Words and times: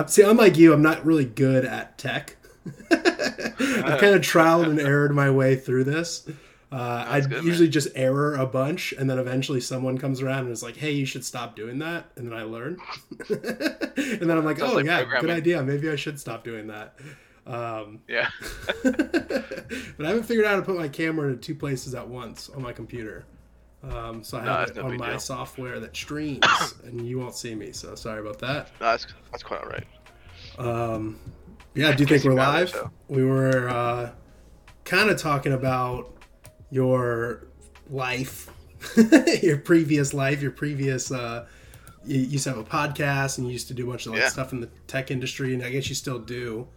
I'm, 0.00 0.08
see, 0.08 0.22
unlike 0.22 0.56
you, 0.56 0.72
I'm 0.72 0.82
not 0.82 1.04
really 1.04 1.24
good 1.24 1.64
at 1.64 1.98
tech. 1.98 2.36
I've 2.90 4.00
kind 4.00 4.14
of 4.14 4.22
trialed 4.22 4.68
and 4.68 4.80
errored 4.80 5.14
my 5.14 5.30
way 5.30 5.56
through 5.56 5.84
this. 5.84 6.28
Uh, 6.72 7.04
I 7.08 7.18
usually 7.18 7.66
man. 7.66 7.72
just 7.72 7.88
error 7.96 8.34
a 8.36 8.46
bunch, 8.46 8.92
and 8.92 9.10
then 9.10 9.18
eventually 9.18 9.60
someone 9.60 9.98
comes 9.98 10.22
around 10.22 10.40
and 10.40 10.50
is 10.50 10.62
like, 10.62 10.76
"Hey, 10.76 10.92
you 10.92 11.04
should 11.04 11.24
stop 11.24 11.56
doing 11.56 11.80
that," 11.80 12.06
and 12.16 12.30
then 12.30 12.38
I 12.38 12.44
learn. 12.44 12.78
and 13.28 14.20
then 14.20 14.30
I'm 14.30 14.44
like, 14.44 14.62
"Oh 14.62 14.74
like 14.74 14.86
yeah, 14.86 15.04
good 15.20 15.30
idea. 15.30 15.62
Maybe 15.62 15.90
I 15.90 15.96
should 15.96 16.20
stop 16.20 16.44
doing 16.44 16.68
that." 16.68 16.94
Um, 17.46 18.00
yeah. 18.06 18.28
but 18.84 20.06
I 20.06 20.08
haven't 20.08 20.22
figured 20.22 20.46
out 20.46 20.50
how 20.50 20.56
to 20.56 20.62
put 20.62 20.76
my 20.76 20.88
camera 20.88 21.30
in 21.30 21.40
two 21.40 21.56
places 21.56 21.94
at 21.94 22.06
once 22.06 22.48
on 22.48 22.62
my 22.62 22.72
computer. 22.72 23.26
Um, 23.82 24.22
so 24.22 24.38
I 24.38 24.44
no, 24.44 24.52
have 24.52 24.70
it 24.70 24.78
on 24.78 24.96
my 24.98 25.10
deal. 25.10 25.18
software 25.18 25.80
that 25.80 25.96
streams, 25.96 26.44
and 26.84 27.06
you 27.06 27.18
won't 27.18 27.34
see 27.34 27.54
me. 27.54 27.72
So 27.72 27.94
sorry 27.94 28.20
about 28.20 28.38
that. 28.40 28.70
No, 28.80 28.86
that's 28.86 29.06
that's 29.30 29.42
quite 29.42 29.62
all 29.62 29.70
right. 29.70 29.86
Um, 30.58 31.18
yeah. 31.74 31.92
Do 31.92 32.02
you 32.02 32.06
think 32.06 32.24
we're 32.24 32.34
live? 32.34 32.90
We 33.08 33.24
were 33.24 33.68
uh, 33.68 34.10
kind 34.84 35.08
of 35.08 35.18
talking 35.18 35.52
about 35.52 36.14
your 36.70 37.46
life, 37.88 38.50
your 39.42 39.58
previous 39.58 40.12
life, 40.12 40.42
your 40.42 40.52
previous. 40.52 41.10
Uh, 41.10 41.46
you 42.04 42.20
used 42.20 42.44
to 42.44 42.50
have 42.50 42.58
a 42.58 42.64
podcast, 42.64 43.38
and 43.38 43.46
you 43.46 43.52
used 43.52 43.68
to 43.68 43.74
do 43.74 43.86
a 43.86 43.90
bunch 43.90 44.06
of 44.06 44.12
like 44.12 44.22
yeah. 44.22 44.28
stuff 44.28 44.52
in 44.52 44.60
the 44.60 44.68
tech 44.86 45.10
industry, 45.10 45.54
and 45.54 45.62
I 45.62 45.70
guess 45.70 45.88
you 45.88 45.94
still 45.94 46.18
do. 46.18 46.68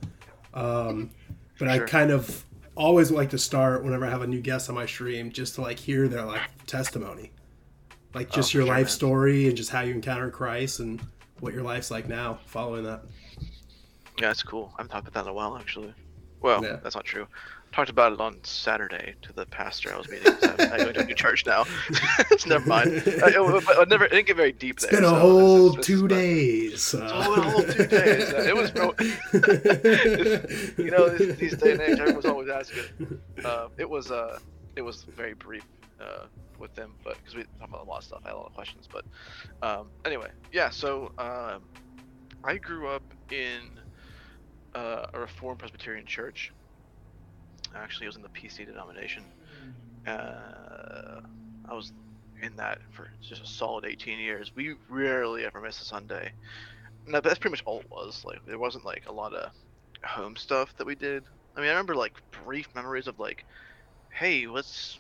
Um, 0.54 1.12
but 1.60 1.74
sure. 1.74 1.84
I 1.84 1.88
kind 1.88 2.12
of 2.12 2.46
always 2.76 3.12
like 3.12 3.30
to 3.32 3.38
start 3.38 3.84
whenever 3.84 4.06
I 4.06 4.10
have 4.10 4.22
a 4.22 4.28
new 4.28 4.42
guest 4.42 4.70
on 4.70 4.76
my 4.76 4.86
stream, 4.86 5.32
just 5.32 5.56
to 5.56 5.62
like 5.62 5.80
hear 5.80 6.08
their 6.08 6.26
like 6.26 6.42
testimony, 6.66 7.32
like 8.14 8.32
just 8.32 8.54
oh, 8.54 8.60
your 8.60 8.68
sure, 8.68 8.76
life 8.76 8.86
man. 8.86 8.92
story 8.92 9.48
and 9.48 9.58
just 9.58 9.70
how 9.70 9.82
you 9.82 9.94
encountered 9.94 10.34
Christ 10.34 10.80
and 10.80 11.02
what 11.40 11.54
your 11.54 11.64
life's 11.64 11.92
like 11.92 12.08
now 12.08 12.40
following 12.46 12.84
that. 12.84 13.04
Yeah, 14.20 14.28
that's 14.28 14.44
cool. 14.44 14.72
I 14.76 14.82
haven't 14.82 14.92
talked 14.92 15.08
about 15.08 15.14
that 15.14 15.30
in 15.30 15.32
a 15.32 15.34
while, 15.34 15.58
actually. 15.58 15.94
Well, 16.42 16.64
yeah. 16.64 16.78
that's 16.84 16.96
not 16.96 17.06
true 17.06 17.28
talked 17.74 17.90
about 17.90 18.14
it 18.14 18.22
on 18.22 18.38
Saturday 18.44 19.16
to 19.24 19.34
the 19.34 19.46
pastor 19.48 19.94
I 19.94 19.98
was 19.98 20.08
meeting. 20.08 20.32
So 20.40 20.56
I 20.60 20.78
go 20.78 20.92
to 20.92 21.14
church 21.16 21.46
now. 21.46 21.66
it's 22.32 22.46
never 22.46 22.66
mind. 22.68 23.04
I, 23.24 23.30
I, 23.30 23.86
never 23.86 24.06
I 24.06 24.10
didn't 24.10 24.28
get 24.28 24.38
very 24.38 24.52
deep 24.52 24.80
there. 24.80 24.92
It's 24.92 25.00
been 25.00 25.06
a 25.06 25.10
so 25.10 25.20
whole 25.20 25.68
it's, 25.70 25.78
it's, 25.78 25.88
two 25.88 26.08
days. 26.08 26.94
Uh... 26.94 27.02
a 27.04 27.24
whole 27.24 27.64
two 27.64 27.88
days. 27.88 28.32
Uh, 28.32 28.46
it 28.48 28.56
was, 28.56 28.72
bro. 28.72 28.94
you 30.84 30.92
know, 30.92 31.10
these 31.10 31.58
day 31.58 31.72
and 31.72 31.82
age, 31.82 32.00
everyone's 32.00 32.26
always 32.26 32.50
asking. 32.50 33.20
Uh, 33.44 33.70
it 33.78 33.90
was, 33.90 34.12
uh, 34.12 34.38
it 34.76 34.84
was 34.84 35.04
very 35.04 35.34
brief 35.34 35.66
uh, 36.00 36.26
with 36.60 36.74
them, 36.76 36.94
but 37.04 37.18
because 37.18 37.36
we 37.36 37.44
talked 37.60 37.70
about 37.70 37.88
a 37.88 37.90
lot 37.90 37.98
of 37.98 38.04
stuff, 38.04 38.22
I 38.24 38.30
had 38.30 38.36
a 38.36 38.38
lot 38.38 38.48
of 38.48 38.54
questions. 38.54 38.88
But 38.92 39.06
um, 39.68 39.88
anyway, 40.06 40.30
yeah. 40.52 40.70
So 40.70 41.12
um, 41.18 41.64
I 42.44 42.58
grew 42.58 42.88
up 42.88 43.04
in 43.32 43.80
uh, 44.76 45.08
a 45.12 45.20
Reformed 45.20 45.58
Presbyterian 45.58 46.06
church 46.06 46.52
Actually, 47.76 48.06
it 48.06 48.10
was 48.10 48.16
in 48.18 48.22
the 48.22 48.30
PC 48.30 48.66
denomination. 48.66 49.24
Uh, 50.06 51.22
I 51.68 51.74
was 51.74 51.92
in 52.42 52.56
that 52.58 52.80
for 52.92 53.10
just 53.22 53.42
a 53.42 53.46
solid 53.46 53.86
18 53.86 54.20
years. 54.20 54.52
We 54.56 54.76
rarely 54.90 55.46
ever 55.46 55.62
missed 55.62 55.82
a 55.82 55.86
Sunday. 55.86 56.32
No, 57.08 57.20
that's 57.20 57.40
pretty 57.40 57.52
much 57.52 57.64
all 57.66 57.80
it 57.80 57.90
was. 57.90 58.24
Like 58.26 58.46
there 58.46 58.60
wasn't 58.60 58.86
like 58.86 59.04
a 59.08 59.12
lot 59.12 59.34
of 59.34 59.52
home 60.04 60.36
stuff 60.36 60.76
that 60.78 60.86
we 60.86 60.96
did. 60.96 61.24
I 61.56 61.60
mean, 61.60 61.70
I 61.70 61.72
remember 61.72 61.96
like 61.96 62.14
brief 62.46 62.68
memories 62.76 63.08
of 63.08 63.20
like, 63.20 63.46
hey, 64.12 64.48
let's 64.48 65.00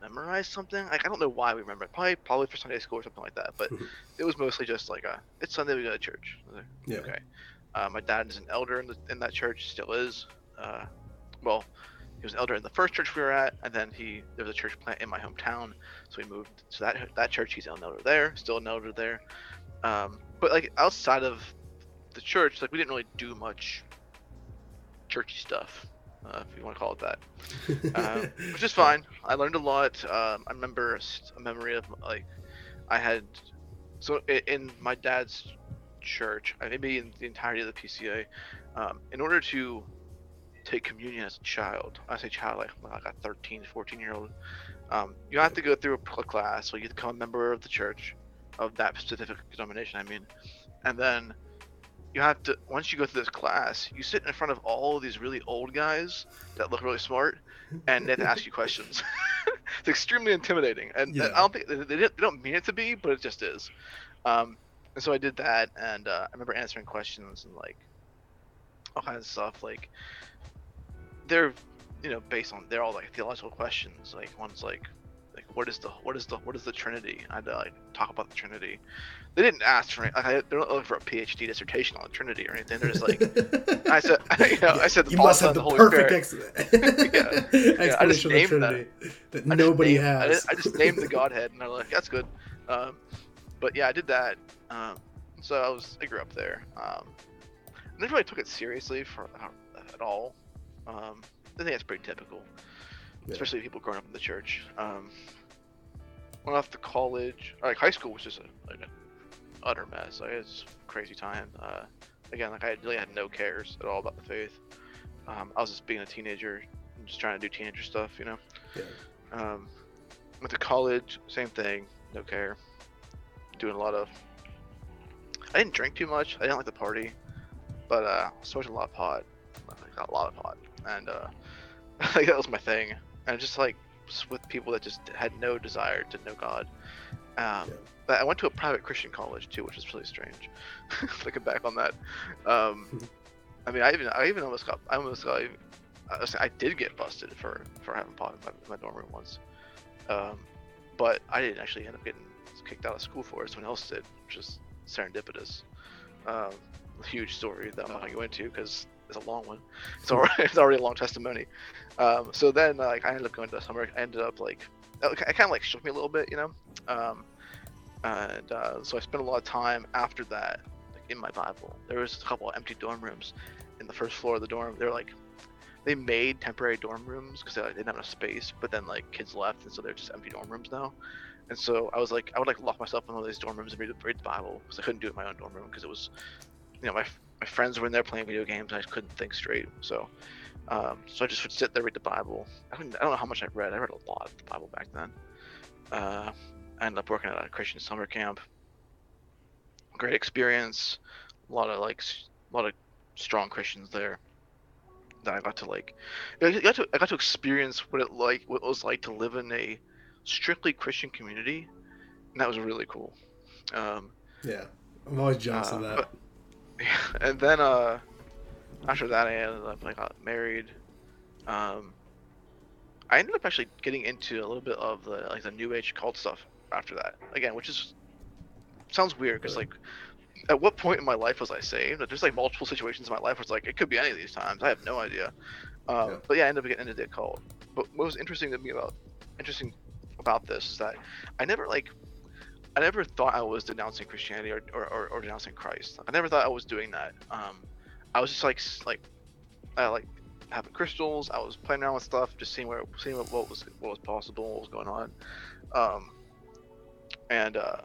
memorize 0.00 0.48
something. 0.48 0.84
Like 0.86 1.04
I 1.04 1.08
don't 1.08 1.20
know 1.20 1.28
why 1.28 1.54
we 1.54 1.60
remember 1.60 1.84
it. 1.84 1.92
Probably 1.92 2.16
probably 2.16 2.46
for 2.46 2.56
Sunday 2.56 2.78
school 2.78 2.98
or 2.98 3.02
something 3.02 3.22
like 3.22 3.34
that. 3.34 3.54
But 3.56 3.70
it 4.18 4.24
was 4.24 4.38
mostly 4.38 4.66
just 4.66 4.88
like 4.88 5.04
a 5.04 5.20
it's 5.40 5.54
Sunday 5.54 5.74
we 5.74 5.82
go 5.82 5.92
to 5.92 5.98
church. 5.98 6.38
Yeah. 6.86 6.98
Okay. 6.98 7.18
Uh, 7.74 7.88
my 7.88 8.00
dad 8.00 8.28
is 8.28 8.36
an 8.36 8.46
elder 8.50 8.80
in, 8.80 8.86
the, 8.88 8.96
in 9.10 9.20
that 9.20 9.32
church. 9.32 9.70
Still 9.70 9.92
is. 9.92 10.26
Uh, 10.58 10.86
well, 11.42 11.64
he 12.20 12.26
was 12.26 12.34
an 12.34 12.38
elder 12.38 12.54
in 12.54 12.62
the 12.62 12.70
first 12.70 12.92
church 12.92 13.14
we 13.16 13.22
were 13.22 13.32
at, 13.32 13.54
and 13.62 13.72
then 13.72 13.90
he 13.94 14.22
there 14.36 14.44
was 14.44 14.54
a 14.54 14.56
church 14.56 14.78
plant 14.80 15.00
in 15.00 15.08
my 15.08 15.18
hometown, 15.18 15.72
so 16.10 16.22
we 16.22 16.24
moved 16.24 16.50
to 16.72 16.80
that 16.80 17.08
that 17.16 17.30
church. 17.30 17.54
He's 17.54 17.66
an 17.66 17.82
elder 17.82 18.00
there, 18.04 18.34
still 18.36 18.58
an 18.58 18.66
elder 18.66 18.92
there. 18.92 19.20
Um, 19.82 20.20
but 20.40 20.52
like 20.52 20.70
outside 20.76 21.22
of 21.22 21.42
the 22.14 22.20
church, 22.20 22.60
like 22.60 22.72
we 22.72 22.78
didn't 22.78 22.90
really 22.90 23.06
do 23.16 23.34
much 23.34 23.82
churchy 25.08 25.38
stuff, 25.38 25.86
uh, 26.26 26.42
if 26.50 26.58
you 26.58 26.64
want 26.64 26.76
to 26.76 26.78
call 26.78 26.92
it 26.92 26.98
that, 26.98 27.94
uh, 27.94 28.26
which 28.52 28.62
is 28.62 28.72
fine. 28.72 29.02
I 29.24 29.34
learned 29.34 29.54
a 29.54 29.58
lot. 29.58 30.04
Um, 30.04 30.44
I 30.46 30.52
remember 30.52 30.98
a 31.36 31.40
memory 31.40 31.74
of 31.74 31.84
like 32.06 32.26
I 32.88 32.98
had 32.98 33.24
so 34.00 34.20
in 34.46 34.70
my 34.78 34.94
dad's 34.94 35.46
church, 36.02 36.54
maybe 36.60 36.98
in 36.98 37.12
the 37.18 37.26
entirety 37.26 37.62
of 37.62 37.66
the 37.66 37.72
PCA, 37.72 38.26
um, 38.76 39.00
in 39.12 39.20
order 39.22 39.40
to 39.40 39.84
take 40.70 40.84
communion 40.84 41.24
as 41.24 41.36
a 41.36 41.42
child. 41.42 41.98
I 42.08 42.16
say 42.16 42.28
child, 42.28 42.58
like, 42.58 42.70
like 42.82 43.04
a 43.04 43.12
13, 43.22 43.64
14 43.72 44.00
year 44.00 44.14
old. 44.14 44.30
Um, 44.90 45.14
you 45.30 45.38
have 45.38 45.54
to 45.54 45.62
go 45.62 45.74
through 45.74 45.94
a 45.94 46.22
class, 46.22 46.68
so 46.68 46.76
you 46.76 46.88
become 46.88 47.10
a 47.10 47.14
member 47.14 47.52
of 47.52 47.60
the 47.60 47.68
church, 47.68 48.14
of 48.58 48.76
that 48.76 48.96
specific 48.98 49.36
denomination, 49.50 50.00
I 50.00 50.04
mean. 50.04 50.26
And 50.84 50.98
then 50.98 51.34
you 52.14 52.20
have 52.20 52.42
to, 52.44 52.56
once 52.68 52.92
you 52.92 52.98
go 52.98 53.06
through 53.06 53.22
this 53.22 53.28
class, 53.28 53.90
you 53.94 54.02
sit 54.02 54.24
in 54.26 54.32
front 54.32 54.50
of 54.50 54.58
all 54.60 54.96
of 54.96 55.02
these 55.02 55.20
really 55.20 55.40
old 55.46 55.72
guys 55.72 56.26
that 56.56 56.70
look 56.70 56.82
really 56.82 56.98
smart, 56.98 57.38
and 57.86 58.06
they 58.06 58.12
have 58.12 58.20
to 58.20 58.28
ask 58.28 58.46
you 58.46 58.52
questions. 58.52 59.02
it's 59.78 59.88
extremely 59.88 60.32
intimidating. 60.32 60.90
And 60.96 61.14
yeah. 61.14 61.28
I 61.34 61.40
don't 61.40 61.52
think, 61.52 61.66
they, 61.68 61.96
they 61.96 62.08
don't 62.16 62.42
mean 62.42 62.54
it 62.54 62.64
to 62.64 62.72
be, 62.72 62.94
but 62.94 63.12
it 63.12 63.20
just 63.20 63.42
is. 63.42 63.70
Um, 64.24 64.56
and 64.94 65.02
so 65.02 65.12
I 65.12 65.18
did 65.18 65.36
that, 65.36 65.70
and 65.76 66.08
uh, 66.08 66.26
I 66.28 66.28
remember 66.32 66.54
answering 66.54 66.84
questions 66.84 67.44
and 67.44 67.54
like 67.54 67.76
all 68.96 69.02
kinds 69.02 69.20
of 69.20 69.26
stuff. 69.26 69.62
Like, 69.62 69.88
they're 71.30 71.54
you 72.02 72.10
know 72.10 72.20
based 72.28 72.52
on 72.52 72.66
they're 72.68 72.82
all 72.82 72.92
like 72.92 73.10
theological 73.14 73.50
questions. 73.50 74.14
Like 74.14 74.30
one's 74.38 74.62
like 74.62 74.86
like 75.34 75.46
what 75.54 75.68
is 75.68 75.78
the 75.78 75.88
what 76.02 76.16
is 76.16 76.26
the 76.26 76.36
what 76.38 76.54
is 76.54 76.64
the 76.64 76.72
Trinity? 76.72 77.22
I 77.30 77.36
had 77.36 77.44
to 77.46 77.56
like 77.56 77.72
talk 77.94 78.10
about 78.10 78.28
the 78.28 78.36
Trinity. 78.36 78.78
They 79.36 79.42
didn't 79.42 79.62
ask 79.62 79.92
for 79.92 80.02
like, 80.02 80.16
I, 80.16 80.42
they're 80.48 80.58
not 80.58 80.70
looking 80.70 80.84
for 80.84 80.96
a 80.96 81.00
PhD 81.00 81.46
dissertation 81.46 81.96
on 81.96 82.02
the 82.02 82.08
Trinity 82.08 82.46
or 82.48 82.54
anything. 82.54 82.80
They're 82.80 82.90
just 82.90 83.06
like 83.06 83.22
I 83.88 84.00
said 84.00 84.18
you 84.50 84.60
know 84.60 84.78
I 84.80 84.88
said 84.88 85.06
the 85.06 85.12
you 85.12 85.16
must 85.16 85.40
have 85.40 85.54
the, 85.54 85.62
the 85.62 85.70
perfect 85.70 86.12
ex- 86.12 86.34
yeah. 86.72 87.86
yeah, 87.86 87.96
I 87.98 88.06
just 88.06 88.26
named 88.26 88.62
that. 88.62 88.86
that 89.30 89.46
nobody 89.46 89.94
named, 89.94 90.04
has. 90.04 90.22
I 90.22 90.28
just, 90.28 90.50
I 90.50 90.54
just, 90.54 90.74
named 90.76 90.98
the 90.98 91.08
Godhead 91.08 91.52
and 91.52 91.60
they're 91.60 91.68
like 91.68 91.90
that's 91.90 92.08
good. 92.08 92.26
Um, 92.68 92.96
but 93.60 93.76
yeah, 93.76 93.88
I 93.88 93.92
did 93.92 94.06
that. 94.08 94.36
Um, 94.70 94.96
so 95.40 95.56
I 95.56 95.68
was 95.68 95.96
I 96.02 96.06
grew 96.06 96.20
up 96.20 96.32
there. 96.32 96.64
Um, 96.76 97.06
I 97.68 98.00
never 98.00 98.14
really 98.14 98.24
took 98.24 98.38
it 98.38 98.48
seriously 98.48 99.04
for 99.04 99.28
uh, 99.40 99.48
at 99.94 100.00
all. 100.00 100.34
Um, 100.86 101.20
I 101.54 101.58
think 101.58 101.70
that's 101.70 101.82
pretty 101.82 102.04
typical, 102.04 102.42
yeah. 103.26 103.32
especially 103.32 103.60
people 103.60 103.80
growing 103.80 103.98
up 103.98 104.06
in 104.06 104.12
the 104.12 104.18
church. 104.18 104.62
Um, 104.78 105.10
went 106.44 106.56
off 106.56 106.70
to 106.70 106.78
college, 106.78 107.54
like 107.62 107.76
high 107.76 107.90
school 107.90 108.12
was 108.12 108.22
just 108.22 108.38
a, 108.38 108.44
like 108.68 108.80
an 108.80 108.90
utter 109.62 109.86
mess. 109.90 110.20
Like 110.20 110.30
it's 110.30 110.64
crazy 110.86 111.14
time. 111.14 111.48
Uh, 111.58 111.82
again, 112.32 112.50
like 112.50 112.64
I 112.64 112.76
really 112.82 112.96
had 112.96 113.14
no 113.14 113.28
cares 113.28 113.76
at 113.80 113.86
all 113.86 113.98
about 113.98 114.16
the 114.16 114.22
faith. 114.22 114.58
Um, 115.28 115.52
I 115.56 115.60
was 115.60 115.70
just 115.70 115.86
being 115.86 116.00
a 116.00 116.06
teenager, 116.06 116.62
just 117.06 117.20
trying 117.20 117.38
to 117.38 117.48
do 117.48 117.54
teenager 117.54 117.82
stuff, 117.82 118.10
you 118.18 118.24
know. 118.24 118.38
Yeah. 118.74 118.82
Um, 119.32 119.68
went 120.40 120.50
to 120.50 120.58
college, 120.58 121.20
same 121.28 121.48
thing, 121.48 121.86
no 122.14 122.22
care. 122.22 122.56
Doing 123.58 123.74
a 123.74 123.78
lot 123.78 123.94
of. 123.94 124.08
I 125.54 125.58
didn't 125.58 125.74
drink 125.74 125.94
too 125.96 126.06
much. 126.06 126.36
I 126.38 126.42
didn't 126.44 126.56
like 126.56 126.66
the 126.66 126.72
party, 126.72 127.12
but 127.88 128.04
uh, 128.04 128.30
smoking 128.42 128.72
a 128.72 128.74
lot 128.74 128.84
of 128.84 128.92
pot. 128.94 129.24
I 129.68 129.96
got 129.96 130.08
a 130.08 130.12
lot 130.12 130.28
of 130.28 130.36
pot 130.36 130.56
and 130.86 131.08
uh, 131.08 131.26
like 132.14 132.26
that 132.26 132.36
was 132.36 132.48
my 132.48 132.58
thing. 132.58 132.94
And 133.26 133.38
just 133.38 133.58
like 133.58 133.76
with 134.28 134.46
people 134.48 134.72
that 134.72 134.82
just 134.82 135.00
had 135.14 135.32
no 135.40 135.58
desire 135.58 136.02
to 136.04 136.18
know 136.24 136.34
God. 136.34 136.66
Um, 137.12 137.16
yeah. 137.38 137.64
But 138.06 138.20
I 138.20 138.24
went 138.24 138.40
to 138.40 138.46
a 138.46 138.50
private 138.50 138.82
Christian 138.82 139.10
college 139.10 139.48
too, 139.48 139.64
which 139.64 139.78
is 139.78 139.92
really 139.94 140.06
strange. 140.06 140.50
Looking 141.24 141.42
back 141.42 141.64
on 141.64 141.74
that, 141.76 141.94
um. 142.46 143.00
I 143.66 143.72
mean, 143.72 143.82
I 143.82 143.92
even 143.92 144.08
I 144.08 144.26
even 144.26 144.42
almost 144.42 144.66
got 144.66 144.80
I 144.88 144.96
almost 144.96 145.22
got 145.22 145.42
I, 146.10 146.26
I 146.40 146.48
did 146.58 146.78
get 146.78 146.96
busted 146.96 147.36
for 147.36 147.62
for 147.82 147.94
having 147.94 148.14
pot 148.14 148.34
in 148.34 148.52
my, 148.68 148.74
my 148.74 148.80
dorm 148.80 148.96
room 148.96 149.08
once, 149.12 149.38
um, 150.08 150.38
but 150.96 151.20
I 151.28 151.42
didn't 151.42 151.58
actually 151.58 151.86
end 151.86 151.94
up 151.94 152.04
getting 152.04 152.22
kicked 152.66 152.86
out 152.86 152.94
of 152.94 153.02
school 153.02 153.22
for 153.22 153.44
it. 153.44 153.50
Someone 153.50 153.68
else 153.68 153.88
did, 153.88 154.02
which 154.26 154.38
is 154.38 154.58
serendipitous. 154.86 155.62
Um, 156.26 156.52
huge 157.06 157.36
story 157.36 157.70
that 157.76 157.84
I'm 157.84 157.92
not 157.92 158.00
going 158.00 158.12
to 158.12 158.16
go 158.16 158.22
into 158.22 158.44
because 158.44 158.86
it's 159.14 159.24
a 159.24 159.30
long 159.30 159.44
one. 159.46 159.58
It's 160.02 160.10
already 160.10 160.32
it's 160.38 160.58
already 160.58 160.78
a 160.78 160.82
long 160.82 160.94
testimony. 160.94 161.46
Um, 161.98 162.30
so 162.32 162.50
then 162.50 162.76
like 162.76 163.04
I 163.04 163.10
ended 163.10 163.26
up 163.26 163.32
going 163.32 163.48
to 163.50 163.60
summer. 163.60 163.88
I 163.96 164.00
ended 164.00 164.20
up 164.20 164.40
like 164.40 164.66
it 165.02 165.16
kind 165.18 165.40
of 165.40 165.50
like 165.50 165.62
shook 165.62 165.84
me 165.84 165.90
a 165.90 165.94
little 165.94 166.08
bit, 166.08 166.28
you 166.30 166.36
know. 166.36 166.52
Um, 166.88 167.24
and 168.04 168.50
uh, 168.52 168.82
so 168.82 168.96
I 168.96 169.00
spent 169.00 169.22
a 169.22 169.26
lot 169.26 169.36
of 169.36 169.44
time 169.44 169.86
after 169.94 170.24
that 170.24 170.60
like, 170.94 171.10
in 171.10 171.18
my 171.18 171.30
Bible. 171.30 171.76
There 171.88 172.00
was 172.00 172.20
a 172.22 172.26
couple 172.26 172.52
empty 172.54 172.74
dorm 172.78 173.00
rooms 173.00 173.34
in 173.80 173.86
the 173.86 173.92
first 173.92 174.16
floor 174.16 174.36
of 174.36 174.40
the 174.40 174.46
dorm. 174.46 174.76
They're 174.78 174.92
like 174.92 175.10
they 175.84 175.94
made 175.94 176.40
temporary 176.40 176.76
dorm 176.76 177.04
rooms 177.06 177.40
because 177.40 177.54
they, 177.54 177.62
like, 177.62 177.74
didn't 177.74 177.86
have 177.86 177.96
enough 177.96 178.10
space, 178.10 178.52
but 178.60 178.70
then 178.70 178.86
like 178.86 179.10
kids 179.12 179.34
left, 179.34 179.64
and 179.64 179.72
so 179.72 179.82
they're 179.82 179.94
just 179.94 180.10
empty 180.12 180.30
dorm 180.30 180.48
rooms 180.48 180.68
now. 180.70 180.92
And 181.48 181.58
so 181.58 181.90
I 181.92 181.98
was 181.98 182.12
like, 182.12 182.30
I 182.36 182.38
would 182.38 182.46
like 182.46 182.60
lock 182.60 182.78
myself 182.78 183.04
in 183.08 183.14
one 183.14 183.24
of 183.24 183.26
these 183.26 183.38
dorm 183.38 183.56
rooms 183.56 183.72
and 183.72 183.80
read, 183.80 183.90
read 184.04 184.18
the 184.18 184.22
Bible 184.22 184.60
because 184.62 184.78
I 184.78 184.82
couldn't 184.82 185.00
do 185.00 185.08
it 185.08 185.10
in 185.10 185.16
my 185.16 185.26
own 185.26 185.36
dorm 185.36 185.52
room 185.52 185.66
because 185.66 185.82
it 185.82 185.88
was, 185.88 186.10
you 186.82 186.88
know, 186.88 186.94
my 186.94 187.04
my 187.40 187.46
friends 187.46 187.80
were 187.80 187.86
in 187.86 187.92
there 187.92 188.02
playing 188.02 188.26
video 188.26 188.44
games. 188.44 188.72
I 188.72 188.82
couldn't 188.82 189.12
think 189.12 189.34
straight. 189.34 189.68
So, 189.80 190.08
um, 190.68 190.98
so 191.06 191.24
I 191.24 191.28
just 191.28 191.42
would 191.42 191.52
sit 191.52 191.72
there 191.72 191.82
read 191.82 191.94
the 191.94 192.00
Bible. 192.00 192.46
I 192.72 192.76
don't, 192.76 192.94
I 192.96 192.98
don't 193.00 193.10
know 193.10 193.16
how 193.16 193.26
much 193.26 193.42
I 193.42 193.46
read. 193.54 193.72
I 193.72 193.78
read 193.78 193.90
a 193.90 194.10
lot 194.10 194.22
of 194.26 194.36
the 194.36 194.44
Bible 194.44 194.68
back 194.74 194.88
then. 194.92 195.10
Uh, 195.90 196.32
I 196.80 196.86
ended 196.86 196.98
up 196.98 197.10
working 197.10 197.30
at 197.30 197.44
a 197.44 197.48
Christian 197.48 197.80
summer 197.80 198.06
camp. 198.06 198.40
Great 199.96 200.14
experience. 200.14 200.98
A 201.48 201.52
lot 201.52 201.70
of 201.70 201.80
like, 201.80 202.02
a 202.52 202.56
lot 202.56 202.66
of 202.66 202.72
strong 203.14 203.48
Christians 203.48 203.90
there. 203.90 204.18
That 205.24 205.34
I 205.34 205.40
got 205.40 205.56
to 205.56 205.66
like, 205.66 205.94
I 206.40 206.50
got 206.60 206.76
to 206.76 206.88
I 206.94 206.98
got 206.98 207.10
to 207.10 207.14
experience 207.14 207.80
what 207.92 208.00
it 208.00 208.10
like 208.10 208.42
what 208.46 208.62
it 208.62 208.66
was 208.66 208.82
like 208.84 209.02
to 209.02 209.12
live 209.12 209.34
in 209.34 209.52
a 209.52 209.78
strictly 210.24 210.72
Christian 210.72 211.10
community, 211.10 211.68
and 212.32 212.40
that 212.40 212.48
was 212.48 212.58
really 212.58 212.86
cool. 212.88 213.12
Um, 213.74 214.12
yeah, 214.42 214.64
I'm 215.06 215.20
always 215.20 215.36
jealous 215.36 215.72
uh, 215.72 215.76
of 215.76 215.82
that. 215.82 215.96
But, 215.96 216.08
and 217.20 217.38
then 217.38 217.60
uh, 217.60 217.98
after 218.88 219.08
that, 219.08 219.26
I 219.26 219.36
ended 219.36 219.64
up 219.64 219.84
I 219.84 219.92
got 219.92 220.14
married. 220.24 220.66
Um, 221.46 221.92
I 223.08 223.18
ended 223.18 223.34
up 223.34 223.44
actually 223.44 223.66
getting 223.82 224.02
into 224.02 224.38
a 224.38 224.46
little 224.46 224.60
bit 224.60 224.76
of 224.78 225.04
the 225.04 225.26
like 225.30 225.42
the 225.42 225.50
new 225.50 225.74
age 225.74 225.94
cult 225.94 226.16
stuff 226.16 226.46
after 226.72 226.94
that 226.94 227.16
again, 227.34 227.54
which 227.54 227.68
is 227.68 227.94
sounds 228.92 229.18
weird 229.18 229.40
because 229.40 229.56
like 229.56 229.74
at 230.48 230.60
what 230.60 230.76
point 230.76 230.98
in 230.98 231.04
my 231.04 231.14
life 231.14 231.40
was 231.40 231.50
I 231.50 231.60
saved? 231.60 232.00
There's 232.08 232.22
like 232.22 232.34
multiple 232.34 232.66
situations 232.66 233.08
in 233.08 233.14
my 233.14 233.20
life 233.20 233.36
where 233.36 233.42
it's 233.42 233.50
like 233.50 233.66
it 233.66 233.76
could 233.76 233.88
be 233.88 233.98
any 233.98 234.10
of 234.10 234.16
these 234.16 234.32
times. 234.32 234.62
I 234.62 234.68
have 234.68 234.84
no 234.84 234.98
idea. 234.98 235.32
Um, 235.88 236.10
yeah. 236.10 236.16
But 236.26 236.36
yeah, 236.36 236.44
I 236.44 236.48
ended 236.48 236.64
up 236.64 236.68
getting 236.68 236.88
into 236.88 236.94
the 236.94 237.08
cult. 237.08 237.40
But 237.74 237.86
what 237.94 238.04
was 238.04 238.16
interesting 238.16 238.50
to 238.52 238.58
me 238.58 238.70
about 238.70 238.94
interesting 239.38 239.74
about 240.18 240.46
this 240.46 240.70
is 240.70 240.78
that 240.78 240.96
I 241.38 241.44
never 241.44 241.66
like 241.66 241.88
I 242.76 242.80
never 242.80 243.04
thought 243.04 243.34
I 243.34 243.42
was 243.42 243.64
denouncing 243.64 244.06
Christianity 244.06 244.50
or, 244.50 244.62
or, 244.72 244.86
or, 244.86 245.08
or 245.08 245.20
denouncing 245.20 245.54
Christ. 245.54 245.98
I 246.06 246.10
never 246.12 246.28
thought 246.28 246.44
I 246.44 246.48
was 246.48 246.64
doing 246.64 246.90
that. 246.92 247.12
Um, 247.30 247.58
I 248.14 248.20
was 248.20 248.30
just 248.30 248.44
like 248.44 248.60
like 248.86 249.00
I 249.76 249.88
like 249.88 250.06
having 250.50 250.72
crystals. 250.72 251.30
I 251.30 251.38
was 251.38 251.56
playing 251.56 251.82
around 251.82 251.94
with 251.94 252.02
stuff, 252.02 252.36
just 252.36 252.52
seeing 252.52 252.68
where 252.68 252.82
seeing 252.98 253.16
what, 253.16 253.30
what 253.32 253.50
was 253.50 253.64
what 253.80 253.90
was 253.90 253.98
possible, 253.98 254.52
what 254.52 254.60
was 254.60 254.68
going 254.68 254.88
on. 254.88 255.10
Um, 255.74 256.10
and 257.30 257.56
uh, 257.56 257.76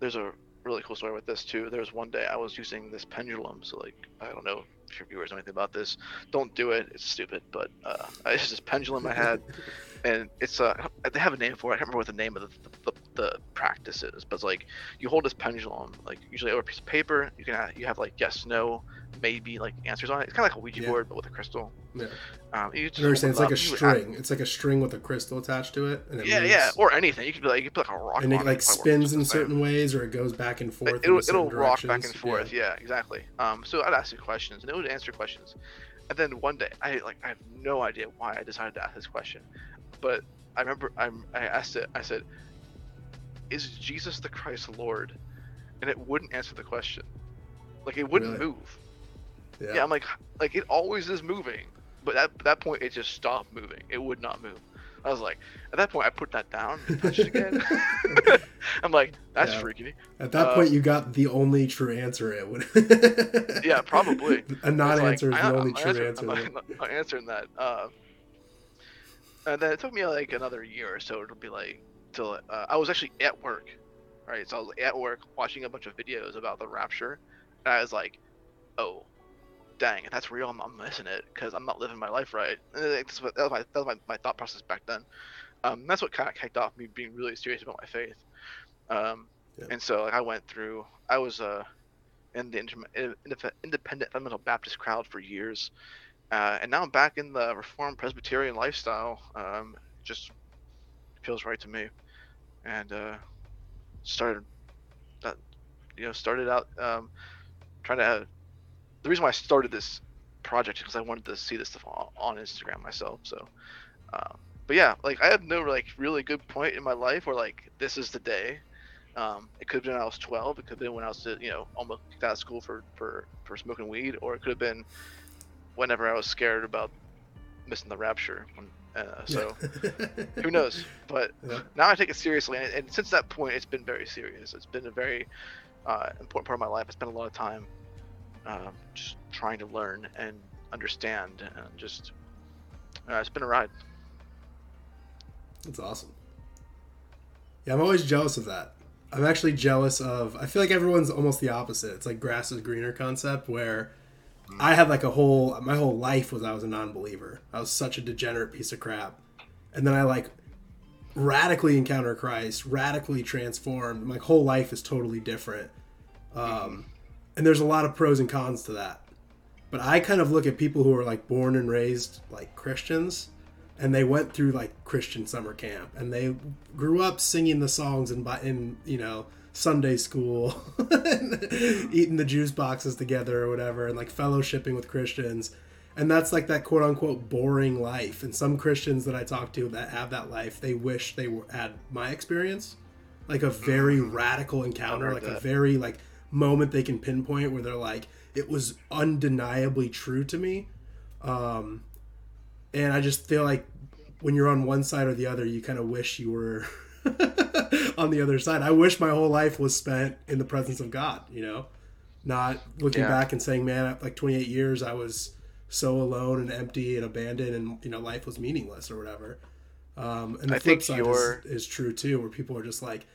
there's 0.00 0.16
a 0.16 0.32
really 0.64 0.82
cool 0.82 0.96
story 0.96 1.12
with 1.12 1.26
this 1.26 1.44
too. 1.44 1.70
There 1.70 1.80
was 1.80 1.92
one 1.92 2.10
day 2.10 2.26
I 2.26 2.36
was 2.36 2.56
using 2.56 2.90
this 2.90 3.04
pendulum. 3.04 3.60
So 3.62 3.78
like 3.78 3.96
I 4.20 4.26
don't 4.26 4.44
know 4.44 4.64
if 4.90 4.98
your 4.98 5.08
viewers 5.08 5.30
know 5.30 5.36
anything 5.36 5.52
about 5.52 5.72
this. 5.72 5.96
Don't 6.30 6.54
do 6.54 6.72
it. 6.72 6.88
It's 6.92 7.04
stupid. 7.04 7.42
But 7.52 7.70
uh, 7.84 8.06
it's 8.26 8.50
this 8.50 8.60
pendulum 8.60 9.06
I 9.06 9.14
had, 9.14 9.40
and 10.04 10.28
it's 10.40 10.60
uh 10.60 10.74
they 11.12 11.18
have 11.18 11.32
a 11.32 11.36
name 11.36 11.56
for 11.56 11.72
it. 11.72 11.74
I 11.74 11.78
can't 11.78 11.88
remember 11.88 11.98
what 11.98 12.06
the 12.06 12.12
name 12.12 12.36
of 12.36 12.42
the, 12.42 12.70
the, 12.84 12.92
the 13.14 13.38
practice 13.54 14.02
is, 14.02 14.24
but 14.24 14.36
it's 14.36 14.44
like 14.44 14.66
you 14.98 15.08
hold 15.08 15.24
this 15.24 15.32
pendulum 15.32 15.92
like 16.04 16.18
usually 16.30 16.50
over 16.50 16.60
a 16.60 16.64
piece 16.64 16.78
of 16.78 16.86
paper. 16.86 17.30
You 17.38 17.44
can 17.44 17.54
have, 17.54 17.76
you 17.76 17.86
have 17.86 17.98
like 17.98 18.14
yes, 18.18 18.46
no, 18.46 18.82
maybe 19.22 19.58
like 19.58 19.74
answers 19.84 20.10
on 20.10 20.20
it. 20.20 20.24
It's 20.24 20.32
kind 20.32 20.46
of 20.46 20.52
like 20.52 20.56
a 20.56 20.60
Ouija 20.60 20.82
yeah. 20.82 20.88
board 20.88 21.08
but 21.08 21.16
with 21.16 21.26
a 21.26 21.30
crystal. 21.30 21.72
Yeah. 21.94 22.06
Um, 22.52 22.74
you 22.74 22.90
just 22.90 23.02
understand? 23.02 23.32
It's 23.32 23.40
like 23.40 23.50
a 23.50 23.56
string. 23.56 24.14
It's 24.18 24.30
like 24.30 24.40
a 24.40 24.46
string 24.46 24.80
with 24.80 24.92
a 24.94 24.98
crystal 24.98 25.38
attached 25.38 25.74
to 25.74 25.86
it. 25.86 26.04
it 26.10 26.26
yeah, 26.26 26.40
moves. 26.40 26.50
yeah, 26.50 26.70
or 26.76 26.92
anything. 26.92 27.26
You 27.26 27.32
could 27.32 27.42
be 27.42 27.48
like 27.48 27.62
you 27.62 27.70
could 27.70 27.74
put 27.74 27.88
like 27.88 27.96
a 27.96 28.02
rock. 28.02 28.16
On 28.16 28.22
it. 28.22 28.24
And 28.24 28.34
it 28.34 28.46
like 28.46 28.62
spins 28.62 29.12
in 29.12 29.24
certain 29.24 29.60
ways, 29.60 29.94
or 29.94 30.02
it 30.04 30.10
goes 30.10 30.32
back 30.32 30.60
and 30.60 30.72
forth. 30.72 31.00
It'll, 31.02 31.18
it'll 31.18 31.50
rock 31.50 31.82
back 31.86 32.04
and 32.04 32.14
forth. 32.14 32.52
Yeah, 32.52 32.60
yeah 32.60 32.74
exactly. 32.80 33.22
Um, 33.38 33.62
so 33.64 33.82
I'd 33.82 33.94
ask 33.94 34.12
you 34.12 34.18
questions, 34.18 34.62
and 34.62 34.70
it 34.70 34.76
would 34.76 34.86
answer 34.86 35.12
questions. 35.12 35.54
And 36.10 36.18
then 36.18 36.40
one 36.40 36.56
day, 36.56 36.68
I 36.82 36.96
like 36.98 37.16
I 37.24 37.28
have 37.28 37.38
no 37.58 37.82
idea 37.82 38.06
why 38.18 38.36
I 38.38 38.42
decided 38.42 38.74
to 38.74 38.84
ask 38.84 38.94
this 38.94 39.06
question, 39.06 39.40
but 40.02 40.22
I 40.56 40.60
remember 40.60 40.92
I'm, 40.98 41.24
I 41.32 41.46
asked 41.46 41.76
it. 41.76 41.88
I 41.94 42.02
said, 42.02 42.24
"Is 43.48 43.70
Jesus 43.70 44.20
the 44.20 44.28
Christ 44.28 44.76
Lord?" 44.76 45.12
And 45.80 45.88
it 45.88 45.98
wouldn't 45.98 46.34
answer 46.34 46.54
the 46.54 46.62
question. 46.62 47.04
Like 47.86 47.96
it 47.96 48.08
wouldn't 48.08 48.38
really? 48.38 48.52
move. 48.52 48.78
Yeah. 49.58 49.74
yeah. 49.76 49.82
I'm 49.82 49.90
like, 49.90 50.04
like 50.38 50.54
it 50.54 50.64
always 50.68 51.08
is 51.08 51.22
moving, 51.22 51.66
but 52.04 52.16
at 52.16 52.30
that 52.44 52.60
point 52.60 52.82
it 52.82 52.92
just 52.92 53.14
stopped 53.14 53.52
moving. 53.54 53.82
It 53.88 53.98
would 53.98 54.20
not 54.20 54.42
move. 54.42 54.60
I 55.04 55.10
was 55.10 55.20
like, 55.20 55.38
at 55.72 55.78
that 55.78 55.90
point 55.90 56.06
I 56.06 56.10
put 56.10 56.30
that 56.32 56.48
down 56.50 56.78
and 56.86 57.02
touched 57.02 57.20
it 57.20 57.28
again. 57.28 57.62
I'm 58.84 58.92
like, 58.92 59.14
that's 59.34 59.52
yeah. 59.52 59.60
freaky. 59.60 59.94
At 60.20 60.30
that 60.32 60.48
uh, 60.48 60.54
point, 60.54 60.70
you 60.70 60.80
got 60.80 61.14
the 61.14 61.26
only 61.26 61.66
true 61.66 61.96
answer. 61.96 62.32
It 62.32 62.48
would. 62.48 62.66
yeah, 63.64 63.80
probably. 63.80 64.44
A 64.62 64.70
non-answer 64.70 65.30
like, 65.30 65.40
is 65.40 65.50
the 65.50 65.56
only 65.56 65.70
I'm 65.70 65.94
true 65.94 66.06
answer. 66.06 66.30
I'm, 66.30 66.58
I'm 66.80 66.90
answering 66.90 67.26
that. 67.26 67.46
Uh, 67.58 67.88
and 69.46 69.60
then 69.60 69.72
it 69.72 69.80
took 69.80 69.92
me 69.92 70.06
like 70.06 70.32
another 70.32 70.62
year 70.62 70.94
or 70.94 71.00
so 71.00 71.24
to 71.24 71.34
be 71.34 71.48
like 71.48 71.82
till 72.12 72.38
uh, 72.48 72.66
I 72.68 72.76
was 72.76 72.90
actually 72.90 73.12
at 73.20 73.42
work, 73.42 73.70
right? 74.26 74.48
So 74.48 74.56
I 74.56 74.60
was 74.60 74.70
at 74.82 74.98
work 74.98 75.20
watching 75.36 75.64
a 75.64 75.68
bunch 75.68 75.86
of 75.86 75.96
videos 75.96 76.36
about 76.36 76.58
the 76.58 76.66
rapture, 76.66 77.18
and 77.64 77.74
I 77.74 77.80
was 77.80 77.92
like, 77.92 78.18
oh, 78.78 79.04
dang, 79.78 80.04
if 80.04 80.10
that's 80.10 80.30
real, 80.30 80.48
I'm, 80.48 80.60
I'm 80.60 80.76
missing 80.76 81.06
it 81.06 81.24
because 81.32 81.54
I'm 81.54 81.66
not 81.66 81.80
living 81.80 81.98
my 81.98 82.08
life 82.08 82.34
right. 82.34 82.58
That's 82.72 83.22
what, 83.22 83.34
that 83.34 83.42
was, 83.42 83.50
my, 83.50 83.58
that 83.58 83.74
was 83.74 83.86
my, 83.86 83.94
my 84.08 84.16
thought 84.18 84.36
process 84.36 84.62
back 84.62 84.82
then. 84.86 85.04
Um, 85.64 85.86
that's 85.86 86.02
what 86.02 86.12
kind 86.12 86.28
of 86.28 86.34
kicked 86.34 86.56
off 86.56 86.76
me 86.76 86.86
being 86.86 87.14
really 87.14 87.36
serious 87.36 87.62
about 87.62 87.78
my 87.80 87.86
faith. 87.86 88.16
Um, 88.90 89.26
yeah. 89.58 89.66
And 89.70 89.80
so 89.82 90.04
like, 90.04 90.14
I 90.14 90.20
went 90.20 90.46
through, 90.46 90.86
I 91.08 91.18
was 91.18 91.40
uh, 91.40 91.64
in 92.34 92.50
the 92.50 92.58
independent 92.58 94.12
fundamental 94.12 94.38
Baptist 94.38 94.78
crowd 94.78 95.06
for 95.06 95.20
years. 95.20 95.70
Uh, 96.32 96.58
and 96.62 96.72
now 96.72 96.82
I'm 96.82 96.90
back 96.90 97.18
in 97.18 97.32
the 97.34 97.56
Reformed 97.56 97.98
Presbyterian 97.98 98.56
lifestyle. 98.56 99.20
Um, 99.36 99.76
just 100.04 100.32
feels 101.24 101.44
right 101.44 101.60
to 101.60 101.68
me. 101.68 101.88
And 102.64 102.92
uh, 102.92 103.16
started, 104.04 104.44
that, 105.22 105.36
you 105.96 106.06
know, 106.06 106.12
started 106.12 106.48
out 106.48 106.68
um, 106.80 107.10
trying 107.84 107.98
to 108.00 108.26
the 109.04 109.10
reason 109.10 109.22
why 109.22 109.30
I 109.30 109.32
started 109.32 109.72
this 109.72 110.00
project 110.44 110.78
is 110.78 110.82
because 110.84 110.96
I 110.96 111.02
wanted 111.02 111.26
to 111.26 111.36
see 111.36 111.56
this 111.56 111.70
stuff 111.70 111.84
on, 111.86 112.08
Instagram 112.36 112.82
myself. 112.82 113.20
So, 113.24 113.48
uh, 114.14 114.34
but 114.68 114.76
yeah, 114.76 114.94
like 115.04 115.20
I 115.22 115.28
have 115.28 115.42
no 115.44 115.62
like 115.62 115.86
really 115.98 116.24
good 116.24 116.46
point 116.48 116.76
in 116.76 116.84
my 116.84 116.94
life 116.94 117.26
where 117.26 117.36
like 117.36 117.56
this 117.80 117.98
is 117.98 118.10
the 118.10 118.20
day. 118.20 118.60
Um, 119.16 119.50
it 119.60 119.68
could 119.68 119.78
have 119.78 119.84
been 119.84 119.94
when 119.94 120.02
I 120.02 120.06
was 120.06 120.18
12. 120.18 120.58
It 120.60 120.66
could 120.66 120.74
have 120.74 120.80
been 120.80 120.94
when 120.94 121.04
I 121.04 121.08
was 121.08 121.26
you 121.40 121.50
know 121.50 121.66
almost 121.76 122.02
out 122.24 122.32
of 122.32 122.38
school 122.38 122.60
for 122.62 122.84
for 122.96 123.26
for 123.44 123.56
smoking 123.56 123.88
weed, 123.88 124.16
or 124.22 124.34
it 124.34 124.42
could 124.42 124.52
have 124.52 124.58
been 124.60 124.84
whenever 125.74 126.08
I 126.08 126.14
was 126.14 126.26
scared 126.26 126.64
about 126.64 126.90
missing 127.66 127.88
the 127.88 127.96
rapture. 127.96 128.46
Uh, 128.94 129.24
so 129.24 129.56
who 130.42 130.50
knows? 130.50 130.84
But 131.08 131.32
yeah. 131.48 131.60
now 131.76 131.88
I 131.88 131.94
take 131.94 132.10
it 132.10 132.16
seriously, 132.16 132.58
and, 132.58 132.72
and, 132.74 132.92
since 132.92 133.10
that 133.10 133.28
point, 133.28 133.54
it's 133.54 133.64
been 133.64 133.84
very 133.84 134.06
serious. 134.06 134.52
It's 134.52 134.66
been 134.66 134.86
a 134.86 134.90
very 134.90 135.26
uh, 135.86 136.10
important 136.20 136.46
part 136.46 136.56
of 136.56 136.60
my 136.60 136.66
life. 136.66 136.86
I 136.88 136.92
spent 136.92 137.10
a 137.10 137.14
lot 137.14 137.26
of 137.26 137.32
time 137.32 137.66
um, 138.44 138.72
just 138.94 139.16
trying 139.30 139.58
to 139.60 139.66
learn 139.66 140.08
and 140.16 140.38
understand, 140.72 141.42
and 141.56 141.66
just 141.78 142.12
uh, 143.10 143.14
it's 143.14 143.30
been 143.30 143.42
a 143.42 143.46
ride. 143.46 143.70
That's 145.64 145.78
awesome. 145.78 146.10
Yeah, 147.66 147.74
I'm 147.74 147.80
always 147.80 148.04
jealous 148.04 148.36
of 148.36 148.44
that. 148.46 148.74
I'm 149.12 149.24
actually 149.24 149.52
jealous 149.52 150.00
of. 150.00 150.36
I 150.36 150.46
feel 150.46 150.62
like 150.62 150.70
everyone's 150.70 151.10
almost 151.10 151.40
the 151.40 151.50
opposite. 151.50 151.94
It's 151.94 152.06
like 152.06 152.18
grass 152.18 152.52
is 152.52 152.60
greener 152.60 152.92
concept 152.92 153.48
where 153.48 153.92
I 154.60 154.74
had 154.74 154.88
like 154.88 155.04
a 155.04 155.10
whole 155.10 155.58
my 155.60 155.76
whole 155.76 155.96
life 155.96 156.32
was 156.32 156.42
I 156.42 156.52
was 156.52 156.64
a 156.64 156.68
non-believer. 156.68 157.40
I 157.52 157.60
was 157.60 157.70
such 157.70 157.98
a 157.98 158.00
degenerate 158.00 158.52
piece 158.52 158.72
of 158.72 158.80
crap, 158.80 159.18
and 159.74 159.86
then 159.86 159.94
I 159.94 160.02
like 160.02 160.30
radically 161.14 161.76
encounter 161.76 162.14
Christ, 162.14 162.64
radically 162.66 163.22
transformed. 163.22 164.02
My 164.04 164.18
whole 164.18 164.44
life 164.44 164.72
is 164.72 164.82
totally 164.82 165.20
different. 165.20 165.70
Um, 166.34 166.86
and 167.36 167.46
there's 167.46 167.60
a 167.60 167.64
lot 167.64 167.84
of 167.84 167.94
pros 167.94 168.20
and 168.20 168.28
cons 168.28 168.62
to 168.64 168.72
that. 168.72 169.02
But 169.70 169.80
I 169.80 170.00
kind 170.00 170.20
of 170.20 170.30
look 170.30 170.46
at 170.46 170.58
people 170.58 170.84
who 170.84 170.96
are 170.96 171.04
like 171.04 171.28
born 171.28 171.56
and 171.56 171.68
raised 171.68 172.20
like 172.30 172.54
Christians 172.54 173.30
and 173.78 173.94
they 173.94 174.04
went 174.04 174.32
through 174.32 174.52
like 174.52 174.84
Christian 174.84 175.26
summer 175.26 175.54
camp 175.54 175.90
and 175.96 176.12
they 176.12 176.34
grew 176.76 177.02
up 177.02 177.20
singing 177.20 177.58
the 177.60 177.68
songs 177.68 178.10
and 178.10 178.26
in 178.42 178.76
you 178.84 178.98
know 178.98 179.26
Sunday 179.52 179.96
school, 179.96 180.62
eating 181.92 182.16
the 182.16 182.24
juice 182.24 182.50
boxes 182.50 182.96
together 182.96 183.44
or 183.44 183.50
whatever, 183.50 183.86
and 183.86 183.96
like 183.96 184.10
fellowshipping 184.10 184.74
with 184.74 184.88
Christians. 184.88 185.54
And 185.96 186.10
that's 186.10 186.32
like 186.32 186.46
that 186.46 186.64
quote 186.64 186.82
unquote 186.82 187.28
boring 187.28 187.82
life. 187.82 188.22
And 188.22 188.34
some 188.34 188.56
Christians 188.56 189.04
that 189.04 189.14
I 189.14 189.24
talk 189.24 189.52
to 189.54 189.68
that 189.68 189.90
have 189.90 190.10
that 190.10 190.30
life, 190.30 190.60
they 190.60 190.74
wish 190.74 191.16
they 191.16 191.28
were, 191.28 191.44
had 191.52 191.72
my 191.90 192.10
experience, 192.10 192.76
like 193.28 193.42
a 193.42 193.50
very 193.50 193.98
mm. 193.98 194.12
radical 194.12 194.64
encounter, 194.64 195.12
like 195.12 195.24
that. 195.24 195.36
a 195.36 195.40
very 195.40 195.76
like 195.76 195.98
moment 196.30 196.72
they 196.72 196.82
can 196.82 196.98
pinpoint 196.98 197.52
where 197.52 197.62
they're 197.62 197.74
like, 197.74 198.08
it 198.34 198.48
was 198.48 198.74
undeniably 198.90 199.90
true 199.90 200.24
to 200.24 200.38
me. 200.38 200.68
Um, 201.20 201.84
and 202.72 202.92
I 202.92 203.02
just 203.02 203.28
feel 203.28 203.44
like 203.44 203.66
when 204.20 204.34
you're 204.34 204.48
on 204.48 204.64
one 204.64 204.82
side 204.82 205.06
or 205.06 205.14
the 205.14 205.26
other, 205.26 205.44
you 205.44 205.60
kind 205.60 205.78
of 205.78 205.88
wish 205.88 206.18
you 206.18 206.30
were 206.30 206.64
on 207.98 208.10
the 208.10 208.20
other 208.22 208.38
side. 208.38 208.62
I 208.62 208.70
wish 208.70 209.00
my 209.00 209.10
whole 209.10 209.28
life 209.28 209.58
was 209.58 209.76
spent 209.76 210.16
in 210.28 210.38
the 210.38 210.44
presence 210.44 210.80
of 210.80 210.90
God, 210.90 211.22
you 211.30 211.42
know, 211.42 211.66
not 212.24 212.58
looking 212.78 213.02
yeah. 213.02 213.08
back 213.08 213.32
and 213.32 213.42
saying, 213.42 213.64
man, 213.64 213.96
like 214.02 214.16
28 214.16 214.46
years, 214.46 214.82
I 214.82 214.92
was 214.92 215.32
so 215.68 216.00
alone 216.00 216.40
and 216.40 216.52
empty 216.52 216.96
and 216.96 217.04
abandoned 217.04 217.54
and, 217.54 217.84
you 217.84 217.90
know, 217.90 218.00
life 218.00 218.26
was 218.26 218.38
meaningless 218.38 218.90
or 218.90 218.98
whatever. 218.98 219.38
Um, 219.96 220.38
and 220.40 220.50
the 220.50 220.56
I 220.56 220.58
flip 220.58 220.82
side 220.82 221.06
is, 221.06 221.44
is 221.44 221.66
true 221.66 221.92
too, 221.92 222.20
where 222.20 222.30
people 222.30 222.56
are 222.56 222.62
just 222.62 222.82
like, 222.82 223.06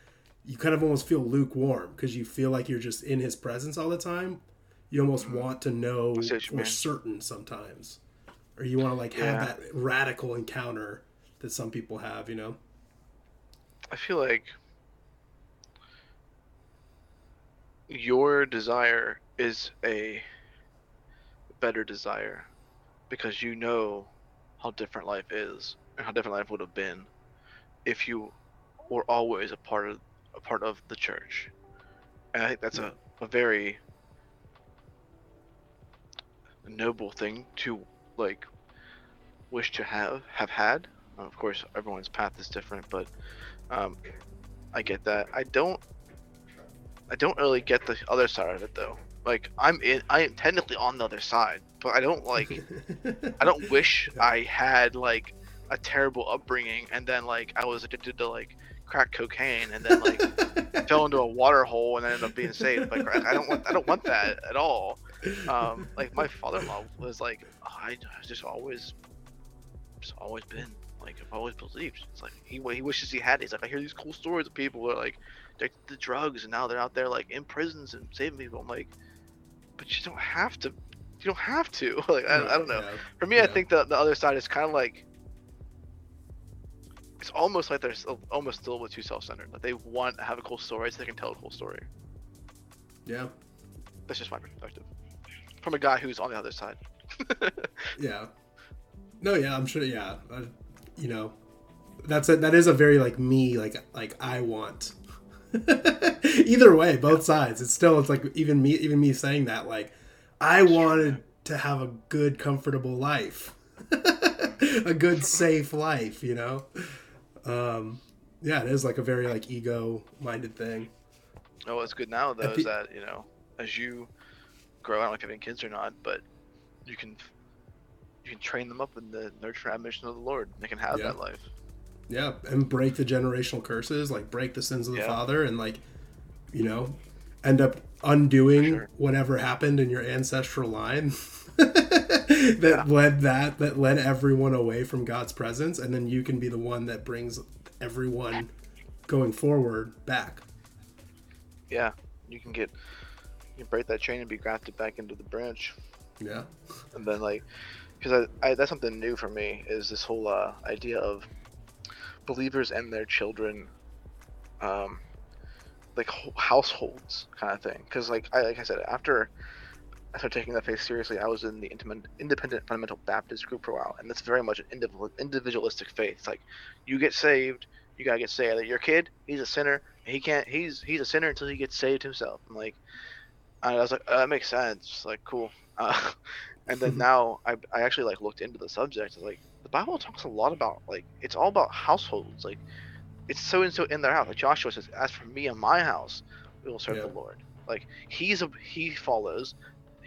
you 0.48 0.58
kind 0.58 0.74
of 0.74 0.82
almost 0.82 1.08
feel 1.08 1.20
lukewarm 1.20 1.92
because 1.96 2.16
you 2.16 2.24
feel 2.24 2.52
like 2.52 2.70
you're 2.70 2.80
just 2.80 3.04
in 3.04 3.20
his 3.20 3.36
presence 3.36 3.78
all 3.78 3.90
the 3.90 3.98
time. 3.98 4.42
You 4.90 5.02
almost 5.02 5.26
mm-hmm. 5.26 5.40
want 5.40 5.62
to 5.64 5.72
know 5.72 6.16
for 6.16 6.64
certain 6.64 7.20
sometimes, 7.20 8.00
or 8.58 8.64
you 8.64 8.80
want 8.80 8.92
to 8.92 8.96
like 8.96 9.18
yeah. 9.18 9.26
have 9.26 9.48
that 9.48 9.60
radical 9.74 10.34
encounter 10.34 11.04
that 11.40 11.52
some 11.52 11.70
people 11.70 11.98
have. 11.98 12.30
You 12.30 12.36
know. 12.36 12.56
I 13.92 13.96
feel 13.98 14.18
like 14.18 14.46
your 17.90 18.46
desire 18.46 19.20
is 19.38 19.72
a 19.86 20.24
better 21.60 21.84
desire 21.84 22.46
because 23.10 23.42
you 23.42 23.56
know 23.56 24.08
how 24.58 24.72
different 24.72 25.08
life 25.08 25.26
is 25.32 25.76
and 25.98 26.06
how 26.06 26.12
different 26.12 26.38
life 26.38 26.50
would 26.50 26.62
have 26.62 26.74
been 26.74 27.08
if 27.86 28.08
you 28.08 28.32
were 28.90 29.06
always 29.10 29.52
a 29.52 29.58
part 29.58 29.90
of 29.90 30.00
a 30.36 30.42
part 30.42 30.64
of 30.64 30.82
the 30.90 30.96
church. 30.96 31.50
And 32.34 32.44
I 32.44 32.48
think 32.50 32.62
that's 32.62 32.80
a, 32.80 32.94
a 33.22 33.28
very 33.28 33.80
noble 36.68 37.12
thing 37.12 37.48
to 37.56 37.86
like 38.18 38.46
wish 39.52 39.72
to 39.72 39.84
have 39.84 40.24
have 40.34 40.50
had. 40.50 40.88
Of 41.18 41.36
course, 41.36 41.64
everyone's 41.76 42.10
path 42.10 42.40
is 42.40 42.50
different, 42.50 42.86
but 42.90 43.08
um, 43.70 43.98
I 44.74 44.82
get 44.82 45.04
that. 45.06 45.28
I 45.34 45.44
don't. 45.44 45.80
I 47.10 47.16
don't 47.16 47.38
really 47.38 47.62
get 47.62 47.86
the 47.86 47.96
other 48.10 48.28
side 48.28 48.56
of 48.56 48.64
it 48.64 48.76
though. 48.76 48.98
Like 49.26 49.50
I'm 49.58 49.82
in, 49.82 50.02
I 50.10 50.22
am 50.22 50.34
technically 50.36 50.76
on 50.76 50.98
the 50.98 51.06
other 51.06 51.20
side, 51.20 51.62
but 51.82 51.96
I 51.96 52.00
don't 52.00 52.26
like. 52.26 52.64
I 53.42 53.46
don't 53.46 53.70
wish 53.70 54.10
I 54.20 54.42
had 54.42 54.96
like 54.96 55.34
a 55.70 55.78
terrible 55.78 56.26
upbringing 56.30 56.88
and 56.92 57.06
then 57.06 57.26
like 57.26 57.52
I 57.56 57.66
was 57.66 57.84
addicted 57.84 58.18
to 58.18 58.28
like 58.28 58.56
crack 58.86 59.12
cocaine 59.12 59.70
and 59.74 59.84
then 59.84 60.00
like 60.00 60.22
fell 60.88 61.04
into 61.06 61.18
a 61.18 61.28
water 61.28 61.66
hole 61.66 61.98
and 61.98 62.06
ended 62.06 62.24
up 62.24 62.36
being 62.36 62.54
saved 62.54 62.90
by 62.90 63.02
crack. 63.02 63.26
I 63.26 63.34
don't 63.34 63.50
want 63.50 63.68
I 63.68 63.74
don't 63.74 63.88
want 63.88 64.04
that 64.06 64.40
at 64.50 64.56
all. 64.56 65.00
Um, 65.48 65.88
like 65.98 66.14
my 66.16 66.28
father-in-law 66.28 66.86
was 66.98 67.20
like, 67.20 67.42
oh, 67.64 67.76
I 67.82 67.98
just 68.26 68.44
always, 68.44 68.94
just 70.00 70.14
always 70.20 70.44
been 70.46 70.68
like 71.08 71.16
I've 71.22 71.34
always 71.34 71.56
believed. 71.56 72.06
It's 72.12 72.22
like 72.22 72.34
he 72.44 72.62
he 72.74 72.82
wishes 72.82 73.10
he 73.10 73.20
had. 73.20 73.42
He's 73.42 73.54
like 73.54 73.64
I 73.64 73.68
hear 73.68 73.80
these 73.80 73.94
cool 73.94 74.14
stories 74.14 74.46
of 74.46 74.54
people 74.54 74.82
who 74.82 74.92
are 74.92 74.96
like 74.96 75.18
addicted 75.56 75.88
to 75.88 75.98
drugs 75.98 76.44
and 76.44 76.52
now 76.52 76.68
they're 76.68 76.78
out 76.78 76.94
there 76.94 77.08
like 77.08 77.32
in 77.32 77.46
prisons 77.46 77.94
and 77.94 78.06
saving 78.12 78.38
people. 78.38 78.60
I'm 78.60 78.68
like, 78.68 78.90
but 79.78 79.88
you 79.98 80.04
don't 80.04 80.20
have 80.20 80.60
to. 80.60 80.70
You 80.70 81.26
don't 81.26 81.38
have 81.38 81.72
to. 81.72 82.04
like 82.10 82.26
I, 82.26 82.36
I 82.36 82.58
don't 82.58 82.68
know. 82.68 82.82
Yeah. 82.82 82.92
For 83.20 83.26
me, 83.26 83.38
yeah. 83.38 83.44
I 83.44 83.48
think 83.48 83.70
the 83.70 83.86
the 83.86 83.98
other 83.98 84.16
side 84.16 84.36
is 84.36 84.50
kind 84.50 84.66
of 84.66 84.74
like 84.74 85.06
it's 87.22 87.30
almost 87.32 87.72
like 87.72 87.80
they're 87.80 87.96
almost 88.30 88.62
still 88.62 88.80
with 88.80 88.92
too 88.92 89.02
self-centered. 89.02 89.52
Like 89.54 89.62
they 89.62 89.74
want 89.74 90.18
to 90.18 90.24
have 90.24 90.38
a 90.38 90.42
cool 90.42 90.58
story 90.58 90.92
so 90.92 91.00
they 91.00 91.06
can 91.06 91.16
tell 91.16 91.32
a 91.32 91.36
cool 91.36 91.52
story. 91.52 91.80
Yeah. 93.06 93.28
That's 94.08 94.20
just 94.20 94.30
my 94.30 94.40
perspective. 94.40 94.84
From 95.62 95.74
a 95.74 95.80
guy 95.80 95.98
who's 95.98 96.20
on 96.20 96.32
the 96.32 96.38
other 96.38 96.52
side. 96.52 96.76
yeah. 98.00 98.26
No, 99.22 99.34
yeah, 99.34 99.56
I'm 99.56 99.66
sure. 99.66 99.84
Yeah, 99.84 100.18
uh, 100.32 100.42
you 100.98 101.08
know, 101.08 101.34
that's 102.06 102.30
a, 102.30 102.38
that 102.38 102.54
is 102.54 102.68
a 102.68 102.74
very 102.74 103.00
like 103.00 103.20
me, 103.20 103.58
like 103.58 103.76
like 103.94 104.16
I 104.20 104.42
want. 104.42 104.94
Either 106.24 106.76
way, 106.76 106.98
both 106.98 107.24
sides. 107.24 107.62
It's 107.62 107.74
still 107.74 108.00
it's 108.00 108.10
like 108.10 108.26
even 108.36 108.62
me 108.62 108.72
even 108.76 109.00
me 109.00 109.14
saying 109.14 109.46
that 109.46 109.68
like 109.68 109.92
I 110.42 110.64
wanted 110.64 111.24
to 111.46 111.58
have 111.58 111.82
a 111.82 111.88
good 112.10 112.38
comfortable 112.38 112.96
life. 112.96 113.54
a 113.92 114.94
good 114.94 115.24
safe 115.24 115.72
life, 115.72 116.24
you 116.24 116.36
know 116.36 116.66
um, 117.48 118.00
yeah, 118.42 118.62
it 118.62 118.68
is 118.68 118.86
like 118.86 118.98
a 118.98 119.02
very 119.02 119.28
like 119.28 119.50
ego 119.50 120.04
minded 120.20 120.56
thing. 120.56 120.90
Oh, 121.68 121.78
what's 121.78 121.94
good 121.94 122.10
now 122.10 122.34
though 122.34 122.52
is 122.52 122.66
that 122.66 122.94
you 122.94 123.02
know 123.02 123.26
as 123.60 123.78
you 123.78 124.08
grow, 124.84 125.00
I 125.00 125.04
don't 125.04 125.12
know 125.12 125.16
if 125.16 125.22
you 125.22 125.28
have 125.28 125.32
any 125.32 125.40
kids 125.40 125.64
or 125.64 125.70
not, 125.70 125.94
but 126.04 126.22
you 126.86 126.96
can 126.96 127.16
you 128.28 128.32
can 128.32 128.40
train 128.40 128.68
them 128.68 128.82
up 128.82 128.98
in 128.98 129.10
the 129.10 129.32
nurture 129.42 129.70
and 129.70 129.82
mission 129.82 130.08
of 130.08 130.16
the 130.16 130.22
Lord. 130.22 130.50
They 130.60 130.68
can 130.68 130.80
have 130.80 131.00
yeah. 131.00 131.06
that 131.06 131.18
life. 131.18 131.40
Yeah, 132.10 132.34
and 132.50 132.68
break 132.68 132.96
the 132.96 133.06
generational 133.06 133.64
curses, 133.64 134.12
like 134.12 134.30
break 134.30 134.54
the 134.54 134.62
sins 134.62 134.88
of 134.88 134.96
the 134.96 135.02
yeah. 135.02 135.08
father, 135.08 135.44
and 135.44 135.58
like 135.58 135.80
you 136.52 136.64
know 136.64 136.94
end 137.44 137.62
up 137.62 137.78
undoing 138.04 138.66
sure. 138.66 138.90
whatever 138.98 139.38
happened 139.38 139.80
in 139.80 139.90
your 139.90 140.02
ancestral 140.02 140.70
line. 140.70 141.14
that 141.58 142.60
yeah. 142.62 142.84
led 142.86 143.22
that 143.22 143.60
that 143.60 143.80
led 143.80 143.98
everyone 143.98 144.54
away 144.54 144.84
from 144.84 145.06
God's 145.06 145.32
presence, 145.32 145.80
and 145.80 145.94
then 145.94 146.08
you 146.08 146.22
can 146.22 146.38
be 146.38 146.50
the 146.50 146.58
one 146.58 146.86
that 146.88 147.06
brings 147.06 147.40
everyone 147.80 148.50
going 149.08 149.32
forward 149.32 149.94
back. 150.06 150.42
Yeah, 151.70 151.92
you 152.28 152.42
can 152.42 152.52
get 152.52 152.70
you 153.58 153.64
can 153.64 153.68
break 153.70 153.88
that 153.88 154.02
chain 154.02 154.20
and 154.20 154.30
be 154.30 154.38
grafted 154.38 154.76
back 154.76 155.00
into 155.00 155.16
the 155.16 155.24
branch. 155.24 155.74
Yeah, 156.20 156.44
and 156.94 157.06
then 157.06 157.22
like 157.22 157.44
because 158.00 158.28
I, 158.44 158.50
I, 158.50 158.56
that's 158.56 158.70
something 158.70 159.00
new 159.00 159.16
for 159.16 159.30
me 159.30 159.64
is 159.68 159.90
this 159.90 160.04
whole 160.04 160.28
uh, 160.28 160.54
idea 160.68 161.00
of 161.00 161.28
believers 162.28 162.72
and 162.72 162.92
their 162.92 163.06
children 163.06 163.70
um 164.62 165.00
like 165.96 166.10
households 166.36 167.28
kind 167.40 167.54
of 167.54 167.62
thing 167.62 167.82
because 167.84 168.10
like 168.10 168.28
I 168.34 168.42
like 168.42 168.60
I 168.60 168.64
said 168.64 168.80
after 168.88 169.30
I 170.14 170.20
started 170.20 170.40
taking 170.40 170.54
that 170.56 170.66
faith 170.66 170.82
seriously. 170.82 171.20
I 171.20 171.28
was 171.28 171.44
in 171.44 171.60
the 171.62 171.68
independent 172.20 172.64
fundamental 172.68 173.02
Baptist 173.06 173.46
group 173.48 173.66
for 173.66 173.72
a 173.72 173.76
while, 173.76 173.96
and 174.00 174.10
that's 174.10 174.22
very 174.22 174.44
much 174.44 174.60
an 174.60 174.82
individualistic 175.20 175.90
faith. 175.92 176.14
It's 176.20 176.28
like 176.28 176.42
you 176.86 177.00
get 177.00 177.14
saved, 177.14 177.68
you 177.98 178.06
gotta 178.06 178.20
get 178.20 178.30
saved. 178.32 178.66
Your 178.68 178.80
kid, 178.80 179.10
he's 179.28 179.42
a 179.42 179.46
sinner. 179.46 179.84
He 180.06 180.20
can't. 180.22 180.48
He's 180.48 180.82
he's 180.82 181.02
a 181.02 181.06
sinner 181.06 181.30
until 181.30 181.48
he 181.50 181.58
gets 181.58 181.78
saved 181.78 182.04
himself. 182.04 182.42
I'm 182.50 182.56
like, 182.56 182.76
I 183.64 183.76
was 183.76 183.92
like, 183.92 184.02
oh, 184.08 184.18
that 184.20 184.30
makes 184.30 184.50
sense. 184.50 185.04
Like 185.06 185.22
cool. 185.26 185.52
Uh, 185.80 186.12
and 186.68 186.80
then 186.80 186.98
now 186.98 187.40
I 187.46 187.56
I 187.74 187.82
actually 187.82 188.06
like 188.06 188.22
looked 188.22 188.42
into 188.42 188.58
the 188.58 188.70
subject. 188.70 189.18
Like 189.22 189.40
the 189.64 189.70
Bible 189.70 189.98
talks 189.98 190.24
a 190.24 190.28
lot 190.28 190.54
about 190.54 190.82
like 190.88 191.06
it's 191.22 191.36
all 191.36 191.48
about 191.48 191.74
households. 191.74 192.46
Like 192.46 192.60
it's 193.28 193.40
so 193.40 193.64
and 193.64 193.74
so 193.74 193.86
in 193.86 194.02
their 194.02 194.14
house. 194.14 194.28
Like 194.28 194.38
Joshua 194.38 194.72
says, 194.72 194.90
as 194.90 195.12
for 195.12 195.26
me 195.26 195.48
and 195.48 195.60
my 195.60 195.84
house, 195.84 196.24
we 196.64 196.72
will 196.72 196.80
serve 196.80 196.98
yeah. 196.98 197.04
the 197.04 197.14
Lord. 197.14 197.38
Like 197.68 197.88
he's 198.10 198.42
a 198.42 198.50
he 198.62 198.92
follows 198.92 199.56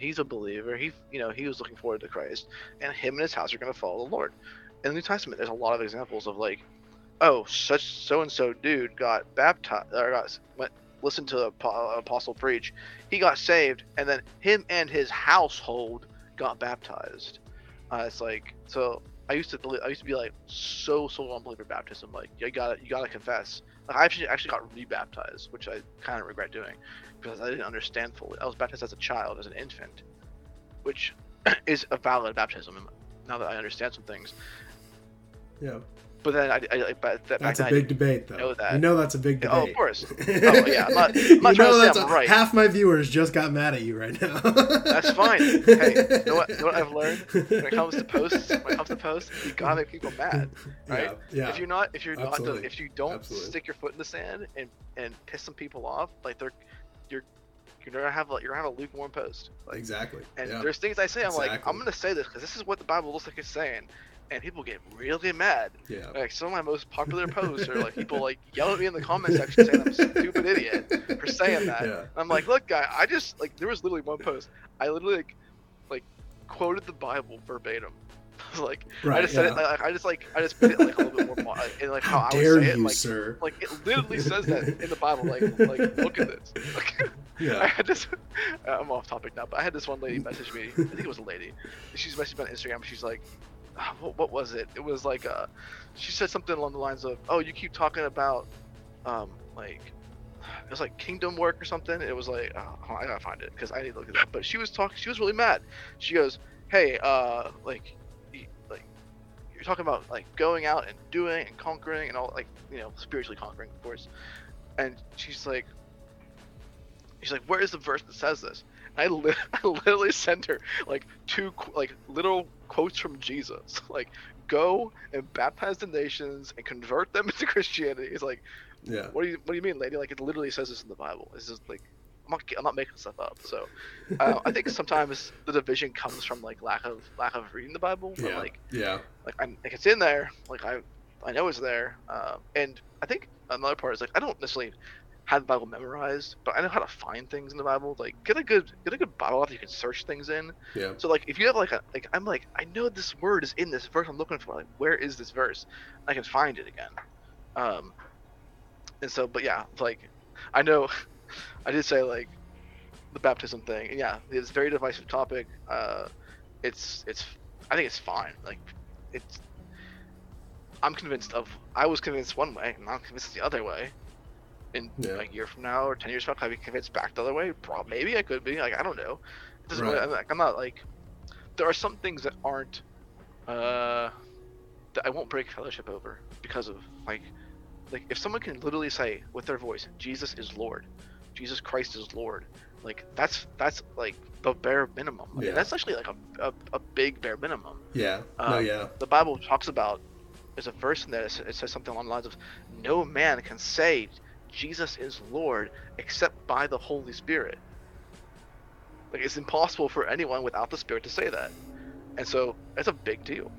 he's 0.01 0.19
a 0.19 0.23
believer. 0.23 0.75
He, 0.75 0.91
you 1.11 1.19
know, 1.19 1.29
he 1.29 1.47
was 1.47 1.59
looking 1.59 1.77
forward 1.77 2.01
to 2.01 2.07
Christ, 2.07 2.47
and 2.81 2.91
him 2.91 3.13
and 3.13 3.21
his 3.21 3.33
house 3.33 3.53
are 3.53 3.57
going 3.57 3.71
to 3.71 3.79
follow 3.79 4.05
the 4.05 4.11
Lord. 4.11 4.33
In 4.83 4.89
the 4.89 4.95
New 4.95 5.01
Testament, 5.01 5.37
there's 5.37 5.49
a 5.49 5.53
lot 5.53 5.75
of 5.75 5.81
examples 5.81 6.27
of 6.27 6.37
like, 6.37 6.59
oh, 7.21 7.45
such 7.45 7.83
so 7.83 8.21
and 8.21 8.31
so 8.31 8.51
dude 8.51 8.95
got 8.95 9.33
baptized 9.35 9.93
or 9.93 10.11
got 10.11 10.37
went 10.57 10.71
listened 11.03 11.27
to 11.29 11.47
an 11.47 11.53
apostle 11.97 12.33
preach. 12.33 12.73
He 13.09 13.19
got 13.19 13.37
saved, 13.37 13.83
and 13.97 14.09
then 14.09 14.21
him 14.39 14.65
and 14.69 14.89
his 14.89 15.09
household 15.09 16.07
got 16.41 16.59
baptized. 16.59 17.39
Uh, 17.91 18.05
it's 18.07 18.19
like 18.19 18.55
so. 18.65 19.01
I 19.29 19.33
used 19.33 19.51
to 19.51 19.59
believe, 19.59 19.81
I 19.85 19.87
used 19.87 20.01
to 20.01 20.05
be 20.05 20.15
like 20.15 20.33
so 20.47 21.07
so 21.07 21.31
on 21.31 21.43
believer 21.43 21.63
baptism. 21.63 22.11
Like 22.11 22.29
you 22.39 22.49
got 22.51 22.75
to 22.75 22.83
you 22.83 22.89
got 22.89 23.03
to 23.03 23.09
confess. 23.09 23.61
Like 23.87 23.97
I 23.97 24.05
actually 24.05 24.27
actually 24.27 24.51
got 24.51 24.73
rebaptized, 24.75 25.51
which 25.51 25.67
I 25.67 25.81
kind 26.01 26.19
of 26.19 26.27
regret 26.27 26.51
doing 26.51 26.75
because 27.21 27.39
I 27.39 27.49
didn't 27.49 27.65
understand 27.65 28.13
fully. 28.15 28.37
I 28.41 28.45
was 28.45 28.55
baptized 28.55 28.83
as 28.83 28.91
a 28.91 28.97
child, 28.97 29.37
as 29.39 29.45
an 29.45 29.53
infant, 29.53 30.01
which 30.83 31.13
is 31.67 31.85
a 31.91 31.97
valid 31.97 32.35
baptism. 32.35 32.89
Now 33.27 33.37
that 33.37 33.45
I 33.45 33.55
understand 33.55 33.93
some 33.93 34.03
things. 34.03 34.33
Yeah. 35.61 35.79
But 36.23 36.33
then 36.33 36.51
I, 36.51 36.61
I 36.71 36.93
but 36.99 37.25
that, 37.27 37.39
that's 37.39 37.59
a 37.59 37.69
big 37.69 37.87
debate, 37.87 38.27
though. 38.27 38.37
Know 38.37 38.53
that. 38.53 38.73
You 38.73 38.79
know 38.79 38.95
that's 38.95 39.15
a 39.15 39.19
big 39.19 39.39
debate. 39.39 39.57
Oh, 39.57 39.67
of 39.67 39.73
course. 39.75 40.05
oh, 40.11 40.23
yeah. 40.27 40.85
I'm 40.87 40.93
not, 40.93 41.17
I'm 41.17 41.41
not 41.41 41.57
you 41.57 41.63
know 41.63 41.77
that's 41.79 41.97
a, 41.97 42.05
right. 42.05 42.27
Half 42.27 42.53
my 42.53 42.67
viewers 42.67 43.09
just 43.09 43.33
got 43.33 43.51
mad 43.51 43.73
at 43.73 43.81
you 43.81 43.97
right 43.97 44.19
now. 44.21 44.39
that's 44.39 45.11
fine. 45.13 45.39
Hey, 45.39 46.05
you 46.09 46.25
know 46.25 46.35
what? 46.35 46.49
You 46.49 46.57
know 46.57 46.65
what 46.65 46.75
I've 46.75 46.91
learned 46.91 47.19
when 47.31 47.65
it 47.65 47.71
comes 47.71 47.95
to 47.95 48.03
posts? 48.03 48.49
When 48.49 48.73
it 48.73 48.77
comes 48.77 48.89
to 48.89 48.95
posts, 48.95 49.31
you 49.45 49.53
gotta 49.53 49.77
make 49.77 49.91
people 49.91 50.11
mad, 50.17 50.49
right? 50.87 51.17
Yeah. 51.31 51.45
yeah. 51.45 51.49
If 51.49 51.57
you're 51.57 51.67
not, 51.67 51.89
if 51.93 52.05
you're 52.05 52.19
Absolutely. 52.19 52.61
not, 52.61 52.65
if 52.65 52.79
you 52.79 52.89
don't 52.93 53.13
Absolutely. 53.13 53.49
stick 53.49 53.67
your 53.67 53.75
foot 53.75 53.93
in 53.93 53.97
the 53.97 54.05
sand 54.05 54.47
and 54.55 54.69
and 54.97 55.13
piss 55.25 55.41
some 55.41 55.53
people 55.55 55.85
off, 55.85 56.09
like 56.23 56.37
they're 56.37 56.53
you're 57.09 57.23
you're 57.85 57.93
gonna 57.93 58.11
have 58.11 58.29
a, 58.29 58.33
you're 58.41 58.51
gonna 58.51 58.63
have 58.63 58.77
a 58.77 58.79
lukewarm 58.79 59.11
post. 59.11 59.49
Like, 59.65 59.77
exactly. 59.77 60.23
And 60.37 60.49
yeah. 60.49 60.61
there's 60.61 60.77
things 60.77 60.99
I 60.99 61.07
say. 61.07 61.21
I'm 61.21 61.27
exactly. 61.27 61.49
like, 61.49 61.67
I'm 61.67 61.77
gonna 61.77 61.91
say 61.91 62.13
this 62.13 62.27
because 62.27 62.41
this 62.41 62.55
is 62.55 62.65
what 62.65 62.77
the 62.77 62.85
Bible 62.85 63.11
looks 63.11 63.27
like 63.27 63.37
it's 63.37 63.47
saying, 63.47 63.87
and 64.31 64.41
people 64.41 64.63
get 64.63 64.79
really 64.95 65.31
mad. 65.33 65.71
Yeah. 65.89 66.09
Like 66.15 66.31
some 66.31 66.47
of 66.47 66.53
my 66.53 66.61
most 66.61 66.89
popular 66.89 67.27
posts 67.27 67.67
are 67.67 67.75
like 67.75 67.95
people 67.95 68.21
like 68.21 68.39
yell 68.53 68.73
at 68.73 68.79
me 68.79 68.85
in 68.85 68.93
the 68.93 69.01
comment 69.01 69.35
section 69.35 69.65
saying 69.65 69.81
I'm 69.81 69.87
a 69.89 69.93
stupid 69.93 70.45
idiot 70.45 71.19
for 71.19 71.27
saying 71.27 71.67
that. 71.67 71.85
Yeah. 71.85 72.05
I'm 72.15 72.29
like, 72.29 72.47
look, 72.47 72.65
guy, 72.65 72.87
I 72.91 73.05
just 73.05 73.39
like 73.39 73.55
there 73.57 73.67
was 73.67 73.83
literally 73.83 74.01
one 74.01 74.17
post. 74.17 74.49
I 74.79 74.89
literally 74.89 75.17
like, 75.17 75.35
like 75.89 76.03
quoted 76.47 76.85
the 76.85 76.93
Bible 76.93 77.39
verbatim. 77.45 77.93
like 78.59 78.85
right, 79.03 79.19
I 79.19 79.21
just 79.21 79.33
said 79.33 79.53
yeah. 79.53 79.73
it. 79.73 79.81
I 79.81 79.91
just 79.91 80.05
like 80.05 80.25
I 80.35 80.41
just 80.41 80.59
put 80.59 80.71
it 80.71 80.79
like 80.79 80.97
a 80.97 81.03
little 81.03 81.35
bit 81.35 81.43
more 81.43 81.55
in 81.79 81.91
like 81.91 82.01
how, 82.01 82.19
how 82.19 82.29
I 82.31 82.35
would 82.35 82.43
say 82.43 82.65
you, 82.65 82.71
it. 82.71 82.79
Like, 82.79 82.93
sir. 82.93 83.37
like 83.41 83.61
it 83.61 83.69
literally 83.85 84.19
says 84.19 84.45
that 84.47 84.63
in 84.63 84.89
the 84.89 84.95
Bible. 84.95 85.25
Like 85.25 85.41
like 85.59 85.97
look 85.97 86.17
at 86.19 86.27
this. 86.27 86.75
Like, 86.75 87.11
yeah. 87.39 87.59
I 87.59 87.67
had 87.67 87.85
this. 87.85 88.07
I'm 88.67 88.91
off 88.91 89.07
topic 89.07 89.35
now, 89.35 89.45
but 89.45 89.59
I 89.59 89.63
had 89.63 89.73
this 89.73 89.87
one 89.87 89.99
lady 89.99 90.19
message 90.19 90.53
me. 90.53 90.69
I 90.69 90.71
think 90.71 90.99
it 90.99 91.07
was 91.07 91.17
a 91.17 91.23
lady. 91.23 91.53
She's 91.95 92.15
messaged 92.15 92.37
me 92.37 92.45
on 92.45 92.51
Instagram. 92.51 92.83
She's 92.83 93.03
like, 93.03 93.21
what, 93.99 94.17
what, 94.17 94.31
was 94.31 94.53
it? 94.53 94.67
It 94.75 94.83
was 94.83 95.05
like 95.05 95.25
uh, 95.25 95.45
she 95.95 96.11
said 96.11 96.29
something 96.29 96.55
along 96.55 96.73
the 96.73 96.79
lines 96.79 97.03
of, 97.03 97.17
"Oh, 97.29 97.39
you 97.39 97.53
keep 97.53 97.73
talking 97.73 98.05
about, 98.05 98.47
um, 99.05 99.29
like, 99.55 99.81
it 100.65 100.69
was 100.69 100.79
like 100.79 100.95
kingdom 100.97 101.35
work 101.35 101.61
or 101.61 101.65
something. 101.65 102.01
It 102.01 102.15
was 102.15 102.27
like 102.27 102.51
oh, 102.55 102.95
I 102.95 103.05
gotta 103.05 103.19
find 103.19 103.41
it 103.41 103.51
because 103.55 103.71
I 103.71 103.81
need 103.81 103.93
to 103.93 103.99
look 103.99 104.09
it 104.09 104.17
up. 104.17 104.29
But 104.31 104.45
she 104.45 104.57
was 104.57 104.71
talking. 104.71 104.95
She 104.97 105.09
was 105.09 105.19
really 105.19 105.33
mad. 105.33 105.61
She 105.99 106.13
goes, 106.13 106.39
"Hey, 106.69 106.97
uh, 107.01 107.49
like, 107.65 107.95
like 108.69 108.85
you're 109.53 109.63
talking 109.63 109.83
about 109.83 110.09
like 110.09 110.25
going 110.35 110.65
out 110.65 110.87
and 110.87 110.97
doing 111.11 111.45
and 111.47 111.57
conquering 111.57 112.09
and 112.09 112.17
all 112.17 112.31
like 112.35 112.47
you 112.71 112.77
know 112.77 112.91
spiritually 112.95 113.37
conquering, 113.37 113.69
of 113.69 113.83
course." 113.83 114.07
And 114.77 114.95
she's 115.17 115.45
like, 115.45 115.65
she's 117.21 117.31
like, 117.31 117.43
"Where 117.47 117.59
is 117.59 117.71
the 117.71 117.77
verse 117.77 118.01
that 118.03 118.15
says 118.15 118.41
this?" 118.41 118.63
I, 118.97 119.07
li- 119.07 119.33
I 119.53 119.67
literally 119.67 120.11
sent 120.11 120.45
her 120.47 120.59
like 120.87 121.05
two 121.27 121.53
like 121.75 121.93
little 122.07 122.47
quotes 122.67 122.97
from 122.97 123.19
Jesus, 123.19 123.81
like 123.89 124.09
go 124.47 124.91
and 125.13 125.31
baptize 125.33 125.77
the 125.77 125.87
nations 125.87 126.53
and 126.57 126.65
convert 126.65 127.11
them 127.13 127.25
into 127.29 127.45
Christianity. 127.45 128.09
It's 128.11 128.23
like, 128.23 128.41
yeah. 128.83 129.07
What 129.11 129.23
do 129.23 129.29
you 129.29 129.37
What 129.45 129.53
do 129.53 129.55
you 129.55 129.61
mean, 129.61 129.79
lady? 129.79 129.97
Like 129.97 130.11
it 130.11 130.19
literally 130.19 130.51
says 130.51 130.69
this 130.69 130.81
in 130.81 130.89
the 130.89 130.95
Bible. 130.95 131.31
It's 131.35 131.47
just 131.47 131.67
like 131.69 131.81
I'm 132.25 132.31
not 132.31 132.41
I'm 132.57 132.63
not 132.63 132.75
making 132.75 132.97
stuff 132.97 133.19
up. 133.19 133.37
So 133.43 133.67
uh, 134.19 134.39
I 134.45 134.51
think 134.51 134.69
sometimes 134.69 135.31
the 135.45 135.51
division 135.51 135.91
comes 135.91 136.23
from 136.23 136.41
like 136.41 136.61
lack 136.61 136.85
of 136.85 137.01
lack 137.17 137.35
of 137.35 137.53
reading 137.53 137.73
the 137.73 137.79
Bible. 137.79 138.13
But, 138.15 138.31
yeah. 138.31 138.37
Like 138.37 138.59
yeah. 138.71 138.99
Like 139.25 139.35
I 139.39 139.45
like 139.63 139.73
it's 139.73 139.85
in 139.85 139.99
there. 139.99 140.31
Like 140.49 140.65
I 140.65 140.79
I 141.23 141.31
know 141.31 141.47
it's 141.47 141.59
there. 141.59 141.97
Uh, 142.09 142.37
and 142.55 142.81
I 143.01 143.05
think 143.05 143.27
another 143.49 143.75
part 143.75 143.93
is 143.93 144.01
like 144.01 144.11
I 144.15 144.19
don't 144.19 144.39
necessarily 144.41 144.73
have 145.31 145.43
the 145.43 145.47
Bible 145.47 145.67
memorized, 145.67 146.37
but 146.45 146.57
I 146.57 146.61
know 146.61 146.69
how 146.69 146.79
to 146.81 146.87
find 146.87 147.29
things 147.29 147.53
in 147.53 147.57
the 147.57 147.63
Bible. 147.63 147.95
Like 147.99 148.15
get 148.25 148.37
a 148.37 148.43
good 148.43 148.69
get 148.85 148.93
a 148.93 148.97
good 148.97 149.17
Bible 149.17 149.43
app 149.43 149.51
you 149.51 149.59
can 149.59 149.69
search 149.69 150.05
things 150.05 150.29
in. 150.29 150.51
Yeah. 150.75 150.95
So 150.97 151.09
like 151.09 151.23
if 151.27 151.39
you 151.39 151.47
have 151.47 151.55
like 151.55 151.71
a 151.71 151.81
like 151.93 152.07
I'm 152.13 152.25
like 152.25 152.43
I 152.59 152.65
know 152.65 152.89
this 152.89 153.15
word 153.15 153.43
is 153.43 153.53
in 153.57 153.71
this 153.71 153.87
verse 153.93 154.07
I'm 154.09 154.17
looking 154.17 154.39
for. 154.39 154.55
Like 154.55 154.67
where 154.77 154.95
is 154.95 155.17
this 155.17 155.31
verse? 155.31 155.65
I 156.07 156.13
can 156.13 156.23
find 156.23 156.57
it 156.59 156.67
again. 156.67 156.91
Um, 157.55 157.93
and 159.01 159.11
so 159.11 159.27
but 159.27 159.43
yeah 159.43 159.65
like 159.79 159.99
i 160.53 160.61
know 160.61 160.87
i 161.65 161.71
did 161.71 161.83
say 161.85 162.03
like 162.03 162.29
the 163.13 163.19
baptism 163.19 163.61
thing 163.61 163.89
and 163.89 163.99
yeah 163.99 164.19
it's 164.29 164.51
a 164.51 164.53
very 164.53 164.69
divisive 164.69 165.07
topic 165.07 165.47
uh 165.69 166.07
it's 166.63 167.03
it's 167.07 167.25
i 167.71 167.75
think 167.75 167.87
it's 167.87 167.99
fine 167.99 168.33
like 168.43 168.59
it's 169.13 169.39
i'm 170.83 170.95
convinced 170.95 171.33
of 171.33 171.49
i 171.75 171.85
was 171.85 172.01
convinced 172.01 172.37
one 172.37 172.53
way 172.53 172.73
and 172.77 172.89
i'm 172.89 172.99
convinced 172.99 173.33
the 173.33 173.41
other 173.41 173.63
way 173.63 173.93
in 174.73 174.89
yeah. 174.97 175.21
a 175.21 175.25
year 175.33 175.47
from 175.47 175.63
now 175.63 175.85
or 175.85 175.95
10 175.95 176.09
years 176.09 176.23
from 176.23 176.35
now 176.41 176.47
be 176.47 176.57
convinced 176.57 176.93
back 176.93 177.13
the 177.15 177.21
other 177.21 177.33
way? 177.33 177.51
Probably 177.61 177.89
maybe 177.89 178.17
i 178.17 178.21
could 178.21 178.43
be 178.43 178.57
like 178.57 178.77
i 178.77 178.83
don't 178.83 178.97
know. 178.97 179.19
It 179.63 179.69
doesn't 179.69 179.85
right. 179.85 179.93
really, 179.93 180.03
I'm, 180.03 180.11
like, 180.11 180.31
I'm 180.31 180.37
not 180.37 180.57
like 180.57 180.83
there 181.57 181.67
are 181.67 181.73
some 181.73 181.97
things 181.97 182.23
that 182.23 182.33
aren't 182.43 182.81
uh 183.47 184.09
that 184.93 185.05
i 185.05 185.09
won't 185.09 185.29
break 185.29 185.51
fellowship 185.51 185.89
over 185.89 186.19
because 186.41 186.67
of 186.67 186.77
like 187.07 187.21
like 187.91 188.03
if 188.09 188.17
someone 188.17 188.41
can 188.41 188.59
literally 188.61 188.89
say 188.89 189.23
with 189.33 189.45
their 189.45 189.57
voice 189.57 189.87
jesus 189.97 190.33
is 190.35 190.55
lord. 190.57 190.85
Jesus 191.33 191.61
christ 191.61 191.95
is 191.95 192.13
lord 192.13 192.45
like 192.83 193.05
that's 193.15 193.47
that's 193.57 193.83
like 193.95 194.15
the 194.41 194.53
bare 194.53 194.89
minimum. 194.95 195.29
I 195.37 195.43
yeah. 195.43 195.51
that's 195.51 195.71
actually 195.71 195.95
like 195.95 196.07
a, 196.07 196.15
a, 196.39 196.53
a, 196.73 196.79
big 196.79 197.21
bare 197.21 197.37
minimum. 197.37 197.79
Yeah. 197.93 198.21
Um, 198.39 198.51
no 198.51 198.59
yeah. 198.59 198.87
the 198.99 199.07
bible 199.07 199.37
talks 199.37 199.67
about 199.67 200.01
there's 200.55 200.67
a 200.67 200.71
verse 200.73 201.05
in 201.05 201.11
there 201.11 201.23
it 201.23 201.31
says 201.55 201.71
something 201.71 201.93
along 201.93 202.05
the 202.05 202.11
lines 202.11 202.25
of 202.25 202.35
no 202.83 203.05
man 203.05 203.39
can 203.41 203.57
say 203.57 204.09
jesus 204.51 204.97
is 204.97 205.21
lord 205.31 205.71
except 205.97 206.45
by 206.47 206.67
the 206.67 206.77
holy 206.77 207.13
spirit 207.13 207.57
like 209.13 209.21
it's 209.21 209.37
impossible 209.37 209.89
for 209.89 210.07
anyone 210.07 210.43
without 210.43 210.69
the 210.69 210.77
spirit 210.77 211.03
to 211.03 211.09
say 211.09 211.29
that 211.29 211.51
and 212.17 212.27
so 212.27 212.55
it's 212.77 212.87
a 212.87 212.93
big 212.93 213.23
deal 213.23 213.51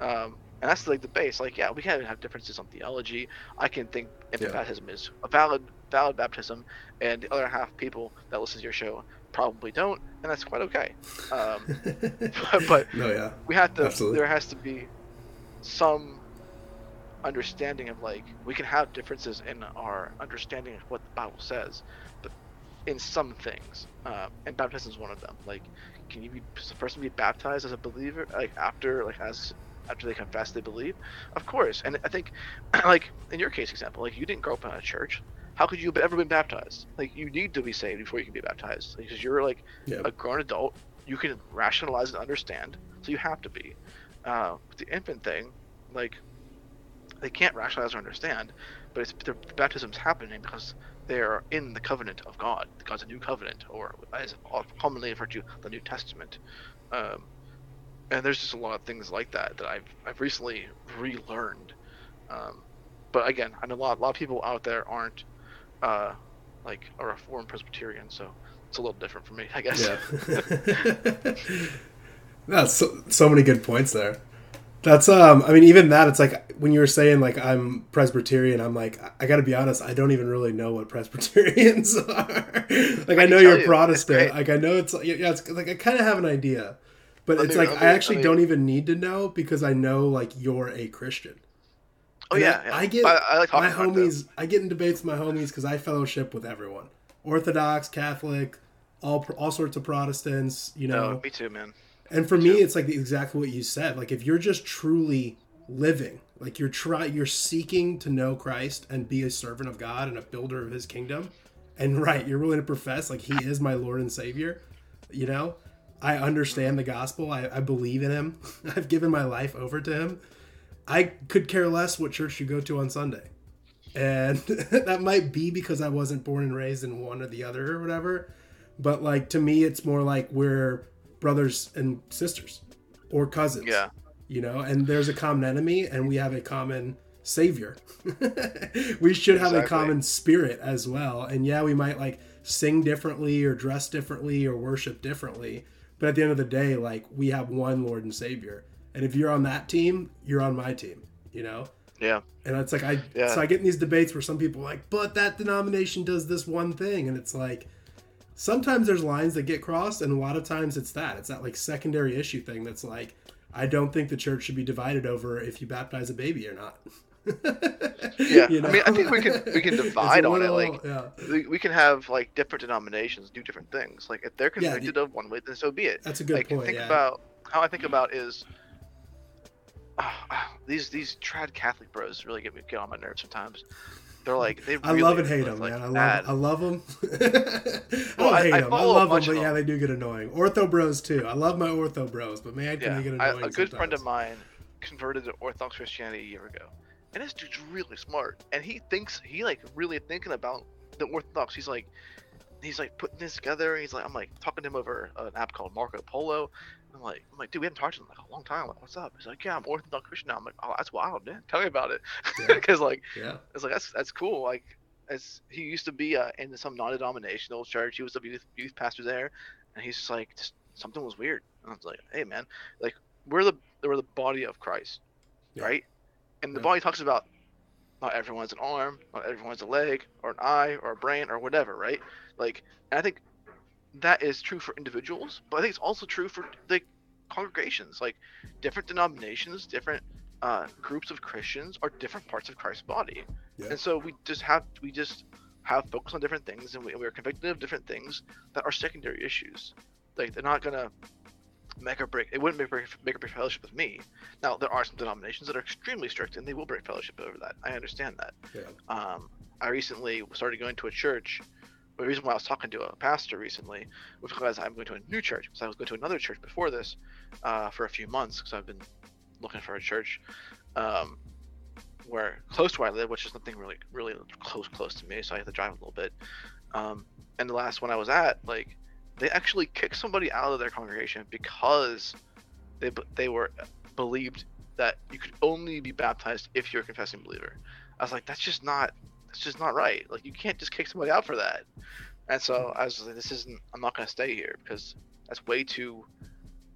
um, 0.00 0.36
and 0.60 0.68
that's 0.68 0.86
like 0.86 1.00
the 1.00 1.08
base. 1.08 1.40
Like, 1.40 1.56
yeah, 1.56 1.70
we 1.70 1.82
can 1.82 2.02
have 2.02 2.20
differences 2.20 2.58
on 2.58 2.66
theology. 2.66 3.28
I 3.58 3.68
can 3.68 3.86
think 3.86 4.08
infant 4.32 4.52
yeah. 4.52 4.58
baptism 4.58 4.88
is 4.88 5.10
a 5.22 5.28
valid 5.28 5.62
valid 5.90 6.16
baptism, 6.16 6.64
and 7.00 7.22
the 7.22 7.32
other 7.32 7.48
half 7.48 7.74
people 7.76 8.12
that 8.30 8.40
listen 8.40 8.58
to 8.58 8.64
your 8.64 8.72
show 8.72 9.04
probably 9.32 9.70
don't, 9.70 10.00
and 10.22 10.30
that's 10.30 10.44
quite 10.44 10.60
okay. 10.62 10.94
Um, 11.30 11.60
but, 12.50 12.62
but 12.68 12.94
no, 12.94 13.10
yeah, 13.10 13.32
we 13.46 13.54
have 13.54 13.74
to. 13.74 13.84
Absolutely. 13.84 14.18
There 14.18 14.26
has 14.26 14.46
to 14.46 14.56
be 14.56 14.86
some 15.62 16.17
understanding 17.24 17.88
of 17.88 18.00
like 18.02 18.24
we 18.44 18.54
can 18.54 18.64
have 18.64 18.92
differences 18.92 19.42
in 19.48 19.64
our 19.76 20.12
understanding 20.20 20.74
of 20.74 20.80
what 20.88 21.02
the 21.02 21.10
Bible 21.14 21.38
says, 21.38 21.82
but 22.22 22.32
in 22.86 22.98
some 22.98 23.34
things, 23.34 23.86
uh, 24.06 24.28
and 24.46 24.56
baptism 24.56 24.92
is 24.92 24.98
one 24.98 25.10
of 25.10 25.20
them. 25.20 25.36
Like, 25.46 25.62
can 26.08 26.22
you 26.22 26.30
be 26.30 26.42
the 26.68 26.74
person 26.74 27.02
be 27.02 27.08
baptized 27.10 27.64
as 27.64 27.72
a 27.72 27.76
believer, 27.76 28.26
like 28.32 28.52
after, 28.56 29.04
like 29.04 29.20
as 29.20 29.52
after 29.90 30.06
they 30.06 30.14
confess 30.14 30.52
they 30.52 30.60
believe? 30.60 30.94
Of 31.36 31.46
course. 31.46 31.82
And 31.84 31.98
I 32.04 32.08
think, 32.08 32.32
like 32.84 33.10
in 33.30 33.40
your 33.40 33.50
case 33.50 33.70
example, 33.70 34.02
like 34.02 34.16
you 34.16 34.26
didn't 34.26 34.42
grow 34.42 34.54
up 34.54 34.64
in 34.64 34.70
a 34.70 34.80
church. 34.80 35.22
How 35.54 35.66
could 35.66 35.80
you 35.80 35.88
have 35.88 35.96
ever 35.96 36.16
been 36.16 36.28
baptized? 36.28 36.86
Like 36.96 37.16
you 37.16 37.30
need 37.30 37.52
to 37.54 37.62
be 37.62 37.72
saved 37.72 37.98
before 37.98 38.20
you 38.20 38.24
can 38.24 38.34
be 38.34 38.40
baptized 38.40 38.96
because 38.96 39.22
you're 39.22 39.42
like 39.42 39.64
yeah. 39.86 40.02
a 40.04 40.12
grown 40.12 40.40
adult. 40.40 40.76
You 41.04 41.16
can 41.16 41.40
rationalize 41.52 42.10
and 42.10 42.18
understand, 42.18 42.76
so 43.02 43.10
you 43.10 43.18
have 43.18 43.40
to 43.42 43.50
be. 43.50 43.74
Uh, 44.24 44.56
with 44.68 44.78
the 44.78 44.94
infant 44.94 45.22
thing, 45.24 45.52
like 45.92 46.16
they 47.20 47.30
can't 47.30 47.54
rationalize 47.54 47.94
or 47.94 47.98
understand, 47.98 48.52
but 48.94 49.02
it's 49.02 49.14
the 49.24 49.34
baptism's 49.56 49.96
happening 49.96 50.40
because 50.40 50.74
they 51.06 51.20
are 51.20 51.42
in 51.50 51.72
the 51.72 51.80
covenant 51.80 52.22
of 52.26 52.36
God, 52.38 52.66
God's 52.84 53.02
a 53.02 53.06
new 53.06 53.18
covenant, 53.18 53.64
or 53.68 53.94
as 54.12 54.34
commonly 54.78 55.10
referred 55.10 55.30
to, 55.32 55.42
the 55.62 55.70
New 55.70 55.80
Testament. 55.80 56.38
Um, 56.92 57.24
and 58.10 58.24
there's 58.24 58.38
just 58.38 58.54
a 58.54 58.58
lot 58.58 58.74
of 58.74 58.82
things 58.82 59.10
like 59.10 59.30
that 59.32 59.56
that 59.58 59.66
I've 59.66 59.84
I've 60.06 60.20
recently 60.20 60.66
relearned. 60.98 61.72
Um, 62.30 62.62
but 63.12 63.28
again, 63.28 63.52
I 63.62 63.66
know 63.66 63.74
a 63.74 63.76
lot, 63.76 63.98
a 63.98 64.00
lot 64.00 64.10
of 64.10 64.16
people 64.16 64.42
out 64.44 64.62
there 64.62 64.86
aren't 64.88 65.24
uh, 65.82 66.12
like 66.64 66.84
a 66.98 67.06
Reformed 67.06 67.48
Presbyterian, 67.48 68.10
so 68.10 68.30
it's 68.68 68.78
a 68.78 68.82
little 68.82 68.98
different 68.98 69.26
for 69.26 69.34
me, 69.34 69.46
I 69.54 69.62
guess. 69.62 69.82
Yeah. 69.82 71.32
That's 72.48 72.72
so, 72.72 73.02
so 73.08 73.28
many 73.28 73.42
good 73.42 73.62
points 73.62 73.92
there. 73.92 74.20
That's 74.82 75.08
um 75.08 75.42
I 75.46 75.52
mean 75.52 75.64
even 75.64 75.88
that 75.88 76.08
it's 76.08 76.18
like 76.18 76.52
when 76.58 76.72
you 76.72 76.80
were 76.80 76.86
saying 76.86 77.20
like 77.20 77.36
I'm 77.38 77.86
Presbyterian 77.92 78.60
I'm 78.60 78.74
like 78.74 79.00
I 79.20 79.26
got 79.26 79.36
to 79.36 79.42
be 79.42 79.54
honest 79.54 79.82
I 79.82 79.92
don't 79.92 80.12
even 80.12 80.28
really 80.28 80.52
know 80.52 80.72
what 80.72 80.88
Presbyterians 80.90 81.96
are. 81.96 82.66
like 83.08 83.18
I, 83.18 83.22
I 83.22 83.26
know 83.26 83.38
you're 83.38 83.60
you, 83.60 83.66
Protestant. 83.66 84.34
Like 84.34 84.48
I 84.48 84.56
know 84.56 84.76
it's 84.76 84.94
yeah 85.02 85.30
it's 85.30 85.48
like 85.50 85.68
I 85.68 85.74
kind 85.74 85.98
of 85.98 86.06
have 86.06 86.18
an 86.18 86.24
idea. 86.24 86.76
But 87.26 87.40
it's 87.40 87.56
like 87.56 87.68
I 87.68 87.86
actually 87.86 88.22
don't 88.22 88.40
even 88.40 88.64
need 88.64 88.86
to 88.86 88.94
know 88.94 89.28
because 89.28 89.62
I 89.62 89.74
know 89.74 90.08
like 90.08 90.32
you're 90.38 90.70
a 90.70 90.88
Christian. 90.88 91.38
Oh 92.30 92.36
yeah, 92.36 92.62
I, 92.64 92.68
yeah, 92.68 92.76
I 92.76 92.86
get 92.86 93.04
I, 93.04 93.14
I 93.16 93.38
like 93.38 93.52
my 93.52 93.70
homies. 93.70 94.26
I 94.38 94.46
get 94.46 94.62
in 94.62 94.68
debates 94.68 95.02
with 95.02 95.12
my 95.12 95.22
homies 95.22 95.48
because 95.48 95.66
I 95.66 95.76
fellowship 95.76 96.32
with 96.32 96.46
everyone, 96.46 96.88
Orthodox, 97.24 97.88
Catholic, 97.88 98.58
all 99.02 99.26
all 99.36 99.50
sorts 99.50 99.76
of 99.76 99.84
Protestants. 99.84 100.72
You 100.74 100.88
know, 100.88 101.12
no, 101.12 101.20
me 101.22 101.28
too, 101.28 101.50
man. 101.50 101.74
And 102.10 102.28
for 102.28 102.38
me, 102.38 102.50
it's 102.50 102.74
like 102.74 102.88
exactly 102.88 103.40
what 103.40 103.50
you 103.50 103.62
said. 103.62 103.96
Like 103.96 104.12
if 104.12 104.24
you're 104.24 104.38
just 104.38 104.64
truly 104.64 105.38
living, 105.68 106.20
like 106.38 106.58
you're 106.58 106.68
try, 106.68 107.04
you're 107.04 107.26
seeking 107.26 107.98
to 108.00 108.10
know 108.10 108.34
Christ 108.34 108.86
and 108.88 109.08
be 109.08 109.22
a 109.22 109.30
servant 109.30 109.68
of 109.68 109.78
God 109.78 110.08
and 110.08 110.16
a 110.16 110.22
builder 110.22 110.62
of 110.64 110.70
His 110.70 110.86
kingdom, 110.86 111.30
and 111.78 112.00
right, 112.02 112.26
you're 112.26 112.38
willing 112.38 112.60
to 112.60 112.66
profess 112.66 113.10
like 113.10 113.20
He 113.20 113.34
is 113.44 113.60
my 113.60 113.74
Lord 113.74 114.00
and 114.00 114.12
Savior. 114.12 114.62
You 115.10 115.26
know, 115.26 115.54
I 116.00 116.16
understand 116.16 116.78
the 116.78 116.84
gospel. 116.84 117.30
I, 117.30 117.48
I 117.52 117.60
believe 117.60 118.02
in 118.02 118.10
him. 118.10 118.38
I've 118.76 118.88
given 118.88 119.10
my 119.10 119.24
life 119.24 119.54
over 119.56 119.80
to 119.80 119.92
him. 119.92 120.20
I 120.86 121.04
could 121.04 121.48
care 121.48 121.68
less 121.68 121.98
what 121.98 122.12
church 122.12 122.40
you 122.40 122.46
go 122.46 122.60
to 122.60 122.78
on 122.78 122.90
Sunday. 122.90 123.28
And 123.94 124.36
that 124.70 125.02
might 125.02 125.32
be 125.32 125.50
because 125.50 125.80
I 125.80 125.88
wasn't 125.88 126.24
born 126.24 126.44
and 126.44 126.54
raised 126.54 126.84
in 126.84 127.00
one 127.00 127.20
or 127.20 127.26
the 127.26 127.44
other 127.44 127.76
or 127.76 127.80
whatever. 127.80 128.32
But 128.78 129.02
like 129.02 129.30
to 129.30 129.40
me 129.40 129.64
it's 129.64 129.84
more 129.84 130.02
like 130.02 130.30
we're 130.30 130.86
brothers 131.20 131.70
and 131.74 132.00
sisters 132.10 132.62
or 133.10 133.26
cousins. 133.26 133.66
Yeah. 133.66 133.90
You 134.28 134.42
know, 134.42 134.60
and 134.60 134.86
there's 134.86 135.08
a 135.08 135.14
common 135.14 135.44
enemy 135.44 135.86
and 135.86 136.06
we 136.06 136.16
have 136.16 136.34
a 136.34 136.40
common 136.40 136.96
savior. 137.22 137.76
we 139.00 139.14
should 139.14 139.38
have 139.38 139.54
a 139.54 139.62
common 139.62 140.02
spirit 140.02 140.60
as 140.60 140.86
well. 140.86 141.22
And 141.22 141.46
yeah, 141.46 141.62
we 141.62 141.74
might 141.74 141.98
like 141.98 142.20
sing 142.42 142.82
differently 142.82 143.44
or 143.44 143.54
dress 143.54 143.88
differently 143.88 144.46
or 144.46 144.56
worship 144.56 145.00
differently 145.00 145.64
but 145.98 146.10
at 146.10 146.14
the 146.14 146.22
end 146.22 146.30
of 146.30 146.36
the 146.36 146.44
day, 146.44 146.76
like 146.76 147.04
we 147.14 147.30
have 147.30 147.50
one 147.50 147.84
Lord 147.84 148.04
and 148.04 148.14
Savior, 148.14 148.64
and 148.94 149.04
if 149.04 149.14
you're 149.14 149.30
on 149.30 149.42
that 149.44 149.68
team, 149.68 150.10
you're 150.24 150.42
on 150.42 150.56
my 150.56 150.74
team. 150.74 151.06
You 151.32 151.42
know. 151.42 151.66
Yeah. 152.00 152.20
And 152.44 152.56
it's 152.56 152.72
like 152.72 152.84
I 152.84 153.00
yeah. 153.14 153.34
so 153.34 153.40
I 153.40 153.46
get 153.46 153.58
in 153.58 153.64
these 153.64 153.76
debates 153.76 154.14
where 154.14 154.22
some 154.22 154.38
people 154.38 154.60
are 154.62 154.64
like, 154.64 154.88
but 154.88 155.14
that 155.14 155.36
denomination 155.36 156.04
does 156.04 156.28
this 156.28 156.46
one 156.46 156.72
thing, 156.72 157.08
and 157.08 157.16
it's 157.16 157.34
like 157.34 157.68
sometimes 158.38 158.86
there's 158.86 159.02
lines 159.02 159.34
that 159.34 159.42
get 159.42 159.60
crossed, 159.60 160.00
and 160.00 160.12
a 160.12 160.16
lot 160.16 160.36
of 160.36 160.44
times 160.44 160.76
it's 160.76 160.92
that 160.92 161.18
it's 161.18 161.28
that 161.28 161.42
like 161.42 161.56
secondary 161.56 162.16
issue 162.16 162.40
thing 162.40 162.64
that's 162.64 162.84
like 162.84 163.14
I 163.52 163.66
don't 163.66 163.92
think 163.92 164.08
the 164.08 164.16
church 164.16 164.44
should 164.44 164.54
be 164.54 164.64
divided 164.64 165.04
over 165.04 165.40
if 165.40 165.60
you 165.60 165.66
baptize 165.66 166.08
a 166.08 166.14
baby 166.14 166.48
or 166.48 166.54
not. 166.54 166.78
yeah, 168.18 168.48
you 168.48 168.60
know? 168.62 168.68
I 168.68 168.72
mean, 168.72 168.82
I 168.86 168.92
think 168.92 169.10
we 169.10 169.20
can 169.20 169.42
we 169.52 169.60
can 169.60 169.76
divide 169.82 170.24
on 170.24 170.40
little, 170.40 170.58
it. 170.58 170.70
Like, 170.70 170.84
yeah. 170.84 171.08
we, 171.30 171.46
we 171.46 171.58
can 171.58 171.72
have 171.72 172.08
like 172.08 172.34
different 172.34 172.60
denominations 172.60 173.28
do 173.28 173.42
different 173.42 173.70
things. 173.70 174.06
Like, 174.08 174.22
if 174.24 174.34
they're 174.36 174.50
convicted 174.50 174.96
yeah, 174.96 175.02
of 175.02 175.12
one 175.12 175.28
way, 175.28 175.40
then 175.44 175.56
so 175.56 175.70
be 175.70 175.84
it. 175.84 176.02
That's 176.02 176.20
a 176.20 176.24
good 176.24 176.36
like, 176.36 176.48
point. 176.48 176.64
Think 176.64 176.78
yeah. 176.78 176.86
about 176.86 177.20
how 177.50 177.60
I 177.60 177.68
think 177.68 177.82
about 177.82 178.14
is 178.14 178.44
uh, 179.98 180.12
these 180.66 180.88
these 180.88 181.16
trad 181.16 181.52
Catholic 181.54 181.90
bros 181.92 182.24
really 182.24 182.40
get 182.40 182.54
me 182.54 182.62
get 182.70 182.78
on 182.78 182.88
my 182.88 182.96
nerves 182.96 183.20
sometimes. 183.22 183.64
They're 184.24 184.36
like 184.36 184.64
they. 184.64 184.78
I 184.82 184.92
love 184.92 185.18
and 185.18 185.26
hate 185.28 185.44
them, 185.44 185.58
like, 185.58 185.72
man. 185.72 185.82
I 185.82 185.86
love. 185.86 186.28
I 186.28 186.32
love 186.32 186.60
them. 186.60 186.82
I 187.02 188.22
don't 188.22 188.42
hate 188.42 188.52
I, 188.52 188.60
them. 188.60 188.72
I, 188.72 188.78
I 188.78 188.84
love 188.84 189.10
them, 189.10 189.24
but 189.24 189.34
yeah, 189.40 189.52
they 189.52 189.64
do 189.64 189.78
get 189.78 189.90
annoying. 189.90 190.30
Ortho 190.30 190.70
bros 190.70 191.00
too. 191.00 191.26
I 191.26 191.34
love 191.34 191.58
my 191.58 191.68
ortho 191.68 192.10
bros, 192.10 192.40
but 192.40 192.54
man, 192.54 192.78
can 192.78 192.90
yeah, 192.90 192.96
they 192.96 193.02
get 193.04 193.14
annoying? 193.14 193.44
I, 193.44 193.46
a 193.46 193.50
good 193.50 193.70
friend 193.70 193.92
of 193.92 194.02
mine 194.02 194.36
converted 194.80 195.24
to 195.24 195.32
Orthodox 195.40 195.76
Christianity 195.76 196.20
a 196.20 196.26
year 196.26 196.46
ago, 196.46 196.66
and 197.14 197.22
this 197.22 197.32
dude's 197.32 197.60
really 197.70 197.96
smart, 197.96 198.44
and 198.52 198.64
he 198.64 198.80
thinks 198.90 199.20
he 199.24 199.44
like 199.44 199.60
really 199.74 199.98
thinking 199.98 200.32
about 200.32 200.64
the 200.98 201.06
Orthodox. 201.06 201.54
He's 201.54 201.68
like, 201.68 201.86
he's 202.62 202.78
like 202.78 202.98
putting 202.98 203.18
this 203.18 203.34
together. 203.34 203.76
He's 203.76 203.92
like, 203.92 204.04
I'm 204.04 204.12
like 204.12 204.30
talking 204.40 204.62
to 204.62 204.68
him 204.68 204.76
over 204.76 205.10
an 205.16 205.30
app 205.36 205.52
called 205.52 205.74
Marco 205.74 206.02
Polo. 206.02 206.50
I'm 206.94 207.02
like, 207.02 207.22
I'm 207.32 207.38
like, 207.38 207.50
dude, 207.50 207.60
we 207.60 207.66
haven't 207.66 207.76
talked 207.76 207.94
to 207.94 208.00
him 208.00 208.06
in 208.10 208.16
like 208.16 208.28
a 208.28 208.32
long 208.32 208.44
time. 208.44 208.62
I'm 208.62 208.68
like, 208.68 208.80
what's 208.80 208.96
up? 208.96 209.12
He's 209.16 209.26
like, 209.26 209.44
yeah, 209.44 209.56
I'm 209.56 209.64
Orthodox 209.66 210.06
Christian 210.06 210.28
now. 210.28 210.36
I'm 210.36 210.44
like, 210.44 210.54
oh, 210.62 210.74
that's 210.76 210.92
wild, 210.92 211.26
man. 211.26 211.42
Tell 211.48 211.60
me 211.60 211.66
about 211.66 211.90
it. 211.90 212.00
Because 212.46 212.80
yeah. 212.80 212.86
like, 212.86 213.02
yeah, 213.16 213.36
it's 213.54 213.62
like 213.62 213.72
that's 213.72 213.92
that's 213.92 214.10
cool. 214.10 214.42
Like, 214.42 214.64
as 215.10 215.40
he 215.48 215.62
used 215.62 215.84
to 215.86 215.92
be 215.92 216.16
uh, 216.16 216.30
in 216.38 216.56
some 216.56 216.76
non-denominational 216.76 217.64
church. 217.64 217.96
He 217.96 218.02
was 218.02 218.16
a 218.16 218.20
youth, 218.22 218.44
youth 218.56 218.74
pastor 218.74 219.02
there, 219.02 219.30
and 219.74 219.84
he's 219.84 219.96
just 219.96 220.10
like, 220.10 220.34
just, 220.36 220.54
something 220.74 221.04
was 221.04 221.18
weird. 221.18 221.42
And 221.62 221.72
I 221.72 221.74
was 221.74 221.84
like, 221.84 222.00
hey, 222.12 222.24
man, 222.24 222.46
like 222.80 222.94
we're 223.26 223.44
the 223.44 223.54
we're 223.82 223.96
the 223.96 224.02
body 224.02 224.44
of 224.44 224.58
Christ, 224.60 225.00
yeah. 225.54 225.64
right? 225.64 225.84
And 226.42 226.54
the 226.54 226.60
body 226.60 226.80
talks 226.80 227.00
about 227.00 227.26
not 228.00 228.14
everyone's 228.14 228.52
an 228.52 228.58
arm, 228.60 228.98
not 229.12 229.26
everyone's 229.26 229.62
a 229.62 229.66
leg, 229.66 230.04
or 230.22 230.30
an 230.30 230.36
eye, 230.40 230.76
or 230.82 230.92
a 230.92 230.96
brain, 230.96 231.30
or 231.30 231.38
whatever, 231.38 231.76
right? 231.76 232.00
Like, 232.38 232.62
I 232.92 233.00
think 233.00 233.20
that 233.94 234.22
is 234.22 234.42
true 234.42 234.60
for 234.60 234.74
individuals, 234.76 235.40
but 235.50 235.58
I 235.58 235.60
think 235.62 235.70
it's 235.70 235.78
also 235.78 236.06
true 236.06 236.28
for 236.28 236.46
the 236.68 236.80
congregations, 237.28 238.00
like 238.00 238.16
different 238.60 238.88
denominations, 238.88 239.66
different 239.66 240.02
uh, 240.42 240.66
groups 240.80 241.10
of 241.10 241.20
Christians 241.20 241.78
are 241.82 241.90
different 241.98 242.26
parts 242.28 242.48
of 242.48 242.56
Christ's 242.56 242.82
body, 242.82 243.24
yeah. 243.56 243.66
and 243.70 243.80
so 243.80 243.98
we 243.98 244.14
just 244.24 244.42
have 244.42 244.64
we 244.82 244.92
just 244.92 245.24
have 245.62 245.84
focus 245.90 246.14
on 246.14 246.20
different 246.20 246.46
things, 246.46 246.74
and 246.74 246.84
we, 246.84 246.94
we 246.94 247.06
are 247.06 247.10
convicted 247.10 247.50
of 247.50 247.58
different 247.58 247.86
things 247.86 248.22
that 248.54 248.64
are 248.64 248.72
secondary 248.72 249.24
issues. 249.24 249.74
Like 250.16 250.32
they're 250.32 250.42
not 250.42 250.62
gonna 250.62 250.90
make 251.80 252.00
or 252.00 252.06
break. 252.06 252.28
It 252.32 252.40
wouldn't 252.40 252.58
make 252.58 252.66
or 252.66 252.78
break, 252.78 252.86
make 253.04 253.16
or 253.16 253.18
break 253.18 253.32
fellowship 253.32 253.62
with 253.62 253.74
me. 253.74 254.00
Now 254.42 254.56
there 254.56 254.72
are 254.72 254.84
some 254.84 254.96
denominations 254.96 255.46
that 255.48 255.56
are 255.56 255.60
extremely 255.60 256.08
strict, 256.08 256.36
and 256.36 256.46
they 256.46 256.54
will 256.54 256.66
break 256.66 256.86
fellowship 256.86 257.20
over 257.20 257.36
that. 257.40 257.54
I 257.64 257.72
understand 257.72 258.16
that. 258.18 258.34
Yeah. 258.54 258.62
Um, 258.88 259.30
I 259.60 259.68
recently 259.68 260.22
started 260.34 260.60
going 260.60 260.76
to 260.76 260.86
a 260.86 260.90
church. 260.90 261.40
The 261.98 262.06
reason 262.06 262.24
why 262.24 262.30
I 262.30 262.34
was 262.34 262.44
talking 262.44 262.70
to 262.70 262.82
a 262.82 262.96
pastor 262.96 263.38
recently 263.38 263.86
was 264.20 264.32
because 264.32 264.58
I'm 264.58 264.74
going 264.74 264.86
to 264.86 264.94
a 264.94 265.00
new 265.08 265.20
church. 265.20 265.46
Because 265.46 265.62
I 265.62 265.66
was 265.66 265.74
going 265.74 265.88
to 265.88 265.94
another 265.94 266.18
church 266.18 266.40
before 266.40 266.70
this 266.70 266.96
uh, 267.42 267.70
for 267.70 267.86
a 267.86 267.88
few 267.88 268.06
months 268.06 268.38
because 268.38 268.52
I've 268.52 268.66
been 268.66 268.80
looking 269.40 269.60
for 269.60 269.74
a 269.74 269.80
church 269.80 270.20
um, 270.76 271.18
where 272.08 272.38
close 272.50 272.72
to 272.72 272.80
where 272.80 272.90
I 272.90 272.92
live, 272.92 273.10
which 273.10 273.26
is 273.26 273.34
nothing 273.34 273.56
really 273.56 273.76
really 273.92 274.14
close 274.40 274.68
close 274.68 274.94
to 274.94 275.06
me, 275.06 275.22
so 275.22 275.34
I 275.34 275.38
have 275.38 275.46
to 275.46 275.52
drive 275.52 275.70
a 275.70 275.74
little 275.74 275.92
bit. 275.94 276.12
Um, 276.72 277.04
and 277.38 277.50
the 277.50 277.54
last 277.54 277.82
one 277.82 277.90
I 277.90 277.96
was 277.96 278.08
at, 278.08 278.38
like 278.46 278.76
they 279.18 279.28
actually 279.30 279.66
kicked 279.66 279.96
somebody 279.96 280.30
out 280.30 280.52
of 280.52 280.60
their 280.60 280.70
congregation 280.70 281.24
because 281.30 282.14
they 282.78 282.90
they 283.16 283.28
were 283.28 283.50
believed 283.96 284.44
that 284.76 284.96
you 285.12 285.18
could 285.18 285.32
only 285.42 285.80
be 285.80 285.90
baptized 285.90 286.48
if 286.54 286.72
you're 286.72 286.82
a 286.82 286.86
confessing 286.86 287.20
believer. 287.24 287.58
I 287.98 288.04
was 288.04 288.12
like, 288.12 288.24
that's 288.26 288.38
just 288.38 288.62
not 288.62 288.92
that's 289.28 289.40
just 289.40 289.60
not 289.60 289.74
right. 289.74 290.04
Like 290.10 290.24
you 290.24 290.32
can't 290.32 290.58
just 290.58 290.72
kick 290.72 290.88
somebody 290.88 291.10
out 291.10 291.24
for 291.24 291.36
that. 291.36 291.64
And 292.28 292.42
so 292.42 292.72
I 292.76 292.84
was 292.84 293.04
like, 293.04 293.14
this 293.14 293.30
isn't. 293.30 293.60
I'm 293.74 293.80
not 293.80 293.94
gonna 293.94 294.08
stay 294.08 294.34
here 294.34 294.56
because 294.62 294.96
that's 295.28 295.46
way 295.46 295.64
too. 295.64 296.04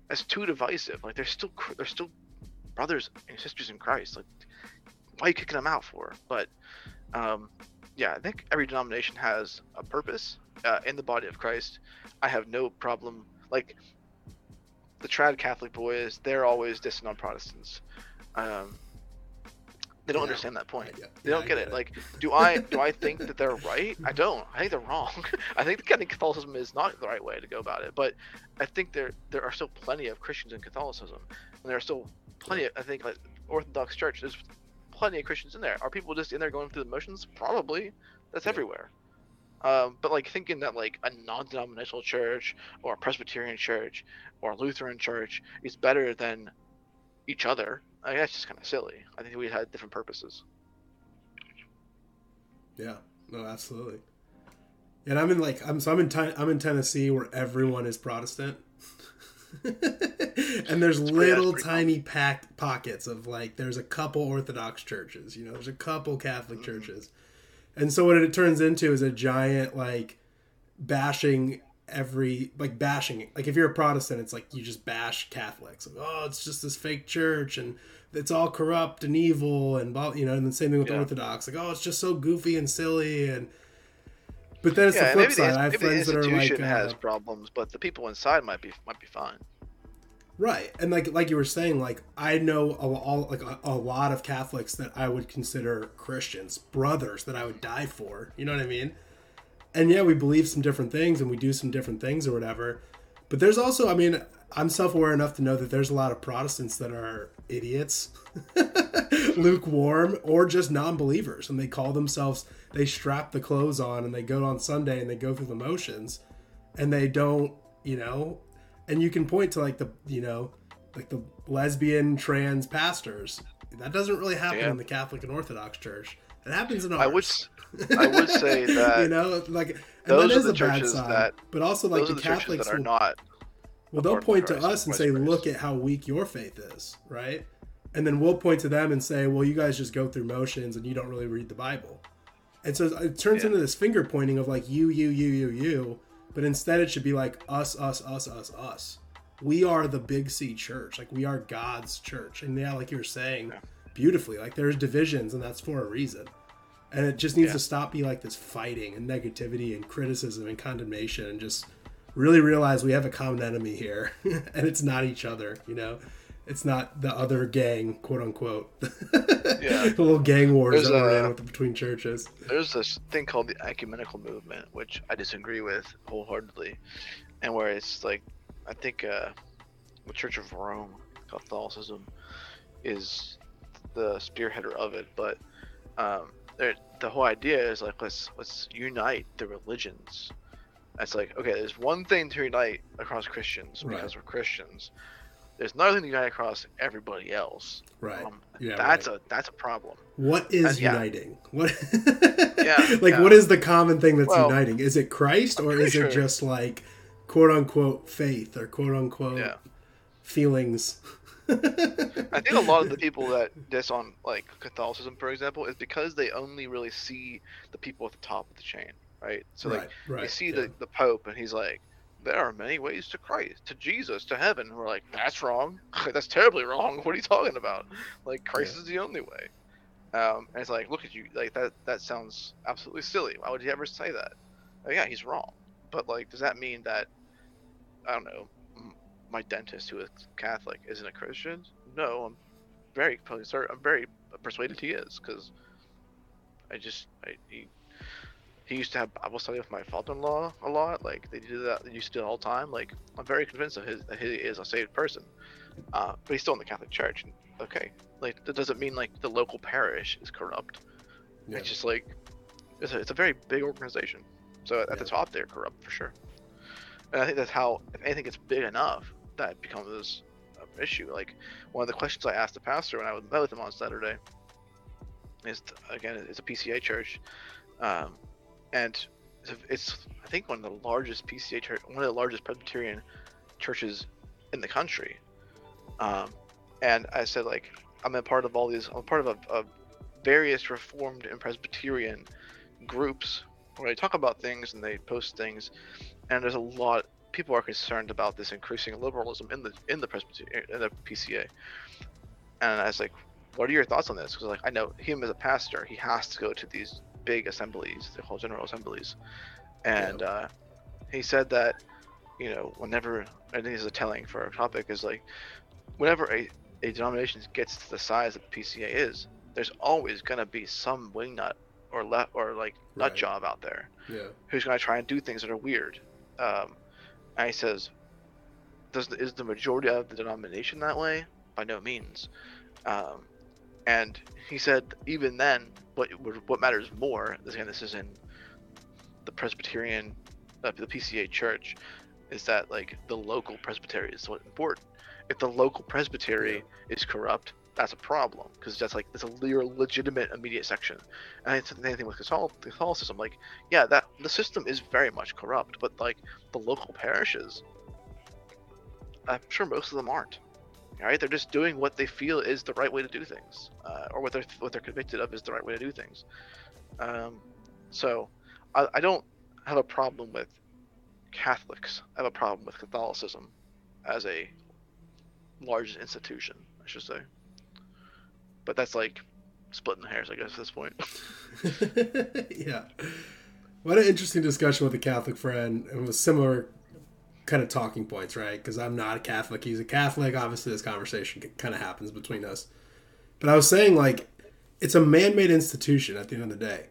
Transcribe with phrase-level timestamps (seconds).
[0.08, 1.02] That's too divisive.
[1.02, 2.10] Like they're still they're still
[2.74, 4.16] brothers and sisters in Christ.
[4.16, 4.26] Like
[5.18, 6.14] why are you kicking them out for?
[6.28, 6.48] But
[7.14, 7.50] um,
[7.96, 11.78] yeah, I think every denomination has a purpose uh, in the body of Christ.
[12.22, 13.76] I have no problem like
[15.00, 16.20] the trad Catholic boys.
[16.22, 17.82] They're always dissing on Protestants.
[18.34, 18.74] Um,
[20.06, 20.28] they don't yeah.
[20.28, 20.90] understand that point.
[20.98, 21.06] Yeah.
[21.22, 21.68] They don't get, get it.
[21.68, 21.72] it.
[21.72, 23.96] Like, do I do I think that they're right?
[24.04, 24.44] I don't.
[24.52, 25.12] I think they're wrong.
[25.56, 27.94] I think the Catholicism is not the right way to go about it.
[27.94, 28.14] But
[28.60, 32.08] I think there there are still plenty of Christians in Catholicism, and there are still
[32.40, 32.64] plenty.
[32.64, 34.20] Of, I think like Orthodox Church.
[34.20, 34.36] There's
[34.90, 35.76] plenty of Christians in there.
[35.80, 37.26] Are people just in there going through the motions?
[37.36, 37.92] Probably.
[38.32, 38.50] That's yeah.
[38.50, 38.90] everywhere.
[39.62, 44.04] Um, but like thinking that like a non-denominational church or a Presbyterian church
[44.40, 46.50] or a Lutheran church is better than
[47.28, 49.04] each other, I mean, that's just kind of silly.
[49.16, 50.42] I think we had different purposes.
[52.76, 52.96] Yeah.
[53.30, 54.00] No, absolutely.
[55.06, 58.58] And I'm in like I'm so I'm in I'm in Tennessee where everyone is Protestant.
[59.64, 65.52] and there's little tiny packed pockets of like there's a couple Orthodox churches, you know,
[65.52, 66.64] there's a couple Catholic mm-hmm.
[66.64, 67.10] churches
[67.76, 70.18] and so what it turns into is a giant like
[70.78, 71.60] bashing
[71.92, 75.96] every like bashing like if you're a protestant it's like you just bash catholics like,
[75.98, 77.76] oh it's just this fake church and
[78.12, 80.98] it's all corrupt and evil and you know and the same thing with yeah.
[80.98, 83.48] orthodox like oh it's just so goofy and silly and
[84.62, 86.64] but then it's yeah, the flip side the, i have friends that are like uh,
[86.64, 89.38] has problems but the people inside might be might be fine
[90.38, 93.76] Right, and like like you were saying, like I know a, all like a, a,
[93.76, 98.32] lot of Catholics that I would consider Christians, brothers that I would die for.
[98.36, 98.92] You know what I mean?
[99.74, 102.82] And yeah, we believe some different things and we do some different things or whatever.
[103.28, 104.20] But there's also, I mean,
[104.52, 108.10] I'm self-aware enough to know that there's a lot of Protestants that are idiots,
[109.36, 112.44] lukewarm, or just non-believers, and they call themselves.
[112.72, 115.54] They strap the clothes on and they go on Sunday and they go through the
[115.54, 116.20] motions,
[116.76, 118.40] and they don't, you know,
[118.88, 120.50] and you can point to like the you know
[120.94, 123.40] like the lesbian trans pastors
[123.78, 124.70] that doesn't really happen yeah.
[124.70, 127.00] in the catholic and orthodox church it happens in ours.
[127.00, 127.24] i would
[127.98, 131.62] i would say that you know like those that is a bad sign that, but
[131.62, 133.18] also like the, the catholics are will, not
[133.90, 135.26] well they'll point to us and say Christ.
[135.26, 137.46] look at how weak your faith is right
[137.94, 140.76] and then we'll point to them and say well you guys just go through motions
[140.76, 142.02] and you don't really read the bible
[142.64, 143.48] and so it turns yeah.
[143.48, 146.00] into this finger pointing of like you you you you you
[146.34, 148.98] but instead it should be like us, us, us, us, us.
[149.42, 150.98] We are the big C church.
[150.98, 152.42] Like we are God's church.
[152.42, 153.60] And yeah, like you were saying yeah.
[153.94, 156.26] beautifully, like there's divisions and that's for a reason.
[156.92, 157.54] And it just needs yeah.
[157.54, 161.66] to stop being like this fighting and negativity and criticism and condemnation and just
[162.14, 165.98] really realize we have a common enemy here and it's not each other, you know?
[166.46, 168.70] It's not the other gang, quote unquote.
[168.82, 169.88] yeah.
[169.88, 172.28] the little gang wars there's that a, ran between churches.
[172.48, 176.76] There's this thing called the ecumenical movement, which I disagree with wholeheartedly,
[177.42, 178.22] and where it's like,
[178.66, 179.28] I think uh,
[180.06, 180.94] the Church of Rome,
[181.28, 182.06] Catholicism,
[182.82, 183.38] is
[183.94, 185.38] the spearheader of it, but
[185.96, 186.32] um,
[187.00, 190.30] the whole idea is like let's let's unite the religions.
[191.00, 194.16] It's like okay, there's one thing to unite across Christians because right.
[194.16, 194.92] we're Christians.
[195.58, 197.82] There's nothing to unite across everybody else.
[198.00, 198.24] Right.
[198.24, 198.76] Um, yeah.
[198.76, 199.16] That's right.
[199.16, 199.96] a that's a problem.
[200.16, 201.30] What is uniting?
[201.30, 201.48] Yeah.
[201.50, 201.72] What?
[202.58, 202.98] yeah.
[203.00, 203.20] Like yeah.
[203.20, 204.80] what is the common thing that's well, uniting?
[204.80, 206.06] Is it Christ or is sure.
[206.06, 206.82] it just like
[207.26, 209.58] quote unquote faith or quote unquote
[210.22, 211.00] feelings?
[211.48, 215.74] I think a lot of the people that diss on like Catholicism, for example, is
[215.74, 217.40] because they only really see
[217.72, 219.44] the people at the top of the chain, right?
[219.54, 220.56] So like right, right, they see yeah.
[220.56, 221.80] the, the Pope and he's like,
[222.24, 224.68] there are many ways to Christ, to Jesus, to heaven.
[224.68, 225.80] And we're like, that's wrong.
[226.12, 226.98] that's terribly wrong.
[227.02, 227.86] What are you talking about?
[228.24, 228.82] Like Christ yeah.
[228.82, 229.48] is the only way.
[230.14, 231.72] Um, and it's like, look at you, like that.
[231.86, 233.36] That sounds absolutely silly.
[233.38, 234.32] Why would you ever say that?
[234.84, 235.52] Like, yeah, he's wrong.
[235.90, 237.06] But like, does that mean that
[238.06, 238.48] I don't know?
[239.32, 241.64] My dentist, who is Catholic, isn't a Christian?
[241.96, 242.36] No, I'm
[242.94, 243.66] very sorry.
[243.70, 244.06] I'm very
[244.42, 245.50] persuaded he is because
[246.70, 247.66] I just I, he
[248.66, 251.04] he used to have Bible study with my father-in-law a lot.
[251.04, 252.70] Like they do that, they used to do it all the time.
[252.70, 255.24] Like I'm very convinced of his that he is a saved person,
[255.92, 257.24] uh, but he's still in the Catholic Church.
[257.24, 257.90] And, okay,
[258.20, 260.80] like that doesn't mean like the local parish is corrupt.
[261.48, 261.58] Yeah.
[261.58, 262.06] It's just like
[262.80, 264.20] it's a, it's a very big organization.
[264.64, 264.96] So at yeah.
[264.96, 266.12] the top they're corrupt for sure.
[267.12, 270.22] And I think that's how if anything gets big enough, that becomes
[270.60, 271.12] an issue.
[271.12, 271.34] Like
[271.72, 274.16] one of the questions I asked the pastor when I met with him on Saturday
[275.44, 277.20] is again it's a PCA church,
[277.80, 278.14] um,
[278.72, 279.06] and
[279.42, 283.02] it's, it's, I think one of the largest PCA church, one of the largest Presbyterian
[283.58, 284.06] churches
[284.52, 285.18] in the country.
[285.98, 286.30] Um,
[286.80, 287.70] and I said like
[288.04, 288.88] I'm a part of all these.
[288.94, 289.64] I'm part of a, a
[290.24, 292.24] various Reformed and Presbyterian
[292.86, 293.44] groups
[293.76, 295.70] where they talk about things and they post things,
[296.30, 300.06] and there's a lot people are concerned about this increasing liberalism in the in the
[300.06, 301.46] Presbyterian in the PCA.
[302.60, 303.12] And I was like,
[303.56, 305.96] "What are your thoughts on this?" Because like I know him as a pastor, he
[305.96, 309.16] has to go to these big assemblies, the whole general assemblies,
[309.84, 310.26] and yeah.
[310.26, 310.48] uh,
[311.10, 311.82] he said that
[312.38, 315.22] you know whenever I think this is a telling for our topic is like
[315.96, 316.48] whenever a
[316.82, 321.12] a denomination gets to the size that the PCA is, there's always gonna be some
[321.12, 321.52] wingnut
[321.92, 323.16] or left or like nut right.
[323.16, 324.28] job out there yeah.
[324.48, 326.00] who's gonna try and do things that are weird.
[326.38, 326.74] Um,
[327.36, 327.90] and he says,
[328.92, 331.24] Does the, is the majority of the denomination that way?
[331.54, 332.28] By no means.
[332.86, 333.22] Um,
[333.86, 334.18] and
[334.48, 336.08] he said, even then, what
[336.46, 338.08] what matters more, again, this is in
[339.24, 340.14] the Presbyterian,
[340.64, 341.76] uh, the PCA church,
[342.30, 344.86] is that like the local presbytery is what's important.
[345.30, 350.30] If the local presbytery is corrupt, that's a problem because that's like it's a legitimate
[350.32, 350.98] immediate section.
[351.46, 353.16] And it's the same thing with Catholicism.
[353.16, 353.38] Like,
[353.70, 356.18] yeah, that the system is very much corrupt, but like
[356.52, 357.62] the local parishes,
[359.26, 360.38] I'm sure most of them aren't.
[361.00, 361.18] Right?
[361.18, 364.20] They're just doing what they feel is the right way to do things, uh, or
[364.20, 366.24] what they're what they're convicted of is the right way to do things.
[367.00, 367.40] Um,
[367.90, 368.28] so,
[368.74, 369.24] I, I don't
[369.66, 370.46] have a problem with
[371.32, 372.02] Catholics.
[372.16, 373.48] I have a problem with Catholicism
[374.04, 374.48] as a
[375.60, 377.18] large institution, I should say
[378.64, 379.20] but that's like
[379.70, 380.94] splitting hairs, I guess, at this point.
[382.56, 382.84] yeah.
[383.82, 385.86] What an interesting discussion with a Catholic friend.
[385.90, 386.68] and was similar
[387.46, 388.58] kind of talking points, right?
[388.58, 389.64] Because I'm not a Catholic.
[389.64, 390.36] He's a Catholic.
[390.36, 392.68] Obviously, this conversation kind of happens between us.
[393.40, 394.28] But I was saying, like,
[394.80, 396.86] it's a man made institution at the end of the day.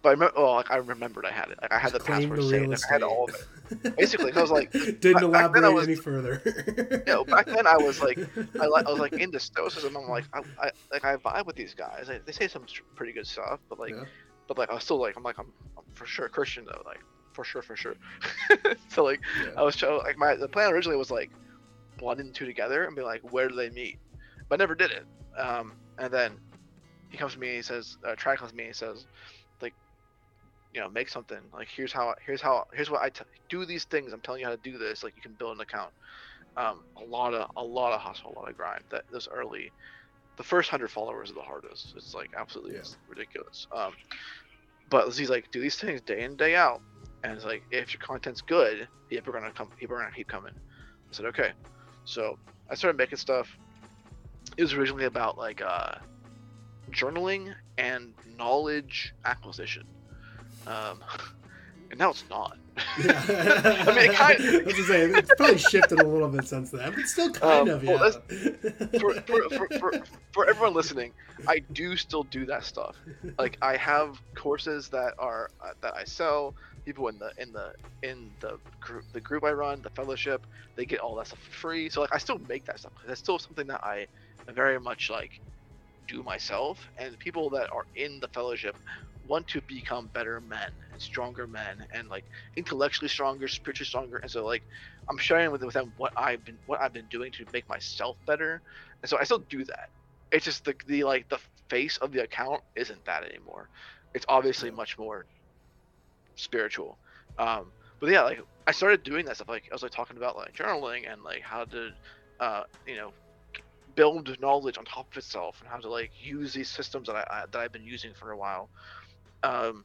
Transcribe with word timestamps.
But 0.00 0.10
I 0.10 0.12
remember, 0.12 0.34
oh, 0.36 0.52
like 0.52 0.70
I 0.70 0.76
remembered 0.76 1.26
I 1.26 1.32
had 1.32 1.50
it. 1.50 1.58
Like 1.60 1.72
I 1.72 1.78
had 1.78 1.92
the 1.92 1.98
password 1.98 2.42
saved. 2.44 2.72
I 2.72 2.92
had 2.92 3.02
all 3.02 3.28
of 3.28 3.34
it. 3.34 3.96
Basically, 3.96 4.32
I 4.32 4.40
was 4.40 4.50
like, 4.50 4.70
didn't 5.00 5.24
elaborate 5.24 5.64
I 5.64 5.68
was, 5.70 5.88
any 5.88 5.96
further. 5.96 6.40
you 7.06 7.12
know, 7.12 7.24
back 7.24 7.46
then 7.46 7.66
I 7.66 7.76
was 7.76 8.00
like, 8.00 8.18
I, 8.60 8.64
I 8.64 8.90
was 8.90 9.00
like 9.00 9.14
into 9.14 9.40
stoicism. 9.40 9.96
I'm 9.96 10.08
like, 10.08 10.24
I, 10.32 10.42
I 10.60 10.70
like 10.92 11.04
I 11.04 11.16
vibe 11.16 11.46
with 11.46 11.56
these 11.56 11.74
guys. 11.74 12.08
I, 12.08 12.20
they 12.24 12.32
say 12.32 12.46
some 12.46 12.64
pretty 12.94 13.12
good 13.12 13.26
stuff, 13.26 13.58
but 13.68 13.80
like, 13.80 13.90
yeah. 13.90 14.04
but 14.46 14.56
like 14.56 14.70
I 14.70 14.74
was 14.74 14.84
still 14.84 15.00
like, 15.00 15.16
I'm 15.16 15.24
like, 15.24 15.38
I'm, 15.38 15.52
I'm 15.76 15.84
for 15.94 16.06
sure 16.06 16.28
Christian 16.28 16.64
though, 16.64 16.82
like 16.86 17.00
for 17.32 17.42
sure, 17.42 17.62
for 17.62 17.74
sure. 17.74 17.96
so 18.88 19.02
like, 19.02 19.20
yeah. 19.42 19.50
I 19.56 19.62
was 19.62 19.82
like 19.82 20.16
my 20.16 20.36
the 20.36 20.48
plan 20.48 20.72
originally 20.72 20.96
was 20.96 21.10
like 21.10 21.30
blending 21.98 22.28
the 22.28 22.32
two 22.32 22.46
together 22.46 22.84
and 22.84 22.94
be 22.94 23.02
like, 23.02 23.20
where 23.32 23.48
do 23.48 23.56
they 23.56 23.70
meet? 23.70 23.98
But 24.48 24.60
I 24.60 24.62
never 24.62 24.76
did 24.76 24.92
it. 24.92 25.04
Um, 25.36 25.72
and 25.98 26.12
then 26.12 26.38
he 27.10 27.16
comes 27.16 27.34
to 27.34 27.38
me 27.38 27.48
and 27.48 27.56
he 27.56 27.62
says, 27.62 27.96
uh, 28.06 28.14
comes 28.16 28.50
to 28.50 28.56
me 28.56 28.64
and 28.64 28.70
he 28.70 28.74
says 28.74 29.06
like, 29.60 29.74
you 30.74 30.80
know 30.80 30.88
make 30.88 31.08
something. 31.08 31.40
Like 31.52 31.68
here's 31.68 31.92
how 31.92 32.14
here's 32.24 32.40
how 32.40 32.64
here's 32.72 32.90
what 32.90 33.02
I 33.02 33.10
t- 33.10 33.24
do 33.48 33.64
these 33.64 33.84
things. 33.84 34.12
I'm 34.12 34.20
telling 34.20 34.40
you 34.40 34.46
how 34.46 34.52
to 34.52 34.62
do 34.62 34.78
this. 34.78 35.02
Like 35.02 35.14
you 35.16 35.22
can 35.22 35.32
build 35.32 35.56
an 35.56 35.60
account. 35.60 35.92
Um, 36.56 36.82
a 36.96 37.04
lot 37.04 37.34
of 37.34 37.50
a 37.56 37.62
lot 37.62 37.92
of 37.92 38.00
hustle 38.00 38.32
a 38.34 38.38
lot 38.38 38.48
of 38.48 38.56
grind. 38.56 38.84
That 38.90 39.04
those 39.10 39.28
early 39.28 39.70
the 40.36 40.42
first 40.42 40.70
hundred 40.70 40.90
followers 40.90 41.30
are 41.30 41.34
the 41.34 41.42
hardest. 41.42 41.94
It's 41.96 42.14
like 42.14 42.30
absolutely 42.36 42.76
yeah. 42.76 42.82
ridiculous. 43.08 43.66
Um, 43.72 43.92
but 44.90 45.12
he's 45.12 45.30
like 45.30 45.50
do 45.50 45.60
these 45.60 45.76
things 45.76 46.00
day 46.00 46.22
in 46.22 46.36
day 46.36 46.54
out. 46.54 46.80
And 47.24 47.32
it's 47.32 47.44
like 47.44 47.64
if 47.70 47.92
your 47.92 48.00
content's 48.00 48.40
good 48.40 48.88
people 49.08 49.34
are 49.34 49.40
gonna 49.40 49.52
come 49.52 49.68
people 49.78 49.96
are 49.96 50.00
gonna 50.00 50.14
keep 50.14 50.28
coming. 50.28 50.54
I 50.54 51.12
said 51.12 51.26
okay. 51.26 51.52
So 52.04 52.38
i 52.70 52.74
started 52.74 52.96
making 52.96 53.18
stuff. 53.18 53.48
It 54.56 54.62
was 54.62 54.72
originally 54.74 55.04
about 55.04 55.36
like 55.36 55.60
uh, 55.60 55.96
journaling 56.98 57.54
and 57.76 58.14
knowledge 58.36 59.14
acquisition 59.24 59.84
um, 60.66 61.00
and 61.90 61.98
now 61.98 62.10
it's 62.10 62.24
not. 62.28 62.58
Yeah. 63.02 63.24
I 63.88 63.94
mean, 63.94 64.10
it 64.10 64.12
kind 64.14 64.40
of, 64.40 64.54
I 64.54 64.62
was 64.64 64.86
say, 64.86 65.04
it's 65.06 65.34
probably 65.36 65.58
shifted 65.58 66.00
a 66.00 66.06
little 66.06 66.28
bit 66.28 66.46
since 66.46 66.70
then, 66.70 66.92
but 66.94 67.06
still 67.06 67.32
kind 67.32 67.68
um, 67.68 67.76
of, 67.76 67.84
yeah. 67.84 67.98
for, 69.00 69.14
for, 69.22 69.48
for, 69.50 69.78
for, 69.78 69.92
for 70.32 70.48
everyone 70.48 70.74
listening, 70.74 71.12
I 71.48 71.60
do 71.72 71.96
still 71.96 72.22
do 72.24 72.46
that 72.46 72.64
stuff. 72.64 72.94
Like, 73.38 73.58
I 73.62 73.76
have 73.76 74.20
courses 74.34 74.88
that 74.90 75.14
are 75.18 75.50
uh, 75.60 75.72
that 75.80 75.94
I 75.94 76.04
sell. 76.04 76.54
People 76.84 77.08
in 77.08 77.18
the 77.18 77.30
in 77.36 77.52
the 77.52 77.74
in 78.02 78.30
the 78.40 78.58
group 78.80 79.04
the 79.12 79.20
group 79.20 79.44
I 79.44 79.52
run, 79.52 79.82
the 79.82 79.90
fellowship, 79.90 80.46
they 80.74 80.86
get 80.86 81.00
all 81.00 81.16
that 81.16 81.26
stuff 81.26 81.40
for 81.40 81.50
free. 81.50 81.90
So 81.90 82.00
like, 82.00 82.14
I 82.14 82.18
still 82.18 82.40
make 82.48 82.64
that 82.64 82.78
stuff. 82.78 82.92
That's 83.06 83.20
still 83.20 83.38
something 83.38 83.66
that 83.66 83.84
I 83.84 84.06
very 84.46 84.80
much 84.80 85.10
like 85.10 85.40
do 86.08 86.22
myself, 86.22 86.78
and 86.98 87.18
people 87.18 87.50
that 87.50 87.68
are 87.72 87.86
in 87.94 88.18
the 88.20 88.28
fellowship 88.28 88.76
want 89.26 89.46
to 89.48 89.60
become 89.68 90.10
better 90.14 90.40
men 90.40 90.70
and 90.92 91.00
stronger 91.00 91.46
men 91.46 91.84
and 91.94 92.08
like 92.08 92.24
intellectually 92.56 93.08
stronger, 93.08 93.46
spiritually 93.46 93.86
stronger. 93.86 94.16
And 94.18 94.30
so 94.30 94.44
like 94.44 94.62
I'm 95.10 95.18
sharing 95.18 95.50
with, 95.50 95.62
with 95.62 95.74
them 95.74 95.92
what 95.96 96.12
I've 96.16 96.44
been 96.44 96.58
what 96.66 96.80
I've 96.80 96.92
been 96.92 97.08
doing 97.10 97.32
to 97.32 97.46
make 97.52 97.68
myself 97.68 98.16
better. 98.26 98.62
And 99.02 99.10
so 99.10 99.18
I 99.18 99.24
still 99.24 99.44
do 99.50 99.64
that. 99.64 99.90
It's 100.32 100.44
just 100.44 100.64
the 100.64 100.74
the 100.86 101.04
like 101.04 101.28
the 101.28 101.38
face 101.68 101.98
of 101.98 102.12
the 102.12 102.22
account 102.22 102.62
isn't 102.76 103.04
that 103.04 103.24
anymore. 103.24 103.68
It's 104.14 104.26
obviously 104.28 104.70
much 104.70 104.98
more 104.98 105.26
spiritual. 106.36 106.98
Um, 107.38 107.72
but 108.00 108.10
yeah, 108.10 108.22
like 108.22 108.40
I 108.66 108.72
started 108.72 109.02
doing 109.02 109.26
that 109.26 109.36
stuff. 109.36 109.48
Like 109.48 109.64
I 109.70 109.74
was 109.74 109.82
like 109.82 109.92
talking 109.92 110.16
about 110.16 110.36
like 110.36 110.54
journaling 110.54 111.10
and 111.10 111.22
like 111.22 111.42
how 111.42 111.64
to, 111.64 111.90
uh, 112.40 112.62
you 112.86 112.96
know, 112.96 113.12
build 113.94 114.40
knowledge 114.40 114.78
on 114.78 114.84
top 114.84 115.10
of 115.10 115.16
itself 115.16 115.60
and 115.60 115.68
how 115.68 115.78
to 115.78 115.88
like 115.88 116.10
use 116.20 116.52
these 116.52 116.70
systems 116.70 117.06
that 117.08 117.16
I, 117.16 117.24
I 117.30 117.44
that 117.50 117.60
I've 117.60 117.72
been 117.72 117.84
using 117.84 118.12
for 118.14 118.30
a 118.32 118.36
while. 118.36 118.70
Um, 119.42 119.84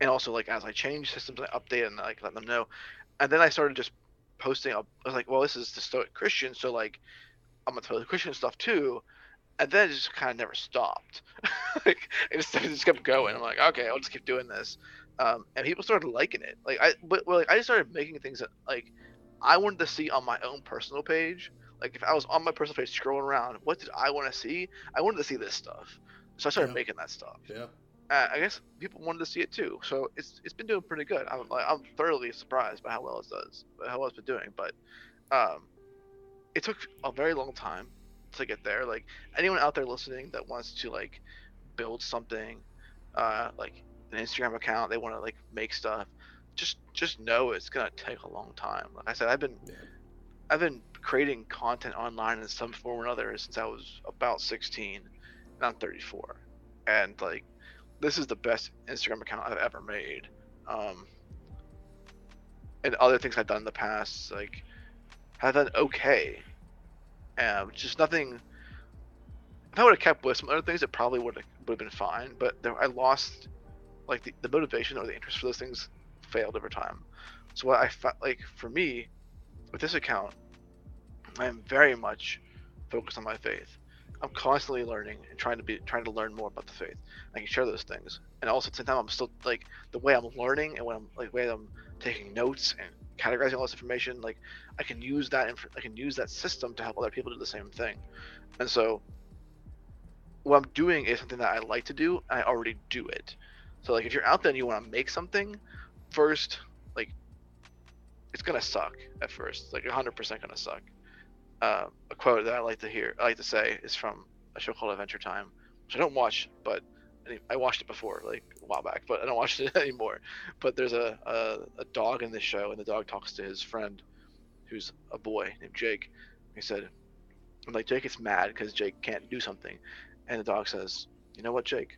and 0.00 0.10
also 0.10 0.32
like 0.32 0.48
as 0.48 0.64
I 0.64 0.72
change 0.72 1.12
systems, 1.12 1.40
I 1.40 1.58
update 1.58 1.86
and 1.86 1.96
like 1.96 2.22
let 2.22 2.34
them 2.34 2.44
know. 2.44 2.66
And 3.20 3.30
then 3.30 3.40
I 3.40 3.48
started 3.48 3.76
just 3.76 3.92
posting. 4.38 4.72
I 4.72 4.82
was 5.04 5.14
like, 5.14 5.30
well, 5.30 5.40
this 5.40 5.56
is 5.56 5.72
the 5.72 5.80
Stoic 5.80 6.12
Christian, 6.14 6.54
so 6.54 6.72
like 6.72 6.98
I'm 7.66 7.74
gonna 7.74 8.00
the 8.00 8.04
Christian 8.04 8.34
stuff 8.34 8.56
too. 8.58 9.00
And 9.58 9.70
then 9.70 9.88
it 9.88 9.94
just 9.94 10.12
kind 10.14 10.32
of 10.32 10.36
never 10.36 10.54
stopped. 10.54 11.22
like 11.86 12.08
it 12.30 12.38
just, 12.38 12.54
it 12.56 12.62
just 12.62 12.84
kept 12.84 13.04
going. 13.04 13.36
I'm 13.36 13.42
like, 13.42 13.58
okay, 13.58 13.86
I'll 13.88 13.98
just 13.98 14.10
keep 14.10 14.24
doing 14.24 14.48
this. 14.48 14.78
Um, 15.20 15.44
and 15.54 15.64
people 15.64 15.84
started 15.84 16.08
liking 16.08 16.42
it. 16.42 16.56
Like 16.66 16.78
I, 16.80 16.94
but 17.04 17.22
well, 17.26 17.38
like, 17.38 17.50
I 17.50 17.56
just 17.56 17.68
started 17.68 17.94
making 17.94 18.18
things 18.18 18.40
that 18.40 18.48
like 18.68 18.86
I 19.40 19.58
wanted 19.58 19.78
to 19.80 19.86
see 19.86 20.10
on 20.10 20.24
my 20.24 20.38
own 20.44 20.62
personal 20.64 21.02
page. 21.02 21.52
Like 21.82 21.96
if 21.96 22.02
I 22.04 22.14
was 22.14 22.26
on 22.26 22.44
my 22.44 22.52
personal 22.52 22.74
page 22.76 22.98
scrolling 22.98 23.22
around, 23.22 23.58
what 23.64 23.78
did 23.78 23.90
I 23.96 24.10
want 24.10 24.32
to 24.32 24.38
see? 24.38 24.68
I 24.96 25.02
wanted 25.02 25.18
to 25.18 25.24
see 25.24 25.36
this 25.36 25.54
stuff. 25.54 25.98
So 26.38 26.48
I 26.48 26.50
started 26.50 26.70
Yeah. 26.70 26.74
making 26.74 26.94
that 26.98 27.10
stuff. 27.10 27.36
Yeah. 27.48 27.66
Uh, 28.10 28.28
I 28.32 28.38
guess 28.38 28.60
people 28.80 29.00
wanted 29.02 29.20
to 29.20 29.26
see 29.26 29.40
it 29.40 29.50
too. 29.52 29.78
So 29.82 30.08
it's 30.16 30.40
it's 30.44 30.54
been 30.54 30.66
doing 30.66 30.82
pretty 30.82 31.04
good. 31.04 31.26
I'm 31.30 31.48
like 31.48 31.64
I'm 31.68 31.82
thoroughly 31.96 32.32
surprised 32.32 32.82
by 32.82 32.90
how 32.90 33.02
well 33.02 33.20
it 33.20 33.26
does, 33.30 33.64
how 33.86 33.98
well 33.98 34.08
it's 34.08 34.16
been 34.16 34.24
doing. 34.24 34.52
But 34.56 34.72
um, 35.30 35.66
it 36.54 36.62
took 36.62 36.76
a 37.04 37.12
very 37.12 37.34
long 37.34 37.52
time 37.54 37.88
to 38.32 38.46
get 38.46 38.62
there. 38.64 38.84
Like 38.84 39.04
anyone 39.36 39.58
out 39.58 39.74
there 39.74 39.86
listening 39.86 40.30
that 40.32 40.48
wants 40.48 40.74
to 40.82 40.90
like 40.90 41.20
build 41.76 42.02
something, 42.02 42.58
uh, 43.16 43.50
like 43.58 43.82
an 44.12 44.18
Instagram 44.18 44.54
account, 44.54 44.90
they 44.90 44.98
want 44.98 45.14
to 45.14 45.20
like 45.20 45.36
make 45.52 45.72
stuff. 45.72 46.06
Just 46.56 46.76
just 46.94 47.18
know 47.20 47.52
it's 47.52 47.68
gonna 47.70 47.90
take 47.96 48.22
a 48.22 48.28
long 48.30 48.52
time. 48.56 48.86
Like 48.94 49.08
I 49.08 49.12
said, 49.14 49.28
I've 49.28 49.40
been 49.40 49.58
Yeah. 49.66 49.74
I've 50.50 50.60
been 50.60 50.82
creating 51.04 51.44
content 51.50 51.94
online 51.94 52.40
in 52.40 52.48
some 52.48 52.72
form 52.72 53.00
or 53.00 53.04
another 53.04 53.36
since 53.36 53.58
I 53.58 53.64
was 53.64 54.00
about 54.06 54.40
16, 54.40 54.96
and 54.96 55.04
I'm 55.60 55.74
34, 55.74 56.36
and 56.86 57.20
like 57.20 57.44
this 58.00 58.18
is 58.18 58.26
the 58.26 58.36
best 58.36 58.70
Instagram 58.88 59.20
account 59.20 59.42
I've 59.46 59.58
ever 59.58 59.80
made. 59.80 60.28
Um, 60.66 61.06
and 62.82 62.94
other 62.96 63.18
things 63.18 63.38
I've 63.38 63.46
done 63.46 63.58
in 63.58 63.64
the 63.64 63.72
past, 63.72 64.32
like 64.32 64.64
have 65.38 65.54
done 65.54 65.68
okay. 65.74 66.40
Um, 67.38 67.70
just 67.74 67.98
nothing. 67.98 68.40
If 69.72 69.78
I 69.78 69.84
would 69.84 69.92
have 69.92 70.00
kept 70.00 70.24
with 70.24 70.36
some 70.38 70.48
other 70.48 70.62
things, 70.62 70.82
it 70.82 70.92
probably 70.92 71.18
would 71.18 71.36
have 71.36 71.44
would 71.66 71.72
have 71.72 71.78
been 71.78 71.96
fine. 71.96 72.34
But 72.38 72.62
there, 72.62 72.80
I 72.82 72.86
lost 72.86 73.48
like 74.08 74.22
the, 74.22 74.32
the 74.42 74.48
motivation 74.48 74.96
or 74.96 75.06
the 75.06 75.14
interest 75.14 75.38
for 75.38 75.46
those 75.46 75.58
things 75.58 75.88
failed 76.30 76.56
over 76.56 76.68
time. 76.68 77.04
So 77.54 77.68
what 77.68 77.80
I 77.80 77.88
felt 77.88 78.16
like 78.22 78.40
for 78.56 78.68
me 78.68 79.08
with 79.72 79.80
this 79.80 79.94
account, 79.94 80.34
I 81.38 81.46
am 81.46 81.62
very 81.68 81.94
much 81.96 82.40
focused 82.90 83.18
on 83.18 83.24
my 83.24 83.36
faith. 83.36 83.78
I'm 84.22 84.30
constantly 84.30 84.84
learning 84.84 85.18
and 85.28 85.38
trying 85.38 85.58
to 85.58 85.62
be 85.64 85.78
trying 85.84 86.04
to 86.04 86.10
learn 86.10 86.34
more 86.34 86.48
about 86.48 86.66
the 86.66 86.72
faith. 86.72 86.96
I 87.34 87.38
can 87.38 87.46
share 87.46 87.66
those 87.66 87.82
things, 87.82 88.20
and 88.40 88.50
also 88.50 88.68
at 88.68 88.72
the 88.72 88.76
same 88.78 88.86
time, 88.86 88.98
I'm 88.98 89.08
still 89.08 89.30
like 89.44 89.64
the 89.92 89.98
way 89.98 90.14
I'm 90.14 90.26
learning 90.36 90.76
and 90.78 90.86
when 90.86 90.96
I'm 90.96 91.08
like 91.16 91.30
the 91.32 91.36
way 91.36 91.48
I'm 91.48 91.68
taking 92.00 92.32
notes 92.32 92.74
and 92.78 92.88
categorizing 93.18 93.54
all 93.54 93.62
this 93.62 93.72
information. 93.72 94.20
Like 94.20 94.38
I 94.78 94.82
can 94.82 95.02
use 95.02 95.28
that 95.30 95.48
inf- 95.48 95.66
I 95.76 95.80
can 95.80 95.96
use 95.96 96.16
that 96.16 96.30
system 96.30 96.74
to 96.74 96.82
help 96.82 96.98
other 96.98 97.10
people 97.10 97.32
do 97.32 97.38
the 97.38 97.46
same 97.46 97.70
thing. 97.70 97.96
And 98.60 98.70
so 98.70 99.02
what 100.44 100.56
I'm 100.58 100.70
doing 100.74 101.06
is 101.06 101.18
something 101.18 101.38
that 101.38 101.48
I 101.48 101.58
like 101.58 101.84
to 101.86 101.94
do. 101.94 102.20
I 102.30 102.42
already 102.42 102.76
do 102.90 103.06
it. 103.08 103.36
So 103.82 103.92
like 103.92 104.06
if 104.06 104.14
you're 104.14 104.26
out 104.26 104.42
there 104.42 104.50
and 104.50 104.56
you 104.56 104.66
want 104.66 104.84
to 104.84 104.90
make 104.90 105.10
something, 105.10 105.56
first 106.10 106.60
like 106.96 107.10
it's 108.32 108.42
gonna 108.42 108.60
suck 108.60 108.94
at 109.22 109.30
first. 109.30 109.72
Like 109.72 109.84
100% 109.84 110.40
gonna 110.40 110.56
suck. 110.56 110.82
Uh, 111.64 111.86
a 112.10 112.14
quote 112.14 112.44
that 112.44 112.54
I 112.54 112.60
like 112.60 112.80
to 112.80 112.88
hear, 112.88 113.14
I 113.18 113.24
like 113.24 113.38
to 113.38 113.42
say, 113.42 113.78
is 113.82 113.94
from 113.94 114.26
a 114.54 114.60
show 114.60 114.74
called 114.74 114.92
Adventure 114.92 115.18
Time, 115.18 115.46
which 115.86 115.96
I 115.96 115.98
don't 115.98 116.14
watch, 116.14 116.50
but 116.62 116.82
I- 117.50 117.56
watched 117.56 117.80
it 117.80 117.86
before, 117.86 118.22
like 118.26 118.42
a 118.62 118.66
while 118.66 118.82
back, 118.82 119.04
but 119.08 119.22
I 119.22 119.24
don't 119.24 119.36
watch 119.36 119.60
it 119.66 119.74
anymore. 119.74 120.20
But 120.60 120.76
there's 120.76 120.92
a, 120.92 121.18
a 121.24 121.58
a 121.78 121.84
dog 121.94 122.22
in 122.22 122.30
this 122.32 122.42
show, 122.42 122.70
and 122.70 122.78
the 122.78 122.84
dog 122.84 123.06
talks 123.06 123.32
to 123.34 123.42
his 123.42 123.62
friend, 123.62 124.02
who's 124.68 124.92
a 125.10 125.18
boy 125.18 125.54
named 125.60 125.74
Jake. 125.74 126.10
He 126.54 126.60
said, 126.60 126.86
and 127.66 127.74
like 127.74 127.86
Jake 127.86 128.02
gets 128.02 128.20
mad 128.20 128.48
because 128.48 128.74
Jake 128.74 129.00
can't 129.00 129.30
do 129.30 129.40
something, 129.40 129.78
and 130.28 130.40
the 130.40 130.44
dog 130.44 130.68
says, 130.68 131.06
"You 131.34 131.42
know 131.44 131.52
what, 131.52 131.64
Jake? 131.64 131.96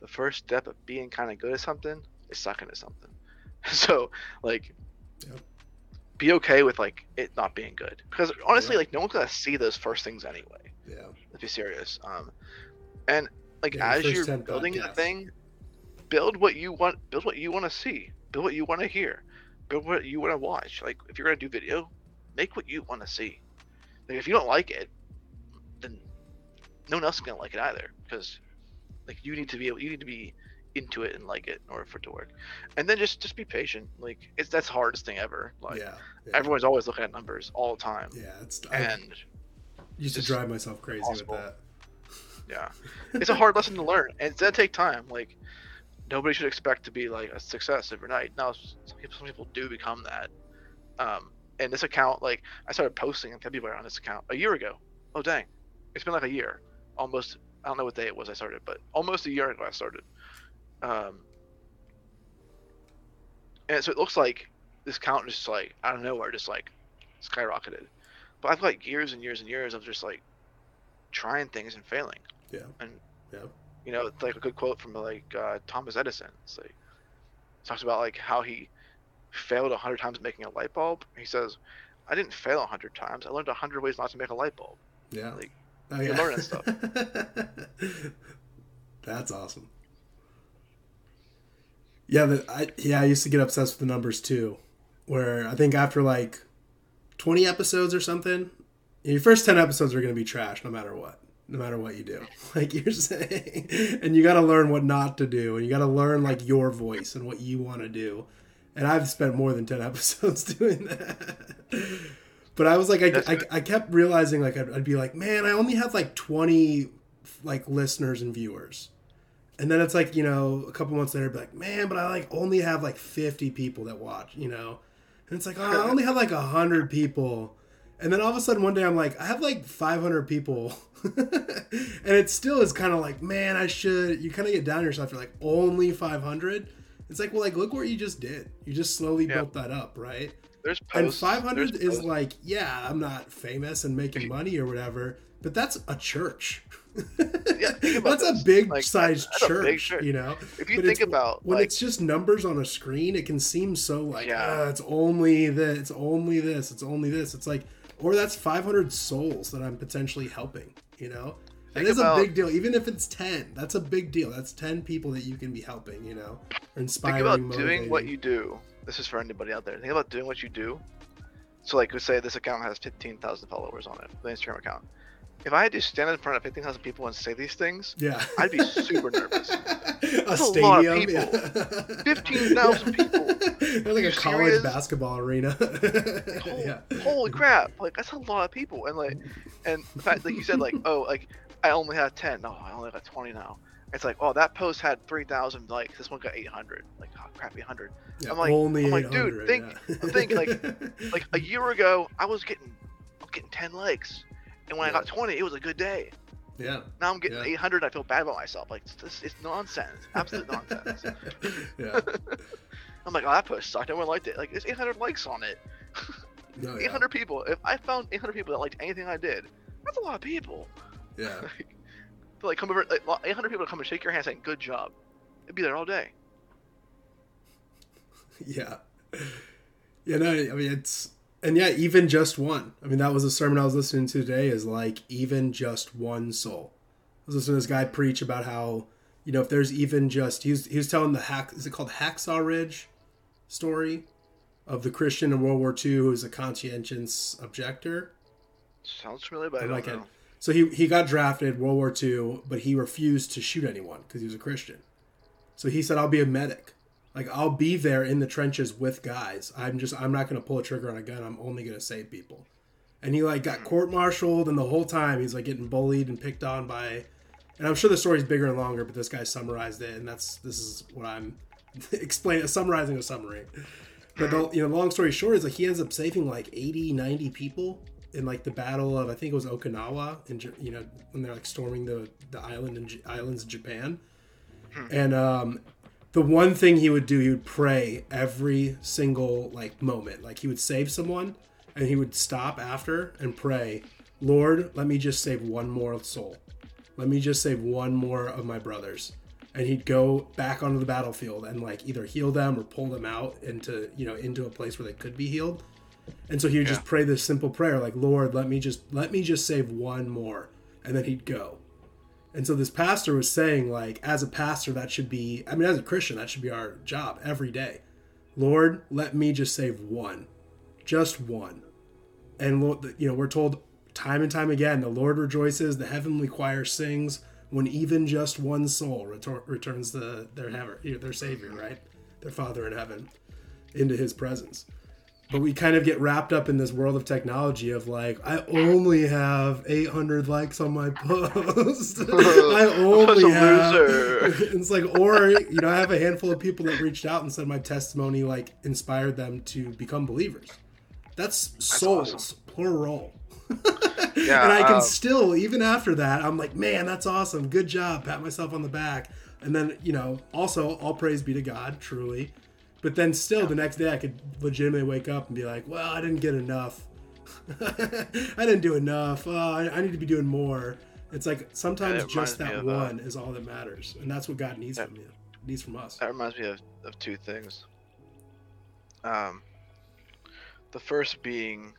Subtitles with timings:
[0.00, 3.10] The first step of being kind of good at something is sucking at something."
[3.66, 4.10] so
[4.42, 4.74] like
[5.20, 5.40] Yep.
[6.18, 8.02] Be okay with like it not being good.
[8.10, 8.78] Because honestly Yeah.
[8.80, 10.72] like no one's gonna see those first things anyway.
[10.86, 11.06] Yeah.
[11.30, 11.98] let's be serious.
[12.04, 12.30] Um
[13.06, 13.28] and
[13.62, 15.30] like Yeah, as you're 10 building the thing
[16.08, 18.10] build what you want build what you want to see.
[18.32, 19.22] Build what you want to hear.
[19.68, 20.82] Build what you want to watch.
[20.82, 21.88] Like if you're gonna do video
[22.36, 23.40] make what you want to see.
[24.08, 24.88] Like if you don't like it
[25.80, 25.98] then
[26.90, 27.92] no one else is gonna like it either.
[28.04, 28.40] Because
[29.06, 30.34] like you need to be able you need to be
[30.74, 32.30] into it and like it in order for it to work
[32.76, 35.94] and then just just be patient like it's that's the hardest thing ever like yeah.
[36.26, 36.36] yeah.
[36.36, 38.32] everyone's always looking at numbers all the time Yeah.
[38.42, 38.60] It's.
[38.70, 39.14] I and
[39.98, 41.34] used to drive myself crazy impossible.
[41.34, 41.56] with that.
[42.48, 42.68] yeah
[43.20, 45.36] it's a hard lesson to learn and it's gonna take time like
[46.10, 49.68] nobody should expect to be like a success overnight now some people, some people do
[49.68, 50.28] become that
[50.98, 54.54] um and this account like i started posting in february on this account a year
[54.54, 54.76] ago
[55.14, 55.44] oh dang
[55.94, 56.60] it's been like a year
[56.96, 59.64] almost i don't know what day it was i started but almost a year ago
[59.66, 60.02] i started
[60.82, 61.18] um
[63.68, 64.46] and so it looks like
[64.84, 66.70] this account just like out of nowhere just like
[67.22, 67.86] skyrocketed
[68.40, 70.22] but i've got years and years and years of just like
[71.12, 72.18] trying things and failing
[72.50, 72.60] Yeah.
[72.80, 72.90] and
[73.32, 73.40] Yeah.
[73.84, 76.74] you know it's like a good quote from like uh, thomas edison it's like
[77.64, 78.68] talks about like how he
[79.30, 81.58] failed a hundred times making a light bulb he says
[82.08, 84.34] i didn't fail a hundred times i learned a hundred ways not to make a
[84.34, 84.76] light bulb
[85.10, 85.34] Yeah.
[85.34, 85.50] Like,
[85.90, 86.22] oh, you're yeah.
[86.22, 86.64] learning stuff.
[89.02, 89.68] That's awesome.
[92.08, 94.56] Yeah, the, I yeah I used to get obsessed with the numbers too,
[95.06, 96.42] where I think after like
[97.18, 98.50] twenty episodes or something,
[99.04, 101.96] your first ten episodes are going to be trash no matter what, no matter what
[101.96, 102.26] you do.
[102.54, 103.68] Like you're saying,
[104.02, 106.46] and you got to learn what not to do, and you got to learn like
[106.48, 108.24] your voice and what you want to do.
[108.74, 111.36] And I've spent more than ten episodes doing that.
[112.54, 113.38] But I was like, I, I.
[113.58, 116.88] I kept realizing like I'd, I'd be like, man, I only have like twenty
[117.44, 118.88] like listeners and viewers.
[119.58, 122.08] And then it's like, you know, a couple months later, be like, man, but I
[122.08, 124.78] like only have like 50 people that watch, you know?
[125.28, 127.56] And it's like, oh, I only have like 100 people.
[128.00, 130.74] And then all of a sudden one day I'm like, I have like 500 people.
[131.04, 131.26] and
[132.04, 134.22] it still is kind of like, man, I should.
[134.22, 135.10] You kind of get down on yourself.
[135.10, 136.68] You're like, only 500?
[137.10, 138.50] It's like, well, like, look what you just did.
[138.64, 139.34] You just slowly yeah.
[139.34, 140.32] built that up, right?
[140.62, 141.22] There's posts.
[141.22, 142.04] And 500 there's is posts.
[142.04, 146.62] like, yeah, I'm not famous and making money or whatever, but that's a church.
[147.58, 148.42] yeah, that's this.
[148.42, 150.36] a big like, sized church, big church, you know.
[150.58, 153.40] If you but think about when like, it's just numbers on a screen, it can
[153.40, 157.34] seem so like, yeah, oh, it's only this, it's only this, it's only this.
[157.34, 157.64] It's like,
[158.00, 161.36] or that's 500 souls that I'm potentially helping, you know.
[161.74, 163.52] That is about, a big deal, even if it's 10.
[163.54, 164.30] That's a big deal.
[164.30, 166.40] That's 10 people that you can be helping, you know,
[166.76, 167.16] or inspiring.
[167.16, 167.78] Think about motivating.
[167.80, 168.58] doing what you do.
[168.86, 169.78] This is for anybody out there.
[169.78, 170.80] Think about doing what you do.
[171.62, 174.84] So, like, we say this account has 15,000 followers on it, the Instagram account
[175.44, 178.22] if I had to stand in front of 15,000 people and say these things, yeah,
[178.38, 179.50] I'd be super nervous.
[180.02, 181.14] a That's stadium, a lot of people.
[181.14, 182.14] Yeah.
[182.14, 183.24] 15,000 people.
[183.24, 184.62] That's like a college serious?
[184.62, 185.50] basketball arena.
[186.42, 186.80] holy, yeah.
[187.02, 187.72] holy crap.
[187.80, 188.86] Like, that's a lot of people.
[188.86, 189.18] And, like,
[189.64, 191.28] and the fact, like you said, like, oh, like,
[191.64, 192.42] I only have 10.
[192.42, 193.58] No, I only got 20 now.
[193.92, 195.98] It's like, oh, that post had 3,000 likes.
[195.98, 196.84] This one got 800.
[197.00, 197.90] Like, oh, crap, 800.
[198.20, 199.96] Yeah, I'm like, only I'm like, dude, think, yeah.
[200.02, 202.70] I'm like, like a year ago, I was getting,
[203.20, 204.24] I was getting 10 likes.
[204.68, 204.96] And when yeah.
[204.96, 206.10] I got 20, it was a good day.
[206.58, 206.80] Yeah.
[207.00, 207.44] Now I'm getting yeah.
[207.44, 207.84] 800.
[207.84, 208.70] I feel bad about myself.
[208.70, 210.06] Like this is nonsense.
[210.14, 211.04] Absolute nonsense.
[211.78, 212.00] yeah.
[213.06, 213.88] I'm like, oh, that post sucked.
[213.88, 214.36] No one liked it.
[214.36, 215.58] Like, there's 800 likes on it.
[216.60, 217.18] No, 800 yeah.
[217.18, 217.42] people.
[217.44, 219.46] If I found 800 people that liked anything I did,
[219.82, 220.68] that's a lot of people.
[221.16, 221.40] Yeah.
[222.42, 224.92] like, come over, like, 800 people to come and shake your hand saying, "Good job."
[225.46, 226.10] It'd be there all day.
[228.46, 228.76] Yeah.
[230.04, 230.18] Yeah.
[230.18, 231.10] No, I mean it's
[231.42, 232.72] and yeah, even just one.
[232.82, 234.48] I mean, that was a sermon I was listening to today.
[234.48, 236.72] Is like even just one soul.
[236.74, 238.86] I was listening to this guy preach about how
[239.24, 241.70] you know if there's even just he was he was telling the hack is it
[241.70, 242.88] called Hacksaw Ridge
[243.46, 244.04] story
[244.66, 248.12] of the Christian in World War II who was a conscientious objector.
[248.82, 249.94] Sounds familiar, but I don't like know.
[249.94, 250.00] It.
[250.40, 254.20] So he he got drafted World War II, but he refused to shoot anyone because
[254.20, 254.78] he was a Christian.
[255.56, 256.74] So he said, "I'll be a medic."
[257.18, 259.52] Like I'll be there in the trenches with guys.
[259.56, 261.24] I'm just I'm not gonna pull a trigger on a gun.
[261.24, 262.46] I'm only gonna save people.
[263.02, 266.20] And he like got court martialed, and the whole time he's like getting bullied and
[266.20, 267.06] picked on by.
[267.58, 270.36] And I'm sure the story's bigger and longer, but this guy summarized it, and that's
[270.36, 271.36] this is what I'm
[271.92, 273.46] explaining, summarizing a summary.
[274.16, 276.92] But the, you know, long story short is like he ends up saving like 80,
[276.92, 277.80] 90 people
[278.12, 281.34] in like the battle of I think it was Okinawa, and you know when they're
[281.34, 283.98] like storming the the island and islands of Japan,
[284.72, 284.86] hmm.
[284.92, 285.60] and um,
[286.12, 290.22] the one thing he would do, he would pray every single like moment.
[290.22, 291.36] Like he would save someone
[291.76, 293.82] and he would stop after and pray,
[294.20, 296.36] Lord, let me just save one more soul.
[296.96, 299.12] Let me just save one more of my brothers.
[299.54, 303.04] And he'd go back onto the battlefield and like either heal them or pull them
[303.04, 305.62] out into, you know, into a place where they could be healed.
[306.30, 306.74] And so he would yeah.
[306.74, 310.08] just pray this simple prayer like, Lord, let me just let me just save one
[310.08, 310.48] more.
[310.84, 311.58] And then he'd go
[312.34, 315.68] and so this pastor was saying, like, as a pastor, that should be, I mean,
[315.68, 317.80] as a Christian, that should be our job every day.
[318.36, 320.26] Lord, let me just save one,
[320.84, 321.62] just one.
[322.38, 322.62] And,
[322.98, 323.62] you know, we're told
[323.94, 327.20] time and time again, the Lord rejoices, the heavenly choir sings
[327.50, 330.50] when even just one soul retor- returns the, their,
[330.98, 331.78] their Savior, right?
[332.20, 333.08] Their Father in heaven
[333.74, 334.66] into his presence
[335.30, 338.44] but we kind of get wrapped up in this world of technology of like i
[338.48, 341.98] only have 800 likes on my post.
[342.12, 346.80] I only have it's like or you know i have a handful of people that
[346.80, 350.48] reached out and said my testimony like inspired them to become believers.
[351.16, 352.38] That's, that's souls awesome.
[352.46, 353.12] plural.
[354.16, 357.48] Yeah, and i can um, still even after that i'm like man that's awesome.
[357.48, 358.04] Good job.
[358.04, 359.10] Pat myself on the back.
[359.40, 362.32] And then you know also all praise be to god truly
[362.80, 365.92] but then still, the next day, I could legitimately wake up and be like, well,
[365.92, 366.86] I didn't get enough.
[367.60, 368.06] I
[368.46, 369.26] didn't do enough.
[369.26, 370.76] Oh, I, I, need to be doing more.
[371.12, 374.38] It's like sometimes just that uh, one uh, is all that matters, and that's what
[374.38, 375.08] God needs that, from you,
[375.46, 375.96] needs from us.
[375.96, 377.64] That reminds me of, of two things.
[379.02, 379.42] Um,
[380.70, 381.72] the first being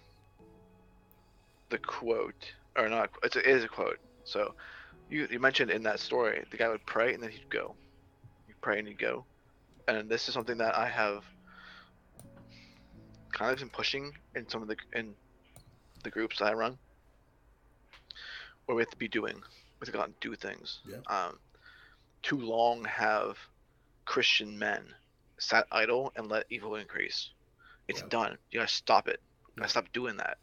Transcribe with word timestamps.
the 1.70 1.78
quote, 1.78 2.52
or 2.76 2.90
not? 2.90 3.12
It's 3.24 3.36
a, 3.36 3.40
it 3.40 3.56
is 3.58 3.64
a 3.64 3.68
quote. 3.68 4.00
So, 4.24 4.54
you 5.10 5.28
you 5.32 5.40
mentioned 5.40 5.72
in 5.72 5.84
that 5.84 6.00
story, 6.00 6.44
the 6.52 6.58
guy 6.58 6.68
would 6.68 6.86
pray 6.86 7.14
and 7.14 7.24
then 7.24 7.30
he'd 7.30 7.50
go. 7.50 7.76
He'd 8.48 8.60
pray 8.62 8.80
and 8.80 8.88
he'd 8.88 9.00
go 9.00 9.24
and 9.96 10.10
this 10.10 10.28
is 10.28 10.34
something 10.34 10.58
that 10.58 10.76
I 10.76 10.88
have 10.88 11.24
kind 13.32 13.52
of 13.52 13.60
been 13.60 13.70
pushing 13.70 14.12
in 14.36 14.48
some 14.50 14.62
of 14.62 14.68
the 14.68 14.76
in 14.94 15.14
the 16.04 16.10
groups 16.10 16.42
I 16.42 16.54
run, 16.54 16.78
where 18.66 18.76
we 18.76 18.82
have 18.82 18.92
to 18.92 18.98
be 18.98 19.08
doing, 19.08 19.36
we 19.36 19.86
have 19.86 19.88
to 19.88 19.92
go 19.92 20.00
out 20.00 20.08
and 20.08 20.20
do 20.20 20.36
things. 20.36 20.80
Yeah. 20.88 20.98
Um, 21.08 21.40
too 22.22 22.38
long 22.38 22.86
have 22.86 23.38
Christian 24.06 24.58
men 24.58 24.84
sat 25.38 25.68
idle 25.72 26.12
and 26.16 26.30
let 26.30 26.46
evil 26.50 26.76
increase. 26.76 27.30
It's 27.88 28.02
yeah. 28.02 28.08
done. 28.10 28.38
You 28.52 28.60
gotta 28.60 28.72
stop 28.72 29.08
it. 29.08 29.20
You 29.56 29.62
gotta 29.62 29.70
stop 29.70 29.92
doing 29.94 30.18
that. 30.18 30.38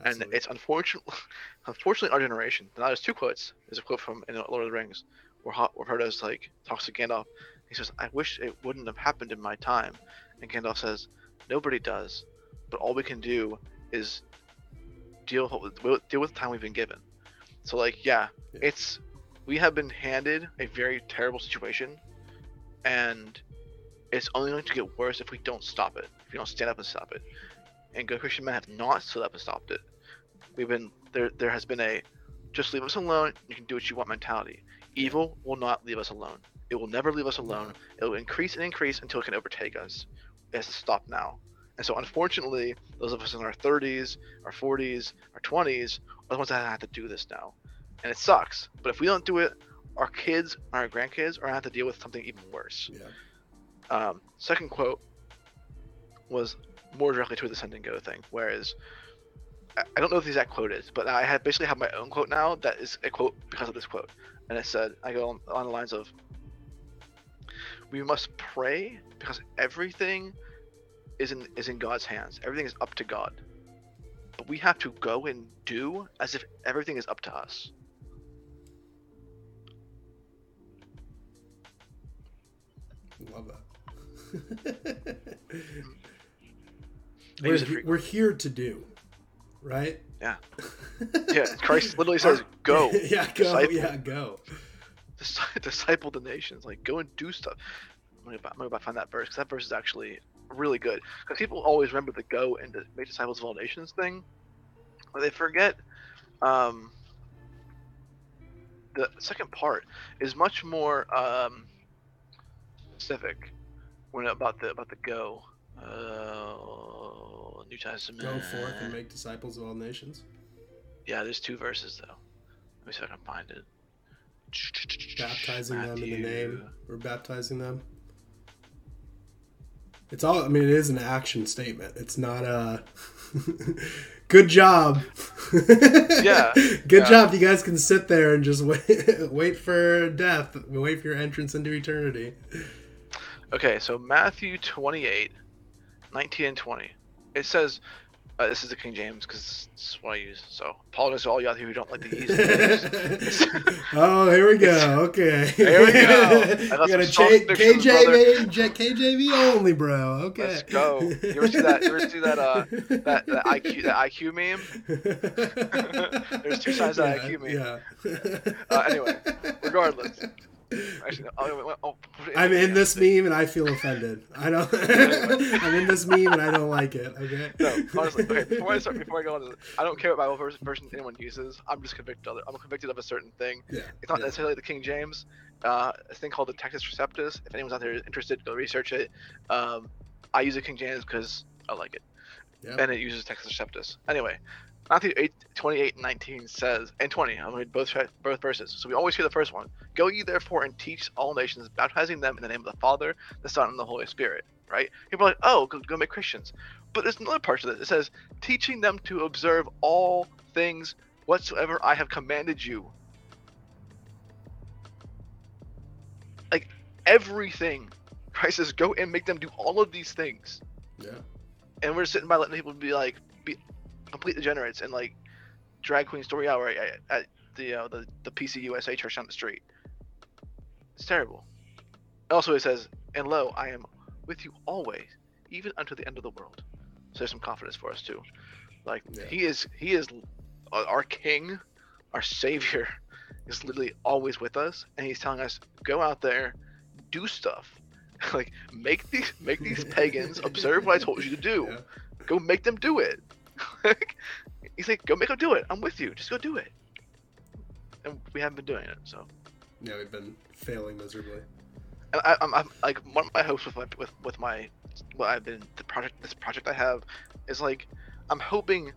Absolutely. 0.00 0.24
And 0.24 0.34
it's 0.34 0.46
unfortunate. 0.46 1.04
Unfortunately, 1.66 2.14
our 2.14 2.20
generation. 2.20 2.68
Now, 2.78 2.86
there's 2.86 3.00
two 3.00 3.14
quotes. 3.14 3.52
There's 3.68 3.78
a 3.78 3.82
quote 3.82 4.00
from 4.00 4.24
in 4.28 4.36
Lord 4.36 4.62
of 4.62 4.68
the 4.68 4.72
Rings, 4.72 5.04
where 5.42 5.54
where 5.74 5.86
Frodo's 5.86 6.22
like 6.22 6.50
talks 6.66 6.86
to 6.86 6.92
Gandalf, 6.92 7.24
he 7.68 7.74
says, 7.74 7.92
I 7.98 8.08
wish 8.12 8.38
it 8.40 8.56
wouldn't 8.64 8.86
have 8.86 8.96
happened 8.96 9.32
in 9.32 9.40
my 9.40 9.56
time. 9.56 9.94
And 10.40 10.50
Gandalf 10.50 10.78
says, 10.78 11.08
Nobody 11.50 11.78
does. 11.78 12.24
But 12.70 12.80
all 12.80 12.94
we 12.94 13.02
can 13.02 13.20
do 13.20 13.58
is 13.92 14.22
deal 15.26 15.60
with 15.62 15.82
deal 16.08 16.20
with 16.20 16.34
the 16.34 16.38
time 16.38 16.50
we've 16.50 16.60
been 16.60 16.72
given. 16.72 16.98
So 17.64 17.76
like, 17.76 18.04
yeah, 18.04 18.28
yeah, 18.52 18.60
it's 18.62 18.98
we 19.46 19.56
have 19.58 19.74
been 19.74 19.90
handed 19.90 20.46
a 20.58 20.66
very 20.66 21.00
terrible 21.08 21.38
situation, 21.38 21.96
and 22.84 23.40
it's 24.12 24.28
only 24.34 24.50
going 24.50 24.64
to 24.64 24.74
get 24.74 24.98
worse 24.98 25.20
if 25.20 25.30
we 25.30 25.38
don't 25.38 25.64
stop 25.64 25.96
it. 25.96 26.06
If 26.26 26.32
we 26.32 26.36
don't 26.36 26.48
stand 26.48 26.70
up 26.70 26.78
and 26.78 26.86
stop 26.86 27.12
it. 27.12 27.22
And 27.94 28.06
good 28.06 28.20
Christian 28.20 28.44
men 28.44 28.54
have 28.54 28.68
not 28.68 29.02
stood 29.02 29.22
up 29.22 29.32
and 29.32 29.40
stopped 29.40 29.70
it. 29.70 29.80
We've 30.56 30.68
been 30.68 30.90
there. 31.12 31.30
There 31.38 31.50
has 31.50 31.64
been 31.64 31.80
a 31.80 32.02
just 32.52 32.72
leave 32.74 32.82
us 32.82 32.96
alone. 32.96 33.32
You 33.48 33.54
can 33.54 33.64
do 33.64 33.76
what 33.76 33.88
you 33.88 33.96
want 33.96 34.08
mentality. 34.08 34.62
Evil 34.94 35.36
will 35.44 35.56
not 35.56 35.84
leave 35.84 35.98
us 35.98 36.10
alone. 36.10 36.38
It 36.70 36.74
will 36.74 36.86
never 36.86 37.12
leave 37.12 37.26
us 37.26 37.38
alone. 37.38 37.74
It 38.00 38.04
will 38.04 38.14
increase 38.14 38.54
and 38.54 38.64
increase 38.64 39.00
until 39.00 39.20
it 39.20 39.24
can 39.24 39.34
overtake 39.34 39.76
us. 39.76 40.06
It 40.52 40.56
has 40.56 40.66
to 40.66 40.72
stop 40.72 41.04
now. 41.08 41.38
And 41.76 41.86
so, 41.86 41.94
unfortunately, 41.94 42.74
those 42.98 43.12
of 43.12 43.22
us 43.22 43.34
in 43.34 43.42
our 43.42 43.52
30s, 43.52 44.16
our 44.44 44.52
40s, 44.52 45.12
our 45.34 45.40
20s 45.40 46.00
are 46.00 46.02
the 46.30 46.36
ones 46.36 46.48
that 46.48 46.68
have 46.68 46.80
to 46.80 46.86
do 46.88 47.06
this 47.08 47.26
now. 47.30 47.54
And 48.02 48.10
it 48.10 48.18
sucks. 48.18 48.68
But 48.82 48.90
if 48.90 49.00
we 49.00 49.06
don't 49.06 49.24
do 49.24 49.38
it, 49.38 49.52
our 49.96 50.08
kids, 50.08 50.56
our 50.72 50.88
grandkids 50.88 51.38
are 51.38 51.42
going 51.42 51.50
to 51.50 51.54
have 51.54 51.62
to 51.64 51.70
deal 51.70 51.86
with 51.86 52.00
something 52.00 52.22
even 52.24 52.42
worse. 52.52 52.90
Yeah. 52.92 53.00
Um, 53.90 54.20
second 54.38 54.70
quote 54.70 55.00
was 56.28 56.56
more 56.98 57.12
directly 57.12 57.36
to 57.36 57.48
the 57.48 57.54
send 57.54 57.74
and 57.74 57.84
go 57.84 57.98
thing, 57.98 58.22
whereas 58.30 58.74
I 59.76 60.00
don't 60.00 60.10
know 60.10 60.18
if 60.18 60.24
the 60.24 60.30
exact 60.30 60.50
quote 60.50 60.72
is, 60.72 60.90
but 60.92 61.06
I 61.06 61.24
have 61.24 61.44
basically 61.44 61.66
have 61.66 61.78
my 61.78 61.90
own 61.90 62.10
quote 62.10 62.28
now 62.28 62.56
that 62.56 62.78
is 62.78 62.98
a 63.04 63.10
quote 63.10 63.36
because 63.50 63.68
of 63.68 63.74
this 63.74 63.86
quote, 63.86 64.10
and 64.48 64.58
it 64.58 64.66
said 64.66 64.92
I 65.02 65.12
go 65.12 65.28
on, 65.28 65.40
on 65.48 65.66
the 65.66 65.70
lines 65.70 65.92
of, 65.92 66.12
"We 67.90 68.02
must 68.02 68.36
pray 68.36 68.98
because 69.18 69.40
everything 69.58 70.32
is 71.18 71.32
in 71.32 71.48
is 71.56 71.68
in 71.68 71.78
God's 71.78 72.04
hands. 72.04 72.40
Everything 72.44 72.66
is 72.66 72.74
up 72.80 72.94
to 72.96 73.04
God, 73.04 73.40
but 74.36 74.48
we 74.48 74.58
have 74.58 74.78
to 74.78 74.90
go 75.00 75.26
and 75.26 75.46
do 75.64 76.08
as 76.20 76.34
if 76.34 76.44
everything 76.64 76.96
is 76.96 77.06
up 77.08 77.20
to 77.22 77.36
us." 77.36 77.72
Love 83.32 83.48
that. 83.48 83.56
we're, 87.42 87.82
we're 87.84 87.96
here 87.96 88.32
to 88.32 88.48
do 88.48 88.84
right? 89.62 90.00
Yeah. 90.20 90.36
Yeah. 91.32 91.46
Christ 91.60 91.96
literally 91.96 92.18
says, 92.18 92.42
"Go." 92.64 92.90
yeah, 93.08 93.26
go. 93.26 93.44
Disciple. 93.44 93.72
Yeah, 93.72 93.96
go. 93.98 94.40
Disciple 95.62 96.10
the 96.10 96.20
nations. 96.20 96.64
Like, 96.64 96.82
go 96.84 96.98
and 96.98 97.14
do 97.16 97.32
stuff. 97.32 97.54
I'm 98.26 98.36
gonna, 98.36 98.54
I'm 98.60 98.68
gonna 98.68 98.78
find 98.82 98.96
that 98.96 99.10
verse 99.10 99.28
because 99.28 99.36
that 99.36 99.50
verse 99.50 99.66
is 99.66 99.72
actually 99.72 100.20
really 100.48 100.78
good. 100.78 101.00
Because 101.22 101.38
people 101.38 101.58
always 101.58 101.90
remember 101.90 102.12
the 102.12 102.22
go 102.24 102.56
and 102.56 102.72
the 102.72 102.84
make 102.96 103.06
disciples 103.06 103.38
of 103.38 103.44
all 103.44 103.54
nations 103.54 103.92
thing, 103.92 104.24
but 105.12 105.20
they 105.20 105.30
forget. 105.30 105.76
Um, 106.40 106.92
the 108.94 109.08
second 109.18 109.50
part 109.50 109.84
is 110.20 110.34
much 110.34 110.64
more 110.64 111.06
um, 111.14 111.66
specific 112.96 113.52
when 114.10 114.26
about 114.26 114.60
the 114.60 114.70
about 114.70 114.88
the 114.88 114.96
go. 114.96 115.42
Uh, 115.80 116.88
New 117.70 117.78
Testament. 117.78 118.22
Go 118.22 118.40
forth 118.40 118.74
and 118.80 118.92
make 118.92 119.08
disciples 119.08 119.58
of 119.58 119.64
all 119.64 119.74
nations. 119.74 120.22
Yeah, 121.06 121.22
there's 121.22 121.40
two 121.40 121.56
verses 121.56 122.00
though. 122.00 122.14
Let 122.80 122.86
me 122.86 122.92
see 122.92 123.04
if 123.04 123.04
I 123.04 123.14
can 123.14 123.24
find 123.24 123.50
it. 123.50 123.64
Baptizing 125.18 125.76
Matthew. 125.76 125.94
them 125.94 126.04
in 126.04 126.22
the 126.22 126.28
name. 126.28 126.70
We're 126.88 126.96
baptizing 126.96 127.58
them. 127.58 127.82
It's 130.10 130.24
all. 130.24 130.42
I 130.42 130.48
mean, 130.48 130.62
it 130.62 130.70
is 130.70 130.88
an 130.88 130.98
action 130.98 131.46
statement. 131.46 131.94
It's 131.96 132.16
not 132.16 132.44
a. 132.44 132.82
Good 134.28 134.48
job. 134.48 135.00
yeah. 135.52 136.52
Good 136.54 136.90
yeah. 136.90 137.08
job. 137.08 137.32
You 137.32 137.40
guys 137.40 137.62
can 137.62 137.78
sit 137.78 138.08
there 138.08 138.34
and 138.34 138.44
just 138.44 138.62
wait, 138.64 139.32
wait 139.32 139.56
for 139.56 140.10
death. 140.10 140.54
Wait 140.68 141.00
for 141.00 141.08
your 141.08 141.16
entrance 141.16 141.54
into 141.54 141.72
eternity. 141.72 142.34
Okay, 143.52 143.78
so 143.78 143.96
Matthew 143.96 144.58
28, 144.58 145.32
19 146.12 146.46
and 146.46 146.56
20. 146.56 146.90
It 147.34 147.46
says, 147.46 147.80
uh, 148.38 148.46
this 148.46 148.62
is 148.62 148.70
the 148.70 148.76
King 148.76 148.94
James 148.94 149.26
because 149.26 149.68
it's 149.72 150.02
what 150.02 150.12
I 150.12 150.16
use. 150.16 150.42
So 150.48 150.76
apologize 150.92 151.24
to 151.24 151.30
all 151.30 151.40
you 151.40 151.48
out 151.48 151.58
here 151.58 151.66
who 151.66 151.72
don't 151.72 151.90
like 151.90 152.02
to 152.02 152.16
use 152.16 152.30
it. 152.30 153.80
oh, 153.94 154.30
here 154.30 154.48
we 154.48 154.58
go. 154.58 155.00
Okay. 155.08 155.48
Here 155.56 155.84
we 155.84 155.92
go. 155.92 156.42
I 156.72 156.76
got, 156.86 157.00
a 157.00 157.06
J- 157.06 157.46
KJV, 157.46 158.46
KJV 158.48 159.56
only, 159.56 159.72
bro. 159.72 160.20
Okay. 160.26 160.46
Let's 160.46 160.62
go. 160.62 161.00
You 161.00 161.34
ever 161.36 161.48
see 161.48 161.60
that? 161.60 161.82
You 161.82 161.88
ever 161.88 162.08
see 162.08 162.20
that? 162.20 162.38
Uh, 162.38 162.64
that, 162.70 163.26
that 163.26 163.44
IQ 163.46 163.82
that 163.84 163.96
IQ 163.96 164.34
meme? 164.34 164.60
There's 166.42 166.60
two 166.60 166.72
sides 166.72 166.98
of 166.98 167.06
yeah, 167.06 167.18
IQ 167.18 167.40
meme. 167.40 167.50
Yeah. 167.50 168.54
Uh, 168.70 168.84
anyway, 168.88 169.16
regardless, 169.62 170.20
Actually, 170.20 170.28
I'll, 170.28 170.30
I'll 170.30 170.47
I'm 172.36 172.52
in 172.52 172.74
this 172.74 172.96
meme 172.96 173.24
and 173.26 173.34
I 173.34 173.46
feel 173.46 173.68
offended. 173.68 174.24
I 174.36 174.50
don't. 174.50 174.68
I'm 175.62 175.74
in 175.74 175.86
this 175.86 176.06
meme 176.06 176.32
and 176.32 176.42
I 176.42 176.50
don't 176.50 176.68
like 176.68 176.94
it. 176.94 177.14
Okay. 177.18 177.52
No, 177.58 177.82
honestly. 177.98 178.24
Okay. 178.24 178.44
Before 178.44 178.72
I 178.72 178.78
start, 178.78 178.98
before 178.98 179.20
I 179.20 179.22
go 179.22 179.34
on, 179.36 179.54
I 179.78 179.82
don't 179.82 179.98
care 179.98 180.10
what 180.10 180.18
Bible 180.18 180.36
version, 180.36 180.60
version 180.62 180.88
anyone 180.92 181.16
uses. 181.18 181.60
I'm 181.68 181.80
just 181.82 181.96
convicted 181.96 182.28
of 182.28 182.36
it. 182.36 182.44
I'm 182.46 182.54
convicted 182.56 182.90
of 182.90 182.98
a 182.98 183.02
certain 183.02 183.30
thing. 183.38 183.62
Yeah. 183.70 183.80
It's 184.02 184.10
not 184.10 184.18
yeah. 184.18 184.26
necessarily 184.26 184.54
the 184.54 184.62
King 184.62 184.82
James. 184.82 185.26
Uh, 185.64 185.92
a 186.10 186.14
thing 186.14 186.30
called 186.30 186.48
the 186.48 186.54
Textus 186.54 186.82
Receptus. 186.84 187.40
If 187.46 187.54
anyone's 187.54 187.72
out 187.72 187.80
there 187.80 187.94
interested, 187.94 188.44
go 188.44 188.54
research 188.54 188.92
it. 188.92 189.10
Um, 189.50 189.88
I 190.34 190.42
use 190.42 190.54
the 190.54 190.62
King 190.62 190.76
James 190.76 191.04
because 191.04 191.44
I 191.68 191.74
like 191.74 191.94
it. 191.94 192.02
Yeah. 192.62 192.76
And 192.78 192.92
it 192.92 193.00
uses 193.00 193.24
Textus 193.24 193.58
Receptus. 193.58 193.96
Anyway, 194.08 194.38
Matthew 194.90 195.12
8, 195.16 195.32
28 195.54 195.94
and 195.94 196.02
19 196.02 196.48
says, 196.48 196.92
and 196.98 197.10
20, 197.10 197.34
I'm 197.34 197.50
going 197.50 197.52
to 197.52 197.58
read 197.58 197.72
both, 197.72 197.94
both 198.22 198.40
verses. 198.40 198.74
So 198.78 198.88
we 198.88 198.94
always 198.94 199.14
hear 199.14 199.24
the 199.24 199.30
first 199.30 199.52
one. 199.52 199.68
Go 199.94 200.08
ye 200.08 200.22
therefore 200.22 200.64
and 200.64 200.76
teach 200.78 201.10
all 201.16 201.34
nations, 201.34 201.68
baptizing 201.68 202.20
them 202.20 202.36
in 202.38 202.42
the 202.42 202.48
name 202.48 202.60
of 202.60 202.72
the 202.72 202.78
Father, 202.80 203.14
the 203.42 203.48
Son, 203.48 203.68
and 203.68 203.78
the 203.78 203.84
Holy 203.84 204.06
Spirit. 204.06 204.44
Right? 204.70 204.90
People 205.10 205.26
are 205.26 205.30
like, 205.30 205.38
oh, 205.42 205.66
go, 205.66 205.80
go 205.80 205.96
make 205.96 206.08
Christians. 206.08 206.52
But 206.92 207.04
there's 207.04 207.20
another 207.20 207.38
part 207.38 207.60
to 207.62 207.66
this. 207.68 207.80
It 207.80 207.86
says, 207.86 208.10
teaching 208.40 208.80
them 208.80 208.98
to 209.04 209.24
observe 209.24 209.68
all 209.80 210.26
things 210.54 210.94
whatsoever 211.26 211.78
I 211.82 211.94
have 211.94 212.08
commanded 212.08 212.64
you. 212.64 212.90
Like 216.50 216.68
everything. 217.06 217.90
Christ 218.32 218.56
says, 218.56 218.72
go 218.72 218.94
and 218.94 219.12
make 219.12 219.26
them 219.26 219.38
do 219.38 219.48
all 219.56 219.80
of 219.80 219.92
these 219.92 220.12
things. 220.12 220.60
Yeah. 220.98 221.10
And 221.82 221.94
we're 221.94 222.06
sitting 222.06 222.28
by 222.28 222.36
letting 222.36 222.54
people 222.54 222.72
be 222.72 222.94
like, 222.94 223.16
be 223.44 223.56
complete 224.08 224.36
degenerates 224.36 224.80
and 224.80 224.92
like 224.92 225.14
drag 225.82 226.06
queen 226.06 226.22
story 226.22 226.48
hour 226.48 226.68
at, 226.68 227.00
at 227.10 227.26
the 227.56 227.74
uh, 227.74 227.88
the 227.88 228.06
the 228.24 228.30
PC 228.30 228.62
USA 228.62 228.96
church 228.96 229.16
down 229.16 229.26
the 229.26 229.32
street. 229.32 229.62
It's 230.96 231.06
terrible. 231.06 231.44
Also, 232.30 232.54
it 232.54 232.60
says, 232.60 232.88
"And 233.14 233.26
lo, 233.26 233.52
I 233.56 233.68
am 233.68 233.84
with 234.26 234.44
you 234.44 234.52
always, 234.66 235.06
even 235.50 235.72
unto 235.76 235.94
the 235.94 236.06
end 236.06 236.16
of 236.16 236.22
the 236.22 236.30
world." 236.30 236.62
So 237.12 237.20
there's 237.20 237.30
some 237.30 237.40
confidence 237.40 237.76
for 237.76 237.90
us 237.90 238.02
too. 238.02 238.22
Like 238.84 239.02
yeah. 239.10 239.24
he 239.26 239.44
is, 239.44 239.66
he 239.78 239.92
is 239.92 240.06
our 240.72 241.02
King, 241.02 241.58
our 242.14 242.22
Savior, 242.22 242.88
is 243.46 243.64
literally 243.64 243.92
always 244.04 244.40
with 244.40 244.56
us, 244.56 244.84
and 244.96 245.06
he's 245.06 245.18
telling 245.18 245.40
us, 245.40 245.60
"Go 245.84 246.00
out 246.00 246.20
there, 246.20 246.54
do 247.10 247.26
stuff." 247.26 247.74
like 248.34 248.52
make 248.72 249.08
these 249.10 249.32
make 249.40 249.60
these 249.60 249.84
pagans 249.90 250.40
observe 250.42 250.86
what 250.86 251.00
I 251.00 251.04
told 251.04 251.24
you 251.24 251.30
to 251.30 251.40
do. 251.40 251.68
Yeah. 251.70 251.78
Go 252.26 252.38
make 252.38 252.62
them 252.62 252.76
do 252.76 252.98
it. 252.98 253.20
He's 254.76 254.88
like, 254.88 255.04
go 255.04 255.16
make 255.16 255.28
them 255.28 255.38
do 255.38 255.54
it. 255.54 255.64
I'm 255.70 255.80
with 255.80 256.00
you. 256.00 256.14
Just 256.14 256.30
go 256.30 256.38
do 256.38 256.56
it. 256.56 256.72
And 258.04 258.20
we 258.32 258.40
haven't 258.40 258.56
been 258.56 258.64
doing 258.64 258.84
it, 258.84 258.98
so. 259.04 259.26
Yeah, 259.82 259.98
we've 259.98 260.10
been 260.10 260.34
failing 260.54 260.96
miserably. 260.96 261.40
And 262.12 262.22
I, 262.24 262.36
am 262.40 262.54
I'm 262.54 262.70
like 262.82 262.98
one 263.14 263.26
of 263.26 263.34
my 263.34 263.42
hopes 263.42 263.66
with 263.66 263.76
my 263.76 263.84
with 263.98 264.10
with 264.24 264.38
my 264.40 264.70
what 265.16 265.28
I've 265.28 265.44
been 265.44 265.62
the 265.76 265.84
project 265.84 266.20
this 266.22 266.32
project 266.32 266.66
I 266.66 266.72
have 266.72 267.02
is 267.48 267.60
like 267.60 267.86
I'm 268.30 268.40
hoping 268.40 268.92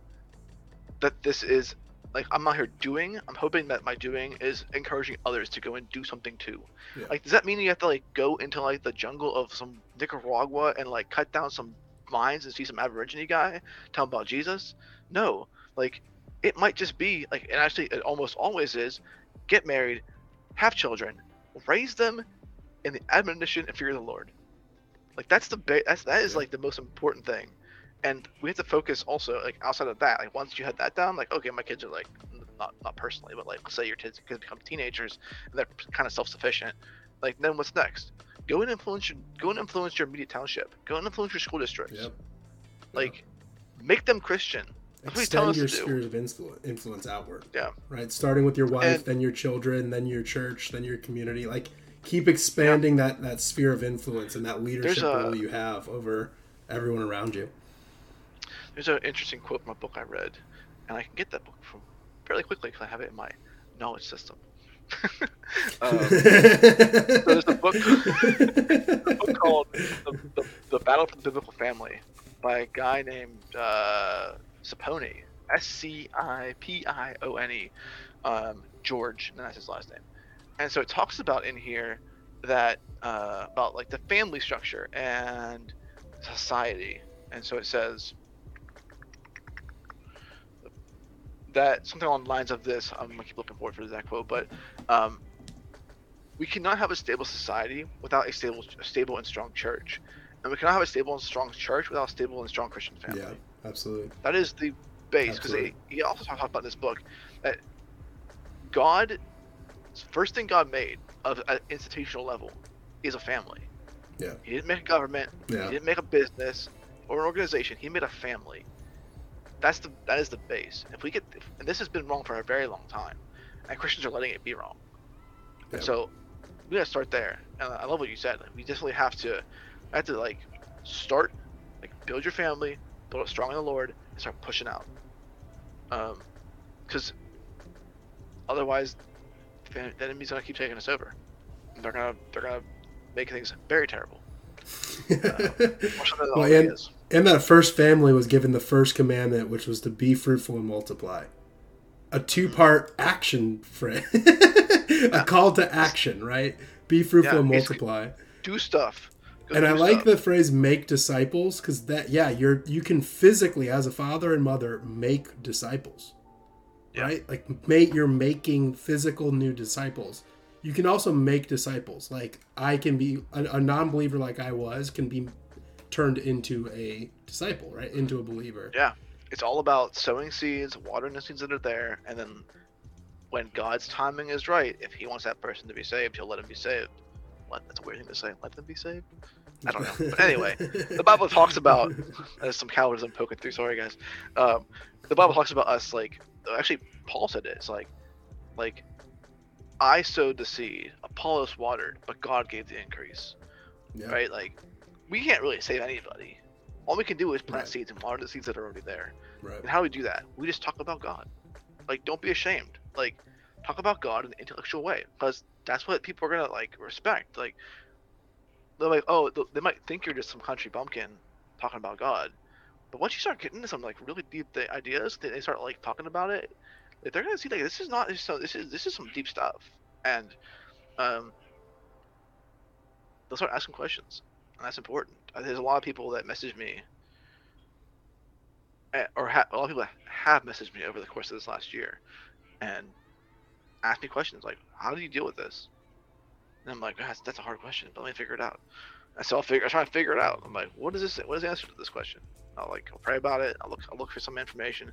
that 1.00 1.22
this 1.22 1.42
is 1.42 1.74
like 2.14 2.26
I'm 2.30 2.44
not 2.44 2.56
here 2.56 2.68
doing. 2.80 3.18
I'm 3.28 3.34
hoping 3.34 3.68
that 3.68 3.84
my 3.84 3.94
doing 3.94 4.36
is 4.40 4.64
encouraging 4.74 5.16
others 5.24 5.48
to 5.50 5.60
go 5.60 5.76
and 5.76 5.88
do 5.90 6.04
something 6.04 6.36
too. 6.36 6.62
Yeah. 6.98 7.06
Like, 7.10 7.22
does 7.22 7.32
that 7.32 7.44
mean 7.44 7.60
you 7.60 7.68
have 7.68 7.78
to 7.78 7.86
like 7.86 8.04
go 8.14 8.36
into 8.36 8.60
like 8.60 8.82
the 8.82 8.92
jungle 8.92 9.34
of 9.34 9.54
some 9.54 9.78
Nicaragua 9.98 10.74
and 10.78 10.88
like 10.88 11.10
cut 11.10 11.30
down 11.32 11.50
some 11.50 11.74
mines 12.12 12.44
and 12.44 12.54
see 12.54 12.64
some 12.64 12.78
Aborigine 12.78 13.26
guy 13.26 13.60
tell 13.92 14.04
him 14.04 14.10
about 14.10 14.26
Jesus. 14.26 14.74
No, 15.10 15.48
like 15.76 16.02
it 16.42 16.56
might 16.56 16.76
just 16.76 16.98
be 16.98 17.26
like, 17.32 17.48
and 17.50 17.60
actually, 17.60 17.86
it 17.86 18.02
almost 18.02 18.36
always 18.36 18.76
is: 18.76 19.00
get 19.48 19.66
married, 19.66 20.02
have 20.54 20.74
children, 20.76 21.20
raise 21.66 21.94
them 21.96 22.24
in 22.84 22.94
the 22.94 23.00
admonition 23.10 23.64
and 23.68 23.76
fear 23.76 23.90
of 23.90 23.96
the 23.96 24.02
Lord. 24.02 24.30
Like 25.16 25.28
that's 25.28 25.48
the 25.48 25.58
ba- 25.58 25.82
that's 25.86 26.04
that 26.04 26.22
is 26.22 26.36
like 26.36 26.50
the 26.50 26.58
most 26.58 26.78
important 26.78 27.26
thing, 27.26 27.48
and 28.04 28.28
we 28.42 28.50
have 28.50 28.56
to 28.56 28.64
focus 28.64 29.04
also 29.04 29.40
like 29.44 29.58
outside 29.62 29.88
of 29.88 29.98
that. 30.00 30.20
Like 30.20 30.34
once 30.34 30.58
you 30.58 30.64
had 30.64 30.78
that 30.78 30.96
down, 30.96 31.16
like 31.16 31.32
okay, 31.32 31.50
my 31.50 31.62
kids 31.62 31.84
are 31.84 31.90
like 31.90 32.08
not 32.58 32.74
not 32.84 32.96
personally, 32.96 33.34
but 33.36 33.46
like 33.46 33.60
say 33.70 33.86
your 33.86 33.96
kids 33.96 34.20
could 34.26 34.40
become 34.40 34.58
teenagers 34.64 35.18
and 35.50 35.58
they're 35.58 35.66
kind 35.92 36.06
of 36.06 36.12
self 36.12 36.28
sufficient. 36.28 36.74
Like 37.22 37.36
then 37.40 37.56
what's 37.56 37.74
next? 37.74 38.12
Go 38.48 38.62
and 38.62 38.70
influence 38.70 39.08
your 39.08 39.18
go 39.38 39.50
and 39.50 39.58
influence 39.58 39.98
your 39.98 40.08
immediate 40.08 40.28
township. 40.28 40.74
Go 40.84 40.96
and 40.96 41.06
influence 41.06 41.32
your 41.32 41.40
school 41.40 41.58
districts. 41.58 42.00
Yep. 42.00 42.12
Like, 42.92 43.24
make 43.82 44.04
them 44.04 44.20
Christian. 44.20 44.66
extend 45.04 45.56
your 45.56 45.68
sphere 45.68 45.98
of 45.98 46.14
influence 46.14 47.06
outward. 47.06 47.44
Yeah. 47.54 47.70
Right. 47.88 48.10
Starting 48.12 48.44
with 48.44 48.56
your 48.56 48.66
wife, 48.66 48.96
and, 48.96 49.04
then 49.04 49.20
your 49.20 49.32
children, 49.32 49.90
then 49.90 50.06
your 50.06 50.22
church, 50.22 50.70
then 50.70 50.84
your 50.84 50.98
community. 50.98 51.46
Like 51.46 51.68
keep 52.04 52.28
expanding 52.28 52.98
yeah. 52.98 53.08
that 53.08 53.22
that 53.22 53.40
sphere 53.40 53.72
of 53.72 53.82
influence 53.82 54.34
and 54.34 54.44
that 54.46 54.62
leadership 54.62 55.04
a, 55.04 55.22
role 55.22 55.34
you 55.34 55.48
have 55.48 55.88
over 55.88 56.30
everyone 56.68 57.02
around 57.02 57.34
you. 57.34 57.48
There's 58.74 58.88
an 58.88 58.98
interesting 59.04 59.40
quote 59.40 59.62
from 59.62 59.72
a 59.72 59.74
book 59.74 59.92
I 59.96 60.02
read, 60.02 60.32
and 60.88 60.96
I 60.96 61.02
can 61.02 61.12
get 61.14 61.30
that 61.30 61.44
book 61.44 61.56
from 61.60 61.80
fairly 62.24 62.42
quickly 62.42 62.70
because 62.70 62.86
I 62.86 62.90
have 62.90 63.00
it 63.00 63.10
in 63.10 63.16
my 63.16 63.30
knowledge 63.78 64.08
system. 64.08 64.36
Um, 65.80 65.98
so 65.98 66.08
there's 66.08 67.44
a 67.46 67.54
book, 67.54 67.74
a 67.74 69.14
book 69.14 69.38
called 69.38 69.66
the, 69.72 70.18
the, 70.34 70.46
the, 70.70 70.78
Battle 70.80 71.06
for 71.06 71.16
the 71.16 71.22
Biblical 71.22 71.52
Family 71.52 72.00
by 72.40 72.60
a 72.60 72.66
guy 72.66 73.02
named 73.02 73.38
uh, 73.56 74.32
Scipione, 74.64 75.22
S 75.54 75.66
C 75.66 76.08
I 76.14 76.54
P 76.60 76.84
I 76.86 77.14
O 77.22 77.36
N 77.36 77.50
E, 77.50 77.70
um, 78.24 78.62
George, 78.82 79.32
and 79.36 79.44
that's 79.44 79.56
his 79.56 79.68
last 79.68 79.90
name. 79.90 80.00
And 80.58 80.70
so 80.70 80.80
it 80.80 80.88
talks 80.88 81.18
about 81.18 81.44
in 81.44 81.56
here 81.56 82.00
that 82.44 82.78
uh, 83.02 83.46
about 83.52 83.74
like 83.74 83.90
the 83.90 83.98
family 84.08 84.40
structure 84.40 84.88
and 84.92 85.72
society. 86.20 87.00
And 87.30 87.44
so 87.44 87.56
it 87.56 87.66
says 87.66 88.14
that 91.54 91.86
something 91.86 92.06
along 92.06 92.24
the 92.24 92.30
lines 92.30 92.50
of 92.50 92.62
this. 92.62 92.92
I'm 92.98 93.08
gonna 93.08 93.24
keep 93.24 93.36
looking 93.36 93.56
forward 93.56 93.74
for 93.74 93.86
that 93.86 94.08
quote, 94.08 94.28
but 94.28 94.46
um, 94.88 95.20
we 96.38 96.46
cannot 96.46 96.78
have 96.78 96.90
a 96.90 96.96
stable 96.96 97.24
society 97.24 97.84
without 98.02 98.28
a 98.28 98.32
stable, 98.32 98.64
a 98.80 98.84
stable 98.84 99.16
and 99.18 99.26
strong 99.26 99.52
church, 99.54 100.00
and 100.42 100.50
we 100.50 100.56
cannot 100.56 100.72
have 100.72 100.82
a 100.82 100.86
stable 100.86 101.12
and 101.12 101.22
strong 101.22 101.50
church 101.50 101.88
without 101.88 102.08
a 102.08 102.12
stable 102.12 102.40
and 102.40 102.48
strong 102.48 102.68
Christian 102.68 102.96
family. 102.96 103.20
Yeah, 103.20 103.68
absolutely. 103.68 104.10
That 104.22 104.34
is 104.34 104.52
the 104.54 104.72
base 105.10 105.38
because 105.38 105.54
he 105.88 106.02
also 106.02 106.24
talks 106.24 106.42
about 106.42 106.60
in 106.60 106.64
this 106.64 106.74
book 106.74 107.02
that 107.42 107.58
God, 108.72 109.18
first 110.10 110.34
thing 110.34 110.46
God 110.46 110.70
made 110.70 110.98
of 111.24 111.42
an 111.48 111.58
institutional 111.70 112.24
level 112.24 112.50
is 113.02 113.14
a 113.14 113.20
family. 113.20 113.60
Yeah. 114.18 114.34
He 114.42 114.52
didn't 114.52 114.66
make 114.66 114.80
a 114.80 114.84
government. 114.84 115.30
Yeah. 115.48 115.66
He 115.66 115.72
didn't 115.72 115.84
make 115.84 115.98
a 115.98 116.02
business 116.02 116.68
or 117.08 117.20
an 117.20 117.26
organization. 117.26 117.76
He 117.78 117.88
made 117.88 118.02
a 118.02 118.08
family 118.08 118.64
that's 119.62 119.78
the 119.78 119.90
that 120.06 120.18
is 120.18 120.28
the 120.28 120.36
base. 120.36 120.84
If 120.92 121.02
we 121.02 121.10
get, 121.10 121.22
if, 121.34 121.48
and 121.58 121.66
this 121.66 121.78
has 121.78 121.88
been 121.88 122.06
wrong 122.06 122.24
for 122.24 122.38
a 122.38 122.42
very 122.42 122.66
long 122.66 122.82
time, 122.88 123.16
and 123.68 123.78
Christians 123.78 124.04
are 124.04 124.10
letting 124.10 124.32
it 124.32 124.44
be 124.44 124.54
wrong. 124.54 124.76
Yeah. 125.72 125.80
So 125.80 126.10
we 126.68 126.76
gotta 126.76 126.88
start 126.88 127.10
there. 127.10 127.38
And 127.60 127.72
I 127.72 127.86
love 127.86 128.00
what 128.00 128.08
you 128.08 128.16
said. 128.16 128.40
Like, 128.40 128.50
we 128.56 128.62
definitely 128.62 128.92
have 128.92 129.14
to, 129.16 129.42
have 129.92 130.04
to 130.06 130.18
like 130.18 130.38
start, 130.82 131.32
like 131.80 131.92
build 132.06 132.24
your 132.24 132.32
family, 132.32 132.76
build 133.08 133.24
it 133.24 133.28
strong 133.28 133.50
in 133.50 133.56
the 133.56 133.62
Lord, 133.62 133.94
and 134.10 134.20
start 134.20 134.40
pushing 134.40 134.66
out. 134.66 134.84
Um, 135.90 136.18
because 136.86 137.12
otherwise, 138.48 138.96
the 139.72 139.92
enemy's 140.00 140.30
gonna 140.30 140.42
keep 140.42 140.56
taking 140.56 140.76
us 140.76 140.88
over. 140.88 141.14
They're 141.80 141.92
gonna 141.92 142.14
they're 142.32 142.42
gonna 142.42 142.62
make 143.14 143.30
things 143.30 143.54
very 143.68 143.86
terrible. 143.86 144.20
Uh, 145.10 145.48
well, 146.36 146.44
and, 146.44 146.78
and 147.12 147.26
that 147.26 147.42
first 147.42 147.76
family 147.76 148.12
was 148.12 148.26
given 148.26 148.52
the 148.52 148.60
first 148.60 148.94
commandment, 148.94 149.48
which 149.48 149.66
was 149.66 149.80
to 149.82 149.90
be 149.90 150.14
fruitful 150.14 150.56
and 150.56 150.66
multiply. 150.66 151.24
A 152.10 152.20
two 152.20 152.48
part 152.48 152.94
action 152.98 153.60
frame, 153.60 154.04
a 155.12 155.24
call 155.24 155.52
to 155.52 155.74
action, 155.74 156.24
right? 156.24 156.56
Be 156.88 157.02
fruitful 157.02 157.34
yeah, 157.34 157.40
and 157.40 157.48
multiply. 157.48 158.08
Do 158.42 158.58
stuff. 158.58 159.10
Go 159.46 159.56
and 159.56 159.66
I 159.66 159.72
like 159.72 160.00
stuff. 160.00 160.04
the 160.04 160.16
phrase 160.16 160.50
"make 160.50 160.86
disciples" 160.86 161.60
because 161.60 161.86
that, 161.86 162.10
yeah, 162.10 162.30
you're 162.30 162.62
you 162.66 162.80
can 162.80 163.00
physically, 163.00 163.70
as 163.70 163.86
a 163.86 163.90
father 163.90 164.34
and 164.34 164.42
mother, 164.42 164.80
make 164.84 165.42
disciples, 165.42 166.14
yeah. 166.94 167.02
right? 167.02 167.28
Like, 167.28 167.66
make 167.66 167.94
you're 167.94 168.06
making 168.06 168.74
physical 168.74 169.32
new 169.32 169.52
disciples. 169.52 170.24
You 170.60 170.72
can 170.72 170.86
also 170.86 171.12
make 171.12 171.48
disciples. 171.48 172.10
Like 172.10 172.40
I 172.56 172.76
can 172.76 172.96
be 172.96 173.18
a, 173.32 173.44
a 173.44 173.60
non-believer, 173.60 174.18
like 174.18 174.38
I 174.38 174.52
was, 174.52 174.90
can 174.90 175.08
be 175.08 175.28
turned 175.92 176.18
into 176.18 176.68
a 176.72 177.08
disciple, 177.26 177.70
right? 177.70 177.92
Into 177.92 178.18
a 178.18 178.22
believer. 178.22 178.72
Yeah. 178.74 178.92
It's 179.30 179.42
all 179.42 179.60
about 179.60 179.94
sowing 179.94 180.30
seeds, 180.30 180.76
watering 180.76 181.12
the 181.12 181.22
seeds 181.22 181.40
that 181.40 181.52
are 181.52 181.58
there, 181.58 182.00
and 182.06 182.18
then 182.18 182.44
when 183.30 183.50
God's 183.54 183.88
timing 183.88 184.28
is 184.28 184.48
right, 184.48 184.76
if 184.80 184.92
he 184.92 185.06
wants 185.06 185.24
that 185.24 185.40
person 185.40 185.68
to 185.68 185.74
be 185.74 185.82
saved, 185.82 186.16
he'll 186.16 186.28
let 186.28 186.38
him 186.38 186.46
be 186.46 186.54
saved. 186.54 186.90
What? 187.48 187.62
That's 187.66 187.80
a 187.80 187.82
weird 187.82 187.98
thing 187.98 188.08
to 188.08 188.14
say. 188.14 188.32
Let 188.42 188.52
them 188.52 188.66
be 188.66 188.74
saved? 188.74 189.04
I 189.66 189.70
don't 189.70 189.82
know. 189.82 190.10
But 190.10 190.20
anyway, 190.20 190.56
the 190.58 191.02
Bible 191.04 191.28
talks 191.28 191.56
about 191.56 191.92
there's 192.42 192.56
some 192.56 192.68
cowards 192.68 193.02
I'm 193.02 193.10
poking 193.10 193.38
through. 193.38 193.52
Sorry, 193.52 193.76
guys. 193.76 193.96
Um, 194.36 194.66
the 195.08 195.14
Bible 195.14 195.34
talks 195.34 195.50
about 195.50 195.66
us 195.66 195.94
like 195.94 196.20
actually 196.58 196.80
Paul 197.06 197.28
said 197.28 197.46
it. 197.46 197.54
It's 197.56 197.68
like 197.68 197.88
like 198.56 198.84
I 199.80 200.02
sowed 200.02 200.36
the 200.36 200.44
seed, 200.44 200.92
Apollos 201.04 201.56
watered, 201.56 201.98
but 202.06 202.20
God 202.20 202.48
gave 202.48 202.68
the 202.68 202.80
increase. 202.80 203.34
Yeah. 203.94 204.06
Right? 204.06 204.30
Like 204.30 204.60
we 205.12 205.20
can't 205.20 205.42
really 205.42 205.60
save 205.60 205.82
anybody. 205.82 206.38
All 206.86 206.96
we 206.96 207.04
can 207.04 207.18
do 207.18 207.34
is 207.34 207.42
plant 207.42 207.64
right. 207.64 207.68
seeds 207.68 207.90
and 207.90 208.02
water 208.02 208.22
the 208.22 208.26
seeds 208.26 208.46
that 208.46 208.56
are 208.56 208.64
already 208.64 208.80
there. 208.80 209.12
Right. 209.42 209.60
And 209.60 209.68
how 209.68 209.80
do 209.80 209.82
we 209.82 209.90
do 209.90 210.02
that? 210.04 210.24
We 210.36 210.46
just 210.46 210.62
talk 210.62 210.80
about 210.80 211.00
God. 211.00 211.28
Like, 211.86 212.02
don't 212.06 212.20
be 212.22 212.30
ashamed. 212.30 212.78
Like, 212.96 213.18
talk 213.66 213.78
about 213.78 214.00
God 214.00 214.24
in 214.24 214.30
an 214.30 214.36
intellectual 214.38 214.82
way, 214.82 215.04
because 215.12 215.44
that's 215.66 215.86
what 215.86 216.02
people 216.02 216.26
are 216.26 216.30
gonna 216.30 216.50
like 216.50 216.76
respect. 216.80 217.36
Like, 217.36 217.54
they're 218.78 218.88
like, 218.88 219.04
oh, 219.06 219.30
they 219.52 219.60
might 219.60 219.76
think 219.86 220.06
you're 220.06 220.14
just 220.14 220.30
some 220.30 220.40
country 220.40 220.70
bumpkin 220.70 221.10
talking 221.60 221.76
about 221.76 221.98
God, 221.98 222.30
but 222.90 222.98
once 222.98 223.12
you 223.14 223.20
start 223.20 223.38
getting 223.38 223.58
into 223.58 223.68
some 223.68 223.82
like 223.82 223.96
really 224.06 224.24
deep 224.30 224.46
ideas, 224.70 225.18
they 225.20 225.40
start 225.42 225.60
like 225.60 225.82
talking 225.82 226.06
about 226.06 226.30
it. 226.30 226.50
They're 227.12 227.22
gonna 227.22 227.36
see 227.36 227.50
like 227.50 227.62
this 227.62 227.80
is 227.80 227.90
not 227.90 228.08
this 228.08 228.28
is 228.28 228.40
this 228.40 228.54
is 228.54 228.72
this 228.72 228.86
is 228.86 228.94
some 228.94 229.10
deep 229.14 229.28
stuff, 229.28 229.56
and 230.06 230.28
um, 230.98 231.32
they'll 233.28 233.36
start 233.36 233.52
asking 233.54 233.74
questions 233.74 234.22
and 234.62 234.66
that's 234.68 234.78
important. 234.78 235.16
Uh, 235.34 235.42
there's 235.42 235.58
a 235.58 235.62
lot 235.62 235.76
of 235.76 235.82
people 235.82 236.10
that 236.10 236.24
message 236.24 236.54
me, 236.54 236.80
eh, 238.94 239.06
or 239.16 239.26
ha- 239.26 239.46
a 239.50 239.56
lot 239.56 239.64
of 239.64 239.70
people 239.70 239.86
have 240.06 240.44
messaged 240.44 240.72
me 240.72 240.84
over 240.84 241.00
the 241.00 241.06
course 241.06 241.32
of 241.32 241.36
this 241.36 241.48
last 241.48 241.74
year, 241.74 241.98
and 242.60 242.86
ask 243.82 244.00
me 244.00 244.08
questions 244.08 244.44
like, 244.44 244.58
"How 244.78 244.94
do 244.94 245.00
you 245.00 245.08
deal 245.08 245.24
with 245.24 245.34
this?" 245.34 245.68
And 246.64 246.72
I'm 246.72 246.80
like, 246.80 246.96
that's, 246.96 247.20
that's 247.22 247.40
a 247.40 247.42
hard 247.42 247.58
question, 247.58 247.88
but 247.92 248.02
let 248.04 248.10
me 248.10 248.14
figure 248.14 248.34
it 248.34 248.40
out. 248.40 248.60
And 249.16 249.26
so 249.26 249.36
I'll 249.36 249.42
figure, 249.42 249.66
I 249.66 249.68
try 249.68 249.84
to 249.84 249.90
figure 249.90 250.12
it 250.12 250.20
out. 250.20 250.42
I'm 250.44 250.52
like, 250.52 250.70
what 250.76 250.94
is 250.94 251.02
this? 251.02 251.16
What 251.26 251.34
is 251.36 251.42
the 251.42 251.48
answer 251.48 251.66
to 251.66 251.72
this 251.76 251.88
question? 251.88 252.20
I'll 252.56 252.70
like, 252.70 252.88
I'll 252.92 253.00
pray 253.00 253.16
about 253.16 253.40
it. 253.40 253.56
I'll 253.60 253.70
look, 253.70 253.80
I'll 253.90 253.98
look 253.98 254.12
for 254.12 254.20
some 254.20 254.38
information. 254.38 254.92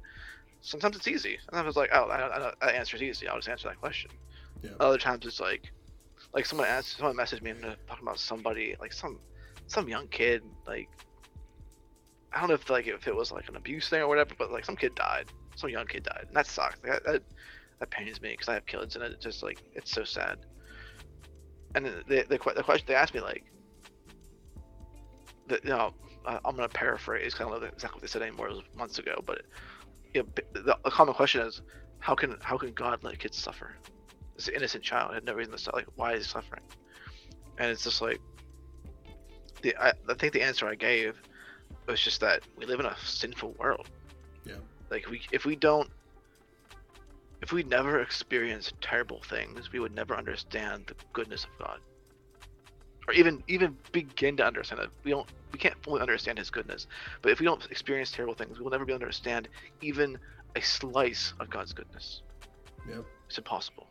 Sometimes 0.61 0.95
it's 0.95 1.07
easy. 1.07 1.37
Sometimes 1.45 1.67
it's 1.67 1.77
like, 1.77 1.91
oh, 1.93 2.05
I, 2.05 2.37
I, 2.37 2.53
that 2.61 2.75
answer 2.75 2.97
is 2.97 3.03
easy. 3.03 3.27
I'll 3.27 3.37
just 3.37 3.49
answer 3.49 3.67
that 3.67 3.79
question. 3.79 4.09
Yeah. 4.63 4.71
Other 4.79 4.97
times 4.97 5.27
it's 5.27 5.39
like, 5.39 5.71
like 6.33 6.47
someone 6.47 6.67
asked, 6.67 6.97
someone 6.97 7.15
messaged 7.15 7.43
me 7.43 7.51
and 7.51 7.61
talking 7.61 8.03
about 8.03 8.19
somebody, 8.19 8.75
like 8.81 8.91
some 8.91 9.19
some 9.69 9.87
young 9.87 10.07
kid 10.07 10.43
like 10.67 10.89
I 12.33 12.39
don't 12.39 12.49
know 12.49 12.55
if 12.55 12.69
like 12.69 12.87
if 12.87 13.07
it 13.07 13.15
was 13.15 13.31
like 13.31 13.47
an 13.49 13.55
abuse 13.55 13.89
thing 13.89 14.01
or 14.01 14.07
whatever, 14.07 14.35
but 14.37 14.51
like 14.51 14.65
some 14.65 14.75
kid 14.75 14.93
died, 14.95 15.25
some 15.55 15.69
young 15.69 15.87
kid 15.87 16.03
died, 16.03 16.25
and 16.27 16.35
that 16.35 16.45
sucks. 16.45 16.79
That 16.79 17.03
that, 17.05 17.23
that 17.79 17.89
pains 17.89 18.21
me 18.21 18.31
because 18.31 18.49
I 18.49 18.53
have 18.55 18.65
kids, 18.65 18.95
and 18.95 19.03
it 19.03 19.19
just 19.19 19.41
like 19.41 19.61
it's 19.73 19.91
so 19.91 20.03
sad. 20.03 20.39
And 21.75 21.85
the 21.85 22.03
the, 22.07 22.25
the, 22.29 22.37
question 22.37 22.85
they 22.87 22.95
asked 22.95 23.13
me 23.13 23.21
like, 23.21 23.45
you 25.49 25.57
know, 25.63 25.93
I'm 26.25 26.55
gonna 26.55 26.69
paraphrase. 26.69 27.33
Kind 27.33 27.51
of 27.51 27.63
exactly 27.63 27.97
what 27.97 28.01
they 28.01 28.07
said 28.07 28.21
anymore. 28.21 28.49
It 28.49 28.55
was 28.55 28.63
months 28.75 28.99
ago, 28.99 29.23
but 29.25 29.41
you 30.13 30.21
know, 30.21 30.29
the, 30.53 30.77
the 30.83 30.91
common 30.91 31.15
question 31.15 31.41
is, 31.41 31.61
how 31.99 32.13
can 32.13 32.35
how 32.41 32.57
can 32.57 32.73
God 32.73 33.03
let 33.03 33.17
kids 33.17 33.37
suffer? 33.37 33.75
This 34.35 34.49
innocent 34.49 34.83
child 34.83 35.15
had 35.15 35.25
no 35.25 35.33
reason 35.33 35.53
to 35.53 35.59
suffer. 35.59 35.77
Like, 35.77 35.87
why 35.95 36.13
is 36.13 36.25
he 36.25 36.29
suffering? 36.29 36.61
And 37.57 37.71
it's 37.71 37.83
just 37.83 38.01
like 38.01 38.21
the 39.61 39.75
I, 39.77 39.93
I 40.07 40.13
think 40.15 40.33
the 40.33 40.41
answer 40.41 40.67
I 40.67 40.75
gave 40.75 41.21
was 41.87 41.99
just 41.99 42.21
that 42.21 42.41
we 42.57 42.65
live 42.65 42.79
in 42.79 42.85
a 42.85 42.95
sinful 43.03 43.55
world. 43.59 43.89
Yeah. 44.45 44.55
Like 44.89 45.09
we 45.09 45.21
if 45.31 45.45
we 45.45 45.55
don't 45.55 45.89
if 47.41 47.51
we 47.51 47.63
never 47.63 48.01
experience 48.01 48.73
terrible 48.81 49.21
things, 49.23 49.71
we 49.71 49.79
would 49.79 49.95
never 49.95 50.15
understand 50.15 50.85
the 50.87 50.95
goodness 51.13 51.45
of 51.45 51.51
God. 51.59 51.79
Or 53.07 53.13
even 53.13 53.43
even 53.47 53.77
begin 53.91 54.37
to 54.37 54.45
understand 54.45 54.81
it. 54.81 54.89
We 55.03 55.11
don't 55.11 55.27
we 55.51 55.59
can't 55.59 55.81
fully 55.83 56.01
understand 56.01 56.37
his 56.37 56.49
goodness. 56.49 56.87
But 57.21 57.31
if 57.31 57.39
we 57.39 57.45
don't 57.45 57.65
experience 57.71 58.11
terrible 58.11 58.35
things, 58.35 58.57
we 58.57 58.63
will 58.63 58.71
never 58.71 58.85
be 58.85 58.91
able 58.91 58.99
to 58.99 59.05
understand 59.05 59.47
even 59.81 60.17
a 60.55 60.61
slice 60.61 61.33
of 61.39 61.49
God's 61.49 61.73
goodness. 61.73 62.21
Yeah. 62.87 63.01
It's 63.27 63.37
impossible. 63.37 63.87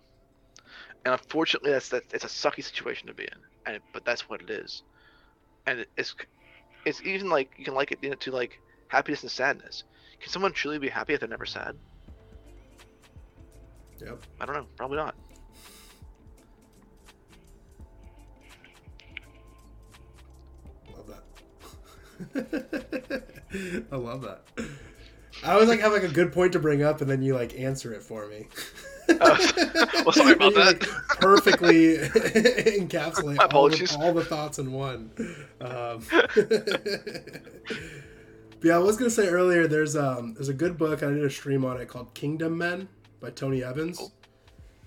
And 1.05 1.15
unfortunately 1.15 1.71
that's 1.73 1.89
that 1.91 2.05
it's 2.13 2.25
a 2.25 2.29
sucky 2.29 2.63
situation 2.63 3.09
to 3.09 3.15
be 3.15 3.25
in. 3.25 3.39
And 3.67 3.81
but 3.93 4.05
that's 4.05 4.29
what 4.29 4.41
it 4.41 4.51
is 4.51 4.83
and 5.69 5.87
it's 5.97 6.15
it's 6.85 7.03
even 7.03 7.29
like 7.29 7.53
you 7.59 7.65
can 7.65 7.75
like 7.75 7.93
it 7.93 7.99
you 8.01 8.11
know, 8.11 8.17
to 8.17 8.31
like 8.33 8.61
happiness 8.89 9.23
and 9.23 9.31
sadness. 9.31 9.85
Can 10.21 10.31
someone 10.31 10.53
truly 10.53 10.79
be 10.79 10.89
happy 10.89 11.15
if 11.15 11.21
they're 11.21 11.29
never 11.29 11.47
sad? 11.47 11.77
Yep. 14.01 14.23
I 14.41 14.47
don't 14.47 14.55
know. 14.55 14.67
Probably 14.77 14.97
not. 14.97 15.15
Love 20.97 21.07
that. 21.09 21.25
I 23.93 23.97
love 23.97 24.23
that. 24.23 24.45
I 25.45 25.53
always 25.53 25.69
like 25.69 25.81
have 25.81 25.93
like 25.93 26.03
a 26.03 26.09
good 26.09 26.33
point 26.33 26.53
to 26.55 26.59
bring 26.59 26.83
up, 26.83 27.01
and 27.01 27.11
then 27.11 27.23
you 27.23 27.35
like 27.35 27.59
answer 27.59 27.93
it 27.93 28.03
for 28.03 28.27
me. 28.27 28.47
Well, 29.09 30.13
sorry 30.13 30.33
about 30.33 30.55
that. 30.55 30.81
Perfectly 31.21 31.97
encapsulate 31.99 33.39
all 33.53 33.69
the, 33.69 33.97
all 34.01 34.13
the, 34.13 34.25
thoughts 34.25 34.59
in 34.59 34.73
one. 34.73 35.11
Um, 35.61 36.03
yeah, 38.63 38.77
I 38.77 38.79
was 38.79 38.97
gonna 38.97 39.11
say 39.11 39.29
earlier. 39.29 39.67
There's 39.67 39.97
um 39.97 40.35
there's 40.35 40.49
a 40.49 40.55
good 40.55 40.79
book 40.79 41.03
I 41.03 41.11
did 41.11 41.25
a 41.25 41.31
stream 41.31 41.65
on 41.65 41.81
it 41.81 41.89
called 41.89 42.15
Kingdom 42.15 42.59
Men 42.59 42.89
by 43.21 43.31
Tony 43.31 43.65
Evans. 43.65 43.99
Oh. 44.01 44.13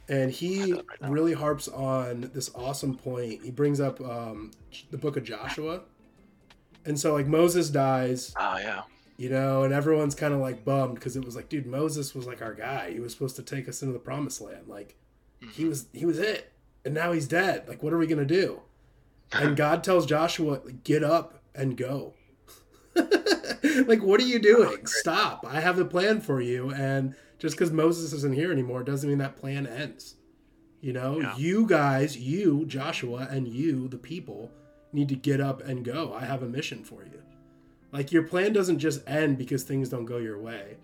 And 0.10 0.32
he 0.32 0.74
right 0.74 0.84
really 1.02 1.34
harps 1.34 1.68
on 1.68 2.32
this 2.34 2.52
awesome 2.54 2.98
point. 2.98 3.44
He 3.44 3.52
brings 3.52 3.80
up 3.80 4.02
um, 4.02 4.52
the 4.90 4.98
book 4.98 5.16
of 5.16 5.24
Joshua. 5.24 5.82
And 6.84 7.00
so, 7.00 7.14
like, 7.14 7.28
Moses 7.28 7.70
dies. 7.70 8.34
Oh, 8.38 8.58
yeah 8.58 8.82
you 9.22 9.30
know, 9.30 9.62
and 9.62 9.72
everyone's 9.72 10.16
kind 10.16 10.34
of 10.34 10.40
like 10.40 10.66
bummed 10.66 10.96
because 10.96 11.16
it 11.16 11.24
was 11.24 11.36
like, 11.36 11.48
dude, 11.48 11.68
Moses 11.68 12.16
was 12.16 12.26
like 12.26 12.42
our 12.42 12.56
guy. 12.56 12.90
He 12.92 13.00
was 13.00 13.14
supposed 13.14 13.36
to 13.36 13.44
take 13.44 13.70
us 13.70 13.84
into 13.84 13.94
the 13.94 14.00
promised 14.00 14.42
land. 14.42 14.68
Like, 14.68 14.96
he 15.40 15.46
mm-hmm. 15.46 15.70
was 15.70 15.86
he 15.94 16.06
was 16.08 16.18
it, 16.18 16.52
and 16.84 16.96
now 16.96 17.12
he's 17.12 17.28
dead. 17.28 17.68
Like, 17.68 17.84
what 17.84 17.94
are 17.94 18.00
we 18.00 18.08
gonna 18.08 18.26
do? 18.26 18.62
And 19.32 19.56
God 19.56 19.84
tells 19.84 20.08
Joshua, 20.08 20.62
get 20.84 21.04
up 21.04 21.40
and 21.54 21.78
go. 21.78 22.16
like, 22.96 24.02
what 24.02 24.20
are 24.20 24.26
you 24.26 24.40
doing? 24.40 24.80
Oh, 24.82 24.86
Stop! 24.86 25.46
I 25.48 25.60
have 25.62 25.78
a 25.78 25.86
plan 25.86 26.20
for 26.20 26.42
you, 26.42 26.72
and 26.72 27.14
just 27.38 27.56
because 27.56 27.70
Moses 27.70 28.14
isn't 28.14 28.34
here 28.34 28.52
anymore 28.52 28.82
doesn't 28.82 29.08
mean 29.08 29.20
that 29.20 29.38
plan 29.38 29.68
ends. 29.68 30.16
You 30.80 30.94
know, 30.94 31.22
yeah. 31.22 31.38
you 31.38 31.68
guys, 31.68 32.18
you 32.18 32.66
Joshua, 32.66 33.28
and 33.30 33.48
you, 33.48 33.88
the 33.88 34.00
people, 34.00 34.50
need 34.92 35.10
to 35.10 35.16
get 35.16 35.40
up 35.40 35.62
and 35.62 35.86
go. 35.86 36.12
I 36.12 36.26
have 36.26 36.42
a 36.42 36.48
mission 36.48 36.84
for 36.84 37.04
you. 37.04 37.22
Like 37.92 38.12
your 38.12 38.24
plan 38.24 38.54
doesn't 38.54 38.80
just 38.80 39.08
end 39.08 39.38
because 39.38 39.64
things 39.64 39.90
don't 39.90 40.06
go 40.06 40.18
your 40.18 40.40
way, 40.40 40.78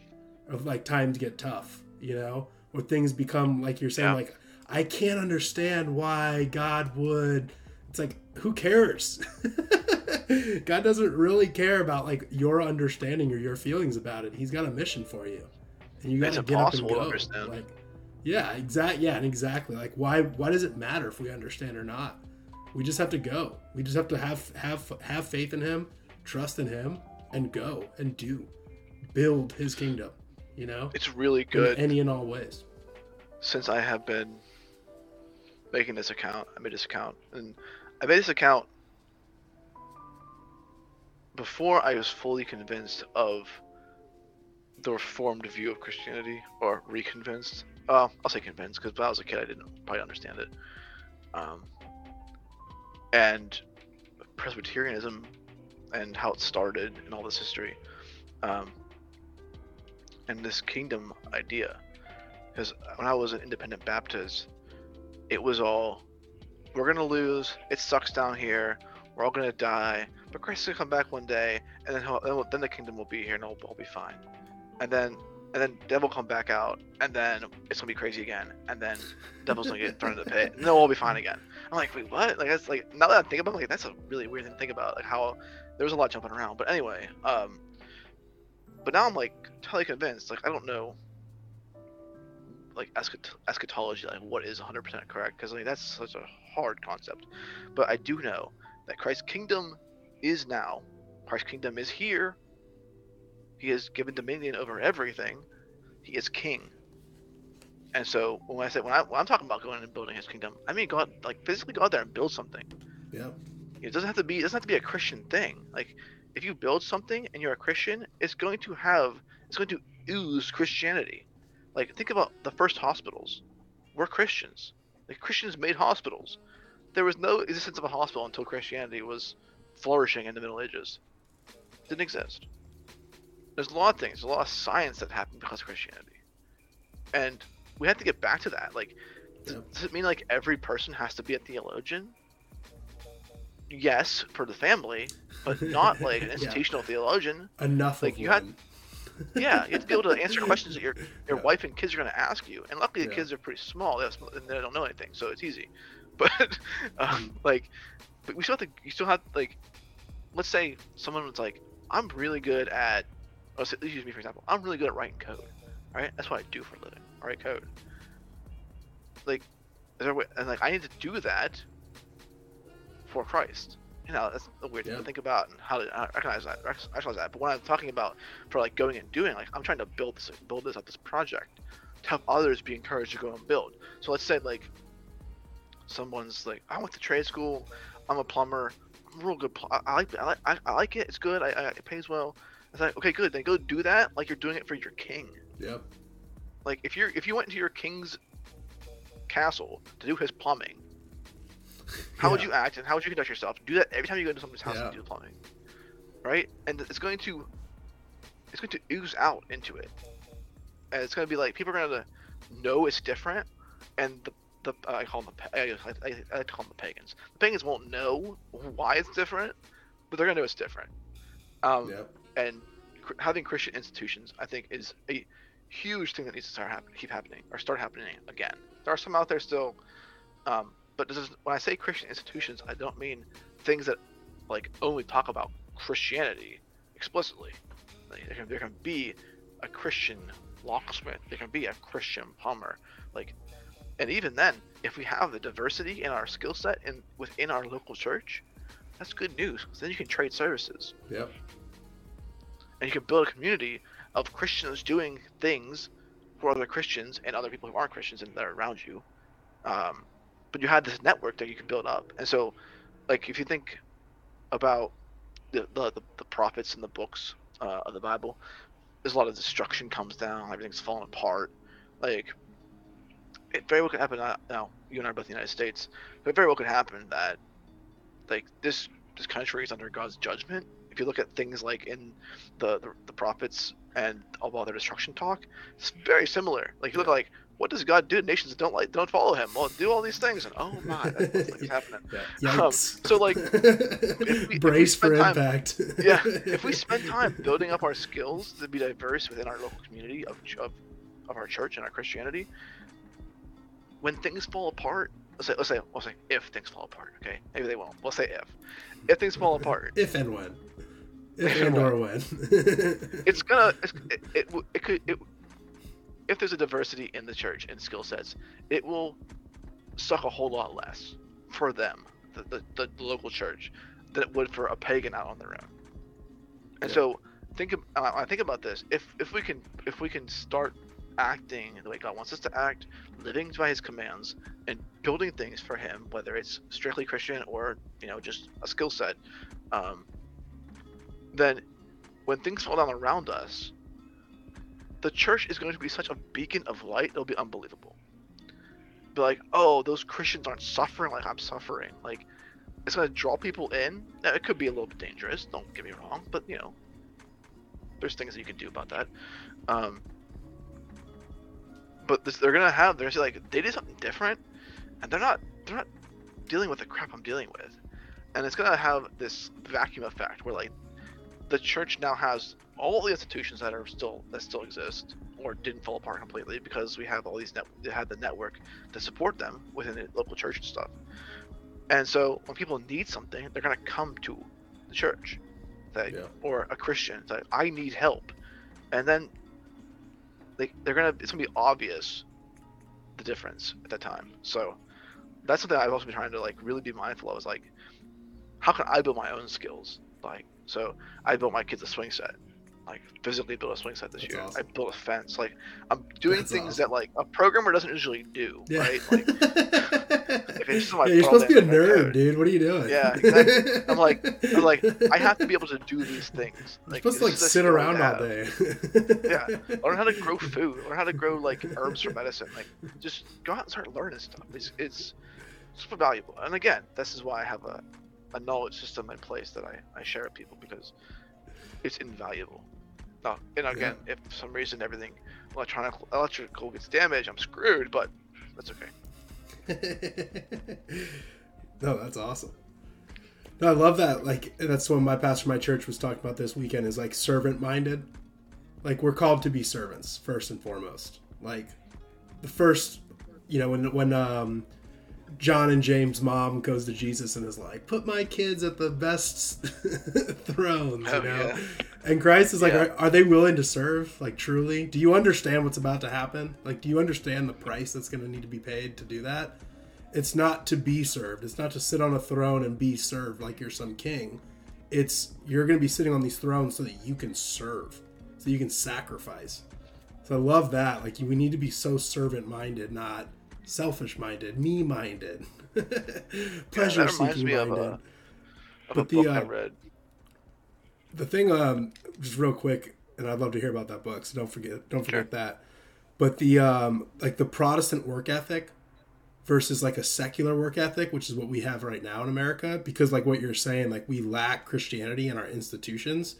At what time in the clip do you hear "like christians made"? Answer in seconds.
125.07-125.75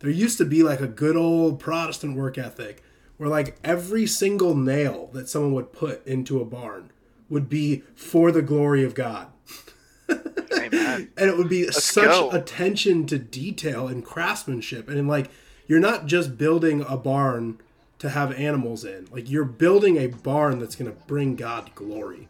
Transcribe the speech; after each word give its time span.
There 0.00 0.10
used 0.10 0.36
to 0.38 0.44
be 0.44 0.62
like 0.62 0.80
a 0.80 0.86
good 0.86 1.16
old 1.16 1.58
Protestant 1.58 2.16
work 2.16 2.36
ethic 2.36 2.82
where 3.16 3.28
like 3.28 3.56
every 3.64 4.06
single 4.06 4.54
nail 4.54 5.10
that 5.12 5.28
someone 5.28 5.52
would 5.52 5.72
put 5.72 6.06
into 6.06 6.40
a 6.40 6.44
barn 6.44 6.90
would 7.28 7.48
be 7.48 7.82
for 7.94 8.30
the 8.30 8.42
glory 8.42 8.84
of 8.84 8.94
God. 8.94 9.28
and 10.08 11.10
it 11.16 11.36
would 11.36 11.48
be 11.48 11.64
Let's 11.64 11.84
such 11.84 12.04
go. 12.04 12.30
attention 12.30 13.06
to 13.06 13.18
detail 13.18 13.88
and 13.88 14.04
craftsmanship 14.04 14.88
and 14.88 15.08
like 15.08 15.30
you're 15.66 15.80
not 15.80 16.06
just 16.06 16.38
building 16.38 16.84
a 16.88 16.96
barn 16.96 17.58
to 17.98 18.10
have 18.10 18.32
animals 18.32 18.84
in. 18.84 19.08
Like 19.10 19.30
you're 19.30 19.44
building 19.44 19.96
a 19.96 20.06
barn 20.06 20.58
that's 20.58 20.76
going 20.76 20.90
to 20.90 20.96
bring 21.06 21.36
God 21.36 21.74
glory. 21.74 22.28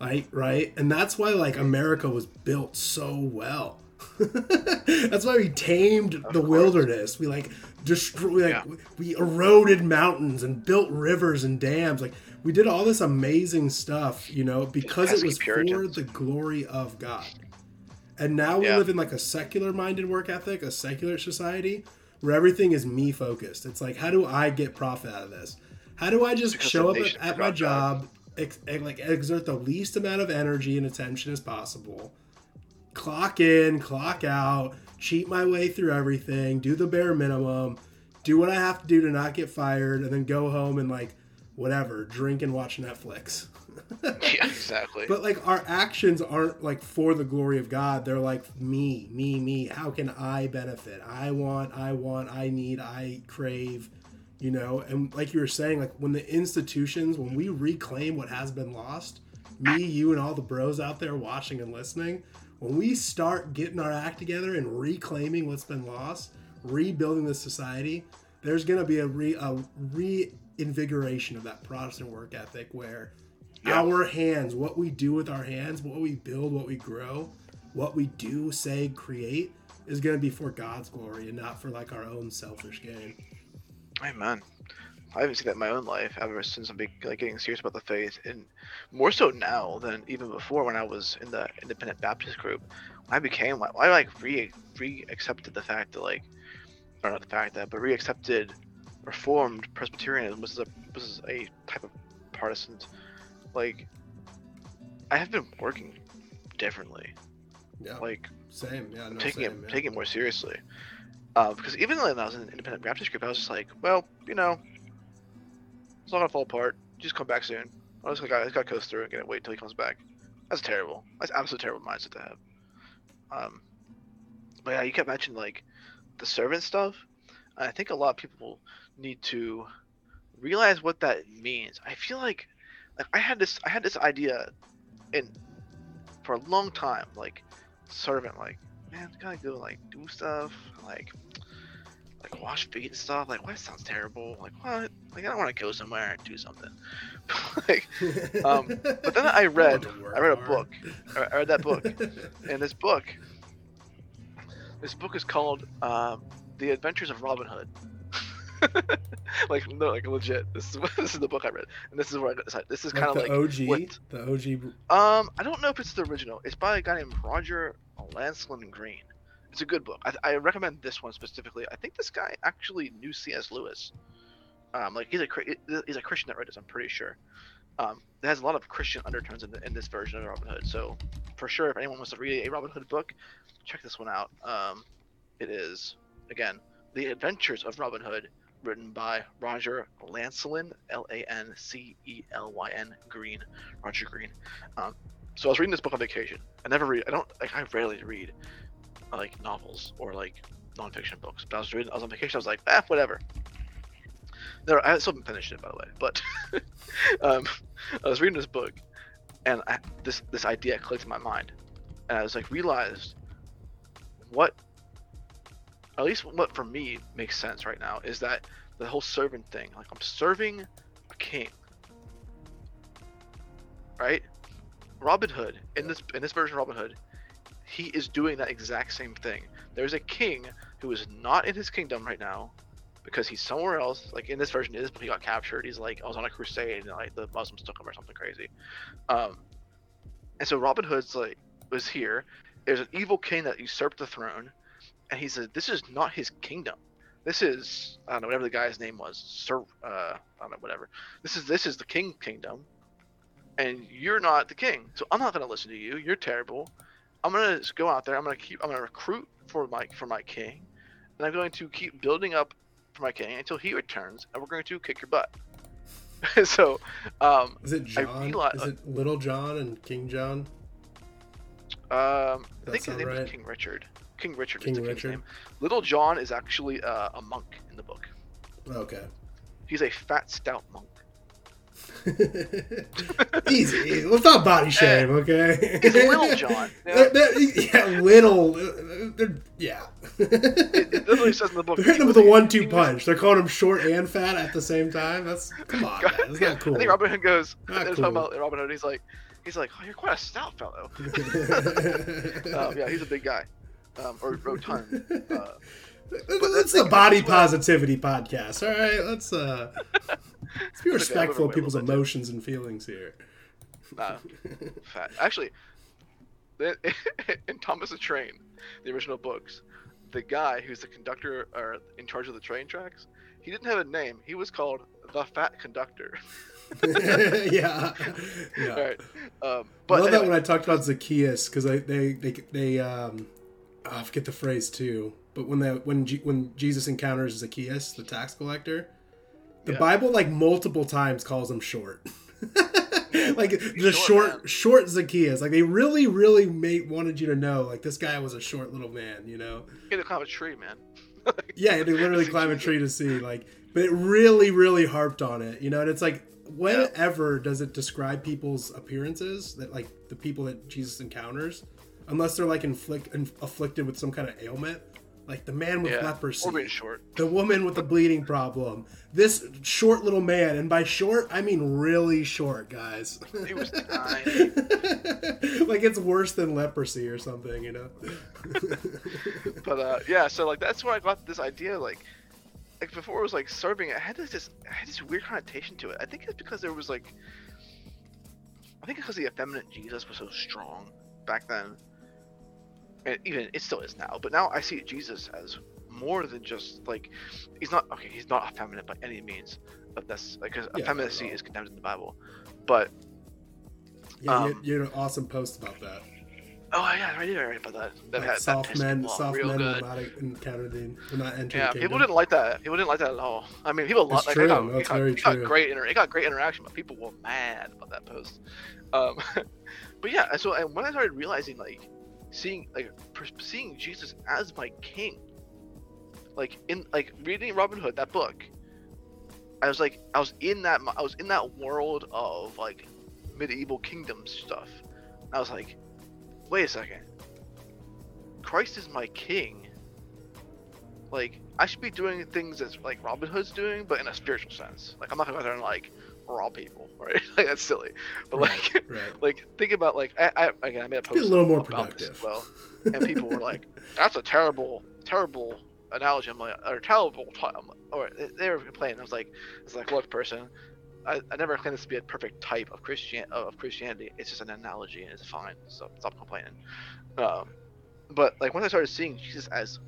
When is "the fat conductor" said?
325.12-326.18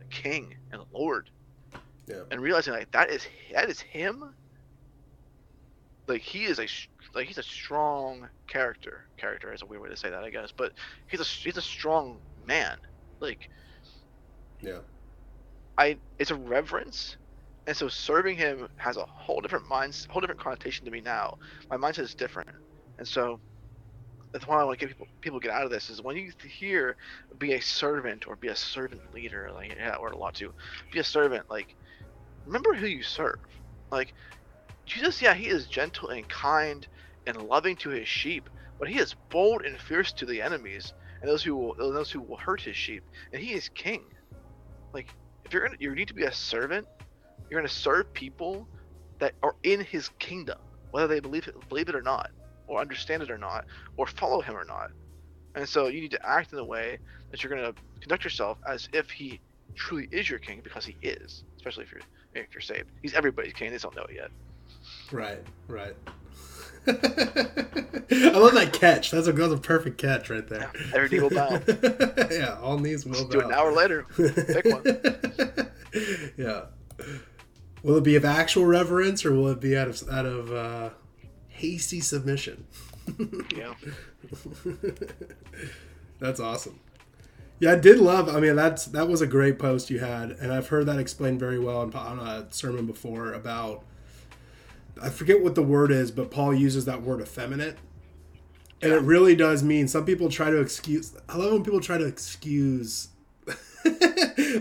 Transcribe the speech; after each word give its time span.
a 0.00 0.04
King 0.06 0.54
and 0.70 0.80
a 0.80 0.84
Lord, 0.96 1.30
yeah. 2.06 2.22
and 2.30 2.40
realizing 2.40 2.72
like 2.72 2.90
that 2.92 3.10
is 3.10 3.26
that 3.52 3.68
is 3.68 3.80
Him 3.80 4.34
like 6.08 6.22
he 6.22 6.44
is 6.44 6.58
a 6.58 6.66
like 7.14 7.26
he's 7.26 7.38
a 7.38 7.42
strong 7.42 8.28
character. 8.48 9.04
Character 9.16 9.52
is 9.52 9.62
a 9.62 9.66
weird 9.66 9.82
way 9.82 9.88
to 9.88 9.96
say 9.96 10.10
that, 10.10 10.24
I 10.24 10.30
guess, 10.30 10.52
but 10.56 10.72
he's 11.08 11.20
a 11.20 11.24
he's 11.24 11.56
a 11.56 11.62
strong 11.62 12.20
man. 12.46 12.76
Like, 13.20 13.48
yeah, 14.60 14.80
I 15.78 15.98
it's 16.18 16.30
a 16.30 16.36
reverence, 16.36 17.16
and 17.66 17.76
so 17.76 17.88
serving 17.88 18.36
him 18.36 18.68
has 18.76 18.96
a 18.96 19.06
whole 19.06 19.40
different 19.40 19.68
mind, 19.68 19.96
whole 20.10 20.20
different 20.20 20.40
connotation 20.40 20.84
to 20.86 20.90
me 20.92 21.00
now. 21.00 21.36
My 21.70 21.76
mindset 21.76 22.00
is 22.00 22.14
different, 22.14 22.50
and 22.98 23.06
so 23.06 23.40
that's 24.32 24.46
why 24.46 24.60
I 24.60 24.64
want 24.64 24.78
to 24.78 24.86
get 24.86 24.92
people 24.92 25.06
people 25.20 25.40
get 25.40 25.52
out 25.52 25.64
of 25.64 25.70
this 25.70 25.90
is 25.90 26.02
when 26.02 26.16
you 26.16 26.32
hear 26.58 26.96
be 27.38 27.52
a 27.54 27.60
servant 27.60 28.26
or 28.26 28.36
be 28.36 28.48
a 28.48 28.56
servant 28.56 29.02
leader, 29.14 29.50
like 29.54 29.74
yeah, 29.76 29.94
or 29.96 30.08
a 30.08 30.16
lot 30.16 30.34
to 30.36 30.52
be 30.92 30.98
a 31.00 31.04
servant. 31.04 31.44
Like, 31.50 31.74
remember 32.46 32.74
who 32.74 32.86
you 32.86 33.02
serve. 33.02 33.36
Like, 33.90 34.14
Jesus, 34.92 35.22
yeah, 35.22 35.32
he 35.32 35.46
is 35.46 35.66
gentle 35.66 36.10
and 36.10 36.28
kind 36.28 36.86
and 37.26 37.40
loving 37.40 37.76
to 37.76 37.88
his 37.88 38.06
sheep, 38.06 38.50
but 38.78 38.88
he 38.88 38.98
is 38.98 39.14
bold 39.30 39.62
and 39.62 39.78
fierce 39.78 40.12
to 40.12 40.26
the 40.26 40.42
enemies 40.42 40.92
and 41.20 41.30
those 41.30 41.42
who 41.42 41.56
will 41.56 41.74
those 41.78 42.10
who 42.10 42.20
will 42.20 42.36
hurt 42.36 42.60
his 42.60 42.76
sheep. 42.76 43.02
And 43.32 43.42
he 43.42 43.54
is 43.54 43.70
king. 43.70 44.04
Like 44.92 45.08
if 45.46 45.52
you're 45.52 45.62
gonna 45.62 45.78
you 45.78 45.94
need 45.94 46.08
to 46.08 46.14
be 46.14 46.24
a 46.24 46.32
servant, 46.32 46.86
you're 47.48 47.60
gonna 47.60 47.68
serve 47.68 48.12
people 48.12 48.68
that 49.18 49.32
are 49.42 49.54
in 49.62 49.80
his 49.80 50.10
kingdom, 50.18 50.58
whether 50.90 51.06
they 51.06 51.20
believe 51.20 51.48
it, 51.48 51.54
believe 51.70 51.88
it 51.88 51.94
or 51.94 52.02
not, 52.02 52.30
or 52.66 52.80
understand 52.80 53.22
it 53.22 53.30
or 53.30 53.38
not, 53.38 53.64
or 53.96 54.06
follow 54.06 54.42
him 54.42 54.56
or 54.56 54.64
not. 54.64 54.90
And 55.54 55.66
so 55.66 55.86
you 55.86 56.02
need 56.02 56.10
to 56.10 56.26
act 56.26 56.52
in 56.52 56.58
a 56.58 56.64
way 56.64 56.98
that 57.30 57.42
you're 57.42 57.54
gonna 57.54 57.72
conduct 58.00 58.24
yourself 58.24 58.58
as 58.68 58.90
if 58.92 59.10
he 59.10 59.40
truly 59.74 60.06
is 60.12 60.28
your 60.28 60.38
king 60.38 60.60
because 60.62 60.84
he 60.84 60.96
is, 61.00 61.44
especially 61.56 61.84
if 61.84 61.92
you're 61.92 62.02
if 62.34 62.54
you're 62.54 62.60
saved. 62.60 62.90
He's 63.00 63.14
everybody's 63.14 63.54
king. 63.54 63.70
They 63.70 63.78
don't 63.78 63.96
know 63.96 64.02
it 64.02 64.16
yet. 64.16 64.30
Right, 65.10 65.44
right. 65.68 65.94
I 66.86 68.38
love 68.38 68.54
that 68.54 68.70
catch. 68.72 69.10
That's 69.12 69.28
a, 69.28 69.32
that's 69.32 69.52
a 69.52 69.56
perfect 69.56 69.98
catch 69.98 70.30
right 70.30 70.46
there. 70.48 70.70
Yeah, 70.74 70.96
every 70.96 71.08
knee 71.10 71.20
will 71.20 71.30
bow. 71.30 71.60
yeah, 72.30 72.58
all 72.60 72.78
knees 72.78 73.04
will 73.04 73.14
Just 73.14 73.28
bow. 73.28 73.32
Do 73.32 73.40
it 73.40 73.44
an 73.46 73.52
hour 73.52 73.72
later. 73.72 74.06
Pick 74.16 74.64
one. 74.64 74.82
yeah. 76.36 76.62
Will 77.84 77.98
it 77.98 78.04
be 78.04 78.16
of 78.16 78.24
actual 78.24 78.64
reverence 78.64 79.24
or 79.24 79.32
will 79.32 79.48
it 79.48 79.60
be 79.60 79.76
out 79.76 79.88
of 79.88 80.08
out 80.10 80.26
of 80.26 80.52
uh, 80.52 80.90
hasty 81.48 82.00
submission? 82.00 82.66
yeah. 83.56 83.74
that's 86.18 86.40
awesome. 86.40 86.80
Yeah, 87.60 87.72
I 87.72 87.76
did 87.76 87.98
love. 88.00 88.28
I 88.28 88.40
mean, 88.40 88.56
that's 88.56 88.86
that 88.86 89.08
was 89.08 89.20
a 89.20 89.26
great 89.26 89.58
post 89.60 89.88
you 89.88 90.00
had, 90.00 90.32
and 90.32 90.52
I've 90.52 90.68
heard 90.68 90.86
that 90.86 90.98
explained 90.98 91.38
very 91.38 91.60
well 91.60 91.78
on, 91.78 91.94
on 91.94 92.18
a 92.18 92.52
sermon 92.52 92.86
before 92.86 93.32
about 93.32 93.84
I 95.00 95.10
forget 95.10 95.42
what 95.42 95.54
the 95.54 95.62
word 95.62 95.90
is, 95.90 96.10
but 96.10 96.30
Paul 96.30 96.54
uses 96.54 96.84
that 96.84 97.02
word 97.02 97.20
effeminate. 97.20 97.78
And 98.80 98.90
yeah. 98.90 98.98
it 98.98 99.02
really 99.02 99.36
does 99.36 99.62
mean 99.62 99.86
some 99.88 100.04
people 100.04 100.28
try 100.28 100.50
to 100.50 100.60
excuse 100.60 101.14
I 101.28 101.36
love 101.36 101.52
when 101.52 101.62
people 101.62 101.80
try 101.80 101.98
to 101.98 102.04
excuse 102.04 103.08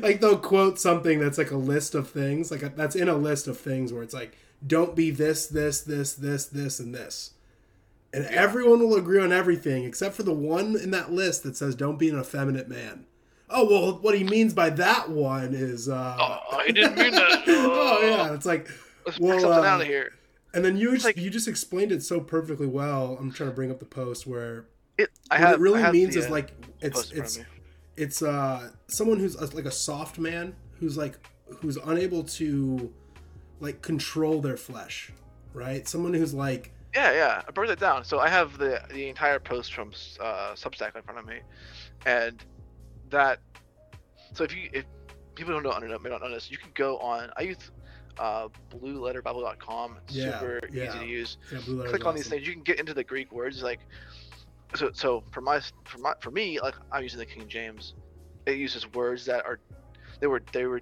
like 0.01 0.21
they'll 0.21 0.37
quote 0.37 0.79
something 0.79 1.19
that's 1.19 1.37
like 1.37 1.51
a 1.51 1.57
list 1.57 1.95
of 1.95 2.09
things, 2.09 2.51
like 2.51 2.63
a, 2.63 2.69
that's 2.69 2.95
in 2.95 3.09
a 3.09 3.15
list 3.15 3.47
of 3.47 3.57
things 3.57 3.91
where 3.91 4.03
it's 4.03 4.13
like 4.13 4.37
don't 4.65 4.95
be 4.95 5.11
this 5.11 5.47
this 5.47 5.81
this 5.81 6.13
this 6.13 6.45
this 6.45 6.79
and 6.79 6.93
this. 6.93 7.31
And 8.13 8.23
yeah. 8.23 8.31
everyone 8.31 8.79
will 8.79 8.95
agree 8.95 9.21
on 9.21 9.31
everything 9.31 9.85
except 9.85 10.15
for 10.15 10.23
the 10.23 10.33
one 10.33 10.75
in 10.75 10.91
that 10.91 11.11
list 11.11 11.43
that 11.43 11.55
says 11.55 11.75
don't 11.75 11.99
be 11.99 12.09
an 12.09 12.19
effeminate 12.19 12.69
man. 12.69 13.05
Oh 13.49 13.65
well, 13.65 13.99
what 13.99 14.17
he 14.17 14.23
means 14.23 14.53
by 14.53 14.69
that 14.71 15.09
one 15.09 15.53
is 15.53 15.89
uh 15.89 16.17
Oh, 16.19 16.63
he 16.65 16.73
didn't 16.73 16.97
mean 16.97 17.11
that. 17.11 17.43
oh 17.47 18.01
yeah, 18.01 18.33
it's 18.33 18.45
like 18.45 18.69
Let's 19.05 19.19
well, 19.19 19.33
pick 19.33 19.41
something 19.41 19.63
uh, 19.63 19.67
out 19.67 19.81
of 19.81 19.87
here. 19.87 20.13
And 20.53 20.65
then 20.65 20.77
you 20.77 20.95
like, 20.97 21.17
you 21.17 21.29
just 21.29 21.47
explained 21.47 21.91
it 21.91 22.03
so 22.03 22.19
perfectly 22.19 22.67
well. 22.67 23.17
I'm 23.19 23.31
trying 23.31 23.49
to 23.49 23.55
bring 23.55 23.71
up 23.71 23.79
the 23.79 23.85
post 23.85 24.27
where 24.27 24.65
it. 24.97 25.09
I 25.29 25.35
what 25.35 25.39
have, 25.39 25.53
it 25.55 25.59
really 25.59 25.91
means 25.91 26.13
the, 26.13 26.21
is 26.21 26.29
like 26.29 26.51
it's 26.81 27.11
it's 27.11 27.39
it's 27.95 28.21
uh 28.21 28.71
someone 28.87 29.19
who's 29.19 29.35
a, 29.35 29.45
like 29.55 29.65
a 29.65 29.71
soft 29.71 30.19
man 30.19 30.55
who's 30.79 30.97
like 30.97 31.17
who's 31.61 31.77
unable 31.77 32.23
to 32.23 32.93
like 33.59 33.81
control 33.81 34.41
their 34.41 34.57
flesh, 34.57 35.11
right? 35.53 35.87
Someone 35.87 36.13
who's 36.13 36.33
like 36.33 36.73
yeah, 36.93 37.13
yeah. 37.13 37.41
I 37.47 37.51
broke 37.51 37.69
it 37.69 37.79
down. 37.79 38.03
So 38.03 38.19
I 38.19 38.27
have 38.27 38.57
the 38.57 38.81
the 38.89 39.07
entire 39.07 39.39
post 39.39 39.73
from 39.73 39.91
uh, 40.19 40.53
Substack 40.55 40.95
in 40.95 41.01
front 41.01 41.19
of 41.19 41.25
me, 41.25 41.39
and 42.05 42.43
that. 43.09 43.39
So 44.33 44.43
if 44.43 44.55
you 44.55 44.69
if 44.73 44.85
people 45.35 45.53
don't 45.53 45.63
know 45.63 45.99
may 45.99 46.09
not 46.09 46.21
know 46.21 46.29
this, 46.29 46.51
you 46.51 46.57
can 46.57 46.71
go 46.73 46.97
on. 46.97 47.29
I 47.37 47.43
use 47.43 47.71
uh, 48.19 48.47
BlueLetterBible.com. 48.71 49.97
It's 50.05 50.15
yeah, 50.15 50.39
super 50.39 50.61
yeah. 50.71 50.89
easy 50.89 50.99
to 50.99 51.05
use. 51.05 51.37
Yeah, 51.51 51.59
Click 51.59 51.75
on 51.77 51.91
awesome. 51.93 52.15
these 52.15 52.27
things. 52.27 52.47
You 52.47 52.53
can 52.53 52.63
get 52.63 52.79
into 52.79 52.93
the 52.93 53.03
Greek 53.03 53.31
words 53.31 53.61
like. 53.63 53.79
So 54.75 54.91
so 54.93 55.23
for 55.31 55.41
my 55.41 55.59
for 55.85 55.97
my 55.97 56.13
for 56.21 56.31
me 56.31 56.59
like 56.61 56.75
I'm 56.91 57.03
using 57.03 57.19
the 57.19 57.25
King 57.25 57.47
James. 57.47 57.93
It 58.45 58.57
uses 58.57 58.91
words 58.93 59.25
that 59.25 59.45
are, 59.45 59.59
they 60.19 60.27
were 60.27 60.41
they 60.53 60.65
were. 60.65 60.81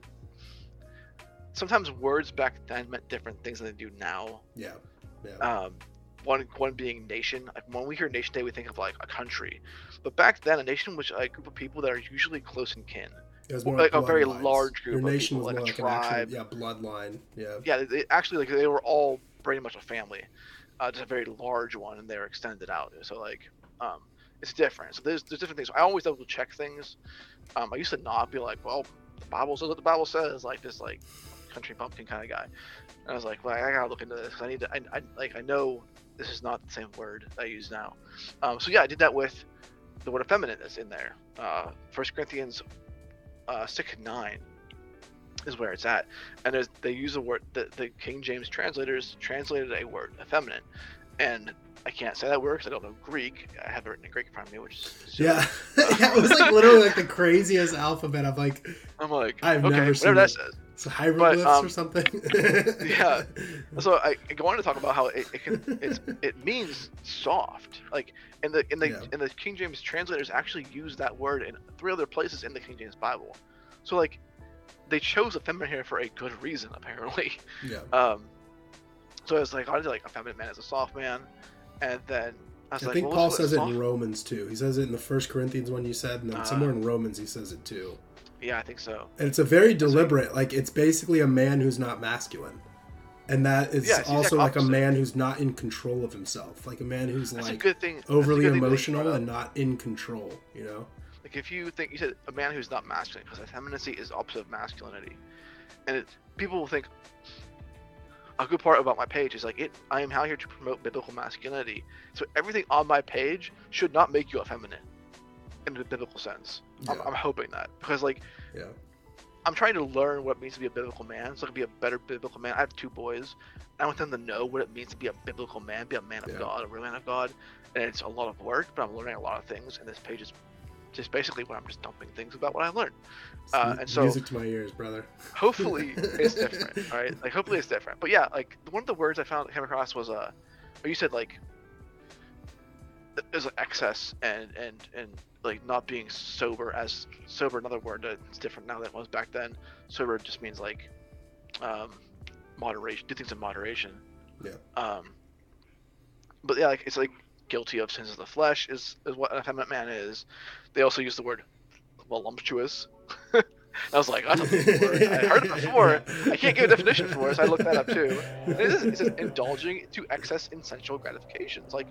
Sometimes 1.53 1.91
words 1.91 2.31
back 2.31 2.55
then 2.67 2.89
meant 2.89 3.07
different 3.09 3.43
things 3.43 3.59
than 3.59 3.67
they 3.67 3.73
do 3.73 3.89
now. 3.99 4.41
Yeah. 4.55 4.73
Yeah. 5.25 5.35
Um, 5.37 5.73
one 6.23 6.45
one 6.57 6.73
being 6.73 7.07
nation. 7.07 7.49
Like 7.53 7.63
when 7.71 7.87
we 7.87 7.95
hear 7.95 8.09
nation 8.09 8.33
day, 8.33 8.43
we 8.43 8.51
think 8.51 8.69
of 8.69 8.77
like 8.77 8.95
a 9.01 9.07
country, 9.07 9.61
but 10.03 10.15
back 10.15 10.41
then 10.41 10.59
a 10.59 10.63
nation 10.63 10.95
was 10.95 11.11
a 11.17 11.27
group 11.27 11.47
of 11.47 11.55
people 11.55 11.81
that 11.81 11.91
are 11.91 12.01
usually 12.11 12.39
close 12.39 12.75
in 12.75 12.83
kin. 12.83 13.09
Like 13.65 13.93
a 13.93 14.01
very 14.01 14.25
lines. 14.25 14.43
large 14.43 14.83
group 14.83 15.01
Your 15.01 15.13
of 15.13 15.19
people, 15.19 15.39
like 15.39 15.57
a 15.57 15.61
like 15.61 15.75
tribe. 15.75 16.33
Actual, 16.33 16.33
yeah, 16.33 16.43
bloodline. 16.59 17.17
Yeah. 17.35 17.57
Yeah, 17.65 17.83
they, 17.83 18.05
actually, 18.09 18.45
like 18.45 18.49
they 18.49 18.67
were 18.67 18.81
all 18.83 19.19
pretty 19.43 19.59
much 19.61 19.75
a 19.75 19.81
family. 19.81 20.23
Uh, 20.79 20.91
just 20.91 21.03
a 21.03 21.07
very 21.07 21.25
large 21.25 21.75
one, 21.75 21.99
and 21.99 22.07
they 22.07 22.17
were 22.17 22.25
extended 22.25 22.69
out. 22.69 22.93
So 23.01 23.19
like, 23.19 23.49
um, 23.81 23.99
it's 24.41 24.53
different. 24.53 24.95
So 24.95 25.01
there's 25.03 25.23
there's 25.23 25.39
different 25.39 25.57
things. 25.57 25.69
I 25.75 25.79
always 25.79 26.03
double 26.03 26.25
check 26.25 26.53
things. 26.53 26.97
Um, 27.55 27.73
I 27.73 27.77
used 27.77 27.89
to 27.89 27.97
not 27.97 28.31
be 28.31 28.39
like, 28.39 28.63
well, 28.63 28.85
the 29.19 29.25
Bible 29.27 29.57
says 29.57 29.67
what 29.67 29.77
the 29.77 29.83
Bible 29.83 30.05
says, 30.05 30.43
like 30.43 30.61
this 30.61 30.79
like 30.79 31.01
country 31.53 31.75
bumpkin 31.77 32.05
kind 32.05 32.23
of 32.23 32.29
guy. 32.29 32.45
And 33.03 33.11
I 33.11 33.13
was 33.13 33.25
like, 33.25 33.43
well, 33.43 33.55
I 33.55 33.71
gotta 33.71 33.89
look 33.89 34.01
into 34.01 34.15
this. 34.15 34.33
I 34.39 34.47
need 34.47 34.61
to. 34.61 34.69
I, 34.71 34.79
I 34.97 35.01
like 35.17 35.35
I 35.35 35.41
know 35.41 35.83
this 36.17 36.29
is 36.29 36.43
not 36.43 36.65
the 36.65 36.71
same 36.71 36.89
word 36.97 37.25
I 37.37 37.45
use 37.45 37.71
now. 37.71 37.95
Um, 38.43 38.59
so 38.59 38.71
yeah, 38.71 38.81
I 38.81 38.87
did 38.87 38.99
that 38.99 39.13
with 39.13 39.43
the 40.05 40.11
word 40.11 40.21
effeminate 40.21 40.59
that's 40.61 40.77
in 40.77 40.89
there. 40.89 41.15
Uh, 41.37 41.71
First 41.91 42.15
Corinthians 42.15 42.61
uh, 43.49 43.65
six 43.65 43.95
nine 44.03 44.37
is 45.45 45.57
where 45.57 45.71
it's 45.71 45.85
at, 45.85 46.05
and 46.45 46.67
they 46.81 46.91
use 46.91 47.13
the 47.13 47.21
word 47.21 47.43
the, 47.53 47.67
the 47.75 47.89
King 47.99 48.21
James 48.21 48.47
translators 48.47 49.17
translated 49.19 49.71
a 49.73 49.85
word 49.85 50.13
effeminate, 50.21 50.63
and 51.19 51.51
I 51.85 51.91
can't 51.91 52.15
say 52.15 52.27
that 52.27 52.41
word 52.41 52.59
because 52.59 52.67
I 52.67 52.69
don't 52.69 52.83
know 52.83 52.95
Greek. 53.03 53.47
I 53.65 53.71
have 53.71 53.85
it 53.85 53.89
written 53.89 54.05
in 54.05 54.11
Greek 54.11 54.27
in 54.27 54.33
front 54.33 54.47
of 54.47 54.53
me, 54.53 54.59
which 54.59 54.85
is 54.85 55.15
yeah, 55.19 55.45
yeah. 55.77 56.15
It 56.15 56.21
was 56.21 56.31
like 56.31 56.51
literally 56.51 56.85
like 56.85 56.95
the 56.95 57.03
craziest 57.03 57.73
alphabet. 57.73 58.25
I'm 58.25 58.35
like, 58.35 58.67
I'm 58.99 59.09
like, 59.09 59.43
I've 59.43 59.65
okay, 59.65 59.75
never 59.75 59.93
seen 59.93 60.09
whatever 60.15 60.27
that 60.27 60.31
says. 60.31 60.53
It's 60.79 60.87
hieroglyphs 60.87 61.43
but, 61.43 61.57
um, 61.57 61.65
or 61.65 61.69
something. 61.69 62.05
yeah. 62.87 63.23
So 63.79 63.95
I, 63.95 64.15
I 64.29 64.41
wanted 64.41 64.57
to 64.57 64.63
talk 64.63 64.77
about 64.77 64.95
how 64.95 65.07
it, 65.07 65.27
it 65.33 65.43
can 65.43 65.79
it's, 65.81 65.99
it 66.21 66.41
means 66.45 66.89
soft. 67.03 67.81
Like 67.91 68.13
in 68.43 68.53
the 68.53 68.63
in 68.71 68.79
the 68.79 68.91
yeah. 68.91 69.01
in 69.11 69.19
the 69.19 69.27
King 69.27 69.57
James 69.57 69.81
translators 69.81 70.29
actually 70.29 70.67
use 70.71 70.95
that 70.95 71.17
word 71.17 71.43
in 71.43 71.57
three 71.77 71.91
other 71.91 72.05
places 72.05 72.45
in 72.45 72.53
the 72.53 72.61
King 72.61 72.77
James 72.77 72.95
Bible. 72.95 73.35
So 73.83 73.97
like 73.97 74.19
they 74.87 75.01
chose 75.01 75.35
effeminate 75.35 75.67
here 75.67 75.83
for 75.83 75.99
a 75.99 76.07
good 76.07 76.41
reason 76.41 76.69
apparently. 76.73 77.33
Yeah. 77.61 77.79
Um. 77.91 78.23
So 79.25 79.35
I 79.35 79.41
was 79.41 79.53
like, 79.53 79.67
I 79.67 79.75
did 79.81 79.85
like 79.85 80.05
a 80.05 80.09
feminine 80.09 80.37
man 80.37 80.49
is 80.49 80.59
a 80.59 80.63
soft 80.63 80.95
man, 80.95 81.19
and 81.81 81.99
then 82.07 82.33
I, 82.71 82.75
I 82.75 82.85
like, 82.85 82.93
think 82.93 83.07
well, 83.07 83.17
Paul 83.17 83.31
says 83.31 83.51
it 83.51 83.59
in 83.59 83.77
Romans 83.77 84.23
too. 84.23 84.47
He 84.47 84.55
says 84.55 84.77
it 84.77 84.83
in 84.83 84.91
the 84.93 84.97
First 84.97 85.27
Corinthians 85.27 85.69
one 85.69 85.83
you 85.83 85.93
said, 85.93 86.21
and 86.21 86.31
then 86.31 86.39
uh, 86.39 86.43
somewhere 86.45 86.69
in 86.69 86.83
Romans 86.83 87.17
he 87.17 87.25
says 87.25 87.51
it 87.51 87.65
too. 87.65 87.97
Yeah, 88.41 88.57
I 88.57 88.61
think 88.61 88.79
so. 88.79 89.07
And 89.17 89.27
it's 89.27 89.39
a 89.39 89.43
very 89.43 89.73
deliberate, 89.73 90.33
like 90.33 90.53
it's 90.53 90.69
basically 90.69 91.19
a 91.19 91.27
man 91.27 91.59
who's 91.59 91.79
not 91.79 91.99
masculine. 91.99 92.61
And 93.27 93.45
that 93.45 93.75
is 93.75 93.87
yeah, 93.87 94.01
also 94.07 94.37
like 94.37 94.55
a 94.55 94.61
man 94.61 94.95
who's 94.95 95.15
not 95.15 95.39
in 95.39 95.53
control 95.53 96.03
of 96.03 96.11
himself, 96.11 96.65
like 96.65 96.79
a 96.79 96.83
man 96.83 97.09
who's 97.09 97.29
That's 97.29 97.47
like 97.47 98.09
overly 98.09 98.45
emotional 98.45 99.13
and 99.13 99.25
not 99.25 99.55
in 99.55 99.77
control. 99.77 100.33
You 100.55 100.63
know, 100.63 100.87
like 101.23 101.37
if 101.37 101.51
you 101.51 101.69
think 101.69 101.91
you 101.91 101.99
said 101.99 102.15
a 102.27 102.31
man 102.31 102.53
who's 102.53 102.71
not 102.71 102.87
masculine, 102.87 103.27
because 103.29 103.39
effeminacy 103.39 103.91
is 103.91 104.11
opposite 104.11 104.41
of 104.41 104.49
masculinity, 104.49 105.15
and 105.87 105.97
it, 105.97 106.07
people 106.37 106.59
will 106.59 106.65
think 106.65 106.87
a 108.39 108.47
good 108.47 108.61
part 108.61 108.79
about 108.79 108.97
my 108.97 109.05
page 109.05 109.35
is 109.35 109.43
like 109.43 109.59
it. 109.59 109.71
I 109.91 110.01
am 110.01 110.11
out 110.11 110.25
here 110.25 110.37
to 110.37 110.47
promote 110.47 110.81
biblical 110.81 111.13
masculinity, 111.13 111.83
so 112.15 112.25
everything 112.35 112.63
on 112.71 112.87
my 112.87 113.01
page 113.01 113.53
should 113.69 113.93
not 113.93 114.11
make 114.11 114.33
you 114.33 114.41
effeminate 114.41 114.79
in 115.67 115.73
the 115.73 115.83
biblical 115.83 116.19
sense. 116.19 116.61
Yeah. 116.81 116.93
I'm, 116.93 117.01
I'm, 117.07 117.13
hoping 117.13 117.49
that 117.51 117.69
because 117.79 118.03
like, 118.03 118.21
yeah, 118.55 118.65
I'm 119.45 119.53
trying 119.53 119.73
to 119.75 119.83
learn 119.83 120.23
what 120.23 120.37
it 120.37 120.41
means 120.41 120.55
to 120.55 120.59
be 120.59 120.65
a 120.65 120.69
biblical 120.71 121.05
man, 121.05 121.35
so 121.35 121.45
I 121.45 121.47
can 121.47 121.53
be 121.53 121.61
a 121.61 121.67
better 121.67 121.99
biblical 121.99 122.39
man. 122.39 122.53
I 122.53 122.57
have 122.57 122.75
two 122.75 122.89
boys. 122.89 123.35
I 123.79 123.85
want 123.85 123.97
them 123.97 124.11
to 124.11 124.17
know 124.17 124.45
what 124.45 124.61
it 124.61 124.73
means 124.73 124.89
to 124.89 124.97
be 124.97 125.07
a 125.07 125.13
biblical 125.25 125.59
man, 125.59 125.87
be 125.87 125.95
a 125.95 126.01
man 126.01 126.23
of 126.23 126.31
yeah. 126.31 126.39
God, 126.39 126.63
a 126.63 126.67
real 126.67 126.83
man 126.83 126.95
of 126.95 127.05
God, 127.05 127.31
and 127.75 127.83
it's 127.83 128.01
a 128.01 128.07
lot 128.07 128.27
of 128.27 128.39
work, 128.41 128.67
but 128.75 128.83
I'm 128.83 128.95
learning 128.95 129.15
a 129.15 129.21
lot 129.21 129.39
of 129.39 129.45
things. 129.45 129.77
And 129.79 129.87
this 129.87 129.99
page 129.99 130.21
is 130.21 130.33
just 130.91 131.11
basically 131.11 131.43
what 131.43 131.57
I'm 131.57 131.65
just 131.67 131.81
dumping 131.81 132.09
things 132.09 132.35
about 132.35 132.53
what 132.53 132.65
I 132.65 132.69
learned. 132.69 132.95
Uh, 133.53 133.77
and 133.79 133.89
so 133.89 134.03
music 134.03 134.25
to 134.25 134.35
my 134.35 134.45
ears, 134.45 134.71
brother. 134.71 135.05
hopefully 135.35 135.93
it's 135.97 136.35
different, 136.35 136.91
right? 136.91 137.23
Like 137.23 137.33
hopefully 137.33 137.57
it's 137.57 137.67
different. 137.67 137.99
But 137.99 138.09
yeah, 138.09 138.27
like 138.33 138.57
one 138.71 138.83
of 138.83 138.87
the 138.87 138.93
words 138.93 139.19
I 139.19 139.23
found 139.23 139.51
came 139.51 139.63
across 139.63 139.95
was 139.95 140.09
uh, 140.09 140.31
you 140.83 140.95
said 140.95 141.13
like 141.13 141.39
there's 143.31 143.45
an 143.45 143.51
excess 143.57 144.13
and 144.21 144.49
and 144.55 144.87
and 144.95 145.09
like 145.43 145.65
not 145.65 145.87
being 145.87 146.09
sober 146.09 146.73
as 146.75 147.07
sober 147.27 147.57
another 147.57 147.79
word 147.79 148.03
that's 148.03 148.37
different 148.37 148.67
now 148.67 148.75
than 148.77 148.87
it 148.87 148.93
was 148.93 149.07
back 149.07 149.29
then 149.31 149.55
sober 149.87 150.17
just 150.17 150.41
means 150.41 150.59
like 150.59 150.89
um 151.61 151.91
moderation 152.57 153.05
do 153.07 153.15
things 153.15 153.31
in 153.31 153.39
moderation 153.39 153.91
yeah 154.43 154.51
um 154.75 155.13
but 156.43 156.57
yeah 156.57 156.67
like 156.67 156.83
it's 156.85 156.97
like 156.97 157.11
guilty 157.47 157.79
of 157.79 157.91
sins 157.91 158.11
of 158.11 158.17
the 158.17 158.25
flesh 158.25 158.67
is 158.69 158.97
is 159.05 159.15
what 159.15 159.31
an 159.33 159.39
effeminate 159.39 159.69
man 159.69 159.89
is 159.89 160.25
they 160.73 160.81
also 160.81 161.01
use 161.01 161.15
the 161.15 161.23
word 161.23 161.41
voluptuous 162.09 162.87
I 163.93 163.97
was 163.97 164.09
like, 164.09 164.25
I 164.27 164.35
that's 164.35 164.51
a 164.51 164.79
word. 164.81 165.03
I 165.03 165.27
heard 165.27 165.45
it 165.45 165.53
before. 165.55 166.01
I 166.31 166.37
can't 166.37 166.55
give 166.55 166.65
a 166.65 166.67
definition 166.67 167.07
for 167.07 167.29
it, 167.29 167.35
so 167.35 167.43
I 167.43 167.45
looked 167.45 167.63
that 167.63 167.77
up 167.77 167.87
too. 167.87 168.21
It 168.47 168.59
is, 168.59 168.83
it 168.83 168.97
says 168.97 169.11
indulging 169.17 169.81
to 169.93 170.05
excess 170.09 170.47
in 170.51 170.63
sensual 170.63 170.97
gratifications. 170.97 171.73
Like, 171.73 171.87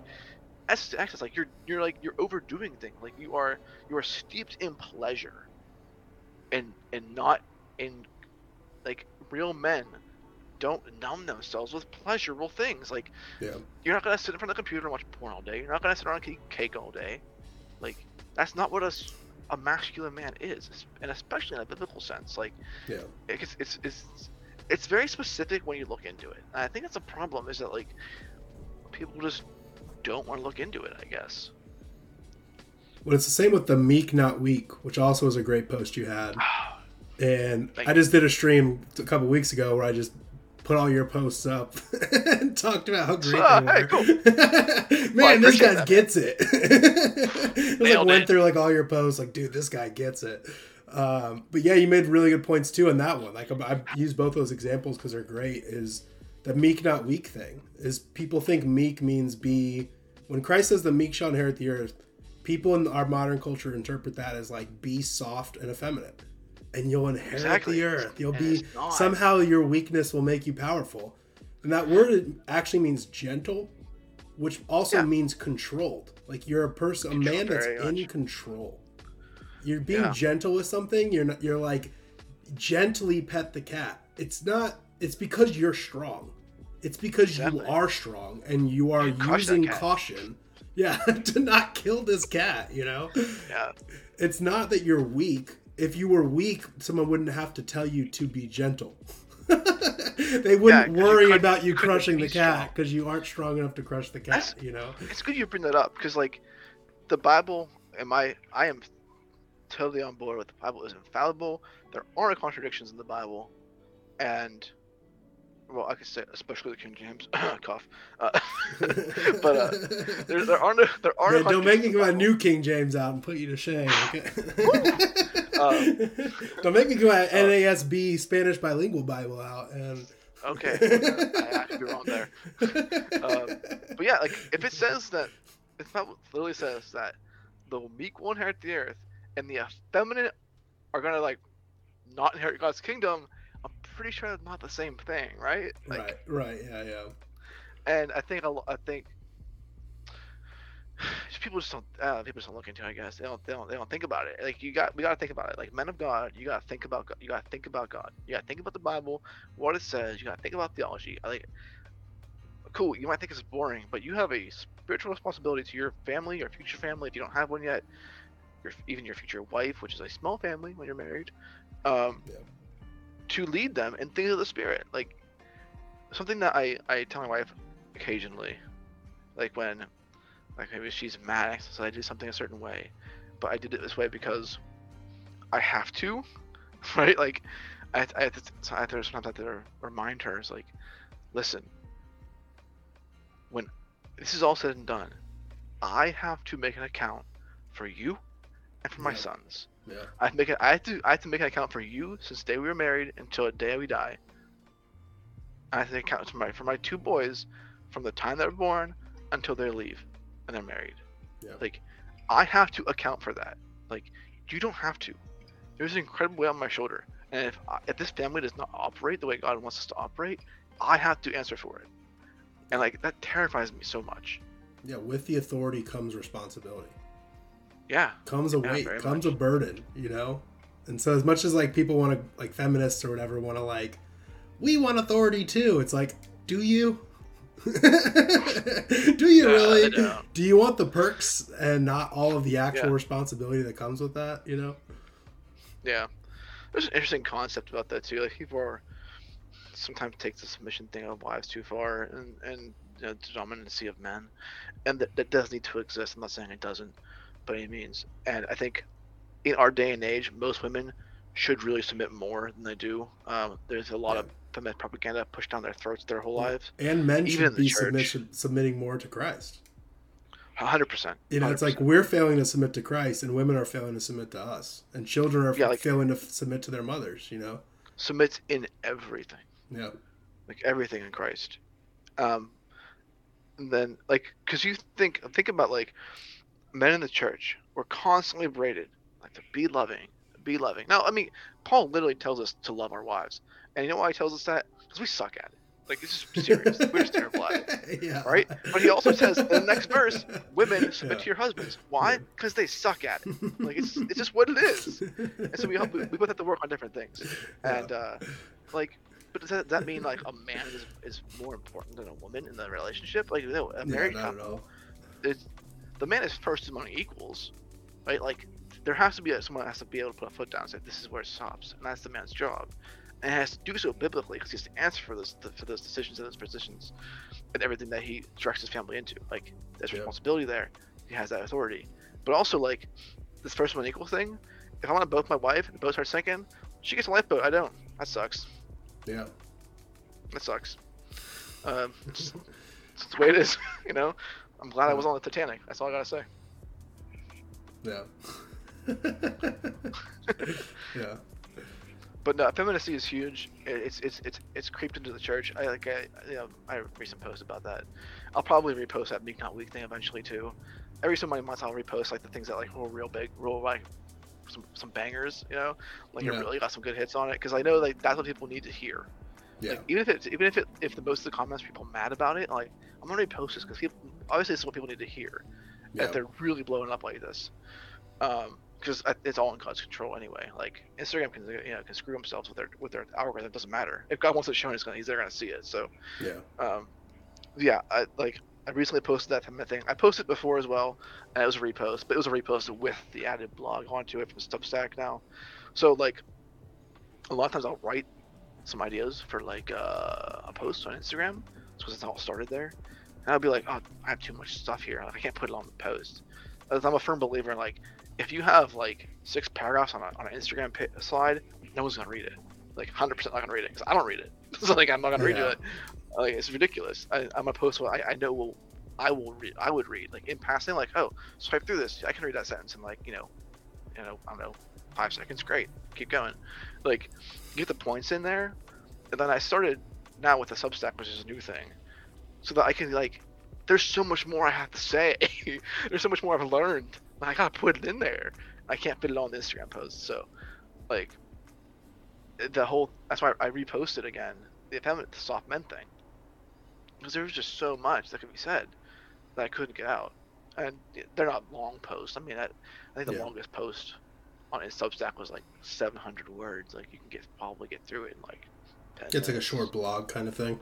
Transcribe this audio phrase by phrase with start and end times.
[0.69, 1.21] essence to excess.
[1.21, 2.95] Like you're you're like you're overdoing things.
[3.01, 3.59] Like you are
[3.89, 5.47] you are steeped in pleasure,
[6.51, 7.41] and and not
[7.77, 8.05] in
[8.85, 9.85] like real men
[10.59, 12.91] don't numb themselves with pleasurable things.
[12.91, 13.55] Like yeah.
[13.83, 15.59] you're not gonna sit in front of the computer and watch porn all day.
[15.61, 17.21] You're not gonna sit around and eat cake all day.
[17.81, 17.97] Like
[18.35, 18.91] that's not what a
[19.51, 20.69] a masculine man is,
[21.01, 22.37] and especially in a biblical sense.
[22.37, 22.53] Like
[22.87, 22.97] yeah,
[23.27, 24.29] it's it's it's
[24.69, 26.43] it's very specific when you look into it.
[26.53, 27.49] And I think that's a problem.
[27.49, 27.87] Is that like
[28.91, 29.43] people just
[30.03, 31.51] don't want to look into it, I guess.
[33.05, 35.97] Well, it's the same with the meek, not weak, which also is a great post
[35.97, 36.35] you had.
[37.21, 40.13] And Thank I just did a stream a couple weeks ago where I just
[40.63, 41.73] put all your posts up
[42.13, 43.73] and talked about how great they were.
[44.87, 45.13] Hey, cool.
[45.13, 46.37] Man, well, this guy gets it.
[46.39, 48.27] it like went it.
[48.27, 50.47] through like all your posts, like, dude, this guy gets it.
[50.87, 53.33] Um, but yeah, you made really good points too on that one.
[53.33, 55.63] Like I, I use both those examples because they're great.
[55.65, 56.03] Is
[56.43, 59.89] the meek not weak thing is people think meek means be
[60.27, 62.03] when Christ says the meek shall inherit the earth,
[62.43, 66.21] people in our modern culture interpret that as like be soft and effeminate.
[66.73, 67.79] And you'll inherit exactly.
[67.79, 68.19] the earth.
[68.19, 71.15] You'll and be somehow your weakness will make you powerful.
[71.63, 73.71] And that word actually means gentle,
[74.37, 75.05] which also yeah.
[75.05, 76.13] means controlled.
[76.27, 78.79] Like you're a person, a man that's in control.
[79.63, 80.11] You're being yeah.
[80.11, 81.11] gentle with something.
[81.11, 81.43] You're not.
[81.43, 81.91] You're like
[82.53, 84.05] gently pet the cat.
[84.15, 86.31] It's not it's because you're strong.
[86.81, 87.59] It's because exactly.
[87.61, 90.37] you are strong and you are you using caution
[90.75, 93.09] Yeah, to not kill this cat, you know?
[93.49, 93.71] Yeah.
[94.17, 95.57] It's not that you're weak.
[95.77, 98.95] If you were weak, someone wouldn't have to tell you to be gentle.
[99.47, 103.25] they wouldn't Yeah, you worry couldn't- about you you crushing the cat because you aren't
[103.25, 104.93] strong enough to crush the cat, That's- you know?
[105.01, 106.41] It's good you bring that up because like
[107.07, 108.81] the Bible and my I am
[109.69, 111.61] totally on board with the Bible is infallible.
[111.91, 113.49] There aren't contradictions in the Bible,
[114.19, 114.69] and
[115.71, 117.27] well, I could say especially the King James
[117.61, 117.87] cough.
[118.19, 118.29] Uh,
[118.79, 119.71] but uh,
[120.27, 122.13] there, there are no there are Yeah, don't make me go the.
[122.13, 123.89] New King James out and put you to shame.
[124.07, 124.23] Okay?
[125.59, 126.11] Um,
[126.63, 130.05] don't make me go out uh, NASB Spanish bilingual Bible out and.
[130.45, 132.29] Okay, I, I could be wrong there.
[132.61, 133.59] Um,
[133.97, 135.27] But yeah, like if it says that,
[135.79, 137.15] it's not literally says that
[137.69, 138.95] the meek will inherit the earth,
[139.35, 140.33] and the effeminate
[140.93, 141.39] are gonna like
[142.15, 143.27] not inherit God's kingdom.
[143.99, 145.73] Pretty sure it's not the same thing, right?
[145.85, 147.03] Like, right, right, yeah, yeah.
[147.85, 149.07] and I think I think
[151.41, 152.87] people just don't uh, people just don't look into it.
[152.87, 154.41] I guess they don't they don't they don't think about it.
[154.41, 155.57] Like you got we got to think about it.
[155.57, 157.17] Like men of God, you got to think about God.
[157.19, 158.11] You got to think about God.
[158.25, 159.21] You got to think about the Bible,
[159.55, 160.21] what it says.
[160.21, 161.17] You got to think about theology.
[161.23, 161.45] I Like
[162.71, 166.37] cool, you might think it's boring, but you have a spiritual responsibility to your family,
[166.37, 167.83] your future family if you don't have one yet.
[168.63, 171.31] Your even your future wife, which is a small family when you're married.
[171.85, 172.35] Um, Yeah.
[173.29, 175.15] To lead them in things of the spirit, like
[176.11, 177.53] something that I I tell my wife
[177.95, 178.55] occasionally,
[179.35, 179.85] like when
[180.57, 182.89] like maybe she's mad so I do something a certain way,
[183.39, 184.57] but I did it this way because
[185.51, 186.23] I have to,
[186.97, 187.17] right?
[187.17, 187.43] Like
[187.93, 190.67] I I have to, I have to sometimes I have to remind her, it's like,
[191.33, 191.63] listen,
[193.49, 193.67] when
[194.17, 195.13] this is all said and done,
[195.81, 197.23] I have to make an account
[197.71, 198.17] for you
[198.83, 199.67] and for my sons.
[199.89, 200.05] Yeah.
[200.19, 200.57] I have to make it.
[200.59, 201.01] I have to.
[201.03, 203.45] I have to make an account for you since the day we were married until
[203.45, 204.17] the day we die.
[205.71, 207.45] I have to account for my for my two boys,
[207.91, 208.93] from the time they were born
[209.31, 210.03] until they leave,
[210.47, 210.95] and they're married.
[211.41, 211.51] Yeah.
[211.61, 211.81] Like,
[212.29, 213.57] I have to account for that.
[213.89, 214.11] Like,
[214.49, 215.13] you don't have to.
[215.77, 218.69] There's an incredible weight on my shoulder, and if I, if this family does not
[218.73, 220.41] operate the way God wants us to operate,
[220.81, 221.87] I have to answer for it.
[222.71, 224.41] And like that terrifies me so much.
[224.85, 226.89] Yeah, with the authority comes responsibility.
[227.89, 228.11] Yeah.
[228.25, 229.33] Comes a Yeah, weight, comes much.
[229.33, 230.41] a burden, you know?
[230.87, 233.63] And so as much as like people want to like feminists or whatever want to
[233.63, 233.99] like
[234.59, 235.79] we want authority too.
[235.79, 236.15] It's like,
[236.47, 236.99] do you?
[237.65, 239.89] do you I really?
[239.89, 240.21] know.
[240.33, 242.93] Do you want the perks and not all of the actual Yeah.
[242.93, 244.75] responsibility that comes with that, you know?
[245.83, 246.07] Yeah,
[246.71, 248.21] there's an interesting concept about that too.
[248.21, 248.81] Like people are
[249.73, 253.87] sometimes take the submission thing of wives too far, and and you know, the dominancy
[253.89, 254.29] of men,
[254.85, 256.15] and that that does need to exist.
[256.15, 256.93] I'm not saying it doesn't,
[257.49, 258.05] by any means.
[258.25, 258.85] And I think
[259.43, 260.93] in our day and age, most women
[261.33, 263.07] should really submit more than they do.
[263.27, 264.19] Um, there's a lot Yeah.
[264.21, 266.71] of feminist propaganda pushed down their throats their whole lives.
[266.79, 269.59] And men Even should be submission, submitting more to Christ.
[270.55, 271.17] hundred percent.
[271.29, 274.01] You know, it's like we're failing to submit to Christ, and women are failing to
[274.01, 277.31] submit to us, and children are Yeah, like- failing to f- submit to their mothers.
[277.31, 277.61] You know?
[277.95, 279.39] submits in everything.
[279.71, 279.89] Yeah.
[280.47, 281.59] like everything in Christ.
[282.17, 282.49] Um,
[283.59, 285.93] and then like, cause you think think about like
[286.73, 288.87] men in the church were constantly braided
[289.21, 290.07] like to be loving,
[290.43, 290.85] be loving.
[290.89, 291.29] Now, I mean,
[291.63, 293.41] Paul literally tells us to love our wives,
[293.75, 294.65] and you know why he tells us that?
[294.79, 295.57] Because we suck at it.
[295.87, 296.77] Like it's just serious.
[296.93, 298.03] We're just terrible at it.
[298.03, 298.21] yeah.
[298.23, 298.47] Right?
[298.71, 300.23] But he also says in the next verse,
[300.53, 301.23] women submit Yeah.
[301.23, 301.79] to your husbands.
[301.89, 302.13] Why?
[302.13, 302.17] Yeah.
[302.35, 303.35] Because they suck at it.
[303.59, 305.01] Like it's it's just what it is.
[305.17, 307.23] And so we help, we, we both have to work on different things.
[307.63, 308.17] And uh,
[308.71, 308.99] like,
[309.33, 312.13] but does that, does that mean like a man is, is more important than a
[312.13, 313.31] woman in the relationship?
[313.31, 314.61] Like, no, a married couple, all.
[315.99, 317.51] The man is first among equals,
[318.07, 318.21] right?
[318.21, 318.47] Like,
[318.85, 320.61] there has to be a, someone has to be able to put a foot down
[320.61, 322.67] and say this is where it stops, and that's the man's job,
[323.21, 325.65] and he has to do so biblically because he has to answer for this for
[325.65, 326.93] those decisions and those positions,
[327.53, 329.15] and everything that he directs his family into.
[329.29, 329.99] Like, there's Yeah.
[329.99, 330.69] responsibility there.
[331.07, 331.87] He has that authority,
[332.25, 332.87] but also like
[333.43, 334.37] this first one equal thing.
[334.81, 336.45] If I want to both my wife and both start sinking,
[336.81, 337.43] she gets a lifeboat.
[337.43, 337.73] I don't.
[337.97, 338.47] That sucks.
[339.05, 339.25] Yeah.
[340.31, 340.77] That sucks.
[341.65, 342.33] Um, it's,
[342.93, 344.15] it's the way it is, you know.
[344.61, 345.61] I'm glad I was on the Titanic.
[345.67, 346.23] That's all I gotta say.
[347.83, 348.03] Yeah.
[350.95, 351.15] yeah.
[352.23, 353.49] But no, femininity is huge.
[353.65, 355.53] It's it's it's it's creeped into the church.
[355.55, 357.85] I like I you know I recent post about that.
[358.35, 360.51] I'll probably repost that Meek Not Weak thing eventually too.
[361.01, 363.61] Every so many months I'll repost like the things that like were real big, real
[363.61, 363.83] like
[364.47, 365.77] some some bangers, you know,
[366.13, 368.25] like it really got some good hits on it because I know like that's what
[368.25, 369.07] people need to hear.
[369.61, 369.71] Yeah.
[369.71, 372.11] Like, even if it's even if it if the most of the comments people mad
[372.11, 372.69] about it, like
[373.01, 373.97] I'm gonna repost this because people
[374.29, 375.43] obviously it's what people need to hear.
[375.93, 376.03] Yeah.
[376.03, 377.51] If they're really blowing up like this,
[378.21, 380.49] um, because it's all in God's control anyway.
[380.57, 383.47] Like Instagram can you know can screw themselves with their with their algorithm.
[383.47, 385.65] It doesn't matter if God wants it shown, it's gonna he's they're gonna see it.
[385.65, 385.87] So
[386.21, 386.39] Yeah.
[386.59, 386.87] um,
[387.57, 389.81] yeah, I like I recently posted that thing.
[389.87, 390.99] I posted before as well,
[391.35, 394.19] and it was a repost, but it was a repost with the added blog onto
[394.19, 395.21] it from Substack now.
[395.73, 396.21] So like,
[397.31, 398.05] a lot of times I'll write
[398.65, 401.41] some ideas for like uh, a post on Instagram,
[401.77, 402.71] because it's all started there,
[403.29, 405.05] and I'll be like, oh, I have too much stuff here.
[405.07, 406.23] I can't put it on the post.
[406.71, 407.75] As I'm a firm believer in like,
[408.17, 411.41] if you have like six paragraphs on, a, on an Instagram slide,
[411.75, 412.33] no one's gonna read it.
[412.75, 414.31] Like 100% not gonna read it because I don't read it.
[414.59, 415.41] so like I'm not gonna yeah.
[415.41, 415.59] read it.
[416.17, 417.05] Like it's ridiculous.
[417.11, 418.57] I, am a post what I, I know will
[418.97, 419.53] I will read.
[419.59, 422.03] I would read like in passing, like oh, swipe through this.
[422.07, 423.29] I can read that sentence in like you know,
[423.95, 424.53] you know, I don't know,
[424.95, 425.43] five seconds.
[425.43, 426.33] Great, keep going.
[426.83, 427.11] Like
[427.55, 428.55] get the points in there,
[429.11, 429.79] and then I started
[430.19, 431.67] now with the Substack, which is a new thing,
[432.41, 433.21] so that I can like.
[433.67, 435.15] There's so much more I have to say.
[435.89, 436.97] there's so much more I've learned.
[437.21, 438.33] I gotta put it in there.
[438.67, 440.05] I can't fit it on the Instagram post.
[440.05, 440.25] So,
[440.89, 441.11] like,
[442.51, 442.89] the whole.
[443.09, 444.35] That's why I reposted again
[444.69, 445.85] the effeminate soft men thing
[446.99, 448.67] because there was just so much that could be said
[449.35, 450.13] that I couldn't get out.
[450.57, 450.75] And
[451.15, 452.17] they're not long posts.
[452.17, 452.47] I mean, I, I
[452.95, 453.23] think the yeah.
[453.23, 453.95] longest post
[454.51, 456.73] on his Substack was like 700 words.
[456.73, 458.45] Like you can get probably get through it in like.
[459.01, 459.29] it's minutes.
[459.29, 460.59] like a short blog kind of thing.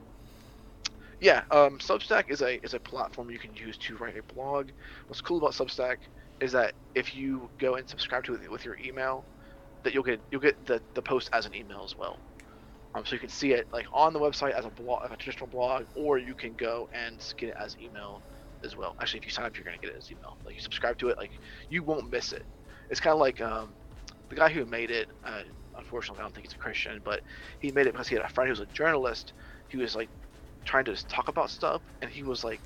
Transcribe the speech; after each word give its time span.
Yeah, 1.19 1.43
um, 1.51 1.79
Substack 1.79 2.25
is 2.29 2.41
a 2.41 2.63
is 2.63 2.73
a 2.73 2.79
platform 2.79 3.31
you 3.31 3.39
can 3.39 3.55
use 3.55 3.77
to 3.79 3.97
write 3.97 4.17
a 4.17 4.33
blog. 4.33 4.69
What's 5.07 5.21
cool 5.21 5.37
about 5.39 5.53
Substack 5.53 5.97
is 6.39 6.51
that 6.51 6.75
if 6.93 7.15
you 7.15 7.49
go 7.59 7.75
and 7.75 7.89
subscribe 7.89 8.23
to 8.25 8.35
it 8.35 8.51
with 8.51 8.65
your 8.65 8.77
email, 8.83 9.27
that 9.83 9.93
you'll 9.93 10.03
get 10.03 10.21
you'll 10.31 10.41
get 10.41 10.65
the, 10.65 10.81
the 10.95 11.01
post 11.01 11.29
as 11.33 11.45
an 11.45 11.55
email 11.55 11.83
as 11.85 11.95
well. 11.97 12.19
Um, 12.95 13.05
so 13.05 13.15
you 13.15 13.19
can 13.19 13.29
see 13.29 13.53
it 13.53 13.67
like 13.73 13.85
on 13.93 14.13
the 14.13 14.19
website 14.19 14.53
as 14.53 14.65
a 14.65 14.71
blog, 14.71 15.01
a 15.11 15.17
traditional 15.17 15.49
blog, 15.49 15.85
or 15.95 16.17
you 16.19 16.35
can 16.35 16.55
go 16.55 16.89
and 16.93 17.21
get 17.37 17.49
it 17.49 17.55
as 17.59 17.75
email 17.79 18.23
as 18.63 18.75
well. 18.75 18.95
Actually, 19.01 19.19
if 19.19 19.25
you 19.25 19.31
sign 19.31 19.45
up, 19.45 19.57
you're 19.57 19.65
gonna 19.65 19.77
get 19.79 19.91
it 19.91 19.97
as 19.97 20.11
email. 20.11 20.37
Like 20.45 20.55
you 20.55 20.61
subscribe 20.61 20.97
to 20.99 21.09
it, 21.09 21.17
like 21.17 21.31
you 21.69 21.83
won't 21.83 22.11
miss 22.11 22.33
it. 22.33 22.45
It's 22.89 22.99
kind 23.01 23.13
of 23.13 23.19
like 23.19 23.41
um, 23.41 23.75
the 24.29 24.35
guy 24.35 24.49
who 24.49 24.65
made 24.65 24.91
it. 24.91 25.09
Uh, 25.23 25.41
unfortunately, 25.77 26.21
I 26.21 26.23
don't 26.25 26.33
think 26.35 26.47
he's 26.47 26.53
a 26.53 26.57
Christian, 26.57 27.01
but 27.03 27.21
he 27.59 27.71
made 27.71 27.87
it 27.87 27.93
because 27.93 28.07
he 28.07 28.15
had 28.15 28.25
a 28.25 28.29
friend 28.29 28.47
who 28.47 28.51
was 28.51 28.59
a 28.61 28.67
journalist. 28.67 29.33
He 29.69 29.77
was 29.77 29.95
like 29.95 30.09
trying 30.67 30.85
to 30.85 31.07
talk 31.07 31.29
about 31.29 31.51
stuff, 31.51 31.83
and 32.03 32.11
he 32.11 32.23
was 32.23 32.45
like, 32.45 32.61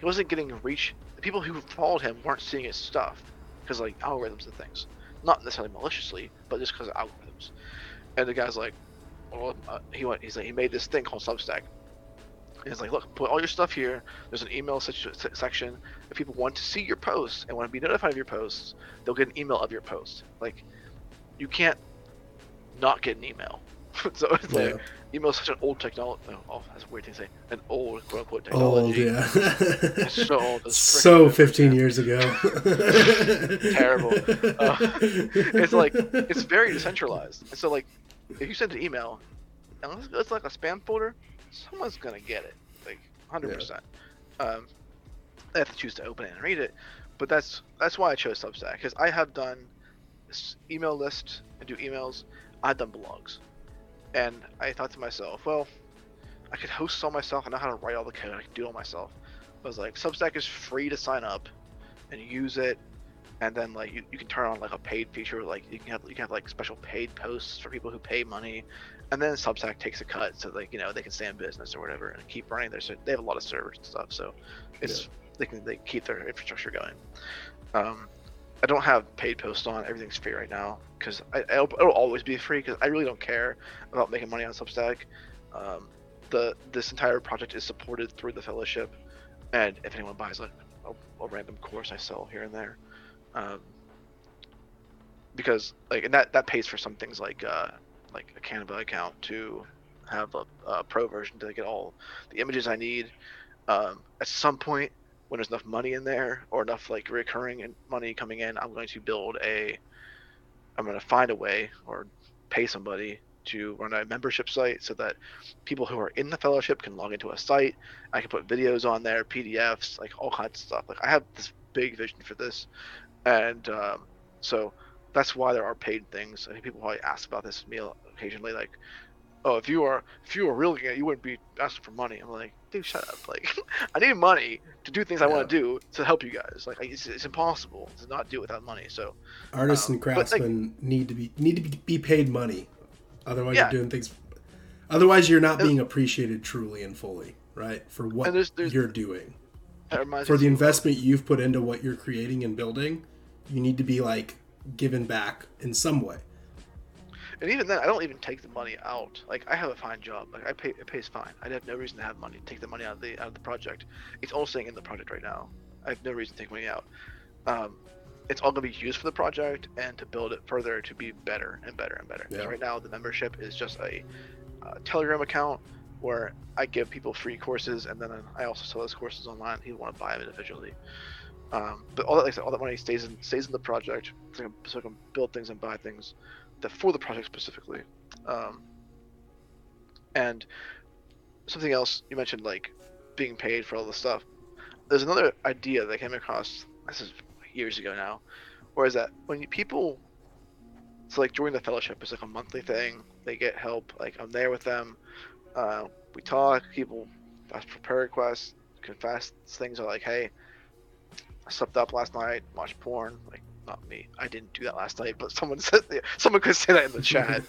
he 0.00 0.06
wasn't 0.06 0.30
getting 0.30 0.52
reach. 0.62 0.94
The 1.16 1.22
people 1.22 1.42
who 1.42 1.62
followed 1.62 2.02
him 2.02 2.22
weren't 2.24 2.42
seeing 2.42 2.66
his 2.66 2.78
stuff 2.78 3.24
because 3.64 3.80
like 3.80 3.98
algorithms 4.00 4.46
and 4.46 4.56
things, 4.56 4.88
not 5.24 5.40
necessarily 5.44 5.74
maliciously, 5.74 6.32
but 6.50 6.60
just 6.60 6.74
because 6.74 6.88
of 6.88 6.94
algorithms. 6.94 7.52
And 8.18 8.28
the 8.28 8.34
guy's 8.34 8.56
like, 8.58 8.74
well, 9.32 9.56
uh, 9.68 9.78
he 9.92 10.06
went. 10.06 10.22
He's 10.24 10.36
like, 10.36 10.46
he 10.46 10.52
made 10.52 10.72
this 10.72 10.88
thing 10.88 11.04
called 11.04 11.22
Substack. 11.22 11.62
And 12.64 12.72
he's 12.72 12.80
like, 12.80 12.92
look, 12.92 13.08
put 13.16 13.30
all 13.30 13.40
your 13.40 13.48
stuff 13.48 13.72
here. 13.72 14.04
There's 14.30 14.42
an 14.42 14.52
email 14.52 14.80
section. 14.80 15.78
If 16.10 16.18
people 16.18 16.34
want 16.34 16.56
to 16.56 16.64
see 16.64 16.82
your 16.82 16.96
posts 16.96 17.46
and 17.48 17.56
want 17.56 17.68
to 17.68 17.72
be 17.72 17.80
notified 17.80 18.12
of 18.12 18.16
your 18.16 18.26
posts, 18.26 18.74
they'll 19.04 19.16
get 19.16 19.28
an 19.28 19.38
email 19.38 19.58
of 19.60 19.72
your 19.72 19.82
post. 19.82 20.24
Like, 20.40 20.64
you 21.38 21.48
can't 21.48 21.78
not 22.74 23.02
get 23.02 23.18
an 23.18 23.24
email. 23.24 23.65
so 24.14 24.28
it's 24.32 24.52
yeah. 24.52 24.60
like 24.60 24.80
email 25.14 25.30
is 25.30 25.36
such 25.36 25.48
an 25.48 25.56
old 25.60 25.80
technology. 25.80 26.22
Oh, 26.28 26.38
oh, 26.48 26.62
that's 26.68 26.84
a 26.84 26.88
weird 26.88 27.04
thing 27.04 27.14
to 27.14 27.20
say. 27.22 27.28
An 27.50 27.60
old 27.68 28.06
quote 28.08 28.20
unquote 28.22 28.44
technology. 28.44 29.08
Old, 29.08 29.16
yeah. 29.16 29.30
it's 29.34 30.26
so 30.26 30.38
old. 30.38 30.72
so 30.72 31.28
15 31.30 31.72
years 31.74 31.98
ago. 31.98 32.18
Terrible. 33.72 34.12
Uh, 34.58 34.76
it's 35.00 35.72
like 35.72 35.94
it's 35.94 36.42
very 36.42 36.72
decentralized. 36.72 37.42
And 37.50 37.58
so 37.58 37.70
like 37.70 37.86
if 38.40 38.48
you 38.48 38.54
send 38.54 38.72
an 38.72 38.82
email, 38.82 39.20
unless 39.82 40.08
it's 40.12 40.30
like 40.30 40.44
a 40.44 40.50
spam 40.50 40.82
folder, 40.82 41.14
someone's 41.50 41.96
gonna 41.96 42.20
get 42.20 42.44
it, 42.44 42.54
like 42.84 42.98
hundred 43.28 43.50
yeah. 43.50 43.54
percent. 43.54 43.82
Um, 44.40 44.66
they 45.52 45.60
have 45.60 45.70
to 45.70 45.76
choose 45.76 45.94
to 45.94 46.04
open 46.04 46.26
it 46.26 46.32
and 46.32 46.42
read 46.42 46.58
it, 46.58 46.74
but 47.18 47.28
that's 47.28 47.62
that's 47.78 47.98
why 47.98 48.10
I 48.10 48.14
chose 48.14 48.42
Substack 48.42 48.74
because 48.74 48.94
I 48.96 49.10
have 49.10 49.32
done 49.32 49.58
email 50.70 50.96
lists 50.96 51.42
and 51.60 51.68
do 51.68 51.76
emails. 51.76 52.24
I've 52.62 52.78
done 52.78 52.90
blogs, 52.90 53.38
and 54.16 54.42
I 54.60 54.72
thought 54.72 54.90
to 54.92 54.98
myself, 54.98 55.46
well, 55.46 55.68
I 56.50 56.56
could 56.56 56.70
host 56.70 57.04
all 57.04 57.10
myself. 57.10 57.44
I 57.46 57.50
know 57.50 57.58
how 57.58 57.68
to 57.68 57.76
write 57.76 57.94
all 57.94 58.04
the 58.04 58.12
code. 58.12 58.32
I 58.32 58.42
can 58.42 58.52
do 58.54 58.66
all 58.66 58.72
myself. 58.72 59.12
I 59.64 59.68
was 59.68 59.78
like, 59.78 59.94
Substack 59.94 60.36
is 60.36 60.46
free 60.46 60.88
to 60.88 60.96
sign 60.96 61.22
up 61.22 61.48
and 62.10 62.20
use 62.20 62.56
it 62.56 62.78
and 63.40 63.54
then 63.54 63.74
like 63.74 63.92
you, 63.92 64.02
you 64.10 64.18
can 64.18 64.26
turn 64.28 64.46
on 64.46 64.60
like 64.60 64.72
a 64.72 64.78
paid 64.78 65.08
feature 65.12 65.42
like 65.42 65.64
you 65.70 65.78
can 65.78 65.88
have 65.88 66.02
you 66.08 66.14
can 66.14 66.22
have 66.22 66.30
like 66.30 66.48
special 66.48 66.76
paid 66.76 67.14
posts 67.14 67.58
for 67.58 67.68
people 67.68 67.90
who 67.90 67.98
pay 67.98 68.24
money 68.24 68.64
and 69.12 69.20
then 69.20 69.32
substack 69.34 69.78
takes 69.78 70.00
a 70.00 70.04
cut 70.04 70.38
so 70.40 70.50
like 70.50 70.72
you 70.72 70.78
know 70.78 70.92
they 70.92 71.02
can 71.02 71.12
stay 71.12 71.26
in 71.26 71.36
business 71.36 71.74
or 71.74 71.80
whatever 71.80 72.10
and 72.10 72.26
keep 72.28 72.50
running 72.50 72.70
their 72.70 72.80
they 73.04 73.12
have 73.12 73.20
a 73.20 73.22
lot 73.22 73.36
of 73.36 73.42
servers 73.42 73.76
and 73.76 73.86
stuff 73.86 74.06
so 74.08 74.34
it's 74.80 75.02
yeah. 75.02 75.08
they 75.38 75.46
can 75.46 75.64
they 75.64 75.76
keep 75.84 76.04
their 76.04 76.26
infrastructure 76.26 76.70
going 76.70 76.94
um 77.74 78.08
i 78.62 78.66
don't 78.66 78.82
have 78.82 79.14
paid 79.16 79.38
posts 79.38 79.66
on. 79.66 79.84
Everything's 79.84 80.16
free 80.16 80.32
right 80.32 80.50
now 80.50 80.78
because 80.98 81.22
it'll, 81.50 81.68
it'll 81.78 81.90
always 81.92 82.22
be 82.22 82.36
free 82.36 82.58
because 82.58 82.76
i 82.82 82.86
really 82.86 83.04
don't 83.04 83.20
care 83.20 83.56
about 83.92 84.10
making 84.10 84.30
money 84.30 84.44
on 84.44 84.52
substack. 84.52 84.98
Um 85.54 85.88
the 86.30 86.54
this 86.72 86.90
entire 86.90 87.20
project 87.20 87.54
is 87.54 87.62
supported 87.64 88.10
through 88.12 88.32
the 88.32 88.42
fellowship 88.42 88.92
and 89.52 89.76
if 89.84 89.94
anyone 89.94 90.14
buys 90.14 90.40
like 90.40 90.50
a, 90.84 91.22
a 91.22 91.26
random 91.28 91.56
course 91.58 91.92
i 91.92 91.96
sell 91.96 92.28
here 92.30 92.42
and 92.42 92.52
there. 92.52 92.76
Um, 93.34 93.60
because 95.36 95.74
like 95.90 96.04
and 96.04 96.14
that 96.14 96.32
that 96.32 96.46
pays 96.46 96.66
for 96.66 96.78
some 96.78 96.94
things 96.94 97.20
like 97.20 97.44
uh, 97.44 97.68
like 98.12 98.32
a 98.36 98.40
Canva 98.40 98.80
account 98.80 99.20
to 99.22 99.64
have 100.10 100.34
a, 100.34 100.44
a, 100.66 100.84
pro 100.84 101.06
version 101.06 101.38
to 101.38 101.52
get 101.52 101.64
all 101.64 101.92
the 102.30 102.38
images 102.38 102.66
I 102.66 102.76
need. 102.76 103.10
Um, 103.68 104.00
at 104.20 104.28
some 104.28 104.56
point, 104.56 104.92
when 105.28 105.38
there's 105.38 105.48
enough 105.48 105.64
money 105.64 105.92
in 105.94 106.04
there 106.04 106.46
or 106.50 106.62
enough 106.62 106.90
like 106.90 107.10
recurring 107.10 107.74
money 107.90 108.14
coming 108.14 108.40
in, 108.40 108.56
I'm 108.58 108.72
going 108.72 108.88
to 108.88 109.00
build 109.00 109.38
a. 109.42 109.78
I'm 110.78 110.84
going 110.84 110.98
to 110.98 111.06
find 111.06 111.30
a 111.30 111.34
way 111.34 111.70
or 111.86 112.06
pay 112.50 112.66
somebody 112.66 113.20
to 113.46 113.74
run 113.74 113.92
a 113.94 114.04
membership 114.04 114.50
site 114.50 114.82
so 114.82 114.92
that 114.94 115.16
people 115.64 115.86
who 115.86 115.98
are 115.98 116.12
in 116.16 116.28
the 116.28 116.36
fellowship 116.36 116.82
can 116.82 116.96
log 116.96 117.12
into 117.12 117.30
a 117.30 117.38
site. 117.38 117.74
I 118.12 118.20
can 118.20 118.28
put 118.28 118.46
videos 118.46 118.88
on 118.88 119.02
there, 119.02 119.24
PDFs, 119.24 119.98
like 119.98 120.12
all 120.18 120.30
kinds 120.30 120.60
of 120.60 120.66
stuff. 120.66 120.84
Like 120.88 120.98
I 121.02 121.08
have 121.08 121.24
this 121.34 121.52
big 121.72 121.96
vision 121.96 122.18
for 122.24 122.34
this, 122.34 122.66
and 123.24 123.68
um, 123.68 124.00
so 124.40 124.72
that's 125.16 125.34
why 125.34 125.54
there 125.54 125.64
are 125.64 125.74
paid 125.74 126.08
things. 126.10 126.46
I 126.46 126.52
think 126.52 126.64
people 126.64 126.80
probably 126.80 127.00
ask 127.00 127.26
about 127.26 127.42
this 127.42 127.66
meal 127.66 127.96
occasionally, 128.12 128.52
like, 128.52 128.70
"Oh, 129.46 129.56
if 129.56 129.68
you 129.68 129.84
are 129.84 130.02
if 130.24 130.34
you 130.34 130.46
were 130.46 130.54
really 130.54 130.82
it, 130.84 130.98
you 130.98 131.04
wouldn't 131.04 131.22
be 131.22 131.38
asking 131.60 131.84
for 131.84 131.92
money." 131.92 132.18
I'm 132.18 132.30
like, 132.30 132.52
dude, 132.70 132.84
shut 132.84 133.08
up! 133.08 133.16
Like, 133.28 133.48
I 133.94 133.98
need 133.98 134.14
money 134.14 134.60
to 134.84 134.90
do 134.90 135.04
things 135.04 135.20
yeah. 135.20 135.26
I 135.26 135.28
want 135.30 135.48
to 135.48 135.60
do 135.60 135.80
to 135.92 136.04
help 136.04 136.22
you 136.22 136.30
guys. 136.30 136.64
Like, 136.66 136.78
it's, 136.80 137.06
it's 137.06 137.24
impossible 137.24 137.90
to 138.00 138.06
not 138.08 138.28
do 138.28 138.38
it 138.38 138.40
without 138.42 138.62
money. 138.62 138.86
So, 138.88 139.14
artists 139.52 139.88
um, 139.88 139.94
and 139.94 140.02
craftsmen 140.02 140.62
like, 140.62 140.82
need 140.82 141.08
to 141.08 141.14
be 141.14 141.30
need 141.38 141.56
to 141.56 141.78
be 141.78 141.98
paid 141.98 142.28
money, 142.28 142.68
otherwise 143.24 143.56
yeah. 143.56 143.70
you're 143.70 143.80
doing 143.80 143.90
things. 143.90 144.12
Otherwise, 144.90 145.28
you're 145.28 145.40
not 145.40 145.58
being 145.58 145.80
appreciated 145.80 146.44
truly 146.44 146.82
and 146.84 146.96
fully, 146.96 147.34
right, 147.56 147.82
for 147.88 148.06
what 148.06 148.32
there's, 148.32 148.50
there's, 148.50 148.72
you're 148.72 148.86
doing. 148.86 149.34
For 150.24 150.36
the 150.36 150.46
investment 150.46 150.96
you've 150.96 151.24
put 151.24 151.40
into 151.40 151.60
what 151.62 151.82
you're 151.82 151.96
creating 151.96 152.44
and 152.44 152.56
building, 152.56 153.04
you 153.50 153.60
need 153.60 153.78
to 153.78 153.84
be 153.84 154.00
like 154.00 154.36
given 154.76 155.04
back 155.04 155.46
in 155.60 155.74
some 155.74 156.00
way. 156.00 156.18
And 157.40 157.50
even 157.50 157.66
then, 157.66 157.78
I 157.78 157.86
don't 157.86 158.02
even 158.02 158.18
take 158.18 158.42
the 158.42 158.48
money 158.48 158.76
out. 158.84 159.22
Like 159.28 159.44
I 159.48 159.56
have 159.56 159.70
a 159.70 159.76
fine 159.76 160.00
job. 160.00 160.28
Like 160.32 160.46
I 160.46 160.52
pay, 160.52 160.70
it 160.70 160.86
pays 160.86 161.08
fine. 161.08 161.32
I 161.42 161.48
have 161.48 161.66
no 161.66 161.76
reason 161.76 161.98
to 161.98 162.04
have 162.04 162.18
money. 162.18 162.38
To 162.38 162.44
take 162.44 162.60
the 162.60 162.68
money 162.68 162.84
out 162.84 162.94
of 162.94 163.00
the 163.00 163.18
out 163.18 163.28
of 163.28 163.34
the 163.34 163.40
project. 163.40 163.84
It's 164.22 164.32
all 164.32 164.46
staying 164.46 164.68
in 164.68 164.74
the 164.74 164.82
project 164.82 165.10
right 165.10 165.22
now. 165.22 165.48
I 165.84 165.90
have 165.90 166.04
no 166.04 166.12
reason 166.12 166.36
to 166.36 166.42
take 166.42 166.50
money 166.50 166.66
out. 166.66 166.84
Um, 167.46 167.76
it's 168.28 168.40
all 168.40 168.50
going 168.50 168.70
to 168.70 168.78
be 168.78 168.84
used 168.84 168.98
for 168.98 169.06
the 169.06 169.12
project 169.12 169.68
and 169.76 169.96
to 169.98 170.06
build 170.06 170.32
it 170.32 170.40
further 170.46 170.80
to 170.80 170.94
be 170.94 171.12
better 171.12 171.60
and 171.64 171.76
better 171.76 171.94
and 171.94 172.08
better. 172.08 172.26
Yeah. 172.28 172.44
Right 172.44 172.58
now, 172.58 172.80
the 172.80 172.88
membership 172.88 173.36
is 173.40 173.54
just 173.54 173.78
a 173.78 174.02
Telegram 174.84 175.20
account 175.20 175.60
where 176.00 176.32
I 176.56 176.66
give 176.66 176.90
people 176.90 177.14
free 177.14 177.36
courses, 177.36 177.86
and 177.86 178.00
then 178.00 178.10
I 178.36 178.44
also 178.44 178.64
sell 178.64 178.80
those 178.80 178.94
courses 178.94 179.26
online. 179.26 179.58
People 179.58 179.80
want 179.80 179.94
to 179.94 180.00
buy 180.00 180.12
them 180.12 180.22
individually. 180.22 180.72
Um, 181.52 181.84
but 181.94 182.06
all 182.06 182.16
that, 182.16 182.24
like 182.24 182.34
said, 182.34 182.42
all 182.42 182.50
that 182.50 182.60
money 182.60 182.76
stays 182.76 183.04
in 183.04 183.16
stays 183.20 183.46
in 183.46 183.52
the 183.52 183.58
project, 183.58 184.12
so 184.32 184.44
I, 184.44 184.46
can, 184.46 184.54
so 184.66 184.78
I 184.78 184.82
can 184.82 184.96
build 185.12 185.32
things 185.32 185.50
and 185.50 185.60
buy 185.60 185.76
things 185.76 186.14
that 186.60 186.72
for 186.72 186.92
the 186.92 186.98
project 186.98 187.26
specifically. 187.26 187.80
Um, 188.26 188.62
and 190.14 190.44
something 191.46 191.72
else 191.72 192.02
you 192.10 192.16
mentioned, 192.16 192.42
like 192.42 192.70
being 193.16 193.36
paid 193.36 193.64
for 193.64 193.76
all 193.76 193.84
the 193.84 193.92
stuff. 193.92 194.22
there's 194.88 195.02
another 195.02 195.32
idea 195.44 195.84
that 195.84 195.98
came 195.98 196.14
across. 196.14 196.66
This 196.86 197.00
is 197.00 197.12
years 197.52 197.78
ago 197.78 197.94
now, 197.94 198.20
where 198.74 198.86
is 198.86 198.94
that 198.94 199.10
when 199.26 199.42
you, 199.42 199.48
people, 199.48 199.98
so 201.08 201.20
like 201.20 201.32
join 201.32 201.52
the 201.52 201.60
fellowship, 201.60 201.98
it's 202.00 202.12
like 202.12 202.22
a 202.22 202.26
monthly 202.26 202.62
thing. 202.62 203.02
They 203.24 203.36
get 203.36 203.56
help. 203.56 203.92
Like 203.98 204.16
I'm 204.20 204.30
there 204.30 204.50
with 204.50 204.62
them. 204.62 204.96
Uh, 205.54 205.84
we 206.14 206.22
talk. 206.22 206.62
People 206.74 207.08
ask 207.52 207.68
for 207.68 207.78
prayer 207.80 208.00
requests, 208.00 208.54
confess 208.82 209.32
things. 209.46 209.80
Are 209.80 209.86
like, 209.86 210.02
hey, 210.02 210.30
I 211.46 211.50
slept 211.50 211.76
up 211.76 211.92
last 211.92 212.14
night, 212.14 212.42
watched 212.54 212.78
porn. 212.80 213.18
Like 213.30 213.42
not 213.66 213.86
me. 213.88 214.08
I 214.18 214.28
didn't 214.28 214.52
do 214.52 214.64
that 214.64 214.76
last 214.76 214.98
night, 214.98 215.16
but 215.18 215.32
someone 215.32 215.58
said 215.60 215.82
someone 216.18 216.40
could 216.40 216.56
say 216.56 216.72
that 216.72 216.84
in 216.84 216.92
the 216.92 217.02
chat. 217.02 217.42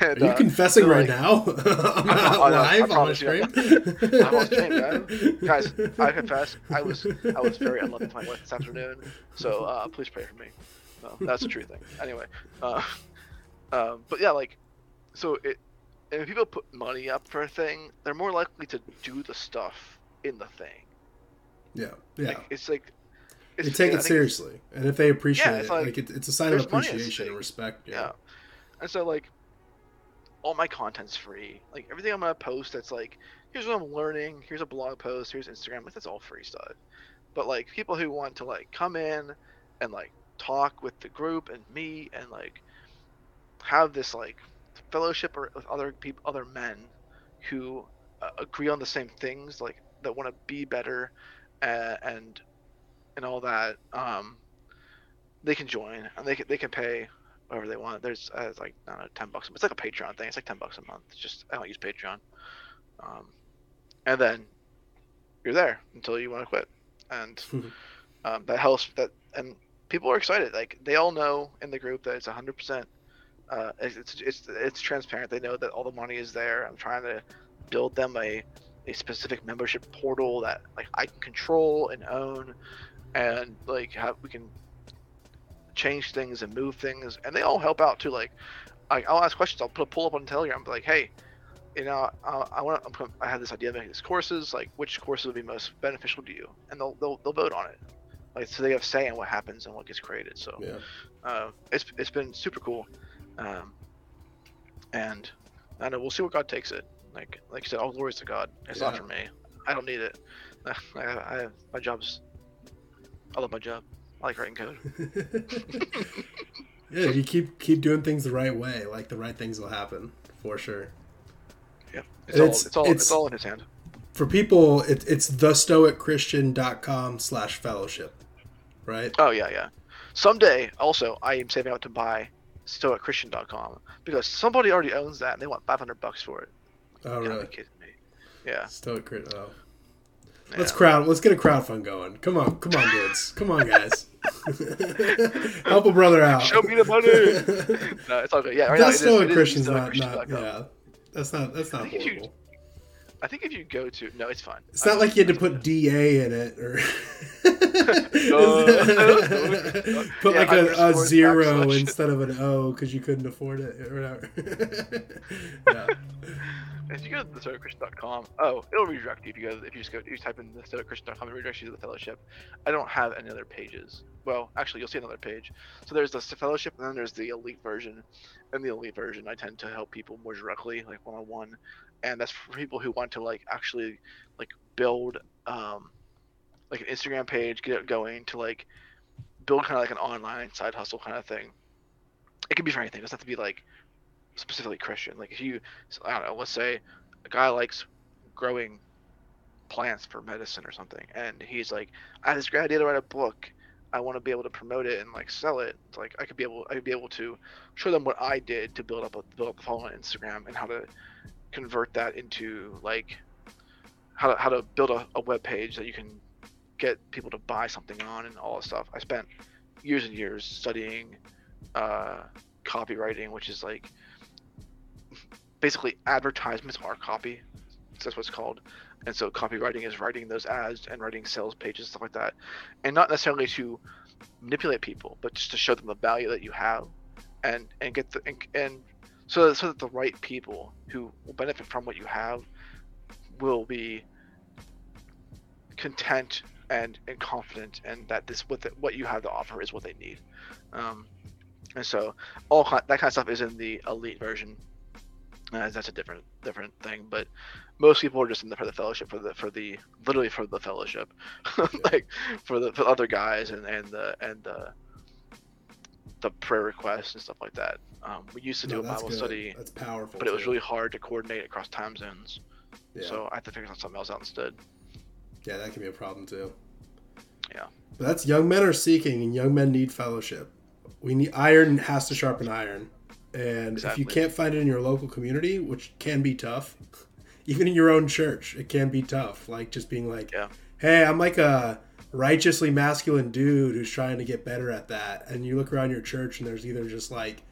and, 0.00 0.22
Are 0.22 0.26
you 0.26 0.32
uh, 0.32 0.36
confessing 0.36 0.86
right 0.86 1.08
like, 1.08 1.20
now? 1.20 1.44
I'm, 1.96 2.06
not 2.06 2.38
on, 2.38 2.52
live 2.52 2.90
on 2.90 3.08
the 3.08 3.14
stream. 3.14 3.44
I'm 4.26 4.34
on 4.34 4.46
stream, 4.46 4.78
man. 4.78 5.38
Guys, 5.44 5.72
I 5.98 6.12
confess, 6.12 6.56
I 6.70 6.82
was 6.82 7.06
I 7.36 7.40
was 7.40 7.56
very 7.56 7.80
unloving 7.80 8.08
to 8.08 8.14
my 8.14 8.24
wife 8.24 8.40
this 8.40 8.52
afternoon. 8.52 8.96
So 9.34 9.64
uh, 9.64 9.88
please 9.88 10.08
pray 10.08 10.24
for 10.24 10.34
me. 10.34 10.48
No, 11.02 11.16
that's 11.20 11.42
a 11.42 11.48
true 11.48 11.64
thing. 11.64 11.80
Anyway, 12.00 12.26
uh, 12.62 12.82
um, 13.72 14.04
but 14.08 14.20
yeah, 14.20 14.30
like, 14.30 14.56
so 15.14 15.38
it. 15.44 15.58
If 16.12 16.28
people 16.28 16.46
put 16.46 16.72
money 16.72 17.10
up 17.10 17.26
for 17.26 17.42
a 17.42 17.48
thing, 17.48 17.90
they're 18.04 18.14
more 18.14 18.30
likely 18.30 18.66
to 18.66 18.80
do 19.02 19.24
the 19.24 19.34
stuff 19.34 19.98
in 20.22 20.38
the 20.38 20.46
thing. 20.46 20.84
Yeah, 21.74 21.86
yeah. 22.16 22.28
Like, 22.28 22.46
it's 22.50 22.68
like 22.68 22.92
they 23.56 23.70
take 23.70 23.92
it 23.92 24.02
seriously, 24.02 24.60
and 24.74 24.86
if 24.86 24.96
they 24.96 25.10
appreciate 25.10 25.52
yeah, 25.52 25.58
it, 25.58 25.68
like, 25.68 25.86
like 25.86 25.98
it, 25.98 26.10
it's 26.10 26.28
a 26.28 26.32
sign 26.32 26.52
of 26.52 26.60
appreciation 26.60 27.28
and 27.28 27.36
respect. 27.36 27.88
Yeah. 27.88 27.94
yeah. 27.94 28.12
And 28.80 28.90
so 28.90 29.04
like, 29.04 29.30
all 30.42 30.54
my 30.54 30.66
content's 30.66 31.16
free. 31.16 31.60
Like 31.72 31.88
everything 31.90 32.12
I'm 32.12 32.20
gonna 32.20 32.34
post, 32.34 32.72
that's 32.72 32.92
like, 32.92 33.18
here's 33.52 33.66
what 33.66 33.76
I'm 33.76 33.94
learning. 33.94 34.42
Here's 34.48 34.60
a 34.60 34.66
blog 34.66 34.98
post. 34.98 35.32
Here's 35.32 35.48
Instagram. 35.48 35.84
Like 35.84 35.94
that's 35.94 36.06
all 36.06 36.20
free 36.20 36.44
stuff. 36.44 36.72
But 37.34 37.46
like 37.46 37.68
people 37.68 37.96
who 37.96 38.10
want 38.10 38.36
to 38.36 38.44
like 38.44 38.68
come 38.72 38.96
in 38.96 39.32
and 39.80 39.92
like 39.92 40.12
talk 40.38 40.82
with 40.82 40.98
the 41.00 41.08
group 41.08 41.48
and 41.48 41.62
me 41.74 42.10
and 42.12 42.30
like 42.30 42.60
have 43.62 43.92
this 43.92 44.14
like 44.14 44.36
fellowship 44.92 45.36
or 45.36 45.50
with 45.54 45.66
other 45.66 45.92
people, 45.92 46.22
other 46.26 46.44
men 46.44 46.76
who 47.48 47.84
uh, 48.20 48.30
agree 48.38 48.68
on 48.68 48.78
the 48.78 48.86
same 48.86 49.08
things, 49.20 49.60
like 49.60 49.76
that 50.02 50.14
want 50.14 50.28
to 50.28 50.34
be 50.46 50.64
better 50.64 51.10
uh, 51.62 51.96
and 52.02 52.40
and 53.16 53.24
all 53.24 53.40
that, 53.40 53.76
um, 53.92 54.36
they 55.42 55.54
can 55.54 55.66
join 55.66 56.08
and 56.16 56.26
they 56.26 56.34
can, 56.34 56.46
they 56.48 56.58
can 56.58 56.70
pay 56.70 57.08
whatever 57.48 57.68
they 57.68 57.76
want. 57.76 58.02
There's 58.02 58.30
uh, 58.34 58.52
like 58.58 58.74
I 58.86 58.92
don't 58.92 59.00
know, 59.02 59.08
ten 59.14 59.28
bucks. 59.28 59.50
It's 59.52 59.62
like 59.62 59.72
a 59.72 59.76
Patreon 59.76 60.16
thing. 60.16 60.28
It's 60.28 60.36
like 60.36 60.44
ten 60.46 60.58
bucks 60.58 60.78
a 60.78 60.82
month. 60.90 61.02
It's 61.10 61.18
just 61.18 61.44
I 61.50 61.56
don't 61.56 61.68
use 61.68 61.78
Patreon. 61.78 62.18
Um, 63.00 63.26
and 64.06 64.20
then 64.20 64.44
you're 65.44 65.54
there 65.54 65.80
until 65.94 66.18
you 66.18 66.30
want 66.30 66.42
to 66.42 66.46
quit, 66.46 66.68
and 67.10 67.42
um, 68.24 68.44
that 68.46 68.58
helps. 68.58 68.88
That 68.96 69.10
and 69.34 69.54
people 69.88 70.10
are 70.10 70.16
excited. 70.16 70.52
Like 70.52 70.78
they 70.82 70.96
all 70.96 71.12
know 71.12 71.50
in 71.62 71.70
the 71.70 71.78
group 71.78 72.02
that 72.04 72.16
it's 72.16 72.26
hundred 72.26 72.56
percent. 72.56 72.86
Uh, 73.50 73.72
it's 73.80 74.20
it's 74.20 74.48
it's 74.48 74.80
transparent. 74.80 75.30
They 75.30 75.40
know 75.40 75.56
that 75.56 75.70
all 75.70 75.84
the 75.84 75.92
money 75.92 76.16
is 76.16 76.32
there. 76.32 76.66
I'm 76.66 76.76
trying 76.76 77.02
to 77.02 77.22
build 77.70 77.94
them 77.94 78.16
a 78.16 78.42
a 78.86 78.92
specific 78.92 79.44
membership 79.46 79.90
portal 79.92 80.40
that 80.42 80.60
like 80.76 80.86
I 80.94 81.06
can 81.06 81.20
control 81.20 81.90
and 81.90 82.04
own 82.04 82.54
and 83.14 83.56
like 83.66 83.96
we 84.22 84.28
can 84.28 84.48
change 85.74 86.12
things 86.12 86.42
and 86.42 86.54
move 86.54 86.76
things, 86.76 87.18
and 87.24 87.34
they 87.34 87.42
all 87.42 87.58
help 87.58 87.80
out 87.80 87.98
too. 87.98 88.10
Like, 88.10 88.30
I, 88.90 89.00
will 89.00 89.22
ask 89.22 89.36
questions. 89.36 89.60
I'll 89.60 89.68
put 89.68 89.82
a 89.82 89.86
pull 89.86 90.06
up 90.06 90.14
on 90.14 90.26
Telegram, 90.26 90.64
be 90.64 90.70
like, 90.70 90.84
hey, 90.84 91.10
you 91.76 91.84
know, 91.84 92.10
I, 92.24 92.46
I 92.52 92.62
want 92.62 92.82
to. 92.94 93.08
I 93.20 93.28
have 93.28 93.40
this 93.40 93.52
idea 93.52 93.70
of 93.70 93.74
making 93.74 93.88
these 93.88 94.00
courses. 94.00 94.54
Like, 94.54 94.70
which 94.76 95.00
courses 95.00 95.26
would 95.26 95.34
be 95.34 95.42
most 95.42 95.78
beneficial 95.80 96.22
to 96.24 96.32
you? 96.32 96.48
And 96.70 96.80
they'll 96.80 96.96
they'll, 97.00 97.20
they'll 97.24 97.32
vote 97.32 97.52
on 97.52 97.66
it. 97.66 97.78
Like, 98.34 98.48
so 98.48 98.62
they 98.62 98.72
have 98.72 98.84
say 98.84 99.06
in 99.06 99.16
what 99.16 99.28
happens 99.28 99.66
and 99.66 99.74
what 99.74 99.86
gets 99.86 100.00
created. 100.00 100.38
So, 100.38 100.58
yeah. 100.60 100.78
uh, 101.24 101.50
it's 101.72 101.84
it's 101.98 102.10
been 102.10 102.32
super 102.32 102.60
cool, 102.60 102.86
um, 103.38 103.72
and 104.92 105.30
I 105.80 105.88
know 105.88 106.00
we'll 106.00 106.10
see 106.10 106.22
where 106.22 106.30
God 106.30 106.48
takes 106.48 106.72
it. 106.72 106.84
Like 107.14 107.40
like 107.50 107.64
you 107.64 107.68
said, 107.68 107.78
all 107.78 107.92
glories 107.92 108.16
to 108.16 108.24
God. 108.24 108.50
It's 108.68 108.80
yeah. 108.80 108.90
not 108.90 108.96
for 108.96 109.04
me. 109.04 109.28
I 109.66 109.74
don't 109.74 109.86
need 109.86 110.00
it. 110.00 110.18
I, 110.66 110.74
I, 110.96 111.02
I 111.02 111.46
my 111.72 111.80
job's 111.80 112.20
I 113.36 113.40
love 113.40 113.52
my 113.52 113.58
job. 113.58 113.82
I 114.22 114.26
like 114.28 114.38
writing 114.38 114.54
code. 114.54 114.78
yeah, 116.90 117.08
if 117.08 117.16
you 117.16 117.22
keep 117.22 117.58
keep 117.58 117.80
doing 117.80 118.02
things 118.02 118.24
the 118.24 118.30
right 118.30 118.54
way, 118.54 118.84
like 118.86 119.08
the 119.08 119.16
right 119.16 119.36
things 119.36 119.60
will 119.60 119.68
happen 119.68 120.12
for 120.42 120.56
sure. 120.56 120.88
Yeah, 121.92 122.02
it's 122.28 122.38
all 122.38 122.46
it's, 122.46 122.66
it's 122.66 122.76
all 122.76 122.84
it's, 122.84 123.02
it's, 123.02 123.10
all 123.10 123.26
in 123.26 123.32
his 123.32 123.44
hand. 123.44 123.62
For 124.12 124.26
people, 124.26 124.82
it, 124.82 125.04
it's 125.08 125.30
thestoicchristian.com 125.30 127.18
slash 127.18 127.56
fellowship, 127.56 128.14
right? 128.86 129.14
Oh 129.18 129.30
yeah, 129.30 129.50
yeah. 129.50 129.68
Someday, 130.14 130.70
also, 130.78 131.18
I 131.22 131.34
am 131.34 131.50
saving 131.50 131.72
up 131.72 131.80
to 131.82 131.88
buy 131.88 132.28
stoicchristian.com 132.66 133.80
because 134.04 134.26
somebody 134.26 134.70
already 134.70 134.92
owns 134.92 135.18
that 135.18 135.34
and 135.34 135.42
they 135.42 135.46
want 135.48 135.64
500 135.66 136.00
bucks 136.00 136.22
for 136.22 136.40
it. 136.40 136.48
Oh, 137.04 137.20
you 137.20 137.28
really? 137.28 137.46
kidding 137.48 137.66
me? 137.80 137.88
Yeah. 138.46 138.66
Stoic, 138.66 139.12
oh. 139.34 139.50
Let's 140.56 140.72
crowd. 140.72 141.06
Let's 141.06 141.20
get 141.20 141.32
a 141.32 141.36
crowd 141.36 141.66
fund 141.66 141.84
going. 141.84 142.18
Come 142.18 142.36
on, 142.36 142.58
come 142.60 142.80
on, 142.80 142.90
dudes. 142.90 143.32
Come 143.32 143.50
on, 143.50 143.68
guys. 143.68 144.06
Help 145.64 145.86
a 145.86 145.92
brother 145.92 146.22
out. 146.22 146.42
Show 146.42 146.62
me 146.62 146.74
the 146.74 146.84
money. 146.84 147.06
no, 148.08 148.18
it's 148.20 148.32
all 148.32 148.42
good. 148.42 148.54
Yeah, 148.54 148.66
right 148.66 148.78
that's 148.78 148.98
still 148.98 149.20
a 149.20 149.32
Christian's 149.32 149.68
not, 149.68 149.96
not 149.96 150.28
yeah. 150.28 150.62
That's 151.12 151.32
not 151.32 151.54
that's 151.54 151.72
not 151.72 151.88
horrible. 151.88 152.32
I 153.24 153.26
think 153.26 153.42
if 153.42 153.52
you 153.52 153.64
go 153.64 153.88
to 153.88 154.12
no, 154.18 154.28
it's 154.28 154.42
fine. 154.42 154.60
It's 154.68 154.84
not 154.84 154.98
like 154.98 155.16
you 155.16 155.24
had 155.24 155.32
to 155.32 155.40
put 155.40 155.62
DA 155.62 156.26
in 156.26 156.32
it 156.32 156.58
or 156.58 156.78
put 160.20 160.36
like 160.36 160.52
a, 160.52 160.88
a 160.88 160.94
zero 160.94 161.70
instead 161.70 162.10
of 162.10 162.20
an 162.20 162.36
O 162.38 162.72
because 162.72 162.92
you 162.92 163.00
couldn't 163.00 163.26
afford 163.26 163.60
it 163.60 163.80
or 163.80 163.94
whatever. 163.94 164.28
yeah. 165.68 165.86
If 166.90 167.02
you 167.04 167.10
go 167.10 167.22
to 167.22 167.24
thestoicchristian.com, 167.24 168.26
oh, 168.38 168.64
it'll 168.72 168.86
redirect 168.86 169.24
you 169.24 169.30
if 169.30 169.36
you 169.38 169.48
go 169.48 169.60
if 169.64 169.74
you 169.74 169.80
just 169.80 169.90
go 169.90 170.00
you 170.06 170.18
type 170.18 170.38
in 170.38 170.50
thestoicchristian.com, 170.50 171.28
it 171.28 171.34
redirects 171.34 171.62
you 171.62 171.66
to 171.66 171.72
the 171.72 171.78
fellowship. 171.78 172.20
I 172.66 172.70
don't 172.70 172.88
have 172.88 173.14
any 173.18 173.30
other 173.30 173.44
pages. 173.44 174.02
Well, 174.26 174.50
actually, 174.56 174.80
you'll 174.80 174.88
see 174.88 174.98
another 174.98 175.16
page. 175.16 175.52
So 175.86 175.94
there's 175.94 176.10
the 176.10 176.20
fellowship, 176.20 176.74
and 176.78 176.86
then 176.86 176.94
there's 176.94 177.12
the 177.12 177.28
elite 177.30 177.58
version. 177.62 178.02
And 178.52 178.62
the 178.62 178.68
elite 178.68 178.94
version, 178.94 179.26
I 179.26 179.34
tend 179.34 179.58
to 179.58 179.68
help 179.68 179.90
people 179.90 180.18
more 180.22 180.34
directly, 180.34 180.82
like 180.86 181.04
one 181.04 181.16
on 181.16 181.26
one, 181.26 181.56
and 182.02 182.20
that's 182.20 182.30
for 182.30 182.52
people 182.52 182.78
who 182.78 182.90
want 182.90 183.12
to 183.12 183.22
like 183.22 183.42
actually 183.50 183.98
like 184.38 184.50
build 184.76 185.18
um 185.46 185.90
like 186.70 186.80
an 186.82 186.86
Instagram 186.86 187.26
page, 187.26 187.62
get 187.62 187.76
it 187.76 187.86
going 187.86 188.24
to 188.26 188.38
like 188.38 188.66
build 189.46 189.64
kind 189.64 189.76
of 189.76 189.80
like 189.80 189.90
an 189.90 189.98
online 189.98 190.52
side 190.52 190.74
hustle 190.74 190.98
kind 190.98 191.16
of 191.16 191.24
thing. 191.24 191.50
It 192.50 192.56
can 192.56 192.64
be 192.64 192.70
for 192.70 192.80
anything. 192.80 192.98
It 192.98 193.02
doesn't 193.02 193.18
have 193.18 193.20
to 193.20 193.26
be 193.26 193.36
like 193.36 193.62
specifically 194.36 194.78
Christian. 194.78 195.16
Like 195.18 195.32
if 195.32 195.40
you, 195.40 195.60
I 196.04 196.18
don't 196.18 196.28
know, 196.28 196.34
let's 196.34 196.50
say 196.50 196.80
a 197.24 197.28
guy 197.28 197.48
likes 197.48 197.84
growing 198.34 198.78
plants 199.68 200.06
for 200.06 200.22
medicine 200.22 200.64
or 200.66 200.72
something, 200.72 201.06
and 201.14 201.42
he's 201.42 201.72
like, 201.72 201.90
I 202.22 202.28
have 202.30 202.36
this 202.36 202.48
great 202.48 202.64
idea 202.64 202.78
to 202.78 202.86
write 202.86 202.96
a 202.96 203.02
book. 203.02 203.50
I 203.92 204.00
want 204.00 204.16
to 204.16 204.20
be 204.20 204.32
able 204.32 204.42
to 204.42 204.50
promote 204.50 204.86
it 204.86 205.00
and 205.00 205.12
like 205.12 205.30
sell 205.30 205.60
it. 205.60 205.76
It's 205.88 205.96
like 205.96 206.16
I 206.18 206.24
could 206.24 206.36
be 206.36 206.42
able, 206.42 206.66
I 206.68 206.74
could 206.74 206.84
be 206.84 206.90
able 206.90 207.08
to 207.10 207.38
show 207.76 207.92
them 207.92 208.02
what 208.02 208.20
I 208.20 208.40
did 208.40 208.74
to 208.74 208.82
build 208.82 209.04
up 209.04 209.14
a 209.14 209.22
build 209.36 209.50
up 209.50 209.60
a 209.60 209.62
following 209.62 209.92
on 209.92 209.98
Instagram 209.98 210.46
and 210.46 210.56
how 210.56 210.66
to 210.66 210.84
convert 211.52 211.94
that 211.94 212.16
into 212.16 212.76
like 212.82 213.16
how 214.14 214.32
to 214.32 214.40
how 214.40 214.48
to 214.48 214.62
build 214.74 214.90
a, 214.90 215.06
a 215.14 215.20
web 215.20 215.42
page 215.44 215.76
that 215.76 215.86
you 215.86 215.92
can 215.92 216.10
get 216.78 216.98
people 217.12 217.30
to 217.30 217.38
buy 217.38 217.66
something 217.68 218.00
on 218.02 218.26
and 218.26 218.36
all 218.36 218.56
that 218.56 218.64
stuff. 218.64 218.88
I 218.92 218.98
spent 218.98 219.26
years 219.82 220.04
and 220.04 220.12
years 220.12 220.44
studying 220.44 221.16
uh, 221.74 222.22
copywriting, 222.64 223.30
which 223.30 223.48
is 223.48 223.62
like 223.62 223.90
basically 225.60 225.96
advertisements 226.06 226.78
are 226.84 226.94
copy. 226.94 227.40
That's 227.92 228.16
what 228.16 228.18
it's 228.18 228.30
called. 228.30 228.60
And 229.06 229.14
so 229.14 229.30
copywriting 229.30 229.86
is 229.86 230.00
writing 230.00 230.28
those 230.28 230.46
ads 230.46 230.86
and 230.90 231.00
writing 231.00 231.26
sales 231.26 231.54
pages, 231.54 231.88
stuff 231.88 232.02
like 232.02 232.12
that. 232.12 232.34
And 232.84 232.94
not 232.94 233.10
necessarily 233.10 233.46
to 233.48 233.78
manipulate 234.40 234.80
people, 234.80 235.18
but 235.20 235.34
just 235.34 235.50
to 235.50 235.56
show 235.56 235.74
them 235.74 235.86
the 235.86 235.94
value 235.94 236.28
that 236.30 236.42
you 236.42 236.52
have 236.52 236.86
and 237.44 237.68
and 237.80 237.94
get 237.94 238.10
the 238.10 238.20
and, 238.26 238.36
and 238.54 238.82
so 239.26 239.48
that, 239.48 239.56
so 239.56 239.68
that 239.68 239.78
the 239.78 239.88
right 239.88 240.18
people 240.20 240.72
who 240.88 241.12
will 241.24 241.34
benefit 241.34 241.66
from 241.66 241.84
what 241.84 241.96
you 241.96 242.04
have 242.04 242.42
will 243.40 243.64
be 243.64 244.02
content 245.76 246.42
and 246.70 246.98
and 247.06 247.20
confident 247.20 247.82
and 247.84 248.08
that 248.08 248.26
this 248.26 248.48
what 248.48 248.60
the, 248.62 248.70
what 248.80 248.94
you 248.94 249.04
have 249.04 249.22
to 249.22 249.30
offer 249.30 249.60
is 249.60 249.72
what 249.72 249.82
they 249.82 249.94
need 250.00 250.18
um, 250.72 251.06
and 251.76 251.84
so 251.84 252.14
all 252.48 252.64
that 252.64 252.86
kind 252.88 253.04
of 253.04 253.12
stuff 253.12 253.28
is 253.28 253.40
in 253.40 253.56
the 253.58 253.80
elite 253.86 254.18
version 254.18 254.56
that's 255.54 255.88
a 255.88 255.92
different 255.92 256.22
different 256.42 256.72
thing 256.80 257.06
but 257.10 257.26
most 257.78 258.00
people 258.00 258.20
are 258.20 258.28
just 258.28 258.42
in 258.42 258.48
the 258.48 258.56
for 258.56 258.66
the 258.66 258.72
fellowship 258.72 259.08
for 259.10 259.18
the 259.18 259.34
for 259.34 259.50
the 259.50 259.78
literally 260.06 260.28
for 260.28 260.46
the 260.46 260.60
fellowship 260.60 261.12
like 261.92 262.06
for 262.44 262.60
the 262.60 262.72
for 262.72 262.86
other 262.86 263.06
guys 263.06 263.50
and 263.50 263.66
and 263.66 263.86
the 263.88 264.14
and 264.20 264.42
the 264.44 264.72
the 266.20 266.30
prayer 266.30 266.62
requests 266.62 267.14
and 267.14 267.22
stuff 267.22 267.36
like 267.40 267.52
that 267.52 267.78
um, 268.02 268.26
we 268.34 268.40
used 268.40 268.60
to 268.60 268.66
do 268.66 268.80
a 268.80 268.82
bible 268.82 269.08
good. 269.08 269.16
study 269.18 269.54
that's 269.56 269.70
powerful 269.70 270.18
but 270.18 270.26
too. 270.26 270.30
it 270.30 270.34
was 270.34 270.46
really 270.46 270.58
hard 270.58 270.92
to 270.92 270.98
coordinate 270.98 271.44
across 271.44 271.68
time 271.68 271.96
zones 271.96 272.40
yeah. 272.94 273.06
so 273.06 273.28
i 273.30 273.36
had 273.36 273.44
to 273.44 273.52
figure 273.52 273.68
something 273.74 273.96
else 273.96 274.10
out 274.10 274.20
instead 274.20 274.54
Yeah, 275.44 275.58
that 275.58 275.72
can 275.72 275.82
be 275.82 275.88
a 275.88 275.92
problem 275.92 276.26
too. 276.26 276.52
Yeah. 277.54 277.66
But 277.98 278.06
that's 278.06 278.26
young 278.26 278.48
men 278.48 278.62
are 278.62 278.72
seeking, 278.72 279.22
and 279.22 279.34
young 279.34 279.54
men 279.54 279.70
need 279.70 279.92
fellowship. 279.92 280.50
We 281.00 281.14
need 281.14 281.32
iron 281.34 281.78
has 281.78 282.08
to 282.08 282.14
sharpen 282.14 282.48
iron, 282.48 282.90
and 283.34 283.72
exactly. 283.72 283.90
if 283.90 283.98
you 283.98 284.06
can't 284.06 284.32
find 284.32 284.54
it 284.54 284.58
in 284.58 284.66
your 284.66 284.80
local 284.80 285.08
community, 285.08 285.58
which 285.58 285.92
can 285.98 286.22
be 286.22 286.34
tough, 286.34 286.76
even 287.46 287.68
in 287.68 287.74
your 287.74 287.90
own 287.90 288.06
church, 288.06 288.56
it 288.56 288.68
can 288.68 288.88
be 288.88 289.02
tough. 289.02 289.48
Like 289.48 289.70
just 289.70 289.90
being 289.90 290.08
like, 290.08 290.32
yeah. 290.32 290.48
"Hey, 290.78 291.04
I'm 291.04 291.18
like 291.18 291.38
a 291.38 291.80
righteously 292.12 292.70
masculine 292.70 293.30
dude 293.30 293.74
who's 293.74 293.90
trying 293.90 294.18
to 294.18 294.24
get 294.24 294.44
better 294.44 294.70
at 294.70 294.88
that," 294.88 295.28
and 295.28 295.44
you 295.44 295.56
look 295.56 295.72
around 295.72 295.90
your 295.90 296.00
church, 296.00 296.38
and 296.40 296.48
there's 296.48 296.66
either 296.66 296.88
just 296.88 297.10
like 297.10 297.42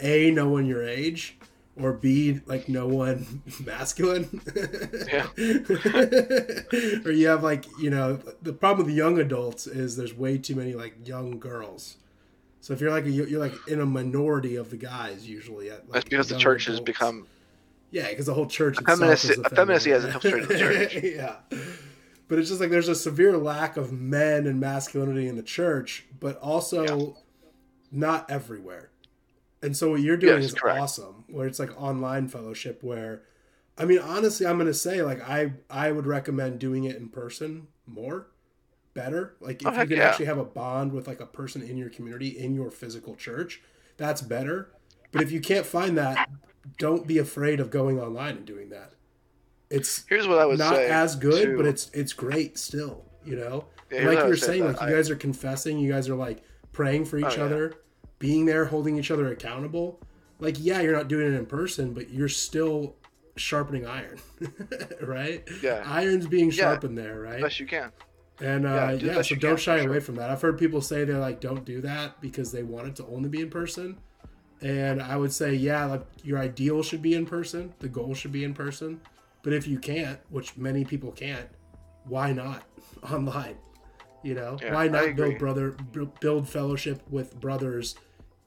a 0.00 0.30
no 0.30 0.48
one 0.48 0.66
your 0.66 0.86
age 0.86 1.38
or 1.80 1.92
B 1.92 2.40
like 2.46 2.68
no 2.68 2.86
one 2.86 3.42
masculine. 3.64 4.40
yeah. 5.06 5.26
or 7.04 7.12
you 7.12 7.26
have 7.28 7.42
like 7.42 7.66
you 7.78 7.90
know 7.90 8.18
the 8.42 8.52
problem 8.52 8.86
with 8.86 8.94
young 8.94 9.18
adults 9.18 9.66
is 9.66 9.96
there's 9.96 10.14
way 10.14 10.38
too 10.38 10.54
many 10.54 10.72
like 10.74 11.06
young 11.06 11.38
girls. 11.38 11.96
So 12.66 12.74
if 12.74 12.80
you're 12.80 12.90
like 12.90 13.04
a, 13.04 13.10
you're 13.10 13.38
like 13.38 13.54
in 13.68 13.80
a 13.80 13.86
minority 13.86 14.56
of 14.56 14.70
the 14.70 14.76
guys 14.76 15.28
usually. 15.28 15.70
At, 15.70 15.84
like, 15.84 15.92
That's 15.92 16.04
because 16.06 16.28
the 16.28 16.36
church 16.36 16.66
adults. 16.66 16.80
has 16.80 16.84
become. 16.84 17.28
Yeah, 17.92 18.08
because 18.08 18.26
the 18.26 18.34
whole 18.34 18.46
church. 18.46 18.76
Feminist, 18.84 19.32
femininity 19.50 19.90
has 19.90 20.04
infiltrated 20.04 20.48
the 20.48 20.58
church. 20.58 20.94
yeah. 21.04 21.36
But 22.26 22.40
it's 22.40 22.48
just 22.48 22.60
like 22.60 22.70
there's 22.70 22.88
a 22.88 22.96
severe 22.96 23.36
lack 23.36 23.76
of 23.76 23.92
men 23.92 24.48
and 24.48 24.58
masculinity 24.58 25.28
in 25.28 25.36
the 25.36 25.44
church, 25.44 26.06
but 26.18 26.38
also 26.38 26.82
yeah. 26.82 27.12
not 27.92 28.28
everywhere. 28.28 28.90
And 29.62 29.76
so 29.76 29.92
what 29.92 30.00
you're 30.00 30.16
doing 30.16 30.42
yes, 30.42 30.46
is 30.46 30.54
correct. 30.54 30.80
awesome. 30.80 31.22
Where 31.28 31.46
it's 31.46 31.60
like 31.60 31.80
online 31.80 32.26
fellowship 32.26 32.82
where 32.82 33.22
I 33.78 33.84
mean 33.84 34.00
honestly 34.00 34.44
I'm 34.44 34.56
going 34.56 34.66
to 34.66 34.74
say 34.74 35.02
like 35.02 35.22
I 35.22 35.52
I 35.70 35.92
would 35.92 36.08
recommend 36.08 36.58
doing 36.58 36.82
it 36.82 36.96
in 36.96 37.10
person 37.10 37.68
more 37.86 38.26
better. 38.96 39.36
Like 39.40 39.62
if 39.62 39.68
oh, 39.68 39.80
you 39.82 39.86
can 39.86 39.98
yeah. 39.98 40.08
actually 40.08 40.26
have 40.26 40.38
a 40.38 40.44
bond 40.44 40.92
with 40.92 41.06
like 41.06 41.20
a 41.20 41.26
person 41.26 41.62
in 41.62 41.76
your 41.76 41.90
community 41.90 42.28
in 42.28 42.54
your 42.54 42.72
physical 42.72 43.14
church, 43.14 43.62
that's 43.96 44.20
better. 44.20 44.72
But 45.12 45.22
if 45.22 45.30
you 45.30 45.40
can't 45.40 45.64
find 45.64 45.96
that, 45.96 46.28
don't 46.78 47.06
be 47.06 47.18
afraid 47.18 47.60
of 47.60 47.70
going 47.70 48.00
online 48.00 48.36
and 48.36 48.44
doing 48.44 48.70
that. 48.70 48.92
It's 49.70 50.04
here's 50.08 50.26
what 50.26 50.38
I 50.38 50.46
would 50.46 50.58
not 50.58 50.74
say 50.74 50.88
as 50.88 51.14
good, 51.14 51.44
too. 51.44 51.56
but 51.56 51.66
it's 51.66 51.90
it's 51.92 52.12
great 52.12 52.58
still. 52.58 53.04
You 53.24 53.36
know, 53.36 53.64
yeah, 53.92 54.08
like 54.08 54.18
you 54.18 54.24
were 54.24 54.36
saying, 54.36 54.64
like 54.64 54.80
I, 54.80 54.88
you 54.88 54.96
guys 54.96 55.10
are 55.10 55.16
confessing, 55.16 55.78
you 55.78 55.92
guys 55.92 56.08
are 56.08 56.14
like 56.14 56.42
praying 56.72 57.04
for 57.04 57.18
each 57.18 57.38
oh, 57.38 57.44
other 57.44 57.74
being 58.18 58.46
there, 58.46 58.64
holding 58.64 58.98
each 58.98 59.10
other 59.10 59.30
accountable. 59.32 60.00
Like, 60.38 60.56
yeah, 60.58 60.80
you're 60.80 60.96
not 60.96 61.08
doing 61.08 61.32
it 61.32 61.36
in 61.36 61.46
person, 61.46 61.92
but 61.92 62.10
you're 62.10 62.28
still 62.28 62.96
sharpening 63.36 63.86
iron, 63.86 64.18
right? 65.02 65.46
Yeah. 65.62 65.82
Iron's 65.86 66.26
being 66.26 66.50
sharpened 66.50 66.96
yeah, 66.96 67.04
there, 67.04 67.20
right? 67.20 67.40
Yes, 67.40 67.58
you 67.60 67.66
can. 67.66 67.92
And 68.40 68.66
uh, 68.66 68.96
yeah, 69.00 69.14
yeah 69.14 69.22
so 69.22 69.34
don't 69.34 69.58
shy 69.58 69.78
away 69.78 69.94
sure. 69.94 70.00
from 70.00 70.14
that. 70.16 70.30
I've 70.30 70.42
heard 70.42 70.58
people 70.58 70.80
say 70.80 71.04
they 71.04 71.14
like 71.14 71.40
don't 71.40 71.64
do 71.64 71.80
that 71.82 72.20
because 72.20 72.52
they 72.52 72.62
want 72.62 72.88
it 72.88 72.96
to 72.96 73.06
only 73.06 73.28
be 73.28 73.40
in 73.40 73.50
person. 73.50 73.98
And 74.60 75.02
I 75.02 75.16
would 75.16 75.32
say, 75.32 75.54
yeah, 75.54 75.84
like 75.86 76.06
your 76.22 76.38
ideal 76.38 76.82
should 76.82 77.02
be 77.02 77.14
in 77.14 77.26
person. 77.26 77.74
The 77.78 77.88
goal 77.88 78.14
should 78.14 78.32
be 78.32 78.44
in 78.44 78.54
person. 78.54 79.00
But 79.42 79.52
if 79.52 79.68
you 79.68 79.78
can't, 79.78 80.18
which 80.28 80.56
many 80.56 80.84
people 80.84 81.12
can't, 81.12 81.48
why 82.04 82.32
not 82.32 82.64
online? 83.10 83.56
You 84.22 84.34
know, 84.34 84.58
yeah, 84.60 84.74
why 84.74 84.88
not 84.88 85.14
build 85.14 85.38
brother 85.38 85.76
build 86.20 86.48
fellowship 86.48 87.00
with 87.08 87.38
brothers 87.38 87.94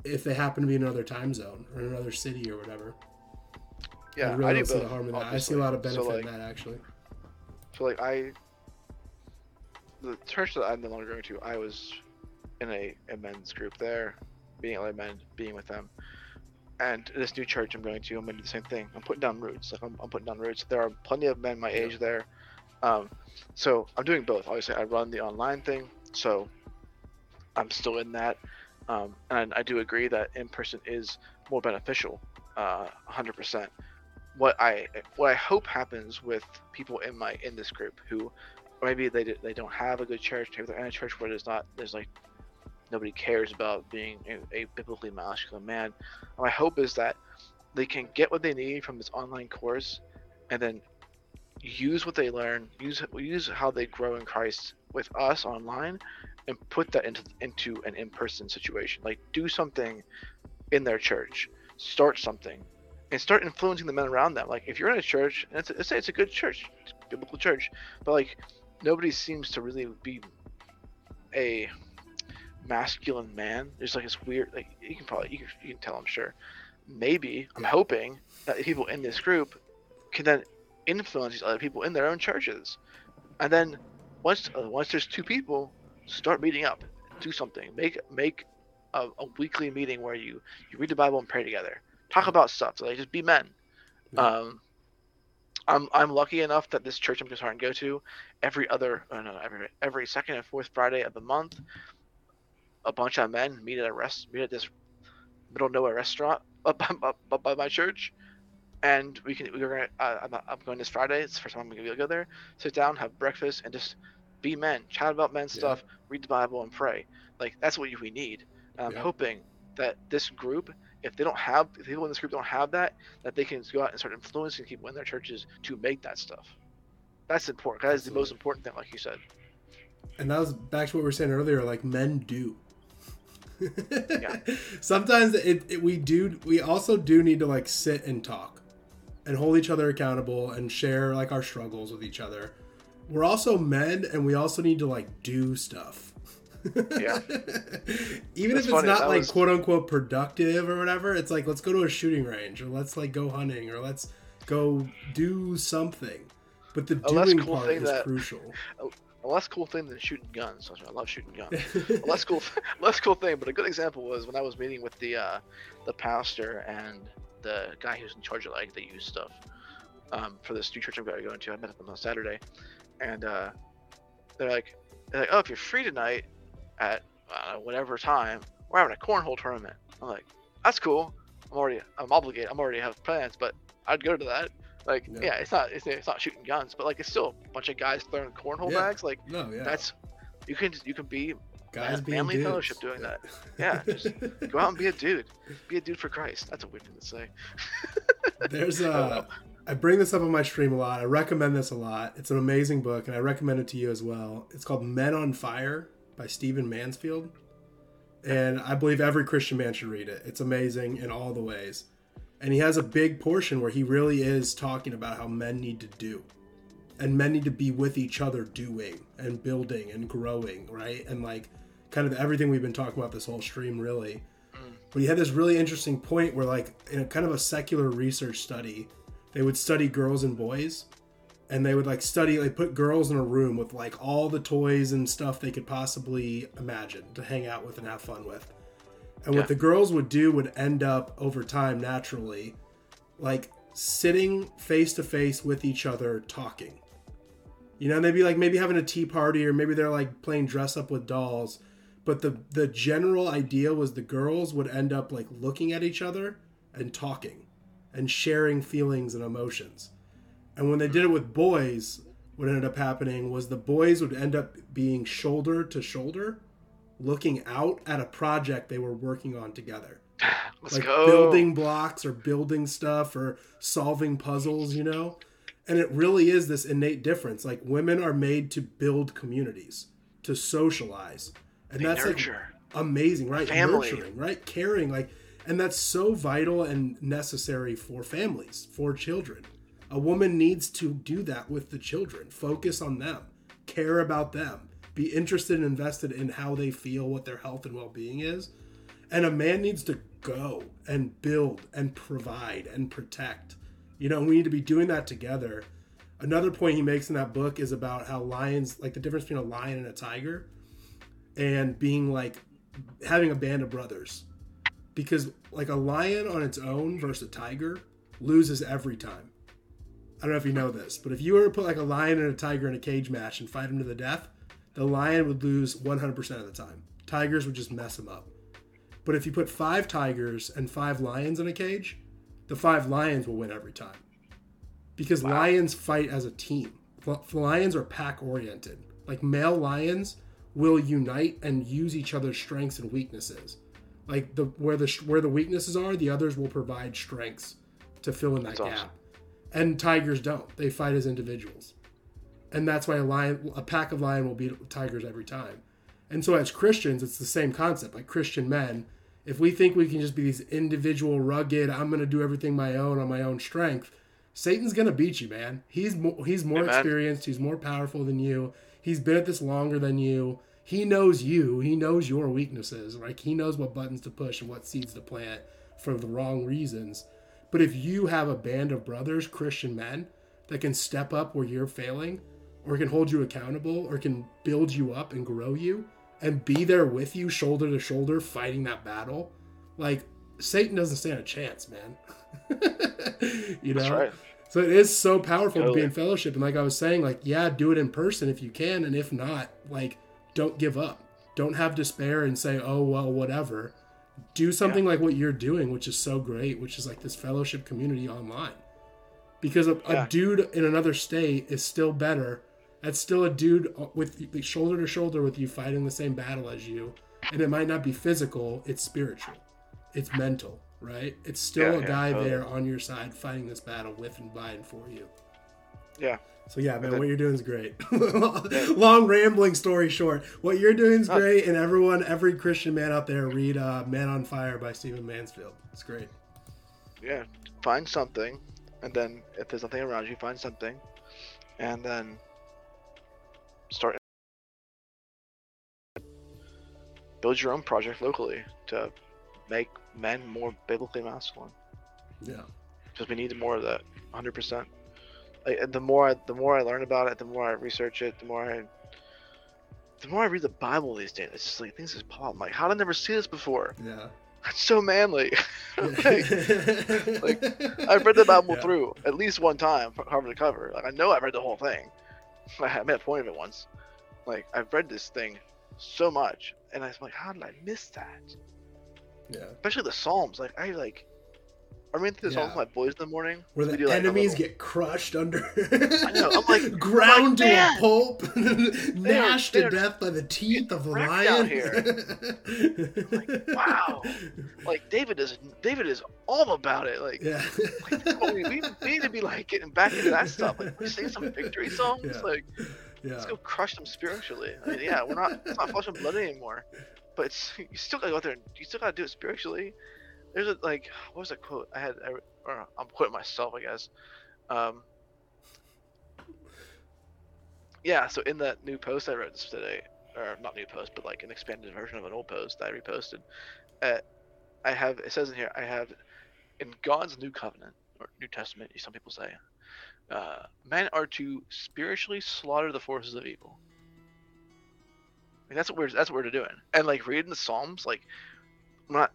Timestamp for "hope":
35.34-35.68, 46.50-46.80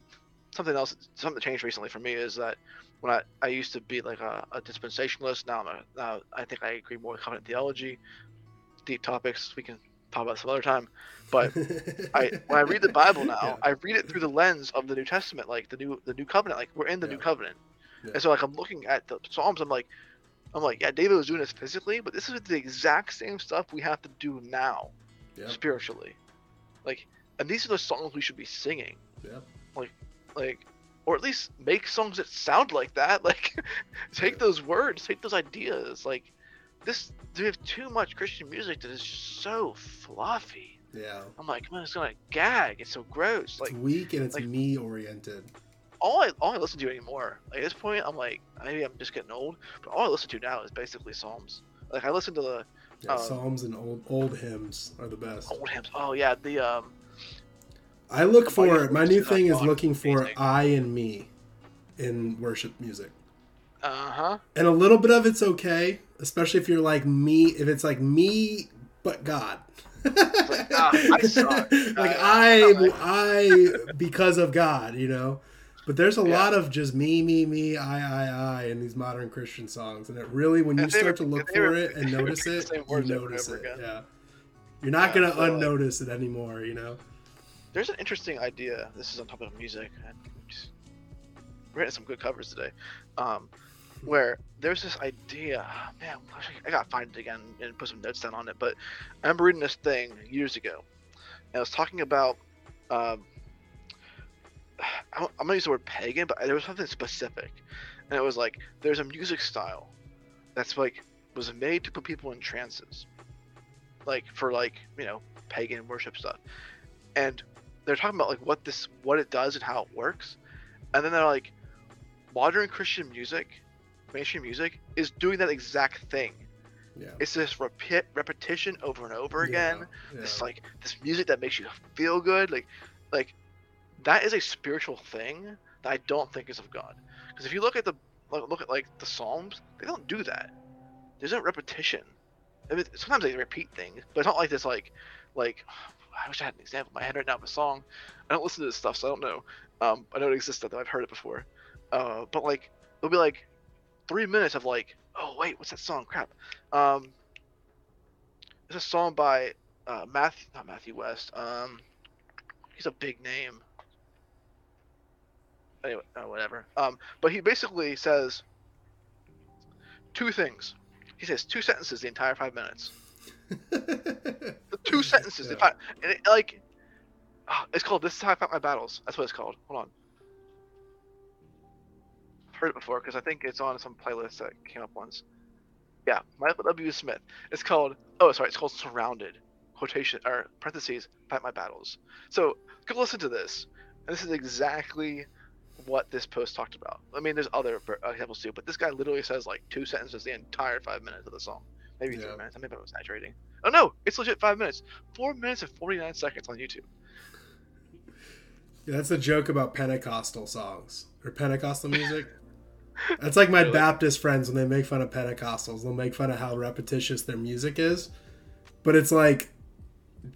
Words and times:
something 0.55 0.75
else, 0.75 0.97
something 1.15 1.35
that 1.35 1.43
changed 1.43 1.65
recently 1.65 1.89
for 1.89 1.99
me 1.99 2.13
is 2.13 2.37
that 2.37 2.57
when 3.01 3.13
I, 3.13 3.23
I 3.43 3.49
used 3.49 3.73
to 3.75 3.81
be 3.81 4.01
like 4.01 4.21
a, 4.21 4.47
a 4.53 4.61
dispensationalist, 4.61 5.47
now 5.47 5.61
I'm 5.61 5.67
a, 5.67 5.81
now 5.97 6.21
I 6.33 6.45
think 6.45 6.63
I 6.63 6.73
agree 6.73 6.97
more 6.97 7.13
with 7.13 7.21
covenant 7.21 7.47
theology. 7.47 7.99
Deep 8.87 9.03
topics 9.03 9.55
we 9.57 9.63
can 9.63 9.79
talk 10.11 10.23
about 10.23 10.39
some 10.39 10.51
other 10.51 10.63
time. 10.63 10.89
But 11.31 11.53
I 12.15 12.31
when 12.47 12.59
I 12.59 12.63
read 12.63 12.83
the 12.83 12.93
Bible 12.93 13.25
now, 13.25 13.39
yeah. 13.43 13.57
I 13.63 13.71
read 13.71 13.97
it 13.97 14.09
through 14.09 14.21
the 14.21 14.29
lens 14.29 14.71
of 14.71 14.87
the 14.87 14.95
New 14.95 15.05
Testament, 15.05 15.49
like 15.49 15.69
the 15.69 15.77
new 15.77 16.01
the 16.05 16.15
new 16.15 16.25
covenant. 16.25 16.59
Like 16.59 16.71
we're 16.75 16.87
in 16.87 17.01
the 17.01 17.07
yeah. 17.07 17.15
new 17.15 17.19
covenant, 17.19 17.57
yeah. 18.05 18.13
and 18.15 18.23
so 18.23 18.31
like 18.31 18.43
I'm 18.43 18.55
looking 18.55 18.87
at 18.87 19.07
the 19.09 19.19
Psalms. 19.29 19.61
I'm 19.61 19.69
like, 19.69 19.87
I'm 20.55 20.63
like, 20.63 20.81
yeah, 20.81 20.91
David 20.91 21.17
was 21.17 21.27
doing 21.27 21.41
this 21.41 21.53
physically, 21.53 22.01
but 22.01 22.15
this 22.15 22.29
is 22.29 22.41
the 22.43 22.57
exact 22.57 23.13
same 23.13 23.39
stuff 23.39 23.73
we 23.73 23.81
have 23.81 24.01
to 24.03 24.09
do 24.21 24.41
now, 24.45 24.91
spiritually. 25.49 26.15
Like, 26.85 27.07
and 27.39 27.49
these 27.49 27.65
are 27.65 27.71
the 27.71 27.79
songs 27.79 28.15
we 28.15 28.21
should 28.21 28.37
be 28.37 28.45
singing. 28.45 28.97
Yeah. 29.25 29.41
Like 29.75 29.91
like 30.35 30.67
or 31.07 31.15
at 31.15 31.23
least 31.23 31.51
make 31.65 31.87
songs 31.87 32.17
that 32.17 32.29
sound 32.29 32.73
like 32.73 32.95
that 32.95 33.25
like 33.31 33.59
take 34.13 34.39
those 34.39 34.63
words 34.63 35.07
take 35.07 35.21
those 35.21 35.35
ideas 35.35 36.05
like 36.05 36.25
this 36.85 37.13
we 37.39 37.45
have 37.45 37.61
too 37.63 37.89
much 37.91 38.15
christian 38.17 38.49
music 38.49 38.81
that 38.81 38.91
is 38.91 39.03
just 39.03 39.43
so 39.43 39.75
fluffy 39.75 40.79
yeah 40.93 41.23
i'm 41.39 41.47
like 41.47 41.71
man 41.73 41.83
it's 41.83 41.95
gonna 41.95 42.13
gag 42.31 42.81
it's 42.81 42.91
so 42.91 43.05
gross 43.11 43.59
like 43.61 43.71
it's 43.71 43.79
weak 43.79 44.13
and 44.13 44.25
it's 44.25 44.35
like, 44.35 44.45
me 44.45 44.77
oriented 44.77 45.45
all 46.05 46.23
I 46.23 46.31
all 46.41 46.53
I 46.53 46.59
listen 46.59 46.79
to 46.81 46.91
anymore, 46.91 47.41
like 47.51 47.61
at 47.61 47.65
this 47.65 47.73
point, 47.73 48.05
I'm 48.07 48.15
like 48.15 48.43
maybe 48.63 48.83
I'm 48.83 48.93
just 48.99 49.15
getting 49.15 49.31
old, 49.31 49.57
but 49.83 49.91
all 49.91 50.05
I 50.05 50.09
listen 50.09 50.29
to 50.31 50.39
now 50.39 50.63
is 50.63 50.71
basically 50.71 51.15
Psalms. 51.15 51.63
Like 51.91 52.05
I 52.05 52.11
listen 52.11 52.35
to 52.35 52.43
the 52.43 52.65
yeah, 53.01 53.13
um, 53.13 53.19
Psalms 53.19 53.63
and 53.63 53.75
old 53.75 54.03
old 54.11 54.37
hymns 54.37 54.93
are 54.99 55.07
the 55.07 55.17
best. 55.17 55.51
Old 55.51 55.69
hymns. 55.71 55.91
Oh 55.95 56.13
yeah, 56.13 56.35
the 56.35 56.59
um, 56.59 56.93
I 58.15 58.25
look 58.25 58.51
for 58.51 58.85
it. 58.85 58.93
my 58.93 59.05
new 59.05 59.23
thing 59.25 59.47
is 59.47 59.61
looking 59.61 59.95
for 59.95 60.31
I 60.37 60.65
and 60.65 60.95
me 60.95 61.29
in 61.99 62.41
worship 62.41 62.73
music. 62.81 63.11
Uh 63.83 64.11
huh. 64.11 64.39
And 64.57 64.67
a 64.67 64.71
little 64.71 64.99
bit 64.99 65.11
of 65.11 65.27
it's 65.27 65.43
okay, 65.43 66.01
especially 66.19 66.61
if 66.61 66.69
you're 66.69 66.81
like 66.81 67.05
me. 67.05 67.47
If 67.47 67.69
it's 67.69 67.85
like 67.85 68.01
me 68.01 68.69
but 69.05 69.23
God. 69.23 69.59
like, 70.05 70.73
ah, 70.75 70.91
I 70.93 71.19
suck. 71.23 71.71
like 71.71 72.17
I, 72.19 72.91
I, 72.95 73.71
because 73.97 74.39
of 74.39 74.51
God, 74.51 74.97
you 74.97 75.07
know. 75.07 75.41
But 75.87 75.97
there's 75.97 76.17
a 76.17 76.23
yeah. 76.23 76.39
lot 76.39 76.55
of 76.55 76.71
just 76.71 76.95
me, 76.95 77.23
me, 77.23 77.45
me, 77.45 77.77
I, 77.77 77.99
I, 78.25 78.63
I 78.63 78.65
in 78.65 78.81
these 78.81 78.97
modern 78.97 79.29
Christian 79.29 79.69
songs, 79.69 80.09
and 80.09 80.19
it 80.19 80.27
really, 80.29 80.63
when 80.63 80.79
you 80.79 80.89
start 80.89 81.17
to 81.19 81.25
look 81.25 81.51
for 81.51 81.75
it 81.75 81.95
and 81.95 82.11
notice 82.11 82.47
it, 82.47 82.71
you 82.73 83.03
notice 83.03 83.49
it. 83.49 83.63
Yeah, 83.79 84.01
you're 84.83 84.91
not 84.91 85.11
yeah, 85.11 85.15
gonna 85.15 85.35
so 85.35 85.43
unnotice 85.43 86.01
like, 86.01 86.09
it 86.09 86.13
anymore, 86.13 86.63
you 86.63 86.75
know. 86.75 86.97
There's 87.75 87.89
an 87.89 87.97
interesting 87.99 88.39
idea. 88.39 88.89
This 88.97 89.13
is 89.13 89.21
on 89.21 89.27
top 89.27 89.41
of 89.41 89.53
music. 89.59 89.91
And 90.07 90.17
just 90.49 90.69
written 91.75 91.91
some 91.91 92.05
good 92.05 92.21
covers 92.21 92.49
today. 92.51 92.71
Um, 93.19 93.49
where 94.05 94.39
there's 94.61 94.81
this 94.83 94.97
idea. 95.01 95.67
Man, 96.01 96.19
I 96.65 96.71
gotta 96.71 96.89
find 96.89 97.11
it 97.15 97.19
again 97.19 97.41
and 97.61 97.77
put 97.77 97.89
some 97.89 98.01
notes 98.01 98.21
down 98.21 98.33
on 98.33 98.49
it. 98.49 98.57
But 98.61 98.75
I 99.23 99.27
remember 99.27 99.45
reading 99.45 99.61
this 99.61 99.75
thing 99.75 100.13
years 100.31 100.57
ago, 100.57 100.85
and 101.53 101.57
I 101.57 101.59
was 101.59 101.71
talking 101.71 102.01
about. 102.01 102.39
Um, 102.91 103.25
I'm 105.13 105.29
gonna 105.39 105.55
use 105.55 105.65
the 105.65 105.71
word 105.71 105.85
pagan, 105.85 106.27
but 106.27 106.39
there 106.45 106.55
was 106.55 106.65
something 106.65 106.87
specific, 106.87 107.51
and 108.11 108.19
it 108.19 108.23
was 108.23 108.37
like 108.37 108.59
there's 108.83 108.99
a 108.99 109.05
music 109.05 109.41
style 109.41 109.89
that's 110.55 110.77
like 110.77 111.03
was 111.35 111.53
made 111.55 111.85
to 111.85 111.91
put 111.93 112.05
people 112.05 112.33
in 112.33 112.41
trances, 112.41 113.07
like 114.07 114.25
for 114.35 114.53
like 114.53 114.75
you 114.99 115.07
know 115.07 115.23
pagan 115.49 115.89
worship 115.89 116.17
stuff, 116.17 116.39
and 117.17 117.43
they're 117.85 117.97
talking 117.97 118.19
about 118.19 118.29
like 118.29 118.45
what 118.45 118.65
this 118.65 118.89
what 119.03 119.19
it 119.19 119.31
does 119.31 119.55
and 119.55 119.63
how 119.63 119.83
it 119.83 119.89
works, 119.95 120.37
and 120.93 121.05
then 121.05 121.13
they're 121.13 121.25
like, 121.25 121.53
modern 122.35 122.69
Christian 122.69 123.11
music, 123.11 123.49
mainstream 124.13 124.43
music 124.43 124.81
is 124.97 125.11
doing 125.11 125.39
that 125.39 125.49
exact 125.49 126.11
thing. 126.11 126.33
Yeah. 126.99 127.09
It's 127.19 127.35
this 127.35 127.59
repeat 127.59 128.05
repetition 128.15 128.77
over 128.83 129.05
and 129.05 129.15
over 129.15 129.43
again. 129.43 129.79
Yeah, 129.79 129.85
yeah. 130.15 130.21
This 130.21 130.41
like 130.41 130.63
this 130.83 130.97
music 131.03 131.27
that 131.27 131.41
makes 131.41 131.59
you 131.59 131.67
feel 131.95 132.21
good, 132.21 132.51
like 132.51 132.67
like 133.13 133.35
that 134.05 134.23
is 134.25 134.33
a 134.33 134.41
spiritual 134.41 134.97
thing 134.97 135.57
that 135.83 135.91
I 135.91 135.99
don't 136.07 136.33
think 136.33 136.49
is 136.51 136.59
of 136.59 136.71
God. 136.71 136.95
Because 137.29 137.47
if 137.47 137.53
you 137.53 137.61
look 137.61 137.77
at 137.77 137.85
the 137.85 137.95
look 138.31 138.61
at 138.61 138.69
like 138.69 138.87
the 138.99 139.07
Psalms, 139.07 139.61
they 139.81 139.87
don't 139.87 140.07
do 140.07 140.23
that. 140.23 140.51
There's 141.19 141.33
no 141.33 141.41
repetition. 141.41 142.03
I 142.71 142.75
mean, 142.75 142.85
sometimes 142.95 143.25
they 143.25 143.37
repeat 143.37 143.69
things, 143.75 144.03
but 144.15 144.21
it's 144.21 144.27
not 144.27 144.37
like 144.37 144.51
this 144.51 144.65
like 144.65 144.93
like 145.35 145.65
I 146.25 146.29
wish 146.29 146.41
I 146.41 146.45
had 146.45 146.55
an 146.55 146.61
example 146.61 146.91
in 146.91 147.01
my 147.01 147.05
head 147.05 147.17
right 147.17 147.27
now 147.27 147.35
of 147.37 147.43
a 147.43 147.49
song. 147.49 147.83
I 148.29 148.35
don't 148.35 148.43
listen 148.43 148.63
to 148.63 148.67
this 148.69 148.77
stuff, 148.77 148.97
so 148.97 149.09
I 149.09 149.11
don't 149.11 149.21
know. 149.21 149.43
Um, 149.81 150.07
I 150.15 150.19
know 150.19 150.31
it 150.31 150.35
exists, 150.35 150.63
though 150.63 150.79
I've 150.79 150.89
heard 150.89 151.05
it 151.05 151.11
before. 151.11 151.45
Uh, 151.93 152.25
but 152.33 152.45
like, 152.45 152.71
it'll 153.03 153.11
be 153.11 153.17
like 153.17 153.47
three 154.09 154.27
minutes 154.27 154.55
of 154.55 154.65
like, 154.65 154.97
oh 155.17 155.35
wait, 155.39 155.59
what's 155.59 155.71
that 155.71 155.79
song? 155.79 156.05
Crap. 156.09 156.31
Um, 156.73 157.13
it's 158.69 158.77
a 158.77 158.81
song 158.81 159.15
by 159.15 159.53
uh, 159.87 160.07
Matthew, 160.13 160.47
not 160.55 160.67
Matthew 160.67 160.95
West. 160.95 161.31
Um, 161.35 161.79
he's 162.75 162.87
a 162.87 162.93
big 162.93 163.21
name. 163.21 163.61
Anyway, 165.85 166.03
uh, 166.17 166.27
whatever. 166.27 166.67
Um, 166.77 166.97
but 167.21 167.31
he 167.31 167.41
basically 167.41 167.95
says 167.97 168.43
two 170.15 170.33
things. 170.33 170.75
He 171.19 171.27
says 171.27 171.45
two 171.45 171.63
sentences 171.63 172.01
the 172.01 172.09
entire 172.09 172.35
five 172.35 172.55
minutes 172.55 172.93
two 174.85 175.03
sentences. 175.03 175.49
Yeah. 175.51 175.73
and 176.03 176.13
it, 176.13 176.21
like, 176.27 176.61
oh, 177.49 177.65
it's 177.73 177.85
called 177.85 178.03
"This 178.03 178.15
is 178.15 178.23
how 178.23 178.33
I 178.33 178.35
fight 178.35 178.51
my 178.53 178.59
battles." 178.59 179.03
That's 179.05 179.19
what 179.19 179.25
it's 179.25 179.33
called. 179.33 179.57
Hold 179.69 179.81
on. 179.83 179.91
I've 182.51 182.57
heard 182.57 182.69
it 182.69 182.75
before 182.75 183.01
because 183.01 183.17
I 183.17 183.21
think 183.21 183.43
it's 183.45 183.61
on 183.61 183.79
some 183.79 183.95
playlist 183.95 184.39
that 184.39 184.53
came 184.67 184.83
up 184.83 184.91
once. 184.95 185.23
Yeah, 186.07 186.21
Michael 186.39 186.65
W. 186.65 186.91
Smith. 186.93 187.21
It's 187.51 187.63
called. 187.63 187.97
Oh, 188.21 188.33
sorry. 188.33 188.49
It's 188.49 188.57
called 188.57 188.73
"Surrounded." 188.73 189.39
Quotation 189.77 190.21
or 190.25 190.47
parentheses. 190.61 191.09
Fight 191.29 191.43
my 191.43 191.51
battles. 191.51 191.99
So 192.31 192.57
go 192.87 192.99
listen 192.99 193.19
to 193.21 193.29
this. 193.29 193.67
And 194.07 194.15
this 194.15 194.23
is 194.25 194.31
exactly 194.31 195.27
what 195.87 196.11
this 196.11 196.27
post 196.27 196.55
talked 196.55 196.75
about. 196.75 197.01
I 197.15 197.21
mean, 197.21 197.35
there's 197.35 197.49
other 197.53 197.81
examples 198.09 198.41
too, 198.41 198.53
but 198.53 198.67
this 198.67 198.77
guy 198.77 198.91
literally 198.91 199.23
says 199.23 199.47
like 199.47 199.63
two 199.71 199.85
sentences 199.85 200.25
the 200.25 200.35
entire 200.35 200.81
five 200.81 201.03
minutes 201.03 201.27
of 201.27 201.33
the 201.33 201.41
song. 201.41 201.63
Maybe 202.01 202.17
yeah. 202.17 202.23
three 202.23 202.37
minutes. 202.37 202.57
I 202.57 202.61
maybe 202.61 202.77
I 202.77 202.81
was 202.81 202.91
exaggerating. 202.91 203.35
Oh 203.65 203.71
no, 203.71 203.93
it's 204.05 204.19
legit 204.19 204.41
five 204.41 204.59
minutes. 204.59 204.83
Four 205.15 205.35
minutes 205.35 205.63
and 205.63 205.71
forty 205.73 205.97
nine 205.97 206.15
seconds 206.15 206.49
on 206.49 206.57
YouTube. 206.57 206.85
Yeah, 208.87 208.97
that's 208.97 209.11
a 209.11 209.19
joke 209.19 209.49
about 209.49 209.75
Pentecostal 209.75 210.47
songs 210.47 211.07
or 211.25 211.31
Pentecostal 211.31 211.91
music. 211.91 212.27
That's 213.19 213.37
like 213.37 213.51
my 213.51 213.63
really? 213.63 213.73
Baptist 213.73 214.21
friends 214.21 214.49
when 214.49 214.57
they 214.57 214.77
make 214.77 214.87
fun 214.87 215.03
of 215.03 215.11
Pentecostals. 215.11 215.83
They'll 215.83 215.93
make 215.93 216.15
fun 216.15 216.31
of 216.31 216.39
how 216.39 216.57
repetitious 216.57 217.23
their 217.23 217.37
music 217.37 217.79
is, 217.79 218.11
but 218.85 218.95
it's 218.95 219.11
like, 219.11 219.51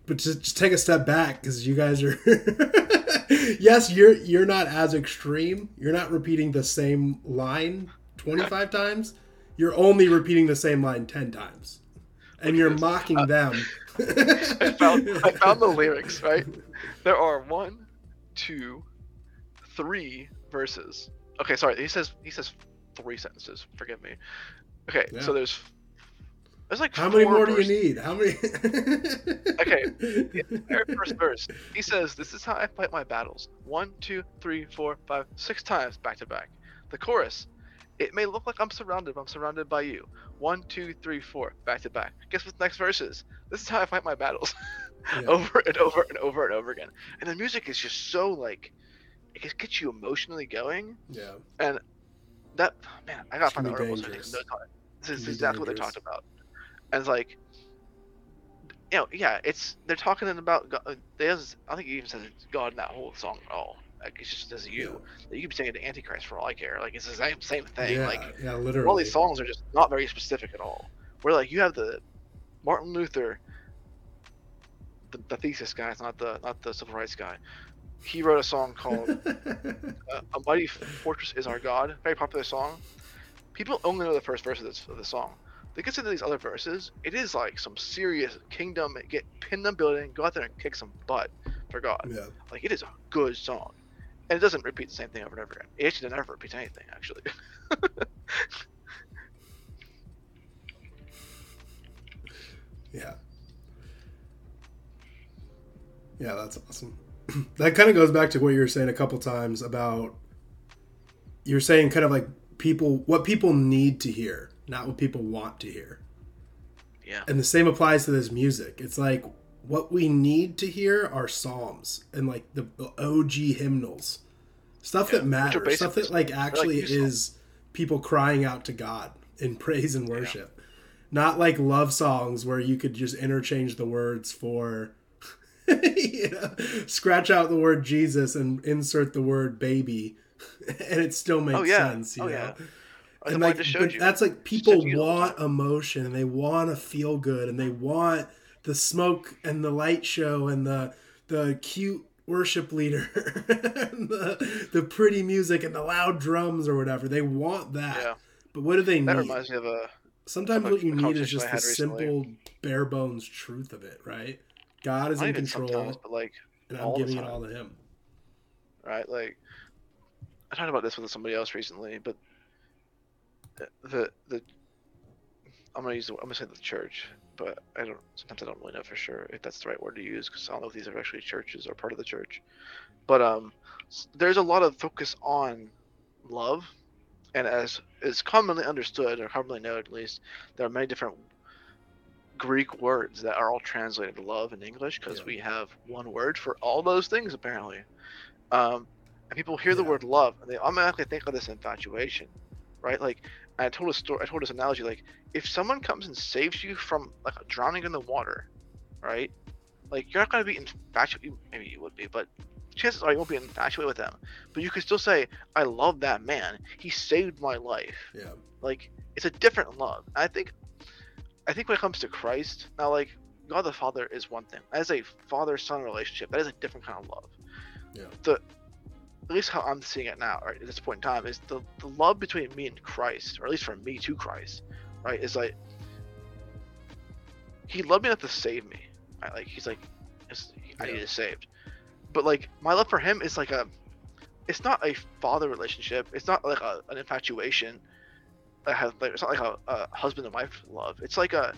but 0.06 0.16
just, 0.16 0.40
just 0.40 0.56
take 0.56 0.72
a 0.72 0.78
step 0.78 1.06
back 1.06 1.40
because 1.40 1.66
you 1.66 1.76
guys 1.76 2.02
are. 2.02 2.18
yes, 3.60 3.92
you're 3.92 4.14
you're 4.14 4.46
not 4.46 4.66
as 4.66 4.94
extreme. 4.94 5.68
You're 5.78 5.92
not 5.92 6.10
repeating 6.10 6.50
the 6.50 6.64
same 6.64 7.20
line 7.24 7.92
twenty 8.16 8.44
five 8.44 8.70
times 8.70 9.14
you're 9.58 9.76
only 9.76 10.08
repeating 10.08 10.46
the 10.46 10.56
same 10.56 10.82
line 10.82 11.06
10 11.06 11.30
times 11.30 11.80
and 12.40 12.56
you're 12.56 12.70
mocking 12.70 13.18
uh, 13.18 13.26
them 13.26 13.52
I, 13.98 14.72
found, 14.78 15.08
I 15.24 15.32
found 15.32 15.60
the 15.60 15.66
lyrics 15.76 16.22
right 16.22 16.46
there 17.04 17.16
are 17.16 17.40
one 17.40 17.86
two 18.34 18.82
three 19.76 20.28
verses 20.50 21.10
Okay, 21.40 21.56
sorry. 21.56 21.76
He 21.76 21.88
says 21.88 22.12
he 22.22 22.30
says 22.30 22.52
three 22.94 23.16
sentences. 23.16 23.66
Forgive 23.76 24.02
me. 24.02 24.10
Okay, 24.88 25.06
yeah. 25.12 25.20
so 25.20 25.32
there's 25.32 25.60
there's 26.68 26.80
like 26.80 26.94
how 26.94 27.08
many 27.08 27.24
more 27.24 27.46
verses. 27.46 27.66
do 27.66 27.72
you 27.72 27.82
need? 27.82 27.98
How 27.98 28.14
many? 28.14 28.30
okay, 29.60 29.84
the 29.98 30.96
first 30.96 31.16
verse. 31.16 31.48
He 31.74 31.82
says, 31.82 32.14
"This 32.14 32.34
is 32.34 32.44
how 32.44 32.54
I 32.54 32.66
fight 32.66 32.90
my 32.90 33.04
battles: 33.04 33.48
one, 33.64 33.92
two, 34.00 34.22
three, 34.40 34.64
four, 34.64 34.98
five, 35.06 35.26
six 35.36 35.62
times 35.62 35.96
back 35.96 36.16
to 36.18 36.26
back." 36.26 36.50
The 36.90 36.98
chorus. 36.98 37.46
It 37.98 38.14
may 38.14 38.26
look 38.26 38.46
like 38.46 38.56
I'm 38.60 38.70
surrounded, 38.70 39.14
but 39.14 39.22
I'm 39.22 39.26
surrounded 39.26 39.68
by 39.68 39.82
you. 39.82 40.04
One, 40.38 40.62
two, 40.68 40.94
three, 41.02 41.20
four, 41.20 41.52
back 41.66 41.80
to 41.82 41.90
back. 41.90 42.12
Guess 42.30 42.46
what 42.46 42.56
the 42.56 42.64
next 42.64 42.76
verse 42.76 43.00
is? 43.00 43.24
This 43.50 43.62
is 43.62 43.68
how 43.68 43.80
I 43.80 43.86
fight 43.86 44.04
my 44.04 44.14
battles. 44.14 44.54
Yeah. 45.14 45.28
over 45.28 45.62
and 45.64 45.78
over 45.78 46.04
and 46.10 46.18
over 46.18 46.44
and 46.44 46.54
over 46.54 46.70
again. 46.70 46.88
And 47.20 47.30
the 47.30 47.34
music 47.34 47.68
is 47.70 47.78
just 47.78 48.10
so 48.10 48.30
like 48.30 48.70
it 49.34 49.56
gets 49.56 49.80
you 49.80 49.88
emotionally 49.88 50.44
going. 50.44 50.98
Yeah. 51.08 51.32
And 51.60 51.78
that 52.56 52.74
man, 53.06 53.24
I 53.32 53.38
gotta 53.38 53.54
find 53.54 53.66
the 53.66 53.70
articles. 53.70 54.02
This 55.00 55.10
is 55.10 55.28
exactly 55.28 55.60
what 55.60 55.68
they 55.68 55.74
talked 55.74 55.96
about. 55.96 56.24
And 56.92 57.00
it's 57.00 57.08
like, 57.08 57.38
you 58.92 58.98
know, 58.98 59.06
yeah, 59.12 59.38
it's 59.44 59.76
they're 59.86 59.96
talking 59.96 60.28
about 60.28 60.68
God. 60.68 60.80
Uh, 60.84 60.94
There's, 61.18 61.56
I 61.68 61.76
think 61.76 61.88
he 61.88 61.96
even 61.96 62.08
says 62.08 62.22
God 62.52 62.72
in 62.72 62.76
that 62.76 62.88
whole 62.88 63.14
song 63.14 63.38
at 63.46 63.52
all. 63.54 63.76
Like 64.02 64.20
it 64.20 64.24
just 64.26 64.48
says 64.48 64.68
you. 64.68 65.00
Yeah. 65.30 65.36
You 65.36 65.40
could 65.42 65.50
be 65.50 65.56
saying 65.56 65.72
to 65.72 65.84
Antichrist 65.84 66.26
for 66.26 66.38
all 66.38 66.46
I 66.46 66.54
care. 66.54 66.78
Like 66.80 66.94
it's 66.94 67.06
the 67.06 67.14
same 67.14 67.40
same 67.40 67.64
thing. 67.64 67.98
Yeah, 67.98 68.06
like 68.06 68.36
yeah, 68.42 68.54
literally. 68.54 68.88
All 68.88 68.96
these 68.96 69.12
songs 69.12 69.40
are 69.40 69.44
just 69.44 69.62
not 69.74 69.90
very 69.90 70.06
specific 70.06 70.50
at 70.54 70.60
all. 70.60 70.90
Where 71.22 71.34
like 71.34 71.50
you 71.50 71.60
have 71.60 71.74
the 71.74 72.00
Martin 72.64 72.92
Luther, 72.92 73.40
the, 75.10 75.18
the 75.28 75.36
thesis 75.36 75.74
guy, 75.74 75.92
not 76.00 76.18
the 76.18 76.38
not 76.42 76.62
the 76.62 76.72
civil 76.72 76.94
rights 76.94 77.14
guy. 77.14 77.36
He 78.04 78.22
wrote 78.22 78.38
a 78.38 78.44
song 78.44 78.74
called 78.74 79.10
uh, 79.26 80.20
"A 80.34 80.40
Mighty 80.46 80.66
Fortress 80.66 81.34
Is 81.36 81.46
Our 81.46 81.58
God." 81.58 81.96
Very 82.04 82.14
popular 82.14 82.44
song. 82.44 82.80
People 83.52 83.80
only 83.82 84.06
know 84.06 84.14
the 84.14 84.20
first 84.20 84.44
verse 84.44 84.60
of 84.60 84.64
this 84.66 84.86
of 84.88 84.96
the 84.96 85.04
song 85.04 85.34
they 85.78 85.82
get 85.82 85.96
into 85.96 86.10
these 86.10 86.22
other 86.22 86.38
verses, 86.38 86.90
it 87.04 87.14
is 87.14 87.36
like 87.36 87.56
some 87.56 87.76
serious 87.76 88.36
kingdom. 88.50 88.96
Get 89.08 89.24
pinned 89.38 89.64
on 89.64 89.76
building, 89.76 90.10
go 90.12 90.24
out 90.24 90.34
there 90.34 90.42
and 90.42 90.58
kick 90.58 90.74
some 90.74 90.90
butt 91.06 91.30
for 91.70 91.80
God. 91.80 92.00
Yeah. 92.08 92.26
Like 92.50 92.64
it 92.64 92.72
is 92.72 92.82
a 92.82 92.88
good 93.10 93.36
song, 93.36 93.70
and 94.30 94.36
it 94.36 94.40
doesn't 94.40 94.64
repeat 94.64 94.88
the 94.88 94.94
same 94.94 95.08
thing 95.08 95.22
over 95.24 95.36
and 95.36 95.44
over 95.44 95.52
again. 95.54 95.68
It 95.76 95.86
actually 95.86 96.10
never 96.10 96.32
repeats 96.32 96.54
anything 96.54 96.84
actually. 96.92 97.22
yeah. 102.92 103.14
Yeah, 106.18 106.34
that's 106.34 106.58
awesome. 106.68 106.98
that 107.56 107.74
kind 107.74 107.88
of 107.88 107.94
goes 107.94 108.10
back 108.10 108.30
to 108.30 108.40
what 108.40 108.48
you 108.48 108.60
were 108.60 108.68
saying 108.68 108.88
a 108.88 108.94
couple 108.94 109.18
times 109.18 109.62
about 109.62 110.16
you're 111.44 111.60
saying 111.60 111.90
kind 111.90 112.04
of 112.04 112.10
like 112.10 112.26
people 112.58 112.98
what 113.06 113.24
people 113.24 113.52
need 113.52 114.00
to 114.00 114.10
hear 114.10 114.50
not 114.68 114.86
what 114.86 114.98
people 114.98 115.22
want 115.22 115.60
to 115.60 115.70
hear. 115.70 116.00
Yeah. 117.04 117.22
And 117.26 117.38
the 117.38 117.44
same 117.44 117.66
applies 117.66 118.04
to 118.04 118.10
this 118.10 118.30
music. 118.30 118.80
It's 118.82 118.98
like 118.98 119.24
what 119.66 119.92
we 119.92 120.08
need 120.08 120.58
to 120.58 120.66
hear 120.66 121.06
are 121.12 121.28
psalms 121.28 122.04
and 122.12 122.26
like 122.26 122.44
the 122.54 122.68
OG 122.98 123.32
hymnals. 123.32 124.20
Stuff 124.82 125.12
yeah, 125.12 125.18
that 125.18 125.24
matters. 125.26 125.76
Stuff 125.76 125.94
that 125.96 126.10
like 126.10 126.30
actually 126.30 126.80
like 126.80 126.90
is 126.90 127.38
people 127.72 127.98
crying 127.98 128.44
out 128.44 128.64
to 128.66 128.72
God 128.72 129.12
in 129.38 129.56
praise 129.56 129.94
and 129.94 130.08
worship. 130.08 130.54
Yeah. 130.56 130.64
Not 131.10 131.38
like 131.38 131.58
love 131.58 131.92
songs 131.92 132.44
where 132.44 132.60
you 132.60 132.76
could 132.76 132.94
just 132.94 133.14
interchange 133.14 133.76
the 133.76 133.86
words 133.86 134.30
for 134.30 134.92
you 135.68 136.30
know, 136.30 136.54
scratch 136.86 137.30
out 137.30 137.48
the 137.48 137.56
word 137.56 137.84
Jesus 137.84 138.34
and 138.34 138.64
insert 138.64 139.12
the 139.12 139.22
word 139.22 139.58
baby 139.58 140.16
and 140.68 141.00
it 141.00 141.14
still 141.14 141.40
makes 141.40 141.58
oh, 141.58 141.64
yeah. 141.64 141.90
sense, 141.90 142.16
you 142.16 142.24
oh, 142.24 142.26
know. 142.26 142.32
Yeah 142.32 142.52
and 143.26 143.40
like 143.40 143.56
that's 143.98 144.20
like 144.20 144.44
people 144.44 144.80
want 144.96 145.38
emotion 145.38 146.06
and 146.06 146.14
they 146.14 146.24
want 146.24 146.70
to 146.70 146.76
feel 146.76 147.18
good 147.18 147.48
and 147.48 147.58
they 147.58 147.68
want 147.68 148.28
the 148.62 148.74
smoke 148.74 149.36
and 149.44 149.64
the 149.64 149.70
light 149.70 150.04
show 150.04 150.48
and 150.48 150.66
the 150.66 150.94
the 151.28 151.58
cute 151.62 152.04
worship 152.26 152.72
leader 152.72 153.10
and 153.48 154.08
the 154.08 154.68
the 154.72 154.82
pretty 154.82 155.22
music 155.22 155.64
and 155.64 155.74
the 155.74 155.82
loud 155.82 156.18
drums 156.20 156.68
or 156.68 156.76
whatever. 156.76 157.08
They 157.08 157.22
want 157.22 157.72
that. 157.74 157.96
Yeah. 157.96 158.14
But 158.52 158.62
what 158.62 158.76
do 158.76 158.82
they 158.82 159.00
that 159.00 159.16
need? 159.16 159.20
reminds 159.20 159.50
me 159.50 159.56
of 159.56 159.64
a 159.64 159.90
sometimes 160.26 160.64
what 160.64 160.82
you 160.82 160.94
need 160.94 161.16
is 161.16 161.30
just 161.30 161.50
the 161.50 161.58
simple 161.58 162.26
bare 162.62 162.84
bones 162.84 163.26
truth 163.26 163.72
of 163.72 163.84
it, 163.84 164.00
right? 164.04 164.40
God 164.82 165.12
is 165.12 165.20
Not 165.20 165.30
in 165.30 165.34
control. 165.34 165.98
But 166.02 166.12
like 166.12 166.32
and 166.68 166.78
I'm 166.78 166.94
giving 166.94 167.16
it 167.16 167.24
all 167.24 167.42
to 167.42 167.48
him. 167.48 167.74
Right? 168.84 169.08
Like 169.08 169.36
I 170.50 170.56
talked 170.56 170.68
about 170.68 170.82
this 170.82 170.96
with 170.96 171.10
somebody 171.10 171.34
else 171.34 171.54
recently, 171.54 171.98
but 171.98 172.16
the 173.82 174.10
the 174.28 174.42
I'm 175.74 175.82
gonna 175.84 175.94
use 175.94 176.08
the, 176.08 176.14
I'm 176.14 176.22
gonna 176.22 176.34
say 176.34 176.44
the 176.44 176.56
church, 176.58 177.06
but 177.38 177.60
I 177.76 177.84
don't 177.84 177.96
sometimes 178.16 178.42
I 178.42 178.46
don't 178.46 178.58
really 178.60 178.72
know 178.72 178.82
for 178.82 178.96
sure 178.96 179.26
if 179.30 179.40
that's 179.40 179.60
the 179.60 179.70
right 179.70 179.82
word 179.82 179.96
to 179.96 180.02
use 180.02 180.28
because 180.28 180.48
I 180.48 180.52
don't 180.52 180.62
know 180.62 180.68
if 180.68 180.74
these 180.74 180.88
are 180.88 180.98
actually 180.98 181.22
churches 181.22 181.66
or 181.66 181.74
part 181.74 181.92
of 181.92 181.98
the 181.98 182.04
church. 182.04 182.42
But 183.06 183.22
um, 183.22 183.52
there's 184.14 184.36
a 184.36 184.42
lot 184.42 184.62
of 184.62 184.76
focus 184.76 185.16
on 185.22 185.70
love, 186.28 186.66
and 187.34 187.46
as 187.46 187.80
is 188.02 188.20
commonly 188.20 188.64
understood 188.64 189.20
or 189.20 189.28
commonly 189.28 189.60
known 189.60 189.78
at 189.78 189.90
least, 189.90 190.20
there 190.56 190.66
are 190.66 190.70
many 190.70 190.86
different 190.86 191.14
Greek 192.36 192.80
words 192.80 193.22
that 193.22 193.36
are 193.36 193.50
all 193.50 193.60
translated 193.60 194.18
love 194.18 194.52
in 194.52 194.62
English 194.62 195.00
because 195.00 195.20
yeah. 195.20 195.24
we 195.24 195.38
have 195.38 195.70
one 195.86 196.12
word 196.12 196.36
for 196.36 196.56
all 196.60 196.82
those 196.82 197.08
things 197.08 197.34
apparently. 197.34 197.78
Um, 198.52 198.86
and 199.30 199.36
people 199.36 199.56
hear 199.56 199.72
yeah. 199.72 199.76
the 199.76 199.84
word 199.84 200.04
love 200.04 200.34
and 200.40 200.50
they 200.50 200.56
automatically 200.56 201.04
think 201.04 201.26
of 201.26 201.34
this 201.34 201.48
infatuation, 201.48 202.28
right? 202.80 203.00
Like 203.00 203.22
I 203.58 203.68
told 203.68 203.90
a 203.90 203.94
story. 203.94 204.20
I 204.22 204.26
told 204.26 204.42
this 204.42 204.50
analogy 204.50 204.82
like 204.82 205.02
if 205.34 205.48
someone 205.48 205.80
comes 205.80 206.06
and 206.06 206.16
saves 206.16 206.62
you 206.62 206.74
from 206.76 207.12
like 207.24 207.34
drowning 207.48 207.84
in 207.84 207.92
the 207.92 208.00
water, 208.00 208.48
right? 209.02 209.30
Like 209.90 210.12
you're 210.12 210.22
not 210.22 210.30
gonna 210.30 210.44
be 210.44 210.56
infatuated. 210.56 211.36
Maybe 211.50 211.66
you 211.66 211.80
would 211.80 211.96
be, 211.96 212.06
but 212.06 212.28
chances 212.74 213.02
are 213.02 213.10
you 213.10 213.18
won't 213.18 213.28
be 213.28 213.36
infatuated 213.36 213.86
with 213.88 213.96
them. 213.96 214.14
But 214.52 214.62
you 214.62 214.70
can 214.70 214.82
still 214.82 214.98
say, 214.98 215.26
"I 215.56 215.64
love 215.64 216.00
that 216.00 216.22
man. 216.22 216.58
He 216.78 216.90
saved 216.90 217.40
my 217.40 217.56
life." 217.56 217.96
Yeah. 218.14 218.32
Like 218.60 218.90
it's 219.16 219.26
a 219.26 219.30
different 219.30 219.78
love. 219.78 220.04
I 220.14 220.28
think. 220.28 220.52
I 221.46 221.54
think 221.54 221.68
when 221.68 221.76
it 221.76 221.80
comes 221.80 221.98
to 222.00 222.08
Christ, 222.08 222.68
now 222.78 222.90
like 222.90 223.08
God 223.48 223.62
the 223.62 223.72
Father 223.72 224.06
is 224.06 224.30
one 224.30 224.44
thing. 224.44 224.60
As 224.72 224.90
a 224.90 225.02
father-son 225.28 225.82
relationship, 225.82 226.30
that 226.30 226.40
is 226.40 226.46
a 226.46 226.52
different 226.52 226.84
kind 226.86 226.98
of 227.02 227.08
love. 227.08 227.30
Yeah. 227.94 228.04
The 228.22 228.40
at 229.28 229.34
least 229.34 229.50
how 229.50 229.60
I'm 229.60 229.82
seeing 229.82 230.06
it 230.06 230.18
now, 230.18 230.40
right, 230.44 230.60
at 230.60 230.66
this 230.66 230.80
point 230.80 230.98
in 230.98 231.02
time, 231.02 231.26
is 231.26 231.40
the, 231.48 231.60
the 231.80 231.88
love 231.88 232.18
between 232.18 232.54
me 232.54 232.66
and 232.66 232.82
Christ, 232.82 233.40
or 233.40 233.44
at 233.44 233.50
least 233.50 233.64
from 233.64 233.82
me 233.84 233.98
to 233.98 234.14
Christ, 234.14 234.62
right, 235.04 235.20
is 235.20 235.36
like 235.36 235.54
he 237.66 237.82
loved 237.82 238.04
me 238.04 238.08
enough 238.08 238.20
to 238.20 238.28
save 238.28 238.64
me. 238.68 238.80
Right? 239.22 239.34
Like 239.34 239.46
he's 239.46 239.66
like, 239.66 239.78
I 240.80 240.86
need 240.86 241.00
to 241.00 241.06
saved. 241.06 241.46
But 242.12 242.24
like 242.24 242.48
my 242.62 242.72
love 242.72 242.88
for 242.88 242.98
him 242.98 243.20
is 243.20 243.36
like 243.36 243.50
a, 243.50 243.66
it's 244.48 244.64
not 244.64 244.84
a 244.86 244.94
father 245.20 245.48
relationship. 245.48 246.08
It's 246.14 246.26
not 246.26 246.42
like 246.44 246.60
a, 246.60 246.80
an 246.88 246.96
infatuation. 246.96 247.78
I 248.66 248.72
have 248.72 248.94
like 249.00 249.12
it's 249.12 249.22
not 249.22 249.30
like 249.30 249.40
a, 249.40 249.58
a 249.68 249.88
husband 249.94 250.26
and 250.26 250.34
wife 250.34 250.62
love. 250.70 251.00
It's 251.02 251.18
like 251.18 251.34
a, 251.34 251.52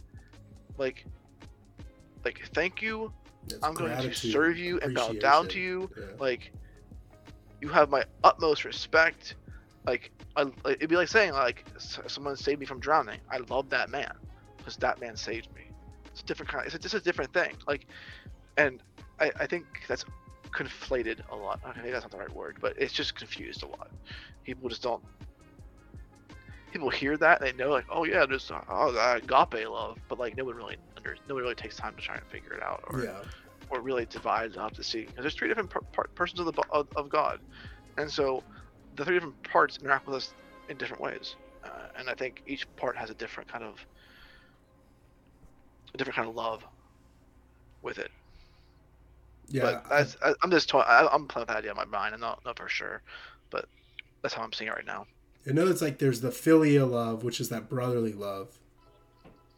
like, 0.76 1.04
like 2.24 2.40
thank 2.52 2.82
you. 2.82 3.12
I'm 3.62 3.74
going 3.74 3.96
to 3.96 4.12
serve 4.12 4.58
you 4.58 4.80
and 4.80 4.94
bow 4.94 5.12
down 5.12 5.48
to 5.48 5.60
you. 5.60 5.90
Yeah. 5.96 6.04
Like 6.18 6.52
you 7.60 7.68
have 7.68 7.90
my 7.90 8.04
utmost 8.24 8.64
respect. 8.64 9.34
Like, 9.86 10.10
I, 10.36 10.46
it'd 10.64 10.88
be 10.88 10.96
like 10.96 11.08
saying 11.08 11.32
like 11.32 11.64
someone 11.78 12.36
saved 12.36 12.60
me 12.60 12.66
from 12.66 12.80
drowning. 12.80 13.20
I 13.30 13.38
love 13.38 13.70
that 13.70 13.90
man 13.90 14.12
because 14.56 14.76
that 14.78 15.00
man 15.00 15.16
saved 15.16 15.48
me. 15.54 15.62
It's 16.06 16.20
a 16.20 16.24
different 16.24 16.50
kind. 16.50 16.66
It's 16.66 16.76
just 16.78 16.94
a 16.94 17.00
different 17.00 17.32
thing. 17.32 17.54
Like, 17.66 17.86
and 18.56 18.82
I, 19.18 19.32
I 19.40 19.46
think 19.46 19.64
that's 19.88 20.04
conflated 20.50 21.20
a 21.30 21.36
lot. 21.36 21.60
I 21.64 21.72
think 21.72 21.92
that's 21.92 22.04
not 22.04 22.10
the 22.10 22.18
right 22.18 22.34
word, 22.34 22.58
but 22.60 22.74
it's 22.76 22.92
just 22.92 23.14
confused 23.14 23.62
a 23.62 23.66
lot. 23.66 23.90
People 24.44 24.68
just 24.68 24.82
don't. 24.82 25.02
People 26.72 26.88
hear 26.88 27.16
that 27.16 27.42
and 27.42 27.48
they 27.48 27.64
know 27.64 27.70
like, 27.70 27.86
oh 27.90 28.04
yeah, 28.04 28.24
there's 28.26 28.50
oh, 28.50 28.56
uh, 28.68 29.18
agape 29.22 29.68
love, 29.68 29.98
but 30.08 30.18
like 30.18 30.36
no 30.36 30.44
one 30.44 30.54
really 30.54 30.76
under, 30.96 31.16
no 31.28 31.34
one 31.34 31.42
really 31.42 31.54
takes 31.56 31.76
time 31.76 31.94
to 31.96 32.00
try 32.00 32.14
and 32.14 32.24
figure 32.26 32.52
it 32.52 32.62
out. 32.62 32.84
Or, 32.86 33.04
yeah 33.04 33.22
or 33.70 33.80
really 33.80 34.06
divides 34.06 34.56
up 34.56 34.72
to 34.74 34.82
see 34.82 35.02
because 35.02 35.22
there's 35.22 35.34
three 35.34 35.48
different 35.48 35.70
par- 35.70 36.08
persons 36.14 36.40
of 36.40 36.46
the 36.46 36.62
of, 36.70 36.88
of, 36.96 37.08
God, 37.08 37.40
and 37.96 38.10
so 38.10 38.42
the 38.96 39.04
three 39.04 39.14
different 39.16 39.42
parts 39.44 39.78
interact 39.78 40.06
with 40.06 40.16
us 40.16 40.34
in 40.68 40.76
different 40.76 41.02
ways, 41.02 41.36
uh, 41.64 41.88
and 41.98 42.08
I 42.08 42.14
think 42.14 42.42
each 42.46 42.66
part 42.76 42.96
has 42.96 43.10
a 43.10 43.14
different 43.14 43.50
kind 43.50 43.64
of 43.64 43.74
a 45.94 45.98
different 45.98 46.16
kind 46.16 46.28
of 46.28 46.34
love 46.34 46.64
with 47.82 47.98
it. 47.98 48.10
Yeah, 49.48 49.62
but 49.62 49.92
as, 49.92 50.16
I, 50.22 50.34
am 50.44 50.50
just 50.50 50.68
toy- 50.68 50.80
I, 50.80 51.12
am 51.12 51.26
playing 51.26 51.42
with 51.42 51.48
that 51.48 51.56
idea 51.58 51.70
in 51.70 51.76
my 51.76 51.84
mind. 51.84 52.14
I'm 52.14 52.20
not 52.20 52.40
not 52.44 52.58
for 52.58 52.68
sure, 52.68 53.02
but 53.50 53.66
that's 54.22 54.34
how 54.34 54.42
I'm 54.42 54.52
seeing 54.52 54.68
it 54.68 54.74
right 54.74 54.86
now. 54.86 55.06
I 55.48 55.52
know 55.52 55.66
it's 55.66 55.82
like 55.82 55.98
there's 55.98 56.20
the 56.20 56.30
filial 56.30 56.88
love, 56.88 57.24
which 57.24 57.40
is 57.40 57.48
that 57.48 57.68
brotherly 57.68 58.12
love, 58.12 58.59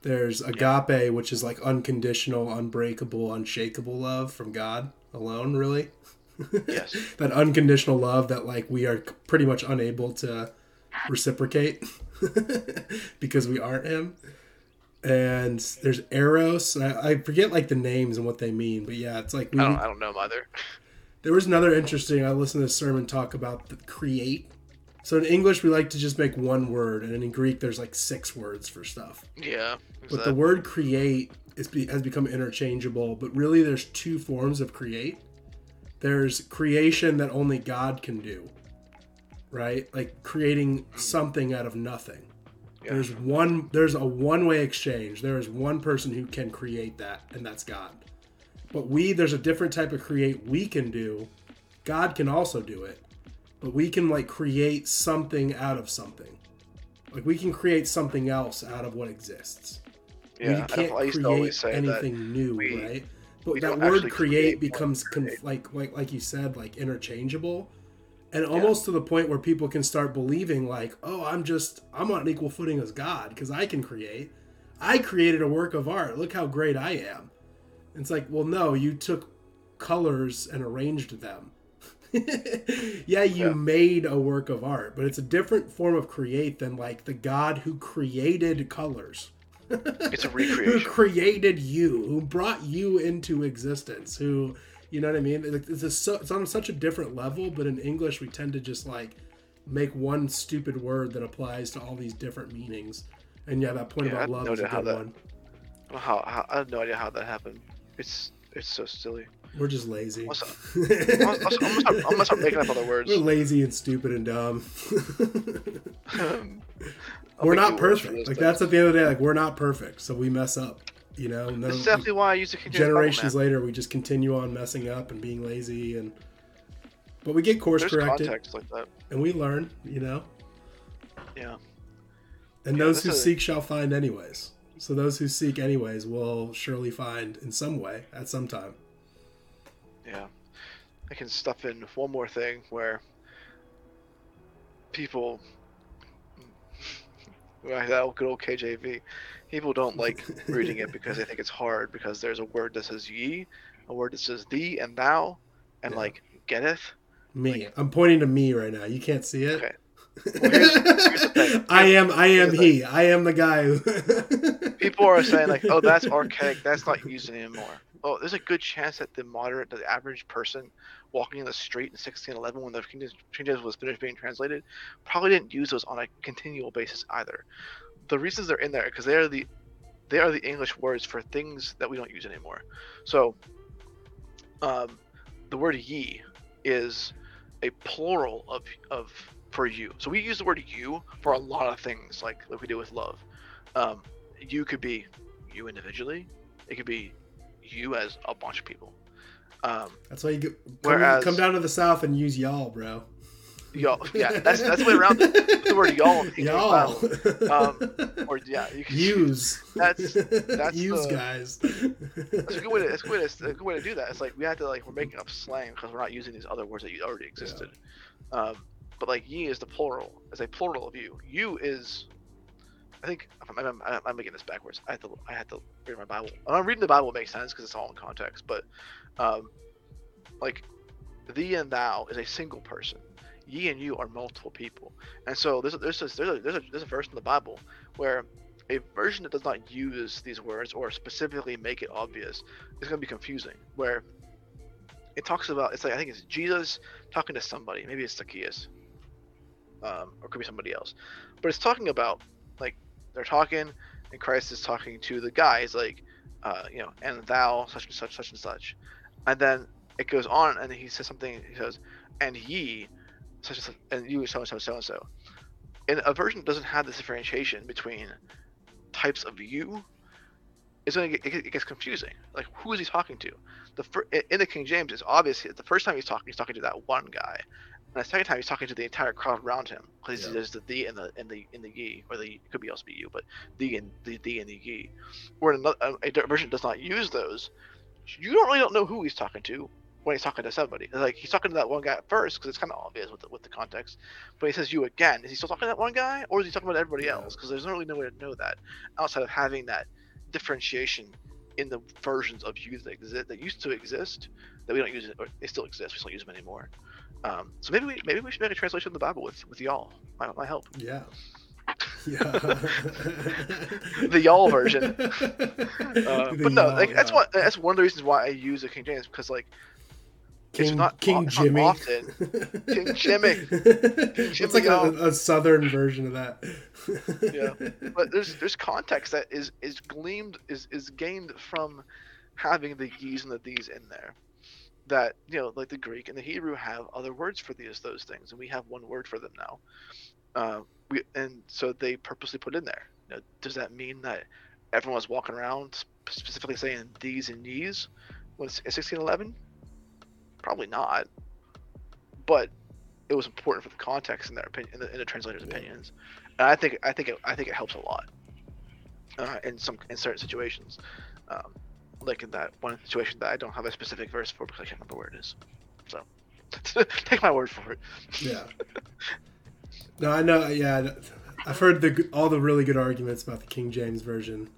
there's 0.03 0.41
agape, 0.41 0.89
yeah. 0.89 1.09
which 1.09 1.33
is 1.33 1.43
like 1.43 1.61
unconditional, 1.63 2.53
unbreakable, 2.53 3.33
unshakable 3.33 3.97
love 3.97 4.33
from 4.33 4.53
God 4.53 4.93
alone, 5.15 5.57
really. 5.57 5.89
Yes. 6.67 6.97
that 7.19 7.33
unconditional 7.33 7.97
love 7.97 8.29
that 8.29 8.47
like 8.47 8.69
we 8.69 8.87
are 8.87 8.99
pretty 9.27 9.47
much 9.47 9.63
unable 9.63 10.13
to 10.15 10.53
reciprocate 11.09 11.85
because 13.21 13.49
we 13.49 13.59
aren't 13.59 13.87
him. 13.87 14.17
And 15.05 15.59
there's 15.83 16.03
Eros. 16.11 16.77
I, 16.77 17.11
I 17.11 17.19
forget 17.19 17.51
like 17.51 17.69
the 17.69 17.75
names 17.75 18.17
and 18.17 18.27
what 18.27 18.39
they 18.39 18.53
mean, 18.53 18.85
but 18.85 18.95
yeah, 18.95 19.19
it's 19.19 19.35
like 19.35 19.53
we, 19.53 19.61
I 19.61 19.65
don't 19.65 19.77
I 19.77 19.85
don't 19.85 19.99
know 19.99 20.15
either. 20.17 20.47
There 21.23 21.33
was 21.33 21.47
another 21.47 21.75
interesting. 21.75 22.25
I 22.25 22.31
listened 22.31 22.63
to 22.63 22.67
a 22.67 22.69
sermon 22.69 23.07
talk 23.07 23.35
about 23.35 23.69
the 23.69 23.77
create. 23.77 24.52
So 25.05 25.19
in 25.19 25.25
English, 25.25 25.63
we 25.63 25.71
like 25.71 25.91
to 25.91 25.99
just 25.99 26.19
make 26.19 26.37
one 26.37 26.71
word, 26.71 27.03
and 27.03 27.25
in 27.25 27.31
Greek, 27.33 27.59
there's 27.59 27.79
like 27.79 27.95
six 27.95 28.37
words 28.37 28.69
for 28.69 28.85
stuff. 28.85 29.25
Yeah. 29.37 29.77
But 30.09 30.25
the 30.25 30.35
word 30.35 30.65
create 30.65 31.33
is, 31.57 31.69
has 31.91 32.03
become 32.03 32.27
interchangeable. 32.27 33.17
But 33.17 33.35
really, 33.35 33.63
there's 33.63 33.87
two 33.87 34.19
forms 34.19 34.61
of 34.61 34.73
create. 34.73 35.19
There's 36.01 36.43
creation 36.43 37.17
that 37.19 37.31
only 37.31 37.59
God 37.59 38.03
can 38.03 38.21
do, 38.21 38.49
right? 39.51 39.93
Like 39.95 40.23
creating 40.23 40.87
something 40.97 41.53
out 41.53 41.67
of 41.67 41.75
nothing. 41.75 42.23
Yeah. 42.85 42.95
There's 42.95 43.13
one. 43.13 43.71
There's 43.73 43.95
a 43.95 44.05
one-way 44.05 44.63
exchange. 44.63 45.23
There 45.23 45.39
is 45.39 45.49
one 45.49 45.81
person 45.81 46.13
who 46.13 46.27
can 46.27 46.51
create 46.51 46.99
that, 46.99 47.23
and 47.35 47.45
that's 47.45 47.65
God. 47.65 47.91
But 48.73 48.89
we, 48.89 49.13
there's 49.13 49.33
a 49.33 49.39
different 49.39 49.73
type 49.73 49.93
of 49.93 50.03
create 50.03 50.47
we 50.47 50.67
can 50.67 50.91
do. 50.91 51.29
God 51.85 52.15
can 52.15 52.29
also 52.29 52.61
do 52.63 52.85
it, 52.85 53.03
but 53.63 53.73
we 53.73 53.89
can 53.89 54.09
like 54.09 54.27
create 54.27 54.89
something 54.89 55.55
out 55.55 55.79
of 55.79 55.89
something. 55.89 56.37
Like 57.13 57.25
we 57.25 57.39
can 57.39 57.53
create 57.53 57.87
something 57.87 58.29
else 58.29 58.65
out 58.65 58.85
of 58.85 58.95
what 58.95 59.09
exists. 59.09 59.81
Yeah, 60.41 60.59
you 60.59 60.65
can't 60.65 61.13
create 61.13 61.65
anything 61.65 62.33
new, 62.33 62.57
we, 62.57 62.83
right? 62.83 63.07
But 63.45 63.61
that 63.61 63.79
word 63.79 64.01
create, 64.03 64.13
create 64.13 64.61
becomes 64.61 65.05
conf- 65.05 65.45
like 65.45 65.73
like 65.73 65.97
like 65.97 66.13
you 66.13 66.21
said, 66.21 66.57
like 66.57 66.77
interchangeable, 66.77 67.71
and 68.33 68.45
almost 68.45 68.83
yeah. 68.83 68.87
to 68.87 68.91
the 68.93 69.01
point 69.01 69.29
where 69.29 69.39
people 69.39 69.69
can 69.69 69.85
start 69.85 70.13
believing 70.13 70.67
like, 70.67 70.97
oh, 71.05 71.25
I'm 71.25 71.45
just 71.45 71.81
I'm 71.95 72.11
on 72.11 72.23
an 72.23 72.29
equal 72.29 72.51
footing 72.51 72.81
as 72.81 72.91
God 72.91 73.29
because 73.29 73.51
I 73.51 73.67
can 73.67 73.83
create. 73.83 74.33
I 74.81 74.99
created 74.99 75.43
a 75.43 75.49
work 75.49 75.75
of 75.75 75.89
art. 75.89 76.19
Look 76.19 76.33
how 76.33 76.47
great 76.47 76.77
I 76.77 76.93
am. 76.93 77.31
It's 77.95 78.11
like, 78.11 78.27
well, 78.29 78.45
no, 78.45 78.75
you 78.75 78.95
took 78.95 79.31
colors 79.79 80.49
and 80.49 80.65
arranged 80.65 81.21
them. 81.21 81.53
yeah, 83.07 83.23
you 83.23 83.47
yeah. 83.47 83.53
made 83.55 84.05
a 84.05 84.19
work 84.19 84.51
of 84.51 84.63
art, 84.63 84.95
but 84.95 85.05
it's 85.07 85.19
a 85.19 85.23
different 85.23 85.73
form 85.73 85.95
of 85.95 86.09
create 86.09 86.59
than 86.59 86.77
like 86.77 87.05
the 87.05 87.15
God 87.15 87.59
who 87.59 87.77
created 87.79 88.69
colors. 88.69 89.31
it's 89.71 90.25
a 90.25 90.29
recreation. 90.31 90.65
who 90.65 90.81
created 90.81 91.59
you, 91.59 92.07
who 92.07 92.21
brought 92.21 92.63
you 92.63 92.99
into 92.99 93.45
existence, 93.45 94.17
who, 94.17 94.55
you 94.91 95.01
know 95.01 95.09
what 95.09 95.17
I 95.17 95.21
mean? 95.21 95.43
It's, 95.69 95.83
a, 96.07 96.15
it's 96.15 96.31
on 96.31 96.47
such 96.47 96.69
a 96.69 96.73
different 96.73 97.15
level, 97.15 97.51
but 97.51 97.67
in 97.67 97.79
English, 97.79 98.21
we 98.21 98.29
tend 98.29 98.53
to 98.53 98.61
just 98.61 98.87
like 98.87 99.17
make 99.67 99.95
one 99.95 100.29
stupid 100.29 100.81
word 100.81 101.13
that 101.13 101.23
applies 101.23 101.71
to 101.71 101.81
all 101.81 101.95
these 101.97 102.13
different 102.13 102.53
meanings. 102.53 103.05
And 103.47 103.63
yeah, 103.63 103.73
that 103.73 103.89
point 103.89 104.09
yeah, 104.09 104.25
about 104.25 104.29
love 104.29 104.49
is 104.49 104.61
a 104.61 104.65
good 104.65 104.85
that, 104.85 104.97
one. 104.97 105.15
How, 105.95 106.23
how, 106.27 106.47
I 106.49 106.59
have 106.59 106.71
no 106.71 106.83
idea 106.83 106.97
how 106.97 107.11
that 107.11 107.27
happened. 107.27 107.61
It's 107.97 108.33
it's 108.53 108.69
so 108.69 108.85
silly. 108.85 109.27
We're 109.59 109.69
just 109.69 109.87
lazy. 109.87 110.23
I'm 110.29 110.29
gonna, 110.29 111.51
start, 111.51 111.87
I'm 111.87 112.01
gonna 112.01 112.25
start 112.25 112.41
making 112.41 112.61
up 112.61 112.71
other 112.71 112.87
words. 112.87 113.11
We're 113.11 113.17
lazy 113.19 113.63
and 113.63 113.73
stupid 113.73 114.13
and 114.13 114.25
dumb. 114.25 114.65
we're 117.43 117.55
not 117.55 117.77
perfect. 117.77 118.29
Like 118.29 118.39
that's 118.39 118.63
at 118.63 118.71
the 118.71 118.79
end 118.79 118.87
of 118.89 118.95
the 118.95 119.01
day. 119.01 119.07
Like 119.07 119.21
we're 119.21 119.35
not 119.35 119.57
perfect, 119.57 120.01
so 120.01 120.15
we 120.15 120.31
mess 120.31 120.57
up. 120.57 120.81
You 121.17 121.29
know. 121.29 121.51
No, 121.51 121.69
that's 121.69 121.81
exactly 121.81 122.13
why 122.13 122.33
I 122.33 122.35
use 122.35 122.53
the 122.53 122.71
generations 122.71 123.35
later. 123.35 123.61
We 123.61 123.73
just 123.73 123.91
continue 123.91 124.37
on 124.37 124.55
messing 124.55 124.89
up 124.89 125.11
and 125.11 125.21
being 125.21 125.45
lazy, 125.45 125.99
and 125.99 126.13
but 127.23 127.35
we 127.35 127.43
get 127.43 127.61
course 127.61 127.83
There's 127.83 127.93
corrected, 127.93 128.29
like 128.55 128.69
that. 128.71 128.89
and 129.11 129.21
we 129.21 129.35
learn. 129.35 129.71
You 129.85 130.01
know. 130.01 130.23
Yeah. 131.37 131.57
And 132.65 132.79
yeah, 132.79 132.85
those 132.85 133.03
who 133.03 133.11
a... 133.11 133.15
seek 133.15 133.41
shall 133.41 133.61
find, 133.61 133.93
anyways. 133.93 134.53
So 134.79 134.95
those 134.95 135.19
who 135.19 135.29
seek 135.29 135.59
anyways 135.59 136.07
will 136.07 136.53
surely 136.53 136.91
find 136.91 137.37
in 137.39 137.53
some 137.53 137.79
way 137.81 138.05
at 138.13 138.29
some 138.29 138.49
time. 138.49 138.75
Yeah. 140.07 140.27
I 141.11 141.15
can 141.15 141.29
stuff 141.29 141.65
in 141.65 141.85
one 141.95 142.11
more 142.11 142.29
thing 142.29 142.63
where 142.71 143.03
people 144.93 145.41
that 147.65 148.13
good 148.15 148.27
old 148.27 148.41
KJV. 148.41 149.01
People 149.51 149.73
don't 149.73 149.97
like 149.97 150.25
reading 150.49 150.79
it 150.79 150.93
because 150.93 151.17
they 151.19 151.25
think 151.25 151.39
it's 151.39 151.51
hard 151.51 151.93
because 151.93 152.21
there's 152.21 152.39
a 152.39 152.45
word 152.47 152.75
that 152.75 152.85
says 152.85 153.11
ye, 153.11 153.47
a 153.89 153.95
word 153.95 154.13
that 154.13 154.21
says 154.21 154.47
thee 154.47 154.79
and 154.79 154.97
thou, 154.97 155.37
and 155.83 155.93
yeah. 155.93 155.99
like 155.99 156.23
getteth. 156.47 156.81
Me. 157.35 157.65
Like, 157.65 157.75
I'm 157.77 157.91
pointing 157.91 158.21
to 158.21 158.27
me 158.27 158.53
right 158.53 158.73
now. 158.73 158.85
You 158.85 159.01
can't 159.01 159.25
see 159.25 159.45
it. 159.45 159.63
Okay. 159.63 159.73
Well, 160.43 160.51
here's, 160.51 160.75
here's 161.35 161.61
I 161.71 161.85
am 161.85 162.11
I 162.11 162.27
am 162.27 162.53
he. 162.53 162.85
I 162.85 163.05
am 163.05 163.25
the 163.25 163.33
guy 163.33 163.63
who 163.63 164.71
People 164.73 165.07
are 165.07 165.23
saying 165.23 165.49
like, 165.49 165.65
"Oh, 165.65 165.81
that's 165.81 166.07
archaic. 166.07 166.63
That's 166.63 166.87
not 166.87 167.03
used 167.07 167.31
anymore." 167.31 167.81
Oh, 168.05 168.19
there's 168.19 168.33
a 168.33 168.39
good 168.39 168.61
chance 168.61 168.99
that 168.99 169.15
the 169.15 169.23
moderate, 169.23 169.71
the 169.71 169.89
average 169.89 170.27
person 170.27 170.71
walking 171.13 171.39
in 171.39 171.45
the 171.45 171.53
street 171.53 171.87
in 171.87 171.93
1611 171.93 172.61
when 172.61 172.73
the 172.73 172.83
King 172.83 173.09
James 173.45 173.63
was 173.63 173.77
finished 173.77 174.01
being 174.01 174.17
translated 174.17 174.65
probably 175.05 175.31
didn't 175.31 175.55
use 175.55 175.71
those 175.71 175.85
on 175.85 176.01
a 176.01 176.07
continual 176.23 176.71
basis 176.71 177.05
either. 177.11 177.45
The 178.09 178.19
reasons 178.19 178.49
they're 178.49 178.57
in 178.57 178.73
there 178.73 178.85
because 178.85 179.05
they 179.05 179.15
are 179.15 179.29
the 179.29 179.47
they 180.09 180.19
are 180.19 180.31
the 180.31 180.47
English 180.47 180.77
words 180.79 181.05
for 181.05 181.23
things 181.23 181.75
that 181.79 181.89
we 181.89 181.97
don't 181.97 182.11
use 182.11 182.27
anymore. 182.27 182.61
So, 183.05 183.35
um, 184.61 184.99
the 185.51 185.57
word 185.57 185.77
"ye" 185.77 186.21
is 186.65 187.13
a 187.63 187.71
plural 187.71 188.45
of 188.49 188.63
of 188.91 189.13
for 189.53 189.67
you. 189.67 189.93
So 189.99 190.11
we 190.11 190.21
use 190.21 190.39
the 190.39 190.45
word 190.45 190.63
you 190.67 191.03
for 191.21 191.33
a 191.33 191.39
lot 191.39 191.73
of 191.73 191.79
things, 191.79 192.23
like 192.23 192.39
like 192.51 192.61
we 192.61 192.67
do 192.67 192.79
with 192.79 192.93
love. 192.93 193.19
Um, 193.75 194.03
you 194.41 194.65
could 194.65 194.81
be 194.81 195.07
you 195.55 195.69
individually. 195.69 196.27
It 196.69 196.77
could 196.77 196.87
be 196.87 197.13
you 197.73 197.97
as 197.97 198.19
a 198.27 198.35
bunch 198.35 198.59
of 198.59 198.65
people. 198.65 198.93
Um, 199.65 199.91
that's 200.09 200.25
why 200.25 200.31
you 200.31 200.39
get, 200.39 200.65
come, 200.65 200.79
whereas, 200.83 201.25
come 201.25 201.37
down 201.37 201.53
to 201.53 201.61
the 201.61 201.69
south 201.69 202.03
and 202.03 202.19
use 202.19 202.39
y'all, 202.39 202.71
bro. 202.71 203.05
Y'all, 203.75 204.07
yeah, 204.13 204.41
that's 204.41 204.61
that's 204.61 204.83
the 204.83 204.85
way 204.85 204.93
around 204.93 205.19
the, 205.19 205.63
the 205.67 205.75
word 205.75 205.97
y'all. 205.97 206.27
Y'all, 206.37 207.51
um, 207.51 208.27
or 208.29 208.39
yeah, 208.45 208.67
you 208.75 208.85
can 208.85 208.99
use. 208.99 209.63
That's 209.75 210.13
that's 210.13 210.77
use 210.77 211.07
the, 211.07 211.15
guys. 211.15 211.57
That's 211.57 212.57
a 212.57 212.61
good 212.61 212.71
way 212.71 212.83
to 212.83 212.89
that's 212.89 213.03
a 213.03 213.07
good 213.07 213.13
way 213.13 213.27
to, 213.27 213.47
a 213.47 213.53
good 213.55 213.63
way 213.63 213.75
to 213.75 213.83
do 213.83 213.95
that. 213.95 214.11
It's 214.11 214.21
like 214.21 214.37
we 214.37 214.45
have 214.45 214.59
to 214.59 214.69
like 214.69 214.87
we're 214.87 214.93
making 214.93 215.19
up 215.19 215.31
slang 215.31 215.71
because 215.71 215.91
we're 215.91 216.01
not 216.01 216.13
using 216.13 216.35
these 216.35 216.45
other 216.51 216.67
words 216.67 216.85
that 216.85 216.93
already 217.03 217.25
existed. 217.25 217.71
Yeah. 218.33 218.39
Um, 218.39 218.57
but 219.03 219.09
like 219.09 219.29
ye 219.29 219.47
is 219.47 219.59
the 219.59 219.67
plural, 219.67 220.13
is 220.33 220.41
a 220.41 220.47
plural 220.47 220.87
of 220.87 220.95
you. 220.95 221.19
You 221.29 221.59
is, 221.59 222.05
I 223.03 223.07
think 223.07 223.29
I'm, 223.49 223.83
I'm, 223.85 224.01
I'm, 224.07 224.17
making 224.17 224.33
this 224.33 224.43
backwards. 224.43 224.81
I 224.87 224.93
have 224.93 225.01
to 225.01 225.19
I 225.29 225.33
have 225.33 225.49
to 225.49 225.61
read 225.87 225.99
my 225.99 226.05
Bible. 226.05 226.31
I'm 226.47 226.65
reading 226.65 226.81
the 226.81 226.87
Bible 226.87 227.11
makes 227.13 227.33
sense 227.33 227.53
because 227.53 227.65
it's 227.65 227.75
all 227.75 227.89
in 227.89 227.97
context. 227.97 228.45
But, 228.47 228.65
um, 229.19 229.51
like, 230.41 230.63
thee 231.35 231.55
and 231.57 231.71
thou 231.71 232.07
is 232.11 232.17
a 232.17 232.25
single 232.25 232.61
person. 232.61 232.99
Ye 233.47 233.69
and 233.71 233.81
you 233.81 233.97
are 233.97 234.07
multiple 234.07 234.53
people. 234.53 234.93
And 235.27 235.37
so 235.37 235.61
there's 235.61 235.75
a, 235.75 235.79
there's 235.79 236.01
a, 236.01 236.07
there's 236.07 236.29
a, 236.29 236.41
there's 236.41 236.57
a, 236.57 236.63
there's 236.71 236.83
a 236.85 236.87
verse 236.87 237.09
in 237.09 237.17
the 237.17 237.21
Bible 237.21 237.59
where 237.97 238.25
a 238.71 238.79
version 238.95 239.25
that 239.25 239.33
does 239.33 239.45
not 239.45 239.71
use 239.71 240.21
these 240.21 240.41
words 240.41 240.73
or 240.73 240.91
specifically 240.91 241.57
make 241.57 241.83
it 241.83 241.91
obvious 241.93 242.45
is 242.81 242.89
going 242.89 242.99
to 243.01 243.05
be 243.05 243.07
confusing. 243.07 243.55
Where 243.75 244.05
it 245.17 245.25
talks 245.25 245.49
about 245.49 245.75
it's 245.75 245.85
like 245.85 245.93
I 245.93 245.97
think 245.97 246.11
it's 246.11 246.23
Jesus 246.23 246.79
talking 247.13 247.35
to 247.35 247.41
somebody. 247.41 247.85
Maybe 247.85 248.05
it's 248.05 248.17
Zacchaeus 248.17 248.69
um, 249.83 250.13
or 250.23 250.29
could 250.29 250.39
be 250.39 250.45
somebody 250.45 250.73
else. 250.73 250.95
But 251.41 251.49
it's 251.49 251.59
talking 251.59 251.89
about 251.89 252.23
like 252.61 252.77
they're 253.15 253.25
talking, 253.25 253.73
and 254.11 254.21
Christ 254.21 254.53
is 254.53 254.61
talking 254.61 255.01
to 255.01 255.21
the 255.21 255.31
guys 255.31 255.75
like, 255.75 256.03
uh, 256.43 256.65
you 256.73 256.79
know, 256.79 256.91
and 257.03 257.25
thou 257.27 257.67
such 257.67 257.87
and 257.87 257.95
such, 257.95 258.17
such 258.17 258.31
and 258.31 258.39
such, 258.39 258.77
and 259.27 259.39
then 259.39 259.67
it 259.99 260.09
goes 260.09 260.27
on, 260.27 260.59
and 260.59 260.73
he 260.73 260.89
says 260.89 261.07
something. 261.07 261.41
He 261.49 261.55
says, 261.55 261.79
and 262.21 262.37
ye, 262.37 262.89
such 263.43 263.59
and 263.59 263.65
such, 263.65 263.77
and 263.91 264.11
you 264.11 264.27
so 264.27 264.41
and 264.41 264.49
so 264.49 264.59
so 264.59 264.75
and 264.75 264.85
so. 264.85 265.07
And 265.89 266.01
a 266.07 266.15
version 266.15 266.43
doesn't 266.45 266.65
have 266.65 266.87
this 266.87 266.97
differentiation 266.97 267.67
between 267.67 268.09
types 268.93 269.25
of 269.25 269.41
you 269.41 269.85
it's 270.87 270.97
going 270.97 271.11
get, 271.11 271.25
it 271.25 271.53
gets 271.53 271.65
confusing. 271.65 272.13
Like, 272.35 272.47
who 272.55 272.73
is 272.73 272.81
he 272.81 272.85
talking 272.85 273.17
to? 273.19 273.31
The 273.77 273.85
fir- 273.85 274.07
in 274.31 274.39
the 274.39 274.47
King 274.47 274.67
James, 274.67 274.93
it's 274.93 275.03
obvious 275.07 275.43
the 275.43 275.63
first 275.63 275.85
time 275.85 275.95
he's 275.95 276.05
talking, 276.05 276.25
he's 276.27 276.37
talking 276.37 276.55
to 276.57 276.61
that 276.63 276.87
one 276.87 277.07
guy, 277.11 277.41
and 277.95 278.03
the 278.05 278.09
second 278.09 278.25
time 278.25 278.37
he's 278.37 278.47
talking 278.47 278.69
to 278.69 278.75
the 278.75 278.85
entire 278.85 279.13
crowd 279.13 279.45
around 279.45 279.69
him 279.69 279.83
because 280.01 280.27
yeah. 280.27 280.33
there's 280.33 280.51
the 280.51 280.63
the 280.67 280.87
and 280.87 280.97
the 280.97 281.13
and 281.17 281.29
the 281.29 281.47
in 281.53 281.63
the 281.63 281.71
ye 281.71 282.05
or 282.11 282.17
the 282.17 282.25
it 282.25 282.51
could 282.51 282.61
be 282.61 282.71
also 282.71 282.85
be 282.87 282.95
you, 282.95 283.11
but 283.13 283.25
the 283.59 283.77
and 283.77 283.91
the 284.05 284.19
the 284.23 284.41
and 284.41 284.49
the 284.49 284.61
ye. 284.63 284.91
Where 285.41 285.53
another 285.53 285.77
uh, 285.81 285.93
a 286.03 286.27
version 286.27 286.49
does 286.49 286.63
not 286.63 286.81
use 286.81 287.11
those, 287.11 287.51
you 288.19 288.33
don't 288.33 288.47
really 288.47 288.61
don't 288.61 288.73
know 288.73 288.87
who 288.87 289.03
he's 289.03 289.15
talking 289.15 289.43
to 289.43 289.69
when 290.05 290.17
he's 290.17 290.23
talking 290.23 290.43
to 290.45 290.53
somebody. 290.53 290.89
Like 290.93 291.17
he's 291.17 291.31
talking 291.31 291.51
to 291.51 291.55
that 291.57 291.69
one 291.69 291.83
guy 291.83 291.93
at 291.93 292.09
first 292.09 292.39
because 292.39 292.49
it's 292.49 292.59
kind 292.59 292.73
of 292.73 292.79
obvious 292.79 293.11
with 293.11 293.21
the, 293.21 293.29
with 293.29 293.43
the 293.43 293.51
context, 293.51 293.99
but 294.39 294.47
he 294.47 294.53
says 294.53 294.73
you 294.73 294.85
again. 294.85 295.23
Is 295.25 295.31
he 295.31 295.37
still 295.37 295.49
talking 295.49 295.63
to 295.63 295.67
that 295.67 295.79
one 295.79 295.93
guy 295.93 296.25
or 296.31 296.41
is 296.41 296.47
he 296.47 296.53
talking 296.53 296.69
about 296.69 296.81
everybody 296.81 297.07
yeah. 297.07 297.15
else? 297.15 297.37
Because 297.37 297.51
there's 297.51 297.67
really 297.67 297.85
no 297.85 297.97
way 297.97 298.09
to 298.09 298.25
know 298.25 298.35
that 298.35 298.57
outside 298.99 299.23
of 299.23 299.29
having 299.29 299.67
that 299.67 299.87
differentiation 300.31 301.07
in 301.59 301.69
the 301.69 301.81
versions 302.03 302.43
of 302.43 302.57
you 302.59 302.79
that 302.79 302.93
exist 302.93 303.29
that 303.29 303.41
used 303.41 303.63
to 303.63 303.71
exist 303.71 304.29
that 304.67 304.73
we 304.73 304.79
don't 304.79 304.93
use 304.93 305.07
it 305.07 305.17
or 305.19 305.27
they 305.41 305.47
still 305.47 305.65
exist 305.65 305.91
we 305.91 305.95
just 305.95 306.05
don't 306.05 306.13
use 306.13 306.25
them 306.25 306.35
anymore 306.35 306.71
um, 307.25 307.53
so 307.61 307.73
maybe 307.73 307.87
we 307.87 308.01
maybe 308.05 308.21
we 308.21 308.31
should 308.31 308.41
make 308.41 308.51
a 308.51 308.55
translation 308.55 308.89
of 308.89 308.93
the 308.93 308.99
bible 308.99 309.23
with 309.23 309.49
with 309.49 309.61
y'all 309.61 309.93
might, 310.19 310.35
might 310.37 310.49
help 310.49 310.67
Yeah. 310.77 311.03
Yeah. 312.07 312.23
the 314.09 314.21
y'all 314.23 314.51
version 314.51 314.85
uh, 314.99 314.99
The 314.99 316.41
but 316.43 316.53
no 316.53 316.67
like 316.69 316.93
that's 316.93 317.13
what 317.13 317.31
that's 317.33 317.57
one 317.57 317.73
of 317.73 317.77
the 317.77 317.83
reasons 317.85 318.03
why 318.03 318.25
i 318.25 318.29
use 318.29 318.63
the 318.63 318.69
king 318.69 318.85
james 318.85 319.07
because 319.07 319.31
like 319.31 319.47
it's 320.55 320.69
King 320.69 320.77
not 320.77 321.01
King 321.01 321.25
it's 321.29 321.39
not 321.39 321.45
Jimmy. 321.47 321.63
often. 321.63 322.15
King 322.67 322.89
Jimmy. 322.95 323.29
it's 323.51 324.37
Jimmy, 324.37 324.53
like 324.53 324.65
a, 324.67 325.07
a 325.07 325.11
southern 325.13 325.67
version 325.71 326.07
of 326.09 326.13
that. 326.13 326.45
Yeah. 327.33 327.71
but 327.95 328.11
there's 328.13 328.35
there's 328.37 328.55
context 328.55 329.13
that 329.13 329.29
is 329.31 329.51
is 329.63 329.81
gleamed 329.81 330.37
is 330.51 330.69
is 330.71 330.91
gained 330.91 331.33
from 331.39 331.83
having 332.35 332.77
the 332.77 332.91
ye's 332.99 333.23
and 333.25 333.33
the 333.33 333.39
these 333.43 333.69
in 333.75 333.81
there 333.89 334.13
that 334.87 335.15
you 335.27 335.39
know 335.39 335.53
like 335.57 335.69
the 335.69 335.79
greek 335.79 336.09
and 336.09 336.19
the 336.19 336.23
hebrew 336.23 336.55
have 336.55 336.87
other 336.95 337.15
words 337.15 337.41
for 337.41 337.55
these 337.55 337.81
those 337.81 338.05
things 338.05 338.33
and 338.33 338.39
we 338.39 338.49
have 338.49 338.65
one 338.69 338.87
word 338.87 339.07
for 339.07 339.19
them 339.19 339.33
now. 339.39 339.61
Uh, 340.35 340.61
we 340.91 341.03
and 341.15 341.43
so 341.47 341.73
they 341.73 341.97
purposely 341.97 342.39
put 342.39 342.55
in 342.55 342.65
there. 342.65 342.83
You 343.09 343.17
know, 343.17 343.23
does 343.41 343.55
that 343.55 343.73
mean 343.73 344.03
that 344.03 344.25
everyone 344.73 344.97
was 344.97 345.09
walking 345.09 345.35
around 345.35 345.85
specifically 346.09 346.57
saying 346.57 346.91
these 347.01 347.29
and 347.29 347.45
these 347.45 347.89
when 348.37 348.47
it's 348.49 348.59
1611 348.65 349.35
probably 350.43 350.67
not. 350.67 351.09
But 352.27 352.51
it 353.09 353.15
was 353.15 353.27
important 353.27 353.65
for 353.65 353.71
the 353.71 353.77
context 353.77 354.31
in 354.31 354.37
their 354.37 354.45
opinion 354.47 354.75
in 354.75 354.81
the, 354.81 354.93
in 354.93 354.99
the 354.99 355.05
translators 355.05 355.45
Yeah. 355.49 355.59
opinions. 355.59 355.93
And 356.39 356.49
I 356.49 356.57
think 356.57 356.79
I 356.83 356.93
think 356.93 357.09
it, 357.09 357.17
I 357.25 357.35
think 357.35 357.49
it 357.49 357.55
helps 357.55 357.75
a 357.75 357.79
lot 357.81 358.05
uh, 359.19 359.39
in 359.45 359.59
some 359.59 359.79
in 359.91 359.97
certain 359.97 360.19
situations, 360.19 360.79
um, 361.29 361.55
like 362.07 362.23
in 362.23 362.31
that 362.33 362.53
one 362.61 362.79
situation 362.85 363.19
that 363.21 363.31
I 363.33 363.37
don't 363.37 363.53
have 363.53 363.67
a 363.67 363.73
specific 363.73 364.11
verse 364.11 364.31
for 364.31 364.47
because 364.47 364.61
I 364.61 364.65
can't 364.65 364.81
remember 364.81 364.97
where 364.97 365.09
it 365.09 365.19
is. 365.19 365.35
So 365.89 366.01
take 367.05 367.23
my 367.23 367.31
word 367.31 367.51
for 367.51 367.73
it. 367.73 367.79
yeah. 368.21 368.45
No, 370.01 370.11
I 370.11 370.23
know. 370.23 370.47
Yeah, 370.49 370.91
I've 371.47 371.59
heard 371.59 371.81
the 371.81 372.09
all 372.13 372.29
the 372.29 372.41
really 372.41 372.65
good 372.65 372.77
arguments 372.77 373.23
about 373.23 373.41
the 373.41 373.47
King 373.47 373.71
James 373.71 374.03
version, 374.03 374.51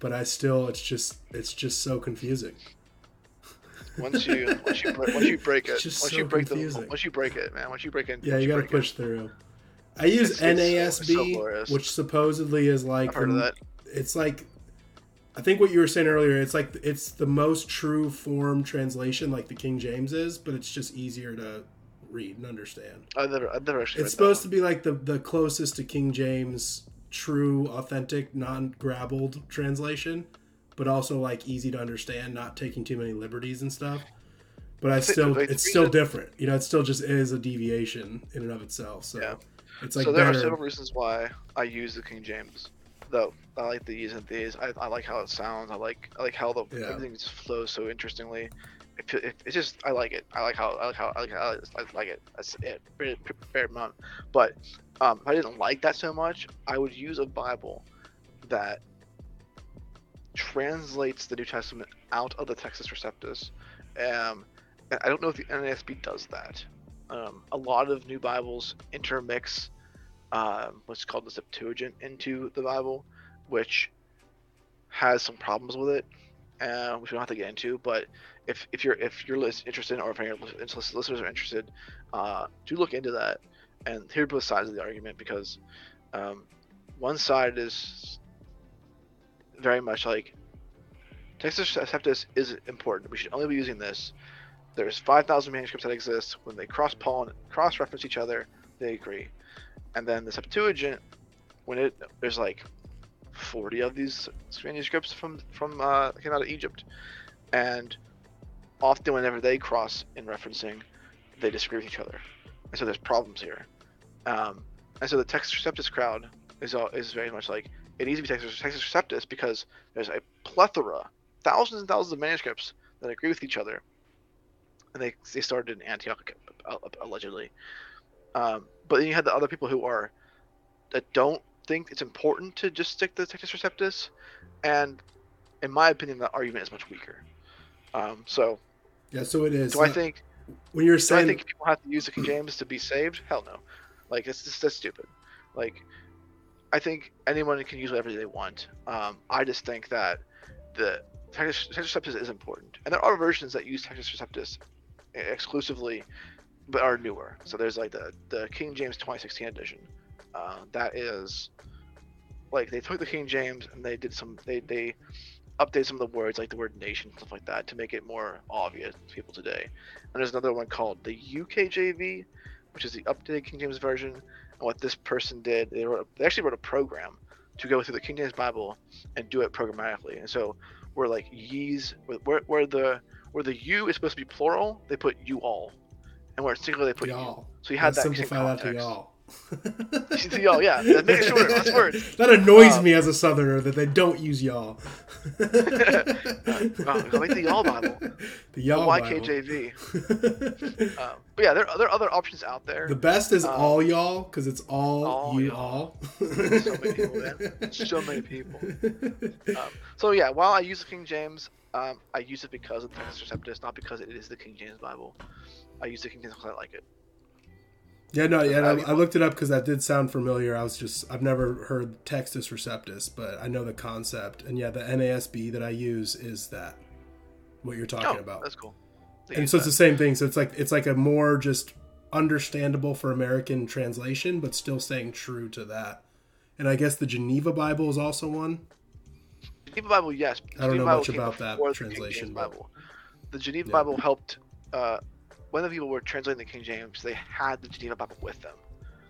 but 0.00 0.12
I 0.12 0.24
still, 0.24 0.68
it's 0.68 0.82
just, 0.82 1.16
it's 1.30 1.52
just 1.52 1.82
so 1.82 1.98
confusing. 2.00 2.54
Once 3.98 4.26
you 4.26 4.58
once 4.66 4.82
you 4.84 4.92
break, 4.92 5.14
once 5.14 5.26
you 5.26 5.38
break 5.38 5.68
it, 5.68 5.78
just 5.78 6.02
once 6.02 6.12
so 6.12 6.18
you 6.18 6.24
break 6.24 6.46
confusing. 6.48 6.82
the 6.82 6.88
once 6.88 7.04
you 7.04 7.10
break 7.10 7.36
it, 7.36 7.54
man, 7.54 7.70
once 7.70 7.84
you 7.84 7.90
break 7.90 8.08
it, 8.10 8.20
Yeah, 8.22 8.36
you 8.38 8.46
got 8.48 8.56
to 8.56 8.60
break 8.62 8.70
push 8.70 8.92
through. 8.92 9.30
I 9.98 10.04
use 10.06 10.32
It's- 10.42 10.58
it's 10.60 10.60
so- 10.60 11.02
it's 11.02 11.06
so 11.06 11.14
NASB, 11.24 11.70
which 11.70 11.90
supposedly 11.90 12.68
is 12.68 12.84
like 12.84 13.10
I've 13.10 13.14
heard 13.14 13.30
of 13.30 13.36
the- 13.36 13.54
it's 13.86 14.14
like 14.14 14.44
I 15.36 15.42
think 15.42 15.60
what 15.60 15.70
you 15.70 15.80
were 15.80 15.86
saying 15.86 16.06
earlier, 16.06 16.40
it's 16.40 16.54
like 16.54 16.74
it's 16.82 17.10
the 17.10 17.26
most 17.26 17.68
true 17.68 18.08
form 18.10 18.64
translation 18.64 19.30
like 19.30 19.48
the 19.48 19.54
King 19.54 19.78
James 19.78 20.12
is, 20.12 20.38
but 20.38 20.54
it's 20.54 20.70
just 20.70 20.94
easier 20.94 21.36
to 21.36 21.64
read 22.10 22.36
and 22.38 22.46
understand. 22.46 23.04
I've 23.16 23.30
never 23.30 23.50
I've 23.50 23.66
never 23.66 23.82
actually. 23.82 24.04
It's 24.04 24.12
supposed 24.12 24.42
to 24.42 24.48
be 24.48 24.60
like 24.60 24.82
the 24.82 24.92
the 24.92 25.18
closest 25.18 25.76
to 25.76 25.84
King 25.84 26.12
James 26.12 26.84
true 27.10 27.66
authentic 27.68 28.34
non-grabbled 28.34 29.48
translation, 29.48 30.26
but 30.74 30.88
also 30.88 31.18
like 31.20 31.46
easy 31.46 31.70
to 31.70 31.78
understand, 31.78 32.34
not 32.34 32.56
taking 32.56 32.84
too 32.84 32.96
many 32.96 33.12
liberties 33.12 33.62
and 33.62 33.72
stuff. 33.72 34.02
But 34.80 34.92
I 34.92 35.00
still, 35.00 35.36
it's 35.38 35.66
still 35.66 35.88
different. 35.88 36.30
You 36.36 36.46
know, 36.46 36.54
it 36.54 36.62
still 36.62 36.82
just 36.82 37.02
is 37.02 37.32
a 37.32 37.38
deviation 37.38 38.22
in 38.34 38.42
and 38.42 38.50
of 38.50 38.60
itself. 38.60 39.04
So 39.06 39.20
Yeah. 39.20 39.34
it's 39.82 39.96
like 39.96 40.04
so 40.04 40.12
there 40.12 40.26
better. 40.26 40.38
are 40.38 40.42
several 40.42 40.60
reasons 40.60 40.92
why 40.92 41.30
I 41.56 41.62
use 41.62 41.94
the 41.94 42.02
King 42.02 42.22
James. 42.22 42.68
Though 43.10 43.32
I 43.56 43.62
like 43.62 43.84
the 43.84 44.04
and 44.06 44.26
these. 44.26 44.56
I, 44.56 44.72
I 44.80 44.88
like 44.88 45.04
how 45.04 45.20
it 45.20 45.28
sounds. 45.28 45.70
I 45.70 45.76
like 45.76 46.10
I 46.18 46.22
like 46.22 46.34
how 46.34 46.52
the 46.52 46.64
Yeah. 46.72 46.90
everything 46.90 47.12
just 47.14 47.30
flows 47.30 47.70
so 47.70 47.88
interestingly. 47.88 48.50
It, 48.98 49.14
it, 49.14 49.42
it's 49.44 49.54
just 49.54 49.76
I 49.84 49.90
like 49.92 50.12
it. 50.12 50.26
I 50.32 50.42
like 50.42 50.56
how 50.56 50.70
I 50.80 50.86
like 50.86 50.96
how 50.96 51.12
I 51.16 51.20
like 51.20 51.30
how 51.30 51.56
I 51.76 51.84
like 51.94 52.08
it. 52.08 52.22
That's 52.36 52.56
it. 52.62 52.82
Bare 53.52 53.66
amount. 53.66 53.94
But 54.32 54.52
um, 55.00 55.20
if 55.22 55.28
I 55.28 55.34
didn't 55.34 55.58
like 55.58 55.82
that 55.82 55.96
so 55.96 56.12
much, 56.12 56.48
I 56.66 56.78
would 56.78 56.94
use 56.94 57.18
a 57.18 57.26
Bible 57.26 57.82
that 58.48 58.80
translates 60.34 61.26
the 61.26 61.36
New 61.36 61.44
Testament 61.44 61.88
out 62.12 62.34
of 62.38 62.46
the 62.46 62.54
Textus 62.54 62.88
Receptus. 62.92 63.50
Um, 63.98 64.44
and 64.90 65.00
I 65.02 65.08
don't 65.08 65.20
know 65.20 65.28
if 65.28 65.36
the 65.36 65.44
NASB 65.44 66.02
does 66.02 66.26
that. 66.26 66.64
Um, 67.08 67.42
a 67.52 67.56
lot 67.56 67.90
of 67.90 68.06
new 68.06 68.18
Bibles 68.18 68.74
intermix 68.92 69.70
um, 70.32 70.82
what's 70.86 71.04
called 71.04 71.26
the 71.26 71.30
Septuagint 71.30 71.94
into 72.00 72.50
the 72.54 72.62
Bible, 72.62 73.04
which 73.48 73.90
has 74.88 75.22
some 75.22 75.36
problems 75.36 75.76
with 75.76 75.96
it, 75.96 76.04
uh, 76.60 76.96
which 76.96 77.12
we 77.12 77.16
don't 77.16 77.22
have 77.22 77.28
to 77.28 77.34
get 77.34 77.48
into. 77.48 77.78
But 77.78 78.06
if, 78.46 78.66
if 78.72 78.84
you're 78.84 78.94
if 78.94 79.26
you're 79.26 79.36
interested, 79.36 80.00
or 80.00 80.10
if 80.10 80.18
your 80.18 80.36
listeners 80.36 81.20
are 81.20 81.26
interested, 81.26 81.70
uh, 82.12 82.46
do 82.64 82.76
look 82.76 82.94
into 82.94 83.10
that 83.12 83.40
and 83.86 84.10
hear 84.10 84.26
both 84.26 84.44
sides 84.44 84.68
of 84.68 84.74
the 84.74 84.82
argument 84.82 85.16
because 85.16 85.58
um, 86.12 86.44
one 86.98 87.18
side 87.18 87.58
is 87.58 88.18
very 89.60 89.80
much 89.80 90.06
like 90.06 90.34
Texas 91.38 91.76
Septus 91.76 92.26
is 92.34 92.56
important. 92.66 93.10
We 93.10 93.16
should 93.16 93.32
only 93.32 93.46
be 93.46 93.54
using 93.54 93.78
this. 93.78 94.12
There's 94.74 94.98
5,000 94.98 95.52
manuscripts 95.52 95.84
that 95.84 95.92
exist. 95.92 96.36
When 96.44 96.56
they 96.56 96.66
cross 96.66 96.94
pollen, 96.94 97.32
cross 97.48 97.80
reference 97.80 98.04
each 98.04 98.16
other, 98.18 98.46
they 98.78 98.94
agree. 98.94 99.28
And 99.94 100.06
then 100.06 100.24
the 100.24 100.32
Septuagint, 100.32 101.00
when 101.64 101.78
it 101.78 101.96
there's 102.20 102.38
like 102.38 102.64
40 103.32 103.80
of 103.80 103.94
these 103.94 104.28
manuscripts 104.64 105.12
from 105.12 105.38
from 105.52 105.80
uh, 105.80 106.12
came 106.12 106.32
out 106.32 106.42
of 106.42 106.48
Egypt, 106.48 106.84
and 107.52 107.96
often 108.82 109.14
whenever 109.14 109.40
they 109.40 109.58
cross 109.58 110.04
in 110.16 110.26
referencing, 110.26 110.82
they 111.40 111.50
disagree 111.50 111.78
with 111.78 111.86
each 111.86 111.98
other, 111.98 112.20
and 112.70 112.78
so 112.78 112.84
there's 112.84 112.98
problems 112.98 113.40
here. 113.40 113.66
Um, 114.26 114.62
and 115.00 115.08
so 115.08 115.16
the 115.16 115.24
Textus 115.24 115.54
Receptus 115.54 115.90
crowd 115.90 116.28
is 116.60 116.74
all, 116.74 116.88
is 116.88 117.12
very 117.12 117.30
much 117.30 117.48
like 117.48 117.70
it 117.98 118.06
needs 118.06 118.18
to 118.18 118.22
be 118.22 118.28
Texas 118.28 118.60
Textus 118.60 118.82
Receptus 118.82 119.28
because 119.28 119.66
there's 119.94 120.08
a 120.08 120.20
plethora, 120.44 121.08
thousands 121.44 121.80
and 121.80 121.88
thousands 121.88 122.12
of 122.12 122.18
manuscripts 122.18 122.72
that 123.00 123.10
agree 123.10 123.28
with 123.28 123.42
each 123.42 123.56
other, 123.56 123.82
and 124.94 125.02
they 125.02 125.14
they 125.32 125.40
started 125.40 125.80
in 125.80 125.86
Antioch 125.86 126.32
allegedly. 127.02 127.50
Um, 128.36 128.66
but 128.86 128.98
then 128.98 129.08
you 129.08 129.14
had 129.14 129.24
the 129.24 129.34
other 129.34 129.48
people 129.48 129.66
who 129.66 129.84
are 129.84 130.12
that 130.92 131.10
don't 131.14 131.40
think 131.66 131.90
it's 131.90 132.02
important 132.02 132.54
to 132.56 132.70
just 132.70 132.92
stick 132.92 133.14
to 133.14 133.24
the 133.24 133.26
Textus 133.26 133.56
Receptus, 133.56 134.10
and 134.62 135.02
in 135.62 135.70
my 135.72 135.88
opinion, 135.88 136.18
that 136.18 136.30
argument 136.34 136.62
is 136.62 136.70
much 136.70 136.88
weaker. 136.90 137.16
Um, 137.94 138.24
so, 138.26 138.58
yeah, 139.10 139.22
so 139.22 139.46
it 139.46 139.54
is. 139.54 139.72
do 139.72 139.80
I 139.80 139.88
think 139.88 140.22
when 140.72 140.84
you're 140.84 140.98
do 140.98 141.14
I 141.16 141.24
think 141.24 141.46
people 141.46 141.64
have 141.64 141.82
to 141.82 141.88
use 141.88 142.04
the 142.04 142.12
King 142.12 142.24
James 142.24 142.58
to 142.58 142.66
be 142.66 142.78
saved? 142.78 143.22
Hell 143.26 143.42
no. 143.46 143.56
Like 144.10 144.26
it's 144.26 144.44
just 144.44 144.60
that's 144.60 144.76
stupid. 144.76 145.06
Like 145.54 145.82
I 146.74 146.78
think 146.78 147.12
anyone 147.26 147.62
can 147.64 147.78
use 147.78 147.90
whatever 147.90 148.12
they 148.12 148.26
want. 148.26 148.68
Um, 148.86 149.16
I 149.30 149.44
just 149.44 149.64
think 149.64 149.88
that 149.88 150.18
the 150.74 151.02
Textus 151.32 151.72
Receptus 151.72 152.20
is 152.20 152.28
important, 152.28 152.76
and 152.84 152.92
there 152.92 153.02
are 153.02 153.16
versions 153.16 153.54
that 153.54 153.64
use 153.64 153.82
Textus 153.82 154.14
Receptus 154.14 154.58
exclusively, 155.14 156.04
but 156.68 156.82
are 156.82 156.98
newer. 156.98 157.36
So 157.44 157.56
there's 157.56 157.76
like 157.76 157.92
the 157.92 158.12
the 158.28 158.48
King 158.52 158.74
James 158.74 158.96
2016 158.96 159.48
edition. 159.48 159.78
Uh, 160.34 160.58
that 160.72 160.96
is 160.96 161.50
like 162.52 162.70
they 162.70 162.80
took 162.80 162.98
the 162.98 163.06
King 163.06 163.26
James 163.26 163.68
and 163.72 163.84
they 163.84 163.96
did 163.96 164.12
some 164.12 164.38
they 164.44 164.60
they 164.60 164.94
updated 165.58 165.86
some 165.86 166.00
of 166.00 166.10
the 166.10 166.16
words 166.16 166.38
like 166.38 166.50
the 166.50 166.56
word 166.56 166.72
nation 166.78 167.10
stuff 167.16 167.32
like 167.32 167.44
that 167.46 167.66
to 167.66 167.76
make 167.76 167.94
it 167.94 168.06
more 168.06 168.40
obvious 168.50 168.94
to 169.08 169.14
people 169.14 169.32
today. 169.32 169.68
And 170.02 170.20
there's 170.20 170.30
another 170.30 170.52
one 170.52 170.66
called 170.66 171.02
the 171.02 171.16
UKJV, 171.16 172.24
which 172.74 172.84
is 172.84 172.92
the 172.92 173.02
updated 173.04 173.44
King 173.44 173.60
James 173.60 173.78
version. 173.78 174.12
And 174.12 174.22
what 174.60 174.80
this 174.80 174.94
person 174.94 175.42
did, 175.42 175.70
they 175.70 175.84
wrote 175.84 176.08
they 176.16 176.24
actually 176.24 176.44
wrote 176.44 176.54
a 176.54 176.58
program 176.58 177.16
to 177.58 177.68
go 177.68 177.82
through 177.82 177.94
the 177.94 178.00
King 178.00 178.16
James 178.16 178.32
Bible 178.32 178.76
and 179.16 179.28
do 179.30 179.40
it 179.40 179.52
programmatically. 179.52 180.18
And 180.18 180.28
so 180.28 180.56
where 180.94 181.08
like 181.08 181.26
ye's 181.30 181.94
where, 182.24 182.40
where 182.46 182.66
the 182.66 183.00
where 183.32 183.44
the 183.44 183.54
you 183.54 183.88
is 183.88 183.94
supposed 183.94 184.16
to 184.16 184.22
be 184.22 184.24
plural, 184.24 184.80
they 184.88 184.96
put 184.96 185.16
you 185.24 185.38
all, 185.38 185.72
and 186.36 186.44
where 186.44 186.52
it's 186.54 186.64
singular, 186.64 186.86
they 186.86 186.92
put 186.94 187.08
you. 187.08 187.14
y'all. 187.14 187.46
So 187.62 187.72
you 187.74 187.78
had 187.80 187.94
that 187.94 188.02
simplify 188.02 188.54
that 188.56 188.62
to 188.62 188.74
y'all. 188.74 189.10
To 190.30 190.40
y'all, 190.40 190.62
yeah. 190.62 190.82
Make 190.82 191.08
it 191.20 191.24
shorter, 191.24 191.48
less 191.48 191.72
words. 191.74 192.14
That 192.16 192.30
annoys 192.30 192.74
Um, 192.78 192.84
me 192.84 192.92
as 192.94 193.08
a 193.08 193.14
southerner 193.14 193.60
that 193.60 193.74
they 193.74 193.84
don't 193.86 194.20
use 194.20 194.40
y'all. 194.40 194.74
Go 195.38 195.44
like 197.18 197.30
the 197.34 197.42
y'all 197.44 197.64
Bible, 197.64 197.96
The 198.00 198.12
the 198.52 198.62
y'all 198.62 198.86
Bible. 198.86 199.08
YKJV. 199.18 200.98
Um, 200.98 201.16
but 201.34 201.44
yeah, 201.44 201.54
there 201.54 201.68
are 201.68 201.76
there 201.78 201.88
are 201.88 201.92
other 201.92 202.12
options 202.12 202.44
out 202.44 202.64
there. 202.66 202.86
The 202.88 202.94
best 202.94 203.32
is 203.32 203.44
Um, 203.44 203.54
all 203.60 203.82
y'all 203.82 204.22
because 204.22 204.46
it's 204.46 204.60
all, 204.62 205.04
all 205.04 205.40
you 205.40 205.48
y'all. 205.48 205.96
So 206.20 206.76
many 206.82 206.92
people, 206.92 207.16
man. 207.16 207.72
So 207.72 208.02
many 208.02 208.22
people. 208.22 208.60
Um, 209.48 209.70
so 209.96 210.12
yeah, 210.12 210.30
while 210.30 210.52
I 210.52 210.60
use 210.60 210.78
the 210.80 210.86
King 210.86 211.04
James, 211.04 211.50
um, 211.74 211.98
I 212.14 212.20
use 212.20 212.44
it 212.44 212.50
because 212.52 212.84
of 212.84 212.90
the 212.94 213.00
Textus 213.00 213.24
Receptus, 213.28 213.60
not 213.62 213.74
because 213.74 214.00
it 214.00 214.10
is 214.10 214.28
the 214.28 214.36
King 214.36 214.54
James 214.56 214.78
Bible. 214.80 215.14
I 215.82 215.86
use 215.86 216.02
the 216.02 216.08
King 216.08 216.22
James 216.22 216.34
because 216.34 216.50
I 216.50 216.54
like 216.54 216.74
it. 216.74 216.84
Yeah, 218.12 218.28
no, 218.28 218.42
yeah, 218.42 218.60
I, 218.60 218.90
I 218.90 218.92
looked 218.92 219.16
it 219.16 219.22
up 219.22 219.32
because 219.32 219.48
that 219.50 219.64
did 219.64 219.82
sound 219.82 220.10
familiar. 220.10 220.56
I 220.56 220.62
was 220.62 220.78
just, 220.78 221.10
I've 221.10 221.22
never 221.22 221.64
heard 221.64 222.04
Textus 222.06 222.50
Receptus, 222.50 223.10
but 223.14 223.38
I 223.42 223.48
know 223.48 223.64
the 223.64 223.74
concept. 223.74 224.42
And 224.42 224.56
yeah, 224.56 224.70
the 224.70 224.80
NASB 224.80 225.52
that 225.52 225.62
I 225.62 225.70
use 225.70 226.14
is 226.14 226.46
that 226.48 226.76
what 227.62 227.76
you're 227.76 227.86
talking 227.86 228.16
oh, 228.16 228.20
about. 228.20 228.42
That's 228.42 228.54
cool. 228.54 228.74
and 229.34 229.50
so 229.50 229.58
it's 229.58 229.66
the 229.66 229.72
same 229.72 229.96
thing. 229.96 230.14
So 230.14 230.24
it's 230.24 230.36
like 230.36 230.52
it's 230.56 230.72
like 230.72 230.86
a 230.86 230.94
more 230.94 231.36
just 231.36 231.74
understandable 232.12 232.94
for 232.94 233.12
American 233.12 233.66
translation, 233.66 234.40
but 234.40 234.54
still 234.54 234.80
staying 234.80 235.12
true 235.12 235.48
to 235.50 235.64
that. 235.66 236.02
And 236.58 236.68
I 236.68 236.76
guess 236.76 236.94
the 236.94 237.06
Geneva 237.06 237.52
Bible 237.52 237.90
is 237.90 237.98
also 237.98 238.28
one. 238.28 238.60
Geneva 239.66 239.88
Bible, 239.88 240.12
yes. 240.12 240.40
I 240.58 240.66
don't 240.66 240.70
Geneva 240.70 240.78
know 240.78 240.84
Bible 240.84 240.98
much 240.98 241.08
about 241.10 241.38
that 241.38 241.74
translation, 241.74 242.28
King 242.28 242.28
James 242.28 242.34
but- 242.34 242.50
Bible. 242.50 242.70
The 243.32 243.38
Geneva 243.40 243.68
Yeah. 243.68 243.72
Bible 243.72 243.96
helped. 244.00 244.38
Uh, 244.72 244.98
when 245.50 245.62
the 245.62 245.68
people 245.68 245.88
were 245.88 246.00
translating 246.00 246.38
the 246.38 246.44
King 246.50 246.62
James, 246.62 247.02
they 247.02 247.14
had 247.14 247.62
the 247.62 247.68
Geneva 247.68 247.96
Bible 247.96 248.16
with 248.20 248.40
them 248.42 248.54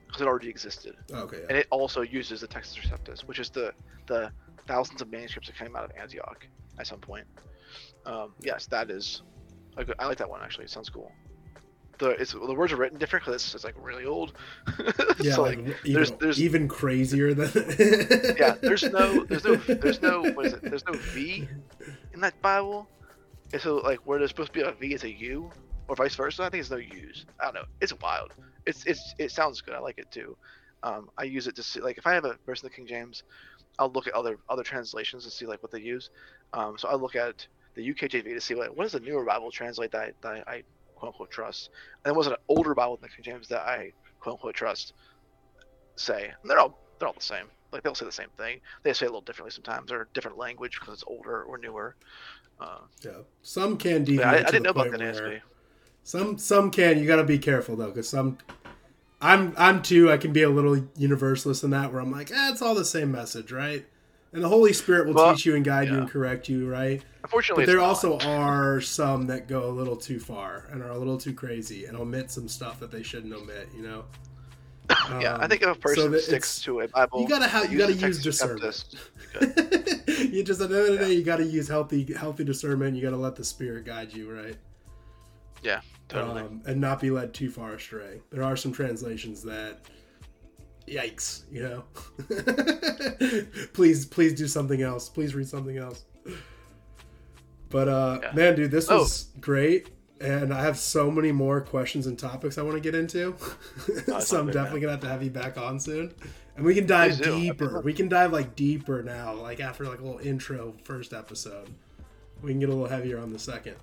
because 0.06 0.20
it 0.22 0.26
already 0.28 0.48
existed, 0.48 0.96
Okay. 1.12 1.42
and 1.48 1.56
it 1.58 1.66
also 1.70 2.02
uses 2.02 2.40
the 2.40 2.48
Textus 2.48 2.78
Receptus, 2.80 3.20
which 3.24 3.38
is 3.38 3.50
the 3.50 3.72
the 4.06 4.30
thousands 4.66 5.00
of 5.02 5.10
manuscripts 5.10 5.48
that 5.48 5.56
came 5.58 5.74
out 5.76 5.84
of 5.84 5.90
Antioch 6.00 6.46
at 6.78 6.86
some 6.86 7.00
point. 7.00 7.26
Um, 8.04 8.32
yes, 8.40 8.66
that 8.66 8.90
is. 8.90 9.22
A 9.76 9.84
good, 9.84 9.96
I 9.98 10.06
like 10.06 10.18
that 10.18 10.30
one 10.30 10.40
actually. 10.42 10.64
It 10.64 10.70
sounds 10.70 10.88
cool. 10.88 11.10
The 11.98 12.10
it's 12.10 12.32
the 12.32 12.54
words 12.54 12.72
are 12.72 12.76
written 12.76 12.98
different 12.98 13.24
because 13.24 13.42
it's, 13.42 13.54
it's 13.54 13.64
like 13.64 13.74
really 13.80 14.04
old. 14.04 14.34
Yeah, 15.18 15.32
so, 15.34 15.42
like, 15.42 15.56
like, 15.58 15.66
even, 15.84 15.94
there's- 15.94 16.10
there's- 16.20 16.38
even 16.38 16.68
crazier 16.68 17.32
than. 17.34 17.50
yeah, 18.38 18.54
there's 18.60 18.82
no, 18.84 19.24
there's 19.24 19.44
no, 19.44 19.54
there's 19.56 20.02
no, 20.02 20.22
what 20.32 20.46
is 20.46 20.52
it? 20.52 20.62
There's 20.62 20.84
no 20.84 20.92
V 20.92 21.48
in 22.12 22.20
that 22.20 22.40
Bible. 22.42 22.86
And 23.52 23.60
so, 23.62 23.76
like, 23.76 24.00
where 24.06 24.18
there's 24.18 24.30
supposed 24.30 24.52
to 24.52 24.58
be 24.58 24.60
a 24.60 24.72
V, 24.72 24.92
it's 24.94 25.04
a 25.04 25.10
U, 25.10 25.50
or 25.88 25.96
vice 25.96 26.14
versa. 26.14 26.44
I 26.44 26.48
think 26.48 26.60
it's 26.60 26.70
no 26.70 26.76
use. 26.76 27.26
I 27.40 27.44
don't 27.44 27.54
know. 27.54 27.64
It's 27.80 27.92
wild. 28.00 28.32
It's, 28.66 28.84
it's, 28.86 29.14
it 29.18 29.30
sounds 29.30 29.60
good. 29.60 29.74
I 29.74 29.78
like 29.78 29.98
it 29.98 30.10
too. 30.10 30.36
Um, 30.82 31.08
I 31.16 31.24
use 31.24 31.46
it 31.46 31.56
to 31.56 31.62
see, 31.62 31.80
like, 31.80 31.98
if 31.98 32.06
I 32.06 32.14
have 32.14 32.24
a 32.24 32.36
verse 32.46 32.62
in 32.62 32.68
the 32.68 32.74
King 32.74 32.86
James, 32.86 33.22
I'll 33.78 33.90
look 33.90 34.06
at 34.06 34.14
other, 34.14 34.38
other 34.48 34.62
translations 34.62 35.24
and 35.24 35.32
see 35.32 35.46
like 35.46 35.62
what 35.62 35.72
they 35.72 35.80
use. 35.80 36.10
Um, 36.52 36.78
so 36.78 36.88
I 36.88 36.94
look 36.94 37.16
at 37.16 37.46
the 37.74 37.92
UKJV 37.92 38.24
to 38.24 38.40
see 38.40 38.54
like 38.54 38.70
what 38.70 38.84
does 38.84 38.92
the 38.92 39.00
newer 39.00 39.24
Bible 39.24 39.50
translate 39.50 39.92
that 39.92 40.00
I, 40.00 40.12
that 40.22 40.48
I 40.48 40.62
quote 40.94 41.12
unquote 41.12 41.30
trust, 41.30 41.70
and 42.04 42.10
then 42.10 42.16
what's 42.16 42.28
an 42.28 42.36
older 42.48 42.74
Bible 42.74 42.94
in 42.94 43.02
the 43.02 43.08
King 43.08 43.34
James 43.34 43.48
that 43.48 43.60
I 43.62 43.92
quote 44.20 44.34
unquote 44.34 44.54
trust 44.54 44.94
say. 45.96 46.32
And 46.40 46.50
they're 46.50 46.58
all, 46.58 46.78
they're 46.98 47.08
all 47.08 47.14
the 47.14 47.20
same. 47.20 47.46
Like 47.72 47.82
they'll 47.82 47.94
say 47.94 48.06
the 48.06 48.12
same 48.12 48.30
thing. 48.38 48.60
They 48.82 48.92
say 48.92 49.06
it 49.06 49.08
a 49.08 49.12
little 49.12 49.20
differently 49.20 49.50
sometimes, 49.50 49.92
or 49.92 50.08
different 50.14 50.38
language 50.38 50.78
because 50.80 50.94
it's 50.94 51.04
older 51.06 51.42
or 51.42 51.58
newer. 51.58 51.96
Uh, 52.58 52.78
yeah. 53.04 53.10
Some 53.42 53.76
can 53.76 54.04
deviate. 54.04 54.26
I, 54.26 54.38
I 54.38 54.42
didn't 54.44 54.62
know 54.62 54.70
about 54.70 54.90
the 54.90 54.98
NASB. 54.98 55.40
Some 56.06 56.38
some 56.38 56.70
can. 56.70 57.00
You 57.00 57.04
got 57.04 57.16
to 57.16 57.24
be 57.24 57.36
careful 57.36 57.74
though, 57.74 57.88
because 57.88 58.08
some. 58.08 58.38
I'm 59.20 59.52
I'm 59.58 59.82
too. 59.82 60.08
I 60.08 60.18
can 60.18 60.32
be 60.32 60.42
a 60.42 60.48
little 60.48 60.86
universalist 60.96 61.64
in 61.64 61.70
that, 61.70 61.92
where 61.92 62.00
I'm 62.00 62.12
like, 62.12 62.30
eh, 62.30 62.50
it's 62.52 62.62
all 62.62 62.76
the 62.76 62.84
same 62.84 63.10
message, 63.10 63.50
right? 63.50 63.84
And 64.32 64.40
the 64.44 64.48
Holy 64.48 64.72
Spirit 64.72 65.08
will 65.08 65.14
Well, 65.14 65.34
teach 65.34 65.44
you 65.46 65.56
and 65.56 65.64
guide 65.64 65.88
you 65.88 65.98
and 65.98 66.08
correct 66.08 66.48
you, 66.48 66.70
right? 66.70 67.02
Unfortunately, 67.24 67.64
But 67.64 67.72
there 67.72 67.80
also 67.80 68.18
are 68.20 68.80
some 68.80 69.26
that 69.26 69.48
go 69.48 69.68
a 69.68 69.72
little 69.72 69.96
too 69.96 70.20
far 70.20 70.68
and 70.70 70.80
are 70.80 70.90
a 70.90 70.98
little 70.98 71.18
too 71.18 71.32
crazy 71.32 71.86
and 71.86 71.96
omit 71.96 72.30
some 72.30 72.46
stuff 72.46 72.78
that 72.78 72.92
they 72.92 73.02
shouldn't 73.02 73.34
omit. 73.34 73.68
You 73.74 73.82
know. 73.82 74.04
yeah, 75.20 75.38
I 75.40 75.42
Um, 75.44 75.50
think 75.50 75.62
if 75.62 75.68
a 75.68 75.74
person 75.74 76.12
that 76.12 76.22
sticks 76.22 76.60
to 76.62 76.82
a 76.82 76.88
Bible, 76.88 77.20
you 77.20 77.28
gotta 77.28 77.48
have 77.48 77.72
you 77.72 77.78
gotta 77.78 77.94
use 77.94 78.22
discernment. 78.22 78.84
You 80.16 80.44
just 80.44 80.60
at 80.60 80.70
the 80.70 80.78
end 80.78 80.86
of 80.86 80.98
the 81.00 81.04
day, 81.06 81.12
you 81.14 81.24
got 81.24 81.36
to 81.38 81.44
use 81.44 81.68
healthy 81.68 82.04
healthy 82.14 82.44
discernment. 82.44 82.96
You 82.96 83.02
got 83.02 83.10
to 83.10 83.16
let 83.16 83.34
the 83.36 83.44
Spirit 83.44 83.84
guide 83.84 84.14
you, 84.14 84.30
right? 84.32 84.56
Yeah, 85.66 85.80
totally. 86.08 86.42
um, 86.42 86.62
and 86.66 86.80
not 86.80 87.00
be 87.00 87.10
led 87.10 87.34
too 87.34 87.50
far 87.50 87.72
astray. 87.74 88.20
There 88.30 88.42
are 88.42 88.56
some 88.56 88.72
translations 88.72 89.42
that, 89.42 89.78
yikes, 90.88 91.42
you 91.50 91.62
know. 91.62 91.84
please, 93.72 94.06
please 94.06 94.34
do 94.34 94.46
something 94.46 94.82
else. 94.82 95.08
Please 95.08 95.34
read 95.34 95.48
something 95.48 95.76
else. 95.76 96.04
But 97.70 97.88
uh, 97.88 98.20
Yeah. 98.22 98.32
man, 98.34 98.54
dude, 98.56 98.70
this 98.70 98.88
Oh. 98.90 98.98
was 99.00 99.28
great, 99.40 99.90
and 100.20 100.52
I 100.54 100.62
have 100.62 100.78
so 100.78 101.10
many 101.10 101.32
more 101.32 101.60
questions 101.60 102.06
and 102.06 102.18
topics 102.18 102.58
I 102.58 102.62
want 102.62 102.76
to 102.76 102.80
get 102.80 102.94
into. 102.94 103.34
so 104.20 104.38
I'm 104.40 104.46
definitely 104.50 104.80
gonna 104.80 104.92
have 104.92 105.00
to 105.00 105.08
have 105.08 105.22
you 105.22 105.30
back 105.30 105.58
on 105.58 105.80
soon, 105.80 106.14
and 106.56 106.64
we 106.64 106.74
can 106.74 106.86
dive 106.86 107.20
deeper. 107.20 107.80
We 107.80 107.92
can 107.92 108.08
dive 108.08 108.32
like 108.32 108.54
deeper 108.54 109.02
now, 109.02 109.34
like 109.34 109.60
after 109.60 109.84
like 109.84 109.98
a 109.98 110.02
little 110.04 110.20
intro 110.20 110.74
first 110.84 111.12
episode. 111.12 111.68
We 112.42 112.50
can 112.52 112.60
get 112.60 112.68
a 112.68 112.72
little 112.72 112.88
heavier 112.88 113.18
on 113.18 113.32
the 113.32 113.38
second. 113.38 113.76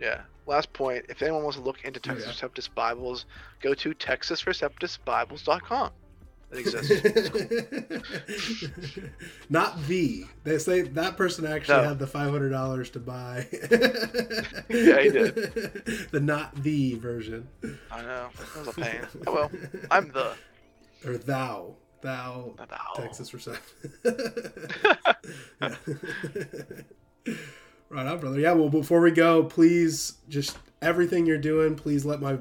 Yeah. 0.00 0.20
Last 0.46 0.72
point: 0.72 1.06
If 1.08 1.22
anyone 1.22 1.42
wants 1.42 1.56
to 1.58 1.62
look 1.64 1.82
into 1.84 2.00
Textus 2.00 2.26
Yeah. 2.26 2.32
Receptus 2.48 2.68
Bibles, 2.74 3.24
go 3.62 3.72
to 3.74 3.94
TextusReceptusBibles.com. 3.94 5.90
It 6.52 6.58
exists. 6.58 6.90
Not 9.48 9.82
the. 9.86 10.26
They 10.44 10.58
say 10.58 10.82
that 10.82 11.16
person 11.16 11.46
actually 11.46 11.78
No. 11.82 11.88
had 11.88 11.98
the 11.98 12.06
five 12.06 12.30
hundred 12.30 12.50
dollars 12.50 12.90
to 12.90 13.00
buy. 13.00 13.46
Yeah, 14.68 15.00
he 15.00 15.10
did. 15.10 15.34
The 16.12 16.20
not 16.20 16.54
the 16.62 16.94
version. 16.96 17.48
I 17.90 18.02
know. 18.02 18.28
That 18.54 18.66
was 18.66 18.68
a 18.68 18.72
pain. 18.80 19.00
Oh 19.26 19.32
well. 19.34 19.50
I'm 19.90 20.10
the. 20.12 20.34
Or 21.06 21.16
thou. 21.18 21.74
Thou 22.02 22.54
Thou. 22.58 22.94
Textus 22.96 23.32
Receptus. 23.32 23.58
Right 27.94 28.06
on, 28.06 28.18
brother. 28.18 28.40
Yeah, 28.40 28.54
well 28.54 28.70
before 28.70 29.00
we 29.00 29.12
go, 29.12 29.44
please 29.44 30.14
just 30.28 30.58
everything 30.82 31.26
you're 31.26 31.38
doing, 31.38 31.76
please 31.76 32.04
let 32.04 32.20
my 32.20 32.38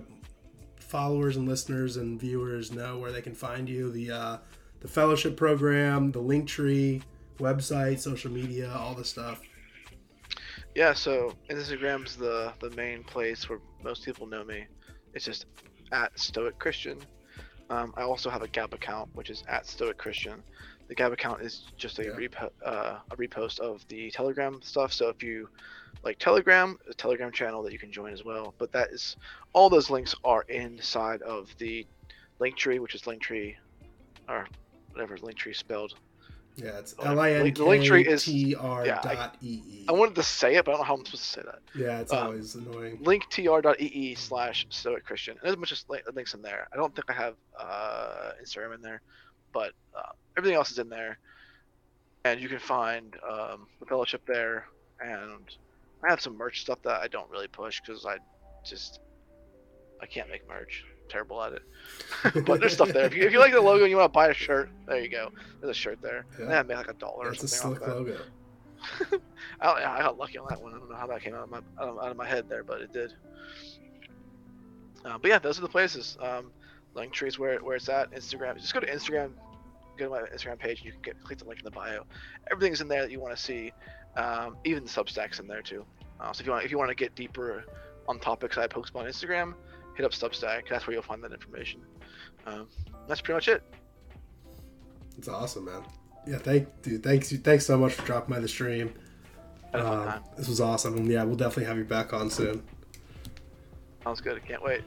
followers 0.80 1.38
and 1.38 1.48
listeners 1.48 1.98
and 1.98 2.20
viewers 2.20 2.72
know 2.72 2.98
where 2.98 3.12
they 3.12 3.22
can 3.22 3.36
find 3.36 3.70
you. 3.70 3.92
The 3.92 4.10
uh 4.10 4.38
the 4.80 4.88
fellowship 4.88 5.38
program, 5.38 6.12
the 6.12 6.20
link 6.20 6.48
tree, 6.48 7.04
website, 7.38 8.00
social 8.00 8.32
media, 8.32 8.74
all 8.76 8.96
the 8.96 9.06
stuff. 9.06 9.42
Yeah. 10.74 10.94
So 10.94 11.34
Instagram's 11.52 12.16
the 12.16 12.54
the 12.60 12.72
main 12.72 13.04
place 13.04 13.48
where 13.48 13.60
most 13.84 14.04
people 14.06 14.26
know 14.26 14.44
me. 14.44 14.66
It's 15.14 15.24
just 15.24 15.46
at 15.92 16.18
Stoic 16.18 16.58
Christian. 16.58 16.98
Um, 17.70 17.94
I 17.96 18.02
also 18.02 18.32
have 18.32 18.42
a 18.42 18.48
Gab 18.48 18.74
account, 18.74 19.10
which 19.14 19.30
is 19.30 19.44
at 19.48 19.68
Stoic 19.68 20.00
Christian. 20.00 20.42
The 20.94 20.98
Gab 20.98 21.12
account 21.12 21.42
is 21.42 21.64
just 21.76 21.98
a, 21.98 22.04
Yeah. 22.04 22.10
repo- 22.12 22.52
uh, 22.64 23.00
a 23.10 23.18
repost 23.18 23.60
of 23.60 23.84
the 23.88 24.12
Telegram 24.12 24.62
stuff. 24.62 24.94
So 24.94 25.10
if 25.10 25.24
you 25.24 25.50
like 26.04 26.20
Telegram, 26.20 26.78
a 26.88 26.94
Telegram 26.94 27.32
channel 27.32 27.64
that 27.64 27.74
you 27.74 27.80
can 27.80 27.92
join 27.92 28.14
as 28.14 28.24
well. 28.24 28.54
But 28.60 28.72
that 28.74 28.90
is 28.92 29.18
all 29.54 29.72
those 29.72 29.90
links 29.90 30.14
are 30.24 30.44
inside 30.44 31.24
of 31.24 31.50
the 31.58 31.88
Linktree, 32.40 32.80
which 32.80 32.94
is 32.94 33.02
Linktree, 33.08 33.56
or 34.30 34.48
whatever 34.92 35.18
Linktree 35.18 35.56
spelled. 35.56 35.96
Yeah, 36.58 36.78
it's 36.78 36.94
Oh, 37.00 37.06
L 37.06 37.20
I 37.20 37.32
N 37.32 37.52
the 37.52 37.66
link 37.66 37.84
tree 37.86 38.08
is- 38.08 38.26
T 38.26 38.54
R 38.54 38.86
dot 38.86 39.36
E. 39.42 39.86
I 39.90 39.94
wanted 39.94 40.14
to 40.14 40.22
say 40.22 40.54
it, 40.58 40.64
but 40.66 40.72
I 40.72 40.74
don't 40.76 40.82
know 40.82 40.86
how 40.86 40.94
I'm 40.98 41.06
supposed 41.06 41.24
to 41.24 41.30
say 41.30 41.42
that. 41.42 41.60
Yeah, 41.74 42.02
it's 42.02 42.14
uh, 42.14 42.26
always 42.26 42.54
annoying. 42.54 43.00
linktr.ee 43.00 44.14
slash 44.14 44.68
stoic 44.70 45.04
christian 45.06 45.36
and 45.38 45.42
there's 45.44 45.56
a 45.56 45.58
bunch 45.58 45.72
of 45.72 46.16
links 46.16 46.36
in 46.36 46.44
there 46.44 46.68
i 46.72 46.76
don't 46.76 46.94
think 46.96 47.10
i 47.10 47.14
have 47.14 47.34
uh 47.60 48.34
instagram 48.44 48.76
in 48.76 48.82
there 48.84 49.02
but 49.54 49.72
uh, 49.98 50.02
everything 50.38 50.56
else 50.58 50.72
is 50.72 50.80
in 50.80 50.90
there 50.90 51.18
and 52.26 52.40
you 52.42 52.50
can 52.50 52.60
find 52.60 53.16
um, 53.30 53.68
the 53.80 53.86
fellowship 53.86 54.22
there 54.28 54.66
and 55.00 55.46
i 56.04 56.10
have 56.10 56.22
some 56.22 56.38
merch 56.38 56.62
stuff 56.62 56.80
that 56.84 57.02
i 57.02 57.08
don't 57.08 57.30
really 57.30 57.48
push 57.48 57.80
because 57.86 58.06
i 58.06 58.18
just 58.66 59.00
i 60.02 60.06
can't 60.06 60.30
make 60.30 60.48
merch 60.48 60.84
I'm 61.04 61.10
terrible 61.10 61.42
at 61.44 61.54
it 61.54 61.62
but 62.46 62.60
there's 62.60 62.74
stuff 62.74 62.90
there 62.90 63.06
if 63.06 63.16
you, 63.16 63.24
if 63.24 63.32
you 63.34 63.40
like 63.40 63.52
the 63.54 63.62
logo 63.62 63.84
and 63.84 63.92
you 63.92 63.98
want 63.98 64.12
to 64.12 64.18
buy 64.18 64.28
a 64.30 64.34
shirt 64.34 64.70
there 64.88 65.00
you 65.02 65.10
go 65.10 65.30
there's 65.62 65.72
a 65.72 65.80
shirt 65.80 66.00
there 66.02 66.26
Yeah. 66.40 66.60
i 66.60 66.64
made 66.64 66.76
like 66.76 66.90
a 66.90 66.94
dollar 66.94 67.28
or 67.28 67.32
That's 67.32 67.44
a 67.44 67.48
something 67.48 67.80
slick 67.84 67.90
logo. 67.96 68.18
I, 69.62 69.70
I 69.72 70.00
got 70.02 70.18
lucky 70.18 70.38
on 70.38 70.46
that 70.50 70.62
one. 70.62 70.74
I 70.74 70.78
don't 70.78 70.90
know 70.90 70.98
how 70.98 71.08
that 71.08 71.22
came 71.22 71.34
out 71.36 71.44
of 71.44 71.50
my 71.50 71.60
out 71.80 71.88
of, 71.88 71.98
out 72.00 72.12
of 72.12 72.18
my 72.18 72.28
head 72.28 72.44
there, 72.50 72.66
but 72.66 72.82
it 72.82 72.92
did. 72.92 73.14
Uh, 75.06 75.18
but 75.22 75.30
yeah, 75.30 75.40
those 75.40 75.58
are 75.58 75.62
the 75.62 75.70
places. 75.70 76.18
Um, 76.22 76.52
Linktree 76.96 77.28
is 77.28 77.40
where 77.40 77.60
where 77.60 77.76
it's 77.76 77.90
at. 77.90 78.12
Instagram. 78.12 78.58
Just 78.58 78.74
go 78.74 78.80
to 78.80 78.88
Instagram. 78.88 79.32
Go 79.98 80.06
to 80.06 80.12
my 80.12 80.22
Instagram 80.36 80.58
page, 80.58 80.80
and 80.80 80.86
you 80.88 80.92
can 80.92 81.02
get 81.02 81.24
click 81.24 81.40
the 81.40 81.46
link 81.46 81.60
in 81.60 81.66
the 81.66 81.72
bio. 81.72 82.04
Everything's 82.52 82.82
in 82.82 82.88
there 82.88 83.02
that 83.02 83.12
you 83.12 83.20
want 83.20 83.36
to 83.36 83.42
see. 83.42 83.72
Um, 84.16 84.58
even 84.64 84.84
the 84.84 84.90
Substacks 84.90 85.40
in 85.40 85.48
there 85.48 85.62
too. 85.62 85.86
Uh, 86.20 86.32
so 86.32 86.42
if 86.42 86.46
you 86.46 86.52
want 86.52 86.66
if 86.66 86.72
you 86.72 86.78
want 86.78 86.90
to 86.90 86.96
get 86.96 87.16
deeper 87.16 87.66
on 88.08 88.20
topics 88.20 88.58
I 88.58 88.68
post 88.68 88.96
on 88.96 89.06
Instagram, 89.06 89.54
hit 89.96 90.06
up 90.06 90.12
Substack. 90.12 90.64
That's 90.70 90.88
where 90.88 90.94
you'll 90.94 91.04
find 91.04 91.24
that 91.24 91.32
information. 91.32 91.82
Um, 92.46 92.68
that's 93.08 93.22
pretty 93.22 93.36
much 93.36 93.48
it. 93.48 93.64
It's 95.18 95.28
awesome, 95.28 95.66
man. 95.66 95.84
Yeah, 96.28 96.38
thank 96.38 96.82
dude. 96.82 97.04
Thanks 97.04 97.32
you. 97.32 97.38
Thanks 97.38 97.66
so 97.66 97.78
much 97.78 97.94
for 97.94 98.06
dropping 98.06 98.34
by 98.34 98.40
the 98.40 98.48
stream. 98.48 98.94
Had 99.72 99.82
a 99.82 99.84
fun 99.84 100.08
time. 100.08 100.24
this 100.38 100.48
was 100.48 100.62
awesome, 100.62 100.98
and 100.98 101.08
yeah, 101.08 101.24
we'll 101.24 101.36
definitely 101.36 101.66
have 101.66 101.78
you 101.78 101.84
back 101.84 102.14
on 102.14 102.30
soon. 102.30 102.64
Sounds 104.04 104.22
good. 104.22 104.36
I 104.36 104.40
can't 104.40 104.64
wait. 104.64 104.82